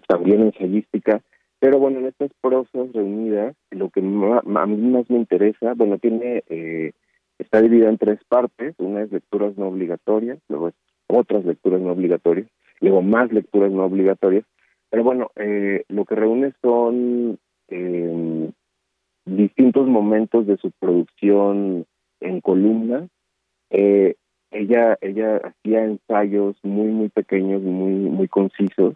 también 0.07 0.41
ensayística. 0.41 1.22
Pero 1.59 1.77
bueno, 1.77 1.99
en 1.99 2.07
estas 2.07 2.31
prosas 2.41 2.91
reunidas, 2.93 3.55
lo 3.69 3.91
que 3.91 3.99
a 3.99 4.03
mí 4.03 4.88
más 4.88 5.07
me 5.07 5.18
interesa, 5.18 5.76
bueno, 5.76 5.99
tiene 5.99 6.43
eh, 6.49 6.93
está 7.38 7.61
dividida 7.61 7.89
en 7.89 7.99
tres 7.99 8.19
partes. 8.27 8.73
Una 8.80 9.03
es 9.03 9.11
lecturas 9.11 9.55
no 9.55 9.68
obligatorias, 9.68 10.39
luego 10.49 10.69
es 10.69 10.76
otras 11.05 11.45
lecturas 11.45 11.80
no 11.80 11.91
obligatorias 11.91 12.49
luego 12.81 13.01
más 13.01 13.31
lecturas 13.31 13.71
no 13.71 13.85
obligatorias. 13.85 14.43
Pero 14.89 15.03
bueno, 15.03 15.31
eh, 15.35 15.85
lo 15.87 16.03
que 16.05 16.15
reúne 16.15 16.53
son 16.61 17.39
eh, 17.69 18.51
distintos 19.25 19.87
momentos 19.87 20.45
de 20.47 20.57
su 20.57 20.71
producción 20.71 21.85
en 22.19 22.41
columna. 22.41 23.07
Eh, 23.69 24.15
ella 24.51 24.97
ella 24.99 25.37
hacía 25.37 25.85
ensayos 25.85 26.57
muy 26.63 26.87
muy 26.87 27.07
pequeños, 27.07 27.61
muy 27.61 27.93
muy 27.93 28.27
concisos 28.27 28.95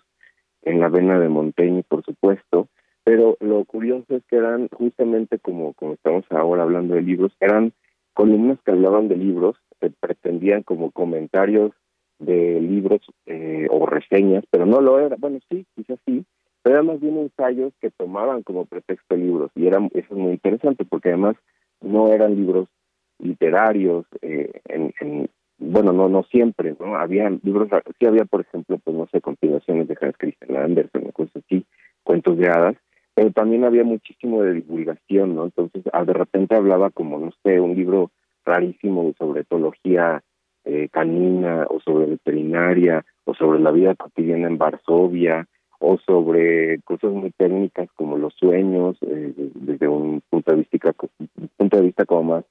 en 0.63 0.81
la 0.81 0.89
vena 0.89 1.17
de 1.17 1.29
Montaigne, 1.29 1.83
por 1.87 2.03
supuesto. 2.03 2.67
Pero 3.05 3.37
lo 3.39 3.63
curioso 3.65 4.17
es 4.17 4.23
que 4.25 4.35
eran 4.35 4.67
justamente 4.69 5.39
como 5.39 5.73
como 5.75 5.93
estamos 5.93 6.25
ahora 6.29 6.63
hablando 6.63 6.95
de 6.95 7.03
libros, 7.03 7.31
eran 7.39 7.71
columnas 8.13 8.59
que 8.65 8.71
hablaban 8.71 9.07
de 9.07 9.15
libros, 9.15 9.55
que 9.79 9.91
pretendían 9.91 10.63
como 10.63 10.91
comentarios 10.91 11.71
de 12.19 12.61
libros 12.61 13.01
eh, 13.25 13.67
o 13.69 13.85
reseñas, 13.85 14.43
pero 14.49 14.65
no 14.65 14.81
lo 14.81 14.99
era, 14.99 15.15
bueno, 15.17 15.39
sí, 15.49 15.65
quizás 15.75 15.99
sí, 16.05 16.25
pero 16.61 16.75
eran 16.75 16.87
más 16.87 16.99
bien 16.99 17.17
ensayos 17.17 17.73
que 17.81 17.91
tomaban 17.91 18.43
como 18.43 18.65
pretexto 18.65 19.15
libros 19.15 19.51
y 19.55 19.67
era, 19.67 19.79
eso 19.93 20.07
es 20.09 20.17
muy 20.17 20.31
interesante 20.31 20.85
porque 20.85 21.09
además 21.09 21.35
no 21.81 22.07
eran 22.07 22.35
libros 22.35 22.67
literarios, 23.19 24.05
eh, 24.21 24.61
en, 24.65 25.29
bueno, 25.57 25.93
no 25.93 26.09
no 26.09 26.23
siempre, 26.23 26.75
¿no? 26.79 26.95
Había 26.95 27.29
libros, 27.29 27.69
sí 27.99 28.05
había, 28.05 28.25
por 28.25 28.41
ejemplo, 28.41 28.77
pues 28.83 28.95
no 28.95 29.07
sé, 29.07 29.21
compilaciones 29.21 29.87
de 29.87 29.97
Hans 29.99 30.17
Christian 30.17 30.57
Andersen, 30.57 31.11
cosas 31.11 31.43
así, 31.45 31.65
cuentos 32.03 32.37
de 32.37 32.47
hadas, 32.47 32.75
pero 33.13 33.31
también 33.31 33.63
había 33.63 33.83
muchísimo 33.83 34.43
de 34.43 34.53
divulgación, 34.53 35.35
¿no? 35.35 35.45
Entonces, 35.45 35.83
ah, 35.93 36.03
de 36.03 36.13
repente 36.13 36.55
hablaba 36.55 36.89
como, 36.89 37.19
no 37.19 37.31
sé, 37.43 37.59
un 37.59 37.75
libro 37.75 38.11
rarísimo 38.43 39.13
sobre 39.17 39.41
etología 39.41 40.21
eh, 40.65 40.89
canina 40.91 41.65
o 41.69 41.79
sobre 41.79 42.07
veterinaria 42.07 43.05
o 43.23 43.33
sobre 43.33 43.59
la 43.59 43.71
vida 43.71 43.95
cotidiana 43.95 44.47
en 44.47 44.57
Varsovia 44.57 45.47
o 45.79 45.97
sobre 45.99 46.81
cosas 46.81 47.11
muy 47.11 47.31
técnicas 47.31 47.89
como 47.95 48.17
los 48.17 48.33
sueños, 48.33 48.97
eh, 49.01 49.33
desde 49.35 49.87
un 49.87 50.21
punto 50.29 50.51
de 50.51 50.57
vista, 50.57 50.93
punto 51.57 51.77
de 51.77 51.83
vista 51.83 52.05
como 52.05 52.35
más 52.35 52.45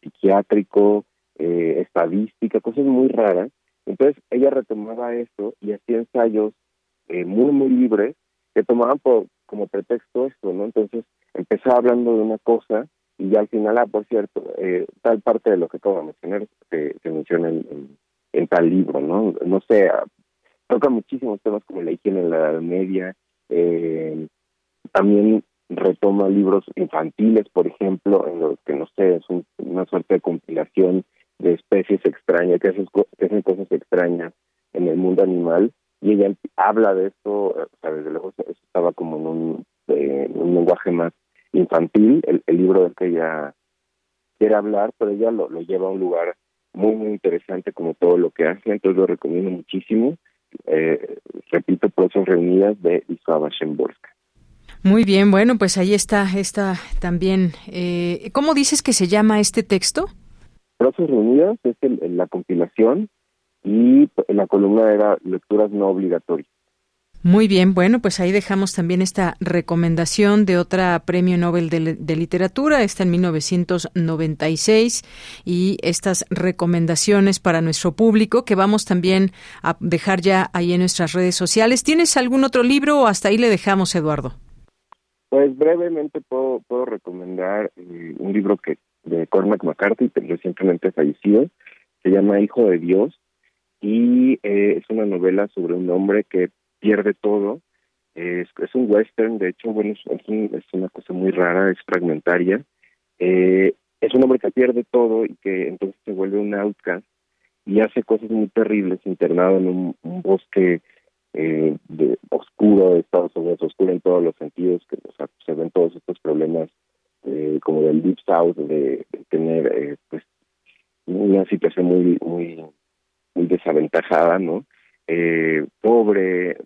psiquiátrico, 0.00 1.04
eh, 1.38 1.80
estadística, 1.80 2.60
cosas 2.60 2.84
muy 2.84 3.08
raras. 3.08 3.50
Entonces 3.86 4.22
ella 4.30 4.50
retomaba 4.50 5.14
eso 5.14 5.54
y 5.60 5.72
hacía 5.72 5.98
ensayos 5.98 6.52
eh, 7.08 7.24
muy, 7.24 7.52
muy 7.52 7.68
libres 7.68 8.14
que 8.54 8.62
tomaban 8.62 8.98
por, 8.98 9.26
como 9.46 9.66
pretexto 9.66 10.26
esto, 10.26 10.52
¿no? 10.52 10.64
Entonces 10.64 11.04
empezaba 11.34 11.78
hablando 11.78 12.16
de 12.16 12.22
una 12.22 12.38
cosa 12.38 12.86
y 13.18 13.34
al 13.36 13.48
final, 13.48 13.78
ah, 13.78 13.86
por 13.86 14.04
cierto, 14.06 14.42
eh, 14.58 14.86
tal 15.02 15.20
parte 15.22 15.50
de 15.50 15.56
lo 15.56 15.68
que 15.68 15.78
acabo 15.78 15.98
de 15.98 16.04
mencionar 16.04 16.46
se, 16.70 16.94
menciona 17.04 17.48
en, 17.48 18.48
tal 18.48 18.68
libro, 18.68 19.00
¿no? 19.00 19.34
No 19.44 19.60
sé, 19.68 19.88
ah, 19.88 20.04
toca 20.68 20.90
muchísimos 20.90 21.40
temas 21.40 21.64
como 21.64 21.82
la 21.82 21.92
higiene 21.92 22.20
en 22.20 22.30
la 22.30 22.36
Edad 22.36 22.60
Media, 22.60 23.14
eh, 23.48 24.26
también 24.92 25.42
retoma 25.68 26.28
libros 26.28 26.64
infantiles, 26.76 27.48
por 27.48 27.66
ejemplo, 27.66 28.26
en 28.28 28.40
los 28.40 28.58
que, 28.64 28.74
no 28.74 28.86
sé, 28.96 29.16
es 29.16 29.24
una 29.58 29.86
suerte 29.86 30.14
de 30.14 30.20
compilación 30.20 31.04
de 31.38 31.54
especies 31.54 32.00
extrañas, 32.04 32.60
que 32.60 32.68
hacen, 32.68 32.86
que 33.18 33.26
hacen 33.26 33.42
cosas 33.42 33.70
extrañas 33.70 34.32
en 34.74 34.88
el 34.88 34.96
mundo 34.96 35.22
animal, 35.22 35.72
y 36.02 36.12
ella 36.12 36.34
habla 36.56 36.94
de 36.94 37.08
esto, 37.08 37.32
o 37.32 37.68
sea, 37.80 37.90
desde 37.90 38.10
luego 38.10 38.32
eso 38.36 38.52
estaba 38.62 38.92
como 38.92 39.16
en 39.16 39.26
un, 39.26 39.64
eh, 39.88 40.30
un 40.34 40.54
lenguaje 40.54 40.90
más 40.90 41.12
infantil, 41.56 42.22
el, 42.26 42.56
libro 42.56 42.84
del 42.84 42.94
que 42.94 43.06
ella 43.06 43.54
quiere 44.38 44.54
hablar, 44.54 44.92
pero 44.98 45.10
ella 45.10 45.30
lo, 45.30 45.48
lo 45.48 45.60
lleva 45.60 45.88
a 45.88 45.90
un 45.90 46.00
lugar 46.00 46.36
muy, 46.72 46.94
muy 46.94 47.08
interesante 47.08 47.72
como 47.72 47.94
todo 47.94 48.18
lo 48.18 48.30
que 48.30 48.46
hace, 48.46 48.70
entonces 48.70 48.98
lo 48.98 49.06
recomiendo 49.06 49.50
muchísimo. 49.50 50.16
Eh, 50.66 51.18
repito, 51.50 51.88
Prosas 51.88 52.26
Reunidas 52.26 52.80
de 52.82 53.02
Isaba 53.08 53.48
Shemborska. 53.48 54.10
Muy 54.82 55.04
bien, 55.04 55.30
bueno, 55.30 55.56
pues 55.58 55.78
ahí 55.78 55.94
está, 55.94 56.26
está 56.36 56.74
también. 57.00 57.52
Eh, 57.66 58.30
¿Cómo 58.32 58.54
dices 58.54 58.82
que 58.82 58.92
se 58.92 59.06
llama 59.08 59.40
este 59.40 59.62
texto? 59.62 60.06
Prosas 60.76 61.08
Reunidas 61.08 61.58
es 61.64 61.76
la 62.10 62.26
compilación 62.26 63.08
y 63.64 64.08
la 64.28 64.46
columna 64.46 64.92
era 64.92 65.16
lecturas 65.24 65.70
no 65.70 65.88
obligatorias. 65.88 66.48
Muy 67.26 67.48
bien, 67.48 67.74
bueno, 67.74 67.98
pues 67.98 68.20
ahí 68.20 68.30
dejamos 68.30 68.72
también 68.72 69.02
esta 69.02 69.34
recomendación 69.40 70.46
de 70.46 70.58
otra 70.58 71.02
premio 71.04 71.36
Nobel 71.36 71.70
de, 71.70 72.14
Literatura, 72.14 72.84
está 72.84 73.02
en 73.02 73.10
1996, 73.10 75.02
y 75.44 75.76
estas 75.82 76.24
recomendaciones 76.30 77.40
para 77.40 77.62
nuestro 77.62 77.96
público 77.96 78.44
que 78.44 78.54
vamos 78.54 78.84
también 78.84 79.32
a 79.64 79.76
dejar 79.80 80.20
ya 80.20 80.50
ahí 80.52 80.72
en 80.72 80.78
nuestras 80.78 81.14
redes 81.14 81.34
sociales. 81.34 81.82
¿Tienes 81.82 82.16
algún 82.16 82.44
otro 82.44 82.62
libro 82.62 83.00
o 83.00 83.06
hasta 83.08 83.28
ahí 83.28 83.38
le 83.38 83.48
dejamos, 83.48 83.92
Eduardo? 83.96 84.34
Pues 85.28 85.58
brevemente 85.58 86.20
puedo, 86.20 86.62
puedo 86.68 86.84
recomendar 86.84 87.72
eh, 87.74 88.14
un 88.20 88.32
libro 88.34 88.56
que 88.56 88.78
de 89.02 89.26
Cormac 89.26 89.64
McCarthy, 89.64 90.12
recientemente 90.14 90.92
fallecido, 90.92 91.46
se 92.04 92.10
llama 92.10 92.38
Hijo 92.40 92.66
de 92.66 92.78
Dios, 92.78 93.18
y 93.80 94.34
eh, 94.44 94.76
es 94.78 94.84
una 94.90 95.06
novela 95.06 95.48
sobre 95.48 95.74
un 95.74 95.90
hombre 95.90 96.22
que 96.22 96.50
pierde 96.86 97.14
todo. 97.14 97.60
Es, 98.14 98.48
es 98.62 98.74
un 98.74 98.90
western, 98.90 99.38
de 99.38 99.50
hecho, 99.50 99.70
bueno, 99.72 99.92
es, 99.92 100.00
es, 100.06 100.64
una 100.72 100.88
cosa 100.88 101.12
muy 101.12 101.30
rara, 101.32 101.70
es 101.70 101.78
fragmentaria. 101.84 102.62
Eh, 103.18 103.74
es 104.00 104.14
un 104.14 104.22
hombre 104.22 104.38
que 104.38 104.50
pierde 104.50 104.84
todo 104.90 105.24
y 105.24 105.34
que 105.42 105.68
entonces 105.68 106.00
se 106.04 106.12
vuelve 106.12 106.38
un 106.38 106.54
outcast 106.54 107.04
y 107.64 107.80
hace 107.80 108.02
cosas 108.04 108.30
muy 108.30 108.46
terribles, 108.48 109.00
internado 109.04 109.56
en 109.58 109.66
un, 109.66 110.22
bosque 110.22 110.80
eh, 111.32 111.76
de, 111.88 112.18
oscuro 112.30 112.94
de 112.94 113.00
Estados 113.00 113.34
Unidos, 113.34 113.62
oscuro 113.62 113.92
en 113.92 114.00
todos 114.00 114.22
los 114.22 114.36
sentidos, 114.36 114.86
que 114.88 114.96
se 115.44 115.52
ven 115.52 115.70
todos 115.70 115.96
estos 115.96 116.18
problemas 116.20 116.70
eh, 117.24 117.58
como 117.62 117.82
del 117.82 118.02
Deep 118.02 118.18
South, 118.24 118.56
de, 118.56 119.04
tener 119.28 119.66
eh, 119.74 119.96
pues 120.08 120.22
una 121.06 121.44
situación 121.46 121.86
muy 121.86 122.18
muy 122.24 122.64
muy 123.34 123.46
desaventajada, 123.46 124.38
¿no? 124.38 124.64
Eh, 125.06 125.66
pobre, 125.80 126.56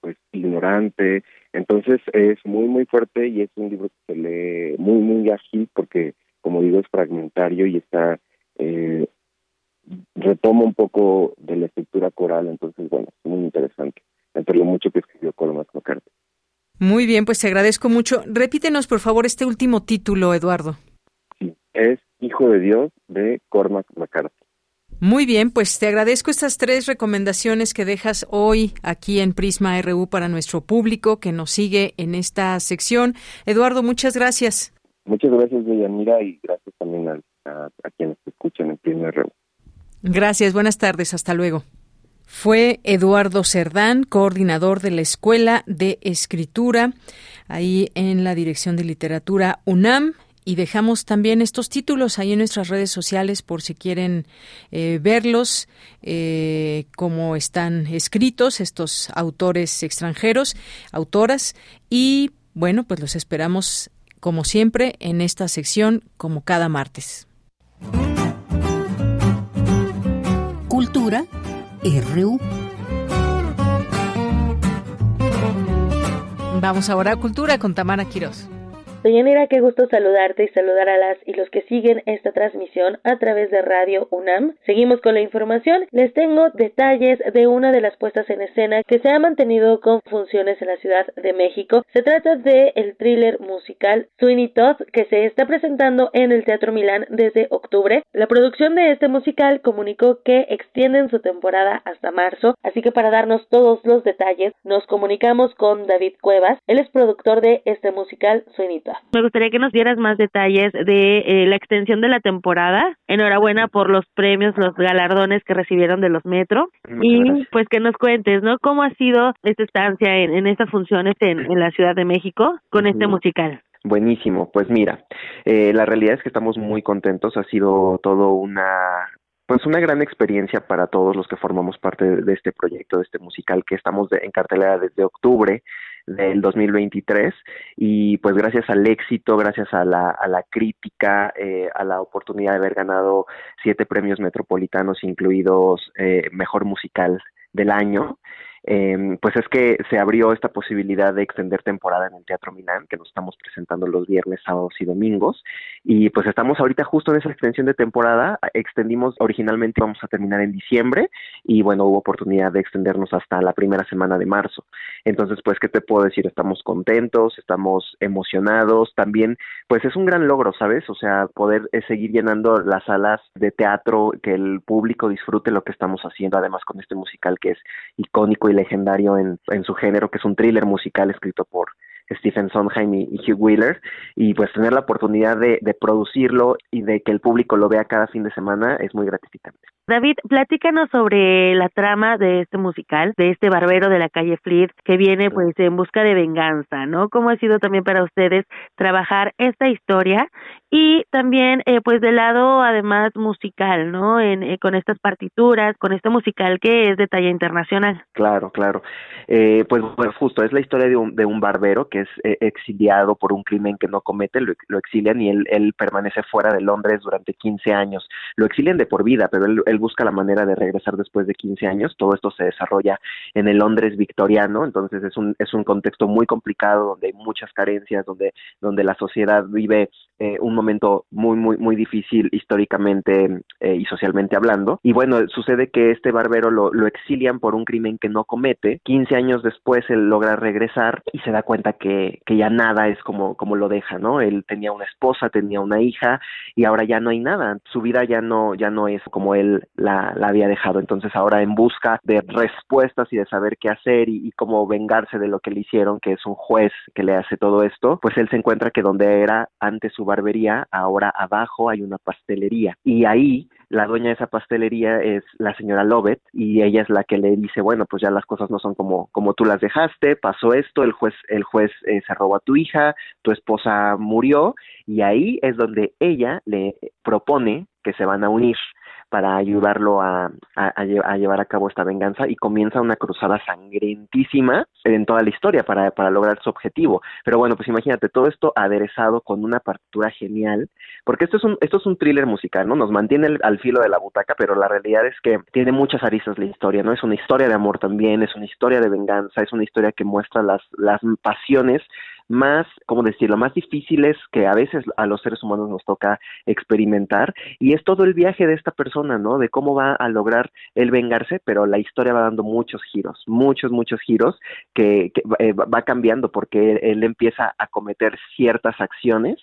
pues 0.00 0.16
ignorante. 0.32 1.22
Entonces 1.52 2.00
es 2.12 2.38
muy, 2.44 2.66
muy 2.66 2.86
fuerte 2.86 3.26
y 3.26 3.42
es 3.42 3.50
un 3.56 3.70
libro 3.70 3.88
que 3.88 4.14
se 4.14 4.18
lee 4.18 4.76
muy, 4.78 5.00
muy 5.00 5.30
ágil 5.30 5.68
porque, 5.72 6.14
como 6.40 6.62
digo, 6.62 6.78
es 6.78 6.86
fragmentario 6.88 7.66
y 7.66 7.78
está, 7.78 8.18
eh, 8.58 9.06
retoma 10.14 10.64
un 10.64 10.74
poco 10.74 11.34
de 11.38 11.56
la 11.56 11.66
estructura 11.66 12.10
coral. 12.10 12.48
Entonces, 12.48 12.88
bueno, 12.88 13.08
es 13.08 13.30
muy 13.30 13.44
interesante. 13.44 14.02
Entre 14.34 14.56
lo 14.56 14.64
mucho 14.64 14.90
que 14.90 15.00
escribió 15.00 15.32
Colmas 15.32 15.66
McCarthy. 15.72 16.10
Muy 16.78 17.06
bien, 17.06 17.24
pues 17.24 17.40
te 17.40 17.48
agradezco 17.48 17.88
mucho. 17.88 18.22
Repítenos, 18.26 18.86
por 18.86 19.00
favor, 19.00 19.26
este 19.26 19.44
último 19.44 19.82
título, 19.82 20.32
Eduardo. 20.32 20.76
Sí, 21.38 21.56
es 21.72 21.98
Hijo 22.20 22.50
de 22.50 22.60
Dios 22.60 22.92
de 23.08 23.40
Cormac 23.48 23.86
McCarthy. 23.96 24.37
Muy 25.00 25.26
bien, 25.26 25.52
pues 25.52 25.78
te 25.78 25.86
agradezco 25.86 26.32
estas 26.32 26.58
tres 26.58 26.86
recomendaciones 26.86 27.72
que 27.72 27.84
dejas 27.84 28.26
hoy 28.30 28.72
aquí 28.82 29.20
en 29.20 29.32
Prisma 29.32 29.80
RU 29.80 30.08
para 30.08 30.28
nuestro 30.28 30.60
público 30.60 31.20
que 31.20 31.30
nos 31.30 31.52
sigue 31.52 31.94
en 31.98 32.16
esta 32.16 32.58
sección. 32.58 33.14
Eduardo, 33.46 33.84
muchas 33.84 34.16
gracias. 34.16 34.74
Muchas 35.04 35.30
gracias, 35.30 35.64
Deyanira, 35.64 36.20
y 36.20 36.40
gracias 36.42 36.74
también 36.78 37.08
a, 37.08 37.14
a 37.46 37.90
quienes 37.96 38.16
escuchan 38.26 38.70
en 38.70 38.76
Prisma 38.78 39.12
RU. 39.12 39.30
Gracias, 40.02 40.52
buenas 40.52 40.78
tardes, 40.78 41.14
hasta 41.14 41.32
luego. 41.32 41.62
Fue 42.26 42.80
Eduardo 42.82 43.44
Cerdán, 43.44 44.02
coordinador 44.02 44.80
de 44.80 44.90
la 44.90 45.00
Escuela 45.00 45.62
de 45.66 45.98
Escritura, 46.02 46.92
ahí 47.46 47.88
en 47.94 48.24
la 48.24 48.34
Dirección 48.34 48.76
de 48.76 48.84
Literatura 48.84 49.60
UNAM 49.64 50.14
y 50.48 50.54
dejamos 50.54 51.04
también 51.04 51.42
estos 51.42 51.68
títulos 51.68 52.18
ahí 52.18 52.32
en 52.32 52.38
nuestras 52.38 52.68
redes 52.68 52.90
sociales 52.90 53.42
por 53.42 53.60
si 53.60 53.74
quieren 53.74 54.26
eh, 54.70 54.98
verlos, 54.98 55.68
eh, 56.00 56.86
cómo 56.96 57.36
están 57.36 57.86
escritos 57.86 58.62
estos 58.62 59.10
autores 59.14 59.82
extranjeros, 59.82 60.56
autoras, 60.90 61.54
y 61.90 62.30
bueno, 62.54 62.84
pues 62.84 62.98
los 62.98 63.14
esperamos 63.14 63.90
como 64.20 64.42
siempre 64.42 64.94
en 65.00 65.20
esta 65.20 65.48
sección 65.48 66.02
como 66.16 66.40
cada 66.40 66.70
martes. 66.70 67.26
Cultura 70.66 71.26
RU. 71.84 72.40
Vamos 76.62 76.88
ahora 76.88 77.12
a 77.12 77.16
Cultura 77.16 77.58
con 77.58 77.74
Tamara 77.74 78.06
Quirós. 78.06 78.48
Deyanira, 79.04 79.46
qué 79.46 79.60
gusto 79.60 79.86
saludarte 79.86 80.42
y 80.42 80.48
saludar 80.48 80.88
a 80.88 80.98
las 80.98 81.18
y 81.24 81.32
los 81.34 81.48
que 81.50 81.62
siguen 81.62 82.02
esta 82.06 82.32
transmisión 82.32 82.98
a 83.04 83.16
través 83.20 83.48
de 83.48 83.62
Radio 83.62 84.08
UNAM. 84.10 84.56
Seguimos 84.66 85.00
con 85.00 85.14
la 85.14 85.20
información. 85.20 85.86
Les 85.92 86.12
tengo 86.14 86.50
detalles 86.50 87.20
de 87.32 87.46
una 87.46 87.70
de 87.70 87.80
las 87.80 87.96
puestas 87.96 88.28
en 88.28 88.42
escena 88.42 88.82
que 88.82 88.98
se 88.98 89.08
ha 89.08 89.20
mantenido 89.20 89.80
con 89.80 90.00
funciones 90.10 90.60
en 90.60 90.66
la 90.66 90.78
Ciudad 90.78 91.06
de 91.14 91.32
México. 91.32 91.84
Se 91.92 92.02
trata 92.02 92.34
de 92.34 92.72
el 92.74 92.96
thriller 92.96 93.38
musical 93.38 94.08
Sweeney 94.18 94.48
Todd 94.48 94.78
que 94.92 95.04
se 95.04 95.26
está 95.26 95.46
presentando 95.46 96.10
en 96.12 96.32
el 96.32 96.44
Teatro 96.44 96.72
Milán 96.72 97.06
desde 97.08 97.46
octubre. 97.50 98.02
La 98.12 98.26
producción 98.26 98.74
de 98.74 98.90
este 98.90 99.06
musical 99.06 99.60
comunicó 99.60 100.24
que 100.24 100.46
extienden 100.50 101.08
su 101.08 101.20
temporada 101.20 101.82
hasta 101.84 102.10
marzo, 102.10 102.56
así 102.64 102.82
que 102.82 102.90
para 102.90 103.12
darnos 103.12 103.46
todos 103.48 103.78
los 103.84 104.02
detalles 104.02 104.54
nos 104.64 104.84
comunicamos 104.86 105.54
con 105.54 105.86
David 105.86 106.14
Cuevas. 106.20 106.58
Él 106.66 106.80
es 106.80 106.88
productor 106.90 107.40
de 107.42 107.62
este 107.64 107.92
musical 107.92 108.42
Sweeney 108.56 108.80
Todd. 108.80 108.87
Me 109.12 109.22
gustaría 109.22 109.50
que 109.50 109.58
nos 109.58 109.72
dieras 109.72 109.98
más 109.98 110.18
detalles 110.18 110.72
de 110.72 111.18
eh, 111.18 111.46
la 111.46 111.56
extensión 111.56 112.00
de 112.00 112.08
la 112.08 112.20
temporada. 112.20 112.96
Enhorabuena 113.06 113.68
por 113.68 113.90
los 113.90 114.04
premios, 114.14 114.56
los 114.56 114.74
galardones 114.74 115.42
que 115.44 115.54
recibieron 115.54 116.00
de 116.00 116.08
los 116.08 116.24
Metro. 116.24 116.68
y 117.00 117.44
pues 117.50 117.66
que 117.68 117.80
nos 117.80 117.96
cuentes, 117.96 118.42
¿no? 118.42 118.58
¿Cómo 118.58 118.82
ha 118.82 118.90
sido 118.94 119.32
esta 119.42 119.62
estancia 119.62 120.16
en, 120.16 120.46
estas 120.46 120.70
funciones 120.70 121.14
en, 121.20 121.58
la 121.58 121.70
Ciudad 121.70 121.94
de 121.94 122.04
México 122.04 122.58
con 122.70 122.86
este 122.86 123.06
musical? 123.06 123.62
Buenísimo, 123.84 124.50
pues 124.52 124.68
mira, 124.68 125.04
eh, 125.44 125.72
la 125.72 125.86
realidad 125.86 126.14
es 126.14 126.22
que 126.22 126.28
estamos 126.28 126.58
muy 126.58 126.82
contentos, 126.82 127.36
ha 127.36 127.44
sido 127.44 127.98
todo 128.02 128.32
una 128.32 129.08
pues 129.48 129.64
una 129.64 129.80
gran 129.80 130.02
experiencia 130.02 130.60
para 130.60 130.88
todos 130.88 131.16
los 131.16 131.26
que 131.26 131.36
formamos 131.36 131.78
parte 131.78 132.04
de, 132.04 132.32
este 132.34 132.52
proyecto, 132.52 132.98
de 132.98 133.04
este 133.04 133.18
musical 133.18 133.64
que 133.66 133.76
estamos 133.76 134.08
en 134.12 134.30
cartelera 134.30 134.78
desde 134.78 135.04
octubre 135.04 135.62
del 136.16 136.40
2023 136.40 137.34
y 137.76 138.18
pues 138.18 138.34
gracias 138.34 138.68
al 138.68 138.86
éxito, 138.86 139.36
gracias 139.36 139.72
a 139.72 139.84
la, 139.84 140.10
a 140.10 140.28
la 140.28 140.42
crítica, 140.48 141.32
eh, 141.36 141.68
a 141.74 141.84
la 141.84 142.00
oportunidad 142.00 142.52
de 142.52 142.58
haber 142.58 142.74
ganado 142.74 143.26
siete 143.62 143.86
premios 143.86 144.20
metropolitanos 144.20 145.02
incluidos 145.02 145.92
eh, 145.98 146.28
Mejor 146.32 146.64
Musical 146.64 147.20
del 147.52 147.70
año, 147.70 148.18
em, 148.64 149.16
pues 149.18 149.36
es 149.36 149.48
que 149.48 149.78
se 149.90 149.98
abrió 149.98 150.32
esta 150.32 150.48
posibilidad 150.48 151.14
de 151.14 151.22
extender 151.22 151.62
temporada 151.62 152.06
en 152.06 152.14
el 152.14 152.24
Teatro 152.24 152.52
Milán, 152.52 152.86
que 152.88 152.96
nos 152.96 153.08
estamos 153.08 153.36
presentando 153.42 153.86
los 153.86 154.06
viernes, 154.06 154.40
sábados 154.44 154.74
y 154.80 154.84
domingos. 154.84 155.42
Y 155.84 156.10
pues 156.10 156.26
estamos 156.26 156.58
ahorita 156.60 156.84
justo 156.84 157.12
en 157.12 157.18
esa 157.18 157.30
extensión 157.30 157.66
de 157.66 157.74
temporada. 157.74 158.38
Extendimos 158.54 159.14
originalmente, 159.18 159.80
vamos 159.80 159.98
a 160.02 160.08
terminar 160.08 160.40
en 160.40 160.52
diciembre 160.52 161.10
y 161.44 161.62
bueno, 161.62 161.84
hubo 161.84 161.98
oportunidad 161.98 162.52
de 162.52 162.60
extendernos 162.60 163.12
hasta 163.12 163.40
la 163.40 163.52
primera 163.52 163.84
semana 163.84 164.18
de 164.18 164.26
marzo. 164.26 164.64
Entonces, 165.04 165.38
pues, 165.44 165.58
¿qué 165.58 165.68
te 165.68 165.80
puedo 165.80 166.04
decir? 166.04 166.26
Estamos 166.26 166.62
contentos, 166.62 167.38
estamos 167.38 167.96
emocionados. 168.00 168.92
También, 168.94 169.36
pues 169.66 169.84
es 169.84 169.96
un 169.96 170.06
gran 170.06 170.26
logro, 170.26 170.52
¿sabes? 170.58 170.88
O 170.90 170.94
sea, 170.94 171.26
poder 171.34 171.68
eh, 171.72 171.80
seguir 171.86 172.12
llenando 172.12 172.58
las 172.58 172.84
salas 172.84 173.20
de 173.34 173.50
teatro, 173.50 174.12
que 174.22 174.34
el 174.34 174.60
público 174.60 175.08
disfrute 175.08 175.50
lo 175.50 175.62
que 175.62 175.72
estamos 175.72 176.00
haciendo, 176.02 176.38
además 176.38 176.64
con 176.64 176.80
este 176.80 176.94
musical 176.94 177.38
que 177.38 177.50
es 177.50 177.58
icónico 177.96 178.47
y 178.50 178.54
legendario 178.54 179.18
en, 179.18 179.38
en 179.48 179.64
su 179.64 179.74
género, 179.74 180.10
que 180.10 180.18
es 180.18 180.24
un 180.24 180.36
thriller 180.36 180.66
musical 180.66 181.10
escrito 181.10 181.44
por 181.44 181.68
Stephen 182.16 182.48
Sondheim 182.48 182.94
y, 182.94 183.20
Hugh 183.26 183.40
Wheeler, 183.40 183.80
y 184.16 184.34
pues 184.34 184.52
tener 184.52 184.72
la 184.72 184.80
oportunidad 184.80 185.36
de, 185.36 185.58
de 185.60 185.74
producirlo 185.74 186.56
y 186.70 186.82
de 186.82 187.02
que 187.02 187.12
el 187.12 187.20
público 187.20 187.56
lo 187.56 187.68
vea 187.68 187.84
cada 187.84 188.06
fin 188.06 188.22
de 188.22 188.32
semana 188.32 188.76
es 188.76 188.94
muy 188.94 189.06
gratificante. 189.06 189.60
David, 189.88 190.16
platícanos 190.28 190.90
sobre 190.90 191.54
la 191.54 191.70
trama 191.70 192.18
de 192.18 192.42
este 192.42 192.58
musical, 192.58 193.14
de 193.16 193.30
este 193.30 193.48
barbero 193.48 193.88
de 193.88 193.98
la 193.98 194.10
calle 194.10 194.36
Fleet 194.36 194.68
que 194.84 194.98
viene 194.98 195.30
pues 195.30 195.58
en 195.58 195.76
busca 195.76 196.02
de 196.02 196.12
venganza, 196.12 196.84
¿no? 196.84 197.08
¿Cómo 197.08 197.30
ha 197.30 197.36
sido 197.36 197.58
también 197.58 197.84
para 197.84 198.04
ustedes 198.04 198.44
trabajar 198.76 199.32
esta 199.38 199.70
historia 199.70 200.28
y 200.70 201.04
también 201.10 201.62
eh, 201.64 201.80
pues 201.82 202.02
del 202.02 202.16
lado 202.16 202.60
además 202.62 203.12
musical, 203.16 203.90
¿no? 203.90 204.20
En, 204.20 204.42
eh, 204.42 204.58
con 204.58 204.74
estas 204.74 204.98
partituras, 204.98 205.74
con 205.78 205.94
este 205.94 206.10
musical 206.10 206.58
que 206.60 206.90
es 206.90 206.98
de 206.98 207.06
talla 207.06 207.30
internacional. 207.30 208.04
Claro, 208.12 208.50
claro. 208.50 208.82
Eh, 209.26 209.64
pues, 209.70 209.82
pues 209.96 210.14
justo 210.16 210.44
es 210.44 210.52
la 210.52 210.60
historia 210.60 210.88
de 210.88 210.96
un, 210.96 211.16
de 211.16 211.24
un 211.24 211.40
barbero 211.40 211.88
que 211.88 212.00
es 212.00 212.08
eh, 212.24 212.36
exiliado 212.40 213.14
por 213.14 213.32
un 213.32 213.42
crimen 213.42 213.78
que 213.78 213.88
no 213.88 214.02
comete, 214.02 214.42
lo, 214.42 214.52
lo 214.68 214.78
exilian 214.78 215.20
y 215.22 215.30
él, 215.30 215.46
él, 215.50 215.72
permanece 215.78 216.22
fuera 216.24 216.52
de 216.52 216.60
Londres 216.60 217.00
durante 217.02 217.32
15 217.32 217.72
años. 217.72 218.06
Lo 218.36 218.44
exilian 218.44 218.76
de 218.76 218.84
por 218.84 219.02
vida, 219.02 219.28
pero 219.30 219.46
él, 219.46 219.62
él 219.64 219.77
busca 219.78 220.04
la 220.04 220.10
manera 220.10 220.44
de 220.44 220.54
regresar 220.54 220.96
después 220.96 221.26
de 221.26 221.34
15 221.34 221.66
años. 221.66 221.94
Todo 221.96 222.14
esto 222.14 222.30
se 222.30 222.44
desarrolla 222.44 222.98
en 223.34 223.48
el 223.48 223.58
Londres 223.58 223.96
victoriano, 223.96 224.64
entonces 224.64 225.02
es 225.04 225.16
un, 225.16 225.34
es 225.38 225.54
un 225.54 225.64
contexto 225.64 226.06
muy 226.06 226.26
complicado 226.26 226.90
donde 226.90 227.08
hay 227.08 227.12
muchas 227.12 227.52
carencias, 227.52 228.04
donde, 228.06 228.32
donde 228.60 228.84
la 228.84 228.94
sociedad 228.94 229.44
vive 229.46 229.90
eh, 230.18 230.36
un 230.40 230.54
momento 230.54 231.06
muy, 231.10 231.36
muy, 231.36 231.56
muy 231.56 231.76
difícil 231.76 232.28
históricamente 232.32 233.42
eh, 233.60 233.76
y 233.76 233.84
socialmente 233.84 234.36
hablando. 234.36 234.80
Y 234.82 234.92
bueno, 234.92 235.26
sucede 235.28 235.70
que 235.70 235.92
este 235.92 236.10
barbero 236.10 236.50
lo, 236.50 236.72
lo 236.72 236.86
exilian 236.86 237.38
por 237.38 237.54
un 237.54 237.64
crimen 237.64 237.98
que 237.98 238.08
no 238.08 238.24
comete. 238.24 238.80
15 238.84 239.14
años 239.14 239.42
después 239.42 239.84
él 239.88 240.08
logra 240.08 240.36
regresar 240.36 241.02
y 241.12 241.20
se 241.20 241.30
da 241.30 241.42
cuenta 241.42 241.74
que, 241.74 242.20
que 242.26 242.36
ya 242.36 242.50
nada 242.50 242.88
es 242.88 243.00
como, 243.02 243.36
como 243.36 243.54
lo 243.54 243.68
deja, 243.68 243.98
¿no? 243.98 244.20
Él 244.20 244.44
tenía 244.46 244.72
una 244.72 244.84
esposa, 244.84 245.28
tenía 245.28 245.60
una 245.60 245.80
hija 245.80 246.20
y 246.56 246.64
ahora 246.64 246.84
ya 246.84 247.00
no 247.00 247.10
hay 247.10 247.20
nada. 247.20 247.58
Su 247.72 247.80
vida 247.80 248.04
ya 248.04 248.20
no, 248.20 248.54
ya 248.54 248.70
no 248.70 248.88
es 248.88 249.02
como 249.10 249.34
él 249.34 249.67
la, 249.76 250.12
la 250.16 250.28
había 250.28 250.48
dejado. 250.48 250.80
Entonces 250.80 251.14
ahora 251.14 251.42
en 251.42 251.54
busca 251.54 252.00
de 252.02 252.22
respuestas 252.26 253.08
y 253.12 253.16
de 253.16 253.26
saber 253.26 253.56
qué 253.58 253.70
hacer 253.70 254.08
y, 254.08 254.32
cómo 254.32 254.66
vengarse 254.66 255.18
de 255.18 255.28
lo 255.28 255.40
que 255.40 255.50
le 255.50 255.60
hicieron, 255.60 255.98
que 256.00 256.12
es 256.12 256.26
un 256.26 256.34
juez 256.34 256.72
que 256.94 257.02
le 257.02 257.14
hace 257.14 257.36
todo 257.36 257.62
esto, 257.62 257.98
pues 258.00 258.16
él 258.16 258.28
se 258.28 258.36
encuentra 258.36 258.70
que 258.70 258.82
donde 258.82 259.22
era 259.22 259.48
antes 259.58 259.92
su 259.92 260.04
barbería, 260.04 260.66
ahora 260.70 261.12
abajo 261.16 261.70
hay 261.70 261.82
una 261.82 261.98
pastelería. 261.98 262.76
Y 262.84 263.04
ahí 263.04 263.48
la 263.68 263.86
dueña 263.86 264.08
de 264.08 264.12
esa 264.14 264.26
pastelería 264.28 265.00
es 265.00 265.24
la 265.38 265.54
señora 265.54 265.84
Lovett 265.84 266.20
y 266.32 266.62
ella 266.62 266.82
es 266.82 266.88
la 266.88 267.04
que 267.04 267.18
le 267.18 267.36
dice, 267.36 267.60
bueno, 267.60 267.84
pues 267.86 268.02
ya 268.02 268.10
las 268.10 268.24
cosas 268.24 268.50
no 268.50 268.58
son 268.58 268.74
como, 268.74 269.08
como 269.12 269.34
tú 269.34 269.44
las 269.44 269.60
dejaste, 269.60 270.16
pasó 270.16 270.54
esto, 270.54 270.82
el 270.82 270.92
juez, 270.92 271.14
el 271.28 271.42
juez 271.42 271.70
eh, 271.86 272.00
se 272.06 272.14
robó 272.14 272.36
a 272.36 272.40
tu 272.40 272.56
hija, 272.56 272.94
tu 273.22 273.32
esposa 273.32 273.96
murió 273.98 274.54
y 274.86 275.02
ahí 275.02 275.38
es 275.42 275.56
donde 275.56 275.92
ella 276.00 276.40
le 276.46 276.76
propone 277.02 277.66
que 277.82 277.92
se 277.94 278.04
van 278.04 278.24
a 278.24 278.28
unir 278.28 278.56
para 279.08 279.36
ayudarlo 279.36 280.00
a, 280.02 280.30
llevar 280.84 281.40
a 281.40 281.44
cabo 281.46 281.68
esta 281.68 281.84
venganza 281.84 282.28
y 282.28 282.36
comienza 282.36 282.80
una 282.80 282.96
cruzada 282.96 283.40
sangrientísima 283.44 284.66
en 284.84 285.06
toda 285.06 285.22
la 285.22 285.30
historia 285.30 285.62
para, 285.62 286.10
lograr 286.10 286.40
su 286.42 286.50
objetivo. 286.50 287.02
Pero 287.24 287.38
bueno, 287.38 287.56
pues 287.56 287.68
imagínate, 287.68 288.08
todo 288.08 288.26
esto 288.26 288.52
aderezado 288.54 289.20
con 289.20 289.44
una 289.44 289.60
partitura 289.60 290.10
genial, 290.10 290.68
porque 291.04 291.24
esto 291.24 291.36
es 291.36 291.44
un, 291.44 291.58
esto 291.60 291.78
es 291.78 291.86
un 291.86 291.96
thriller 291.96 292.26
musical, 292.26 292.68
¿no? 292.68 292.74
Nos 292.74 292.90
mantiene 292.90 293.38
al 293.42 293.58
filo 293.58 293.80
de 293.80 293.88
la 293.88 293.98
butaca, 293.98 294.34
pero 294.36 294.54
la 294.54 294.68
realidad 294.68 295.06
es 295.06 295.14
que 295.22 295.38
tiene 295.52 295.72
muchas 295.72 296.02
aristas 296.02 296.38
la 296.38 296.46
historia, 296.46 296.82
¿no? 296.82 296.92
Es 296.92 297.02
una 297.02 297.14
historia 297.14 297.48
de 297.48 297.54
amor 297.54 297.78
también, 297.78 298.22
es 298.22 298.34
una 298.36 298.46
historia 298.46 298.80
de 298.80 298.88
venganza, 298.88 299.42
es 299.42 299.52
una 299.52 299.64
historia 299.64 299.92
que 299.92 300.04
muestra 300.04 300.42
las, 300.42 300.62
las 300.76 301.00
pasiones 301.22 301.82
más, 302.28 302.66
¿cómo 302.86 303.02
decirlo?, 303.02 303.36
más 303.36 303.54
difíciles 303.54 304.16
que 304.30 304.46
a 304.46 304.54
veces 304.54 304.84
a 304.96 305.06
los 305.06 305.22
seres 305.22 305.42
humanos 305.42 305.68
nos 305.68 305.84
toca 305.84 306.20
experimentar. 306.46 307.34
Y 307.58 307.72
es 307.72 307.82
todo 307.84 308.04
el 308.04 308.14
viaje 308.14 308.46
de 308.46 308.54
esta 308.54 308.70
persona, 308.70 308.97
¿no? 309.02 309.38
De 309.38 309.48
cómo 309.48 309.74
va 309.74 309.94
a 309.94 310.08
lograr 310.08 310.50
el 310.74 310.90
vengarse, 310.90 311.40
pero 311.44 311.66
la 311.66 311.78
historia 311.78 312.12
va 312.12 312.22
dando 312.22 312.42
muchos 312.42 312.82
giros, 312.84 313.22
muchos, 313.26 313.70
muchos 313.70 314.00
giros 314.00 314.38
que, 314.74 315.12
eh, 315.38 315.52
va 315.52 315.82
cambiando 315.82 316.30
porque 316.30 316.76
él, 316.82 317.02
empieza 317.04 317.54
a 317.58 317.66
cometer 317.68 318.18
ciertas 318.36 318.80
acciones 318.80 319.38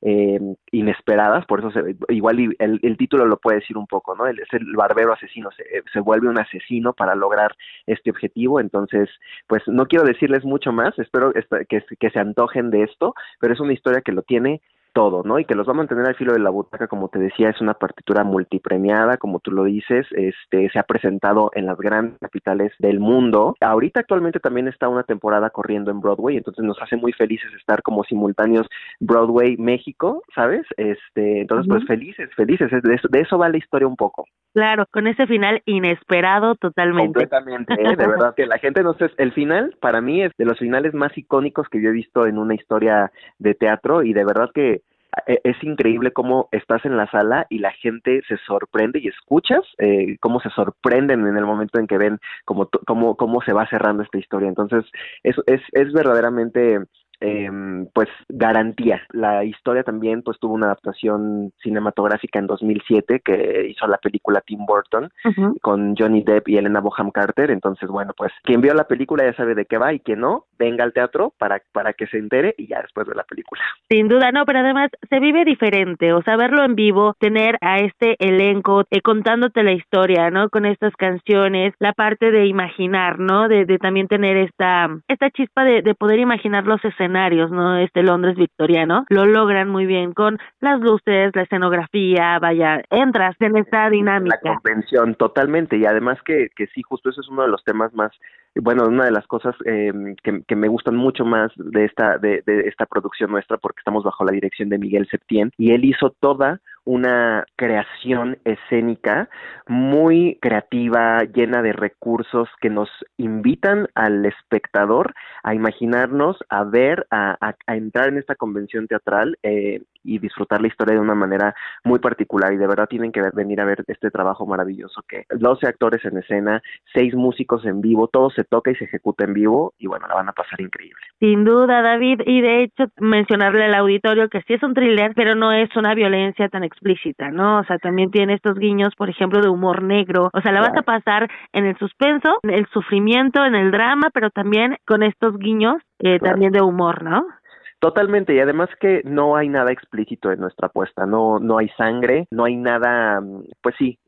eh, 0.00 0.38
inesperadas, 0.70 1.44
por 1.46 1.58
eso 1.58 1.72
se, 1.72 1.96
igual 2.10 2.38
el, 2.58 2.80
el, 2.82 2.96
título 2.96 3.26
lo 3.26 3.38
puede 3.38 3.58
decir 3.58 3.76
un 3.76 3.88
poco, 3.88 4.14
¿no? 4.14 4.26
El, 4.26 4.38
es 4.38 4.48
el 4.52 4.76
barbero 4.76 5.12
asesino, 5.12 5.50
se, 5.50 5.64
se, 5.92 6.00
vuelve 6.00 6.28
un 6.28 6.38
asesino 6.38 6.92
para 6.92 7.16
lograr 7.16 7.56
este 7.86 8.10
objetivo, 8.10 8.60
entonces, 8.60 9.08
pues 9.48 9.62
no 9.66 9.86
quiero 9.86 10.04
decirles 10.04 10.44
mucho 10.44 10.72
más, 10.72 10.96
espero 10.98 11.32
que, 11.32 11.82
que 11.98 12.10
se 12.10 12.18
antojen 12.20 12.70
de 12.70 12.84
esto, 12.84 13.14
pero 13.40 13.54
es 13.54 13.60
una 13.60 13.72
historia 13.72 14.02
que 14.02 14.12
lo 14.12 14.22
tiene 14.22 14.60
todo, 14.92 15.22
¿no? 15.24 15.38
Y 15.38 15.44
que 15.44 15.54
los 15.54 15.66
va 15.66 15.72
a 15.72 15.76
mantener 15.76 16.06
al 16.06 16.16
filo 16.16 16.32
de 16.32 16.38
la 16.38 16.50
butaca, 16.50 16.88
como 16.88 17.08
te 17.08 17.18
decía, 17.18 17.50
es 17.50 17.60
una 17.60 17.74
partitura 17.74 18.24
multipremiada, 18.24 19.16
como 19.16 19.40
tú 19.40 19.50
lo 19.50 19.64
dices, 19.64 20.06
este, 20.12 20.70
se 20.70 20.78
ha 20.78 20.82
presentado 20.82 21.50
en 21.54 21.66
las 21.66 21.78
grandes 21.78 22.18
capitales 22.20 22.72
del 22.78 23.00
mundo. 23.00 23.54
Ahorita 23.60 24.00
actualmente 24.00 24.40
también 24.40 24.68
está 24.68 24.88
una 24.88 25.02
temporada 25.02 25.50
corriendo 25.50 25.90
en 25.90 26.00
Broadway, 26.00 26.36
entonces 26.36 26.64
nos 26.64 26.80
hace 26.82 26.96
muy 26.96 27.12
felices 27.12 27.52
estar 27.54 27.82
como 27.82 28.04
simultáneos 28.04 28.66
Broadway 29.00 29.56
México, 29.56 30.22
¿sabes? 30.34 30.66
Este, 30.76 31.40
entonces, 31.40 31.66
uh 31.66 31.70
-huh. 31.70 31.76
pues 31.76 31.86
felices, 31.86 32.30
felices, 32.34 32.70
de 32.70 32.94
eso, 32.94 33.08
de 33.08 33.20
eso 33.20 33.38
va 33.38 33.48
la 33.48 33.58
historia 33.58 33.86
un 33.86 33.96
poco. 33.96 34.24
Claro, 34.54 34.86
con 34.90 35.06
ese 35.06 35.26
final 35.26 35.62
inesperado 35.66 36.54
totalmente. 36.54 37.20
Completamente, 37.20 37.74
¿eh? 37.74 37.96
de 37.96 38.06
verdad 38.06 38.34
que 38.34 38.46
la 38.46 38.58
gente 38.58 38.82
no 38.82 38.94
sé, 38.94 39.10
el 39.18 39.32
final 39.32 39.76
para 39.80 40.00
mí 40.00 40.22
es 40.22 40.32
de 40.38 40.44
los 40.44 40.58
finales 40.58 40.94
más 40.94 41.16
icónicos 41.16 41.68
que 41.68 41.80
yo 41.80 41.90
he 41.90 41.92
visto 41.92 42.26
en 42.26 42.38
una 42.38 42.54
historia 42.54 43.12
de 43.38 43.54
teatro 43.54 44.02
y 44.02 44.12
de 44.12 44.24
verdad 44.24 44.50
que 44.52 44.82
es 45.26 45.62
increíble 45.62 46.12
cómo 46.12 46.48
estás 46.52 46.84
en 46.84 46.96
la 46.96 47.10
sala 47.10 47.46
y 47.48 47.58
la 47.58 47.72
gente 47.72 48.22
se 48.28 48.36
sorprende 48.46 48.98
y 48.98 49.08
escuchas 49.08 49.60
eh, 49.78 50.16
cómo 50.20 50.40
se 50.40 50.50
sorprenden 50.50 51.26
en 51.26 51.36
el 51.36 51.46
momento 51.46 51.78
en 51.78 51.86
que 51.86 51.98
ven 51.98 52.18
cómo, 52.44 52.68
cómo, 52.86 53.16
cómo 53.16 53.40
se 53.42 53.52
va 53.52 53.68
cerrando 53.68 54.02
esta 54.02 54.18
historia. 54.18 54.48
Entonces, 54.48 54.84
es, 55.22 55.36
es, 55.46 55.60
es 55.72 55.92
verdaderamente 55.92 56.80
eh, 57.20 57.50
pues 57.92 58.08
garantía. 58.28 59.02
La 59.10 59.44
historia 59.44 59.82
también 59.82 60.22
pues 60.22 60.38
tuvo 60.38 60.54
una 60.54 60.66
adaptación 60.66 61.52
cinematográfica 61.62 62.38
en 62.38 62.46
2007 62.46 63.20
que 63.24 63.66
hizo 63.70 63.86
la 63.86 63.98
película 63.98 64.40
Tim 64.40 64.64
Burton 64.66 65.10
uh 65.24 65.28
-huh. 65.28 65.60
con 65.60 65.96
Johnny 65.96 66.22
Depp 66.22 66.48
y 66.48 66.58
Elena 66.58 66.80
Boham 66.80 67.10
Carter. 67.10 67.50
Entonces, 67.50 67.88
bueno, 67.88 68.12
pues 68.16 68.32
quien 68.44 68.60
vio 68.60 68.74
la 68.74 68.84
película 68.84 69.24
ya 69.24 69.34
sabe 69.34 69.54
de 69.54 69.66
qué 69.66 69.78
va 69.78 69.92
y 69.92 70.00
quien 70.00 70.20
no, 70.20 70.44
venga 70.58 70.84
al 70.84 70.92
teatro 70.92 71.32
para, 71.38 71.60
para 71.72 71.92
que 71.92 72.06
se 72.06 72.18
entere 72.18 72.54
y 72.56 72.68
ya 72.68 72.82
después 72.82 73.06
de 73.06 73.14
la 73.14 73.24
película. 73.24 73.62
Sin 73.88 74.08
duda, 74.08 74.30
no, 74.32 74.44
pero 74.44 74.60
además 74.60 74.90
se 75.08 75.20
vive 75.20 75.44
diferente, 75.44 76.12
o 76.12 76.22
sea, 76.22 76.36
verlo 76.36 76.64
en 76.64 76.74
vivo, 76.74 77.14
tener 77.18 77.58
a 77.60 77.78
este 77.78 78.16
elenco 78.18 78.84
eh, 78.90 79.00
contándote 79.00 79.62
la 79.62 79.72
historia, 79.72 80.30
¿no? 80.30 80.50
Con 80.50 80.66
estas 80.66 80.94
canciones, 80.96 81.74
la 81.78 81.92
parte 81.92 82.30
de 82.30 82.46
imaginar, 82.46 83.18
¿no? 83.18 83.48
De, 83.48 83.64
de 83.64 83.78
también 83.78 84.08
tener 84.08 84.36
esta, 84.36 84.88
esta 85.08 85.30
chispa 85.30 85.64
de, 85.64 85.82
de 85.82 85.94
poder 85.94 86.18
imaginar 86.18 86.64
los 86.64 86.84
escenarios 86.84 87.07
escenarios, 87.08 87.50
¿no? 87.50 87.76
Este 87.78 88.02
Londres 88.02 88.36
victoriano, 88.36 89.06
lo 89.08 89.24
logran 89.26 89.68
muy 89.68 89.86
bien 89.86 90.12
con 90.12 90.38
las 90.60 90.80
luces, 90.80 91.34
la 91.34 91.42
escenografía, 91.42 92.38
vaya, 92.38 92.82
entras 92.90 93.34
en 93.40 93.56
esta 93.56 93.88
dinámica. 93.88 94.38
La 94.42 94.54
convención, 94.54 95.14
totalmente, 95.14 95.76
y 95.76 95.86
además 95.86 96.18
que, 96.24 96.48
que 96.54 96.66
sí, 96.68 96.82
justo 96.82 97.10
eso 97.10 97.20
es 97.20 97.28
uno 97.28 97.42
de 97.42 97.48
los 97.48 97.64
temas 97.64 97.94
más, 97.94 98.12
bueno, 98.60 98.86
una 98.86 99.04
de 99.04 99.10
las 99.10 99.26
cosas 99.26 99.54
eh, 99.64 99.92
que, 100.22 100.56
me 100.56 100.68
gustan 100.68 100.96
mucho 100.96 101.24
más 101.24 101.52
de 101.56 101.84
esta, 101.84 102.18
de, 102.18 102.42
esta 102.66 102.86
producción 102.86 103.30
nuestra, 103.30 103.56
porque 103.56 103.80
estamos 103.80 104.04
bajo 104.04 104.24
la 104.24 104.32
dirección 104.32 104.68
de 104.68 104.78
Miguel 104.78 105.06
Septién, 105.10 105.52
y 105.56 105.72
él 105.72 105.84
hizo 105.84 106.10
toda 106.20 106.60
una 106.84 107.44
creación 107.56 108.38
escénica 108.44 109.28
muy 109.66 110.38
creativa, 110.40 111.22
llena 111.24 111.62
de 111.62 111.72
recursos 111.72 112.48
que 112.60 112.70
nos 112.70 112.88
invitan 113.18 113.88
al 113.94 114.24
espectador 114.24 115.14
a 115.42 115.54
imaginarnos, 115.54 116.38
a 116.48 116.64
ver, 116.64 117.06
a, 117.10 117.36
a, 117.40 117.54
a 117.66 117.76
entrar 117.76 118.08
en 118.08 118.18
esta 118.18 118.34
convención 118.34 118.86
teatral 118.86 119.38
eh, 119.42 119.82
y 120.08 120.18
disfrutar 120.18 120.60
la 120.60 120.68
historia 120.68 120.94
de 120.94 121.00
una 121.00 121.14
manera 121.14 121.54
muy 121.84 121.98
particular 121.98 122.52
y 122.52 122.56
de 122.56 122.66
verdad 122.66 122.88
tienen 122.88 123.12
que 123.12 123.22
venir 123.34 123.60
a 123.60 123.64
ver 123.64 123.84
este 123.86 124.10
trabajo 124.10 124.46
maravilloso 124.46 125.02
que 125.06 125.24
12 125.30 125.66
actores 125.66 126.04
en 126.04 126.18
escena, 126.18 126.62
seis 126.94 127.14
músicos 127.14 127.64
en 127.66 127.80
vivo, 127.80 128.08
todo 128.08 128.30
se 128.30 128.44
toca 128.44 128.70
y 128.70 128.74
se 128.76 128.84
ejecuta 128.84 129.24
en 129.24 129.34
vivo 129.34 129.74
y 129.78 129.86
bueno, 129.86 130.06
la 130.08 130.14
van 130.14 130.28
a 130.28 130.32
pasar 130.32 130.60
increíble. 130.60 131.00
Sin 131.20 131.44
duda, 131.44 131.82
David, 131.82 132.22
y 132.24 132.40
de 132.40 132.62
hecho 132.62 132.84
mencionarle 132.98 133.64
al 133.64 133.74
auditorio 133.74 134.28
que 134.28 134.42
sí 134.42 134.54
es 134.54 134.62
un 134.62 134.74
thriller, 134.74 135.12
pero 135.14 135.34
no 135.34 135.52
es 135.52 135.74
una 135.76 135.94
violencia 135.94 136.48
tan 136.48 136.64
explícita, 136.64 137.30
¿no? 137.30 137.60
O 137.60 137.64
sea, 137.64 137.78
también 137.78 138.10
tiene 138.10 138.34
estos 138.34 138.58
guiños, 138.58 138.94
por 138.96 139.10
ejemplo, 139.10 139.40
de 139.42 139.48
humor 139.48 139.82
negro, 139.82 140.30
o 140.32 140.40
sea, 140.40 140.52
la 140.52 140.60
vas 140.60 140.76
a 140.76 140.82
pasar 140.82 141.28
en 141.52 141.66
el 141.66 141.76
suspenso, 141.78 142.38
en 142.42 142.50
el 142.50 142.66
sufrimiento, 142.68 143.44
en 143.44 143.54
el 143.54 143.70
drama, 143.70 144.10
pero 144.12 144.30
también 144.30 144.76
con 144.86 145.02
estos 145.02 145.36
guiños 145.38 145.76
eh, 145.98 146.18
también 146.20 146.52
de 146.52 146.62
humor, 146.62 147.02
¿no? 147.02 147.26
Totalmente, 147.80 148.34
y 148.34 148.40
además 148.40 148.68
que 148.80 149.02
no 149.04 149.36
hay 149.36 149.48
nada 149.48 149.70
explícito 149.70 150.32
en 150.32 150.40
nuestra 150.40 150.66
apuesta, 150.66 151.06
no, 151.06 151.38
no 151.38 151.58
hay 151.58 151.68
sangre, 151.70 152.26
no 152.32 152.44
hay 152.44 152.56
nada, 152.56 153.22
pues 153.62 153.76
sí, 153.78 153.98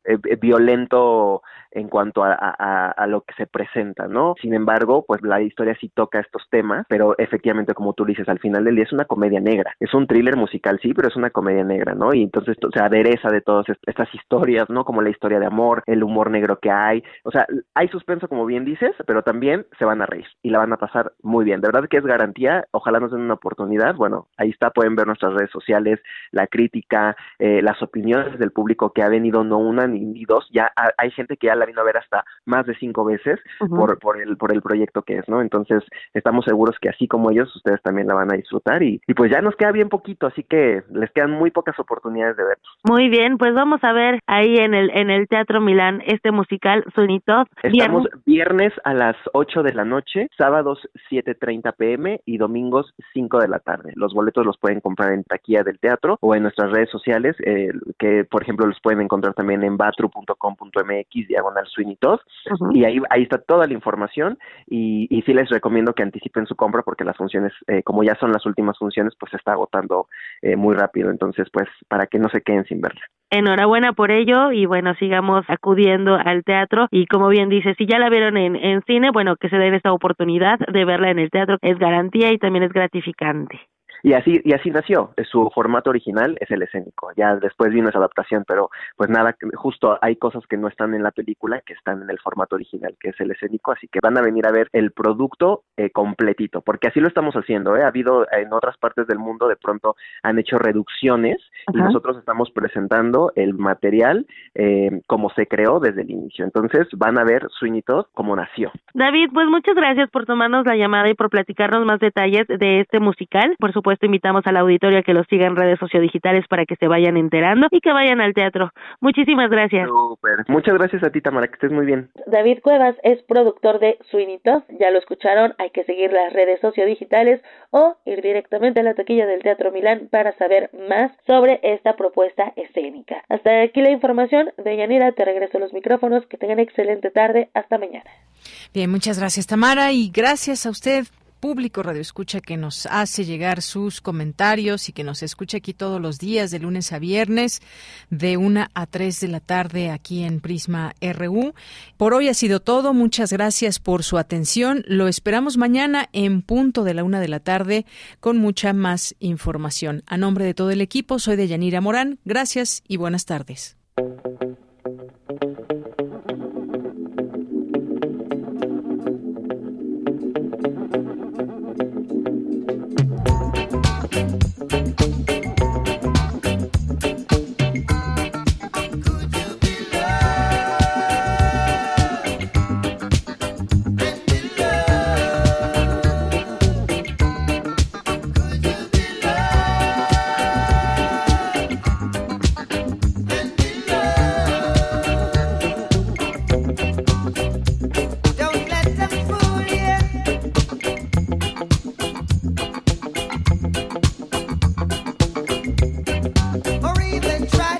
violento 0.41 1.43
en 1.73 1.89
cuanto 1.89 2.25
a, 2.25 2.33
a, 2.35 3.07
lo 3.07 3.23
que 3.23 3.35
se 3.35 3.47
presenta, 3.47 4.09
¿no? 4.09 4.35
Sin 4.41 4.55
embargo, 4.55 5.05
pues 5.07 5.23
la 5.23 5.41
historia 5.41 5.77
sí 5.81 5.89
toca 5.89 6.19
estos 6.19 6.43
temas, 6.51 6.85
pero 6.89 7.17
efectivamente, 7.19 7.75
como 7.75 7.93
tú 7.93 8.05
dices, 8.05 8.29
al 8.29 8.41
final 8.41 8.65
del 8.65 8.75
día 8.75 8.85
es 8.85 8.93
una 8.93 9.05
comedia 9.05 9.41
negra, 9.41 9.75
es 9.79 9.95
un 9.95 10.07
thriller 10.07 10.37
musical, 10.37 10.79
sí, 10.83 10.93
pero 10.95 11.09
es 11.09 11.17
una 11.17 11.31
comedia 11.31 11.65
negra, 11.65 11.95
¿no? 11.95 12.13
Y 12.13 12.23
entonces 12.23 12.57
se 12.73 12.81
adereza 12.81 13.31
de 13.31 13.41
todas 13.41 13.67
estas 13.87 14.13
historias, 14.15 14.69
¿no? 14.69 14.85
Como 14.85 15.03
la 15.03 15.11
historia 15.11 15.39
de 15.39 15.47
amor, 15.47 15.83
el 15.87 16.03
humor 16.03 16.31
negro 16.31 16.59
que 16.59 16.71
hay, 16.71 17.03
o 17.23 17.31
sea, 17.31 17.47
hay 17.75 17.89
suspenso, 17.89 18.29
como 18.29 18.47
bien 18.47 18.65
dices, 18.65 18.93
pero 19.07 19.23
también 19.23 19.67
se 19.79 19.85
van 19.85 20.03
a 20.03 20.07
reír 20.07 20.27
y 20.43 20.51
la 20.51 20.59
van 20.59 20.73
a 20.73 20.77
pasar 20.77 21.13
muy 21.23 21.45
bien, 21.45 21.61
de 21.61 21.69
verdad 21.69 21.89
que 21.89 21.99
es 21.99 22.05
garantía, 22.05 22.65
ojalá 22.73 22.99
nos 22.99 23.13
den 23.13 23.21
una 23.21 23.35
oportunidad, 23.35 23.95
bueno, 23.95 24.29
ahí 24.37 24.51
está, 24.51 24.71
pueden 24.71 24.97
ver 24.97 25.07
nuestras 25.07 25.35
redes 25.35 25.51
sociales, 25.51 26.01
la 26.33 26.47
crítica, 26.47 27.17
eh, 27.39 27.63
las 27.63 27.81
opiniones 27.83 28.39
del 28.39 28.51
público 28.51 28.93
que 28.93 29.03
ha 29.03 29.09
venido 29.09 29.45
no 29.45 29.59
una 29.59 29.87
ni, 29.91 30.25
dos, 30.25 30.49
ya 30.53 30.73
hay 30.97 31.11
gente 31.11 31.37
que 31.37 31.49
ya 31.49 31.55
la 31.55 31.67
vino 31.67 31.81
a 31.81 31.85
ver 31.85 31.97
hasta 31.97 32.25
más 32.45 32.67
de 32.67 32.75
cinco 32.77 33.05
veces 33.05 33.39
por, 33.59 33.99
por, 33.99 34.21
el, 34.21 34.37
por 34.37 34.53
el 34.53 34.63
proyecto 34.63 35.03
que 35.03 35.19
es, 35.19 35.29
¿no? 35.29 35.41
Entonces, 35.41 35.83
estamos 36.15 36.45
seguros 36.45 36.77
que 36.81 36.89
así 36.89 37.09
como 37.09 37.31
ellos, 37.31 37.55
ustedes 37.57 37.83
también 37.83 38.07
la 38.07 38.15
van 38.15 38.33
a 38.33 38.37
disfrutar 38.37 38.83
y, 38.83 39.01
y 39.07 39.15
pues 39.15 39.31
ya 39.31 39.41
nos 39.41 39.57
queda 39.57 39.73
bien 39.73 39.89
poquito, 39.89 40.27
así 40.27 40.43
que 40.45 40.83
les 40.91 41.11
quedan 41.13 41.33
muy 41.33 41.51
pocas 41.51 41.79
oportunidades 41.79 42.37
de 42.37 42.45
verlos. 42.45 42.79
Muy 42.85 43.09
bien, 43.09 43.39
pues 43.39 43.55
vamos 43.55 43.83
a 43.83 43.93
ver 43.93 44.21
ahí 44.27 44.57
en 44.57 44.75
el, 44.75 44.91
en 44.91 45.11
el 45.11 45.29
Teatro 45.29 45.61
Milán 45.61 46.03
este 46.07 46.31
musical 46.31 46.85
Sunitov. 46.95 47.47
Estamos 47.63 48.09
viernes 48.25 48.73
a 48.85 48.95
las 48.95 49.17
8 49.33 49.63
de 49.63 49.75
la 49.75 49.85
noche, 49.85 50.29
sábados 50.37 50.79
7.30 51.11 51.75
pm 51.77 52.21
y 52.25 52.39
domingos 52.39 52.95
5 53.13 53.39
de 53.39 53.49
la 53.49 53.59
tarde. 53.59 53.93
Los 53.97 54.15
boletos 54.15 54.47
los 54.47 54.59
pueden 54.59 54.81
comprar 54.81 55.13
en 55.13 55.25
taquilla 55.25 55.63
del 55.63 55.79
teatro 55.79 56.19
o 56.21 56.35
en 56.35 56.43
nuestras 56.43 56.71
redes 56.71 56.91
sociales, 56.91 57.37
eh, 57.45 57.71
que 57.99 58.25
por 58.25 58.43
ejemplo 58.43 58.67
los 58.67 58.81
pueden 58.81 59.01
encontrar 59.01 59.35
también 59.35 59.63
en 59.63 59.77
batru.com.mx 59.81 61.29
diagonal 61.29 61.67
Sweeney 61.67 61.99
y 62.73 62.85
ahí, 62.85 63.01
ahí 63.11 63.23
está 63.23 63.39
toda 63.39 63.67
la 63.67 63.73
información 63.73 64.39
y, 64.67 65.07
y 65.11 65.23
sí 65.23 65.33
les 65.33 65.49
recomiendo 65.49 65.93
que 65.93 66.03
anticipen 66.03 66.47
su 66.47 66.55
compra 66.55 66.83
porque 66.83 67.05
las 67.05 67.17
funciones, 67.17 67.53
eh, 67.67 67.83
como 67.83 68.03
ya 68.03 68.15
son 68.21 68.33
las 68.33 68.45
últimas 68.47 68.79
funciones, 68.79 69.15
pues 69.19 69.31
se 69.31 69.37
está 69.37 69.53
agotando 69.53 70.07
eh, 70.43 70.57
muy 70.57 70.75
rápido, 70.75 71.11
entonces 71.11 71.49
pues 71.53 71.69
para 71.89 72.07
que 72.07 72.19
no 72.19 72.29
se 72.29 72.43
queden 72.43 72.65
sin 72.65 72.81
verla. 72.81 73.01
Enhorabuena 73.31 73.93
por 73.93 74.11
ello 74.11 74.51
y 74.51 74.67
bueno, 74.67 74.95
sigamos 74.95 75.45
acudiendo 75.49 76.17
al 76.17 76.43
teatro 76.43 76.89
y 76.91 77.07
como 77.07 77.29
bien 77.29 77.49
dice, 77.49 77.75
si 77.77 77.87
ya 77.87 77.99
la 77.99 78.11
vieron 78.11 78.37
en, 78.37 78.57
en 78.57 78.83
cine, 78.83 79.11
bueno, 79.13 79.37
que 79.37 79.49
se 79.49 79.57
dé 79.57 79.75
esta 79.75 79.93
oportunidad 79.93 80.59
de 80.59 80.85
verla 80.85 81.11
en 81.11 81.21
el 81.21 81.31
teatro 81.31 81.59
es 81.63 81.79
garantía 81.79 82.33
y 82.33 82.39
también 82.39 82.65
es 82.65 82.73
gratificante. 82.73 83.61
Y 84.03 84.15
así, 84.15 84.41
y 84.45 84.55
así 84.55 84.71
nació. 84.71 85.13
Su 85.31 85.51
formato 85.55 85.91
original 85.91 86.37
es 86.41 86.51
el 86.51 86.63
escénico. 86.63 87.11
Ya 87.17 87.37
después 87.37 87.73
vino 87.73 87.89
esa 87.89 87.99
adaptación, 87.99 88.45
pero 88.47 88.71
pues 88.97 89.11
nada, 89.11 89.37
justo 89.55 89.99
hay 90.01 90.17
cosas 90.17 90.47
que 90.47 90.57
no 90.57 90.69
están 90.69 90.95
en 90.95 91.03
la 91.03 91.11
película 91.11 91.61
que 91.61 91.75
están 91.75 92.03
en 92.03 92.11
el 92.11 92.19
formato 92.19 92.57
original, 92.57 92.97
que 92.99 93.11
es 93.11 93.21
el 93.21 93.31
escénico. 93.31 93.73
Así 93.73 93.89
que 93.89 94.01
van 94.03 94.17
a 94.17 94.23
venir 94.23 94.47
a 94.47 94.53
ver 94.53 94.69
el 94.73 94.93
producto 94.93 95.65
eh, 95.77 95.91
completito, 95.91 96.63
porque 96.63 96.89
así 96.89 97.01
lo 97.01 97.09
estamos 97.09 97.35
haciendo. 97.35 97.77
¿eh? 97.77 97.83
Ha 97.83 97.89
habido 97.89 98.27
en 98.33 98.53
otras 98.53 98.77
partes 98.79 99.07
del 99.07 99.19
mundo, 99.19 99.49
de 99.49 99.57
pronto 99.57 99.97
han 100.23 100.39
hecho 100.39 100.59
reducciones 100.59 101.39
y 101.73 101.77
nosotros 101.77 102.17
estamos 102.17 102.51
presentando 102.51 103.33
el 103.37 103.55
material 103.55 104.27
eh, 104.55 105.01
como 105.07 105.31
se 105.31 105.47
creó 105.47 105.81
desde 105.81 106.03
el 106.03 106.11
inicio. 106.11 106.45
Entonces 106.45 106.89
van 106.97 107.19
a 107.19 107.25
ver 107.25 107.47
Sweeney 107.59 107.83
Todd 107.83 108.07
como 108.15 108.35
nació. 108.37 108.71
David, 108.95 109.31
pues 109.33 109.47
muchas 109.49 109.75
gracias 109.75 110.11
por 110.11 110.27
tomarnos 110.27 110.67
la 110.67 110.77
llamada 110.77 111.09
y 111.09 111.15
por 111.15 111.31
platicarnos 111.31 111.85
más 111.85 112.01
detalles 112.01 112.47
de 112.49 112.81
este 112.81 113.01
musical. 113.01 113.55
Por 113.59 113.73
supuesto, 113.73 113.90
invitamos 114.03 114.47
al 114.47 114.57
auditorio 114.57 114.99
a 114.99 115.03
que 115.03 115.15
los 115.15 115.27
siga 115.29 115.47
en 115.47 115.57
redes 115.57 115.79
sociodigitales 115.79 116.47
para 116.49 116.65
que 116.67 116.77
se 116.77 116.89
vayan 116.89 117.17
enterando 117.17 117.69
y 117.71 117.81
que 117.81 117.93
vayan 117.93 118.21
al 118.21 118.35
teatro. 118.35 118.71
Muchísimas 119.01 119.51
gracias. 119.51 119.89
Muchas 120.49 120.75
gracias 120.75 121.03
a 121.05 121.11
ti, 121.11 121.21
Tamara, 121.21 121.47
que 121.47 121.55
estés 121.55 121.73
muy 121.73 121.87
bien. 121.87 122.11
David 122.27 122.61
Cuevas 122.63 122.97
es 123.03 123.23
productor 123.25 123.79
de 123.79 123.99
Sweeney 124.11 124.31
ya 124.79 124.91
lo 124.91 124.99
escucharon, 124.99 125.55
hay 125.59 125.71
que 125.71 125.85
seguir 125.85 126.13
las 126.13 126.33
redes 126.33 126.61
sociodigitales 126.61 127.41
o 127.71 127.97
ir 128.05 128.23
directamente 128.23 128.81
a 128.81 128.83
la 128.83 128.95
taquilla 128.95 129.27
del 129.27 129.43
Teatro 129.43 129.71
Milán 129.71 130.09
para 130.11 130.37
saber 130.39 130.71
más 130.89 131.13
sobre 131.27 131.61
esta 131.63 131.97
propuesta 131.97 132.53
escénica. 132.57 133.23
Hasta 133.29 133.63
aquí 133.63 133.81
la 133.81 133.91
información. 133.91 134.51
De 134.57 134.77
Yanira, 134.77 135.13
te 135.13 135.25
regreso 135.25 135.59
los 135.59 135.73
micrófonos. 135.73 136.27
Que 136.27 136.37
tengan 136.37 136.59
excelente 136.59 137.11
tarde. 137.11 137.51
Hasta 137.55 137.79
mañana. 137.79 138.11
Bien, 138.73 138.91
muchas 138.91 139.19
gracias, 139.19 139.47
Tamara, 139.47 139.93
y 139.93 140.11
gracias 140.11 140.67
a 140.67 140.71
usted 140.71 141.05
público 141.41 141.83
Radio 141.83 142.01
Escucha 142.01 142.41
que 142.41 142.57
nos 142.57 142.87
hace 142.87 143.25
llegar 143.25 143.63
sus 143.63 144.01
comentarios 144.01 144.89
y 144.89 144.93
que 144.93 145.05
nos 145.05 145.23
escucha 145.23 145.57
aquí 145.59 145.75
todos 145.75 146.01
los 146.01 146.19
días, 146.19 146.51
de 146.51 146.59
lunes 146.59 146.93
a 146.93 146.99
viernes, 146.99 147.61
de 148.11 148.37
una 148.37 148.71
a 148.75 148.87
tres 148.87 149.21
de 149.21 149.29
la 149.29 149.41
tarde 149.41 149.91
aquí 149.91 150.23
en 150.23 150.41
Prisma 150.41 150.95
RU. 151.01 151.55
Por 151.97 152.15
hoy 152.15 152.29
ha 152.29 152.35
sido 152.35 152.61
todo. 152.61 152.93
Muchas 152.93 153.33
gracias 153.33 153.79
por 153.79 154.03
su 154.03 154.19
atención. 154.19 154.85
Lo 154.87 155.09
esperamos 155.09 155.57
mañana 155.57 156.09
en 156.13 156.43
punto 156.43 156.85
de 156.85 156.95
la 156.95 157.03
una 157.03 157.21
de 157.21 157.29
la 157.29 157.41
tarde 157.41 157.87
con 158.21 158.37
mucha 158.37 158.73
más 158.73 159.17
información. 159.19 160.03
A 160.07 160.17
nombre 160.17 160.45
de 160.45 160.55
todo 160.55 160.71
el 160.71 160.81
equipo, 160.81 161.19
soy 161.19 161.37
de 161.37 161.49
Yanira 161.49 161.81
Morán. 161.81 162.19
Gracias 162.25 162.83
y 162.87 162.99
buenas 162.99 163.25
tardes. 163.25 163.77
try 207.51 207.80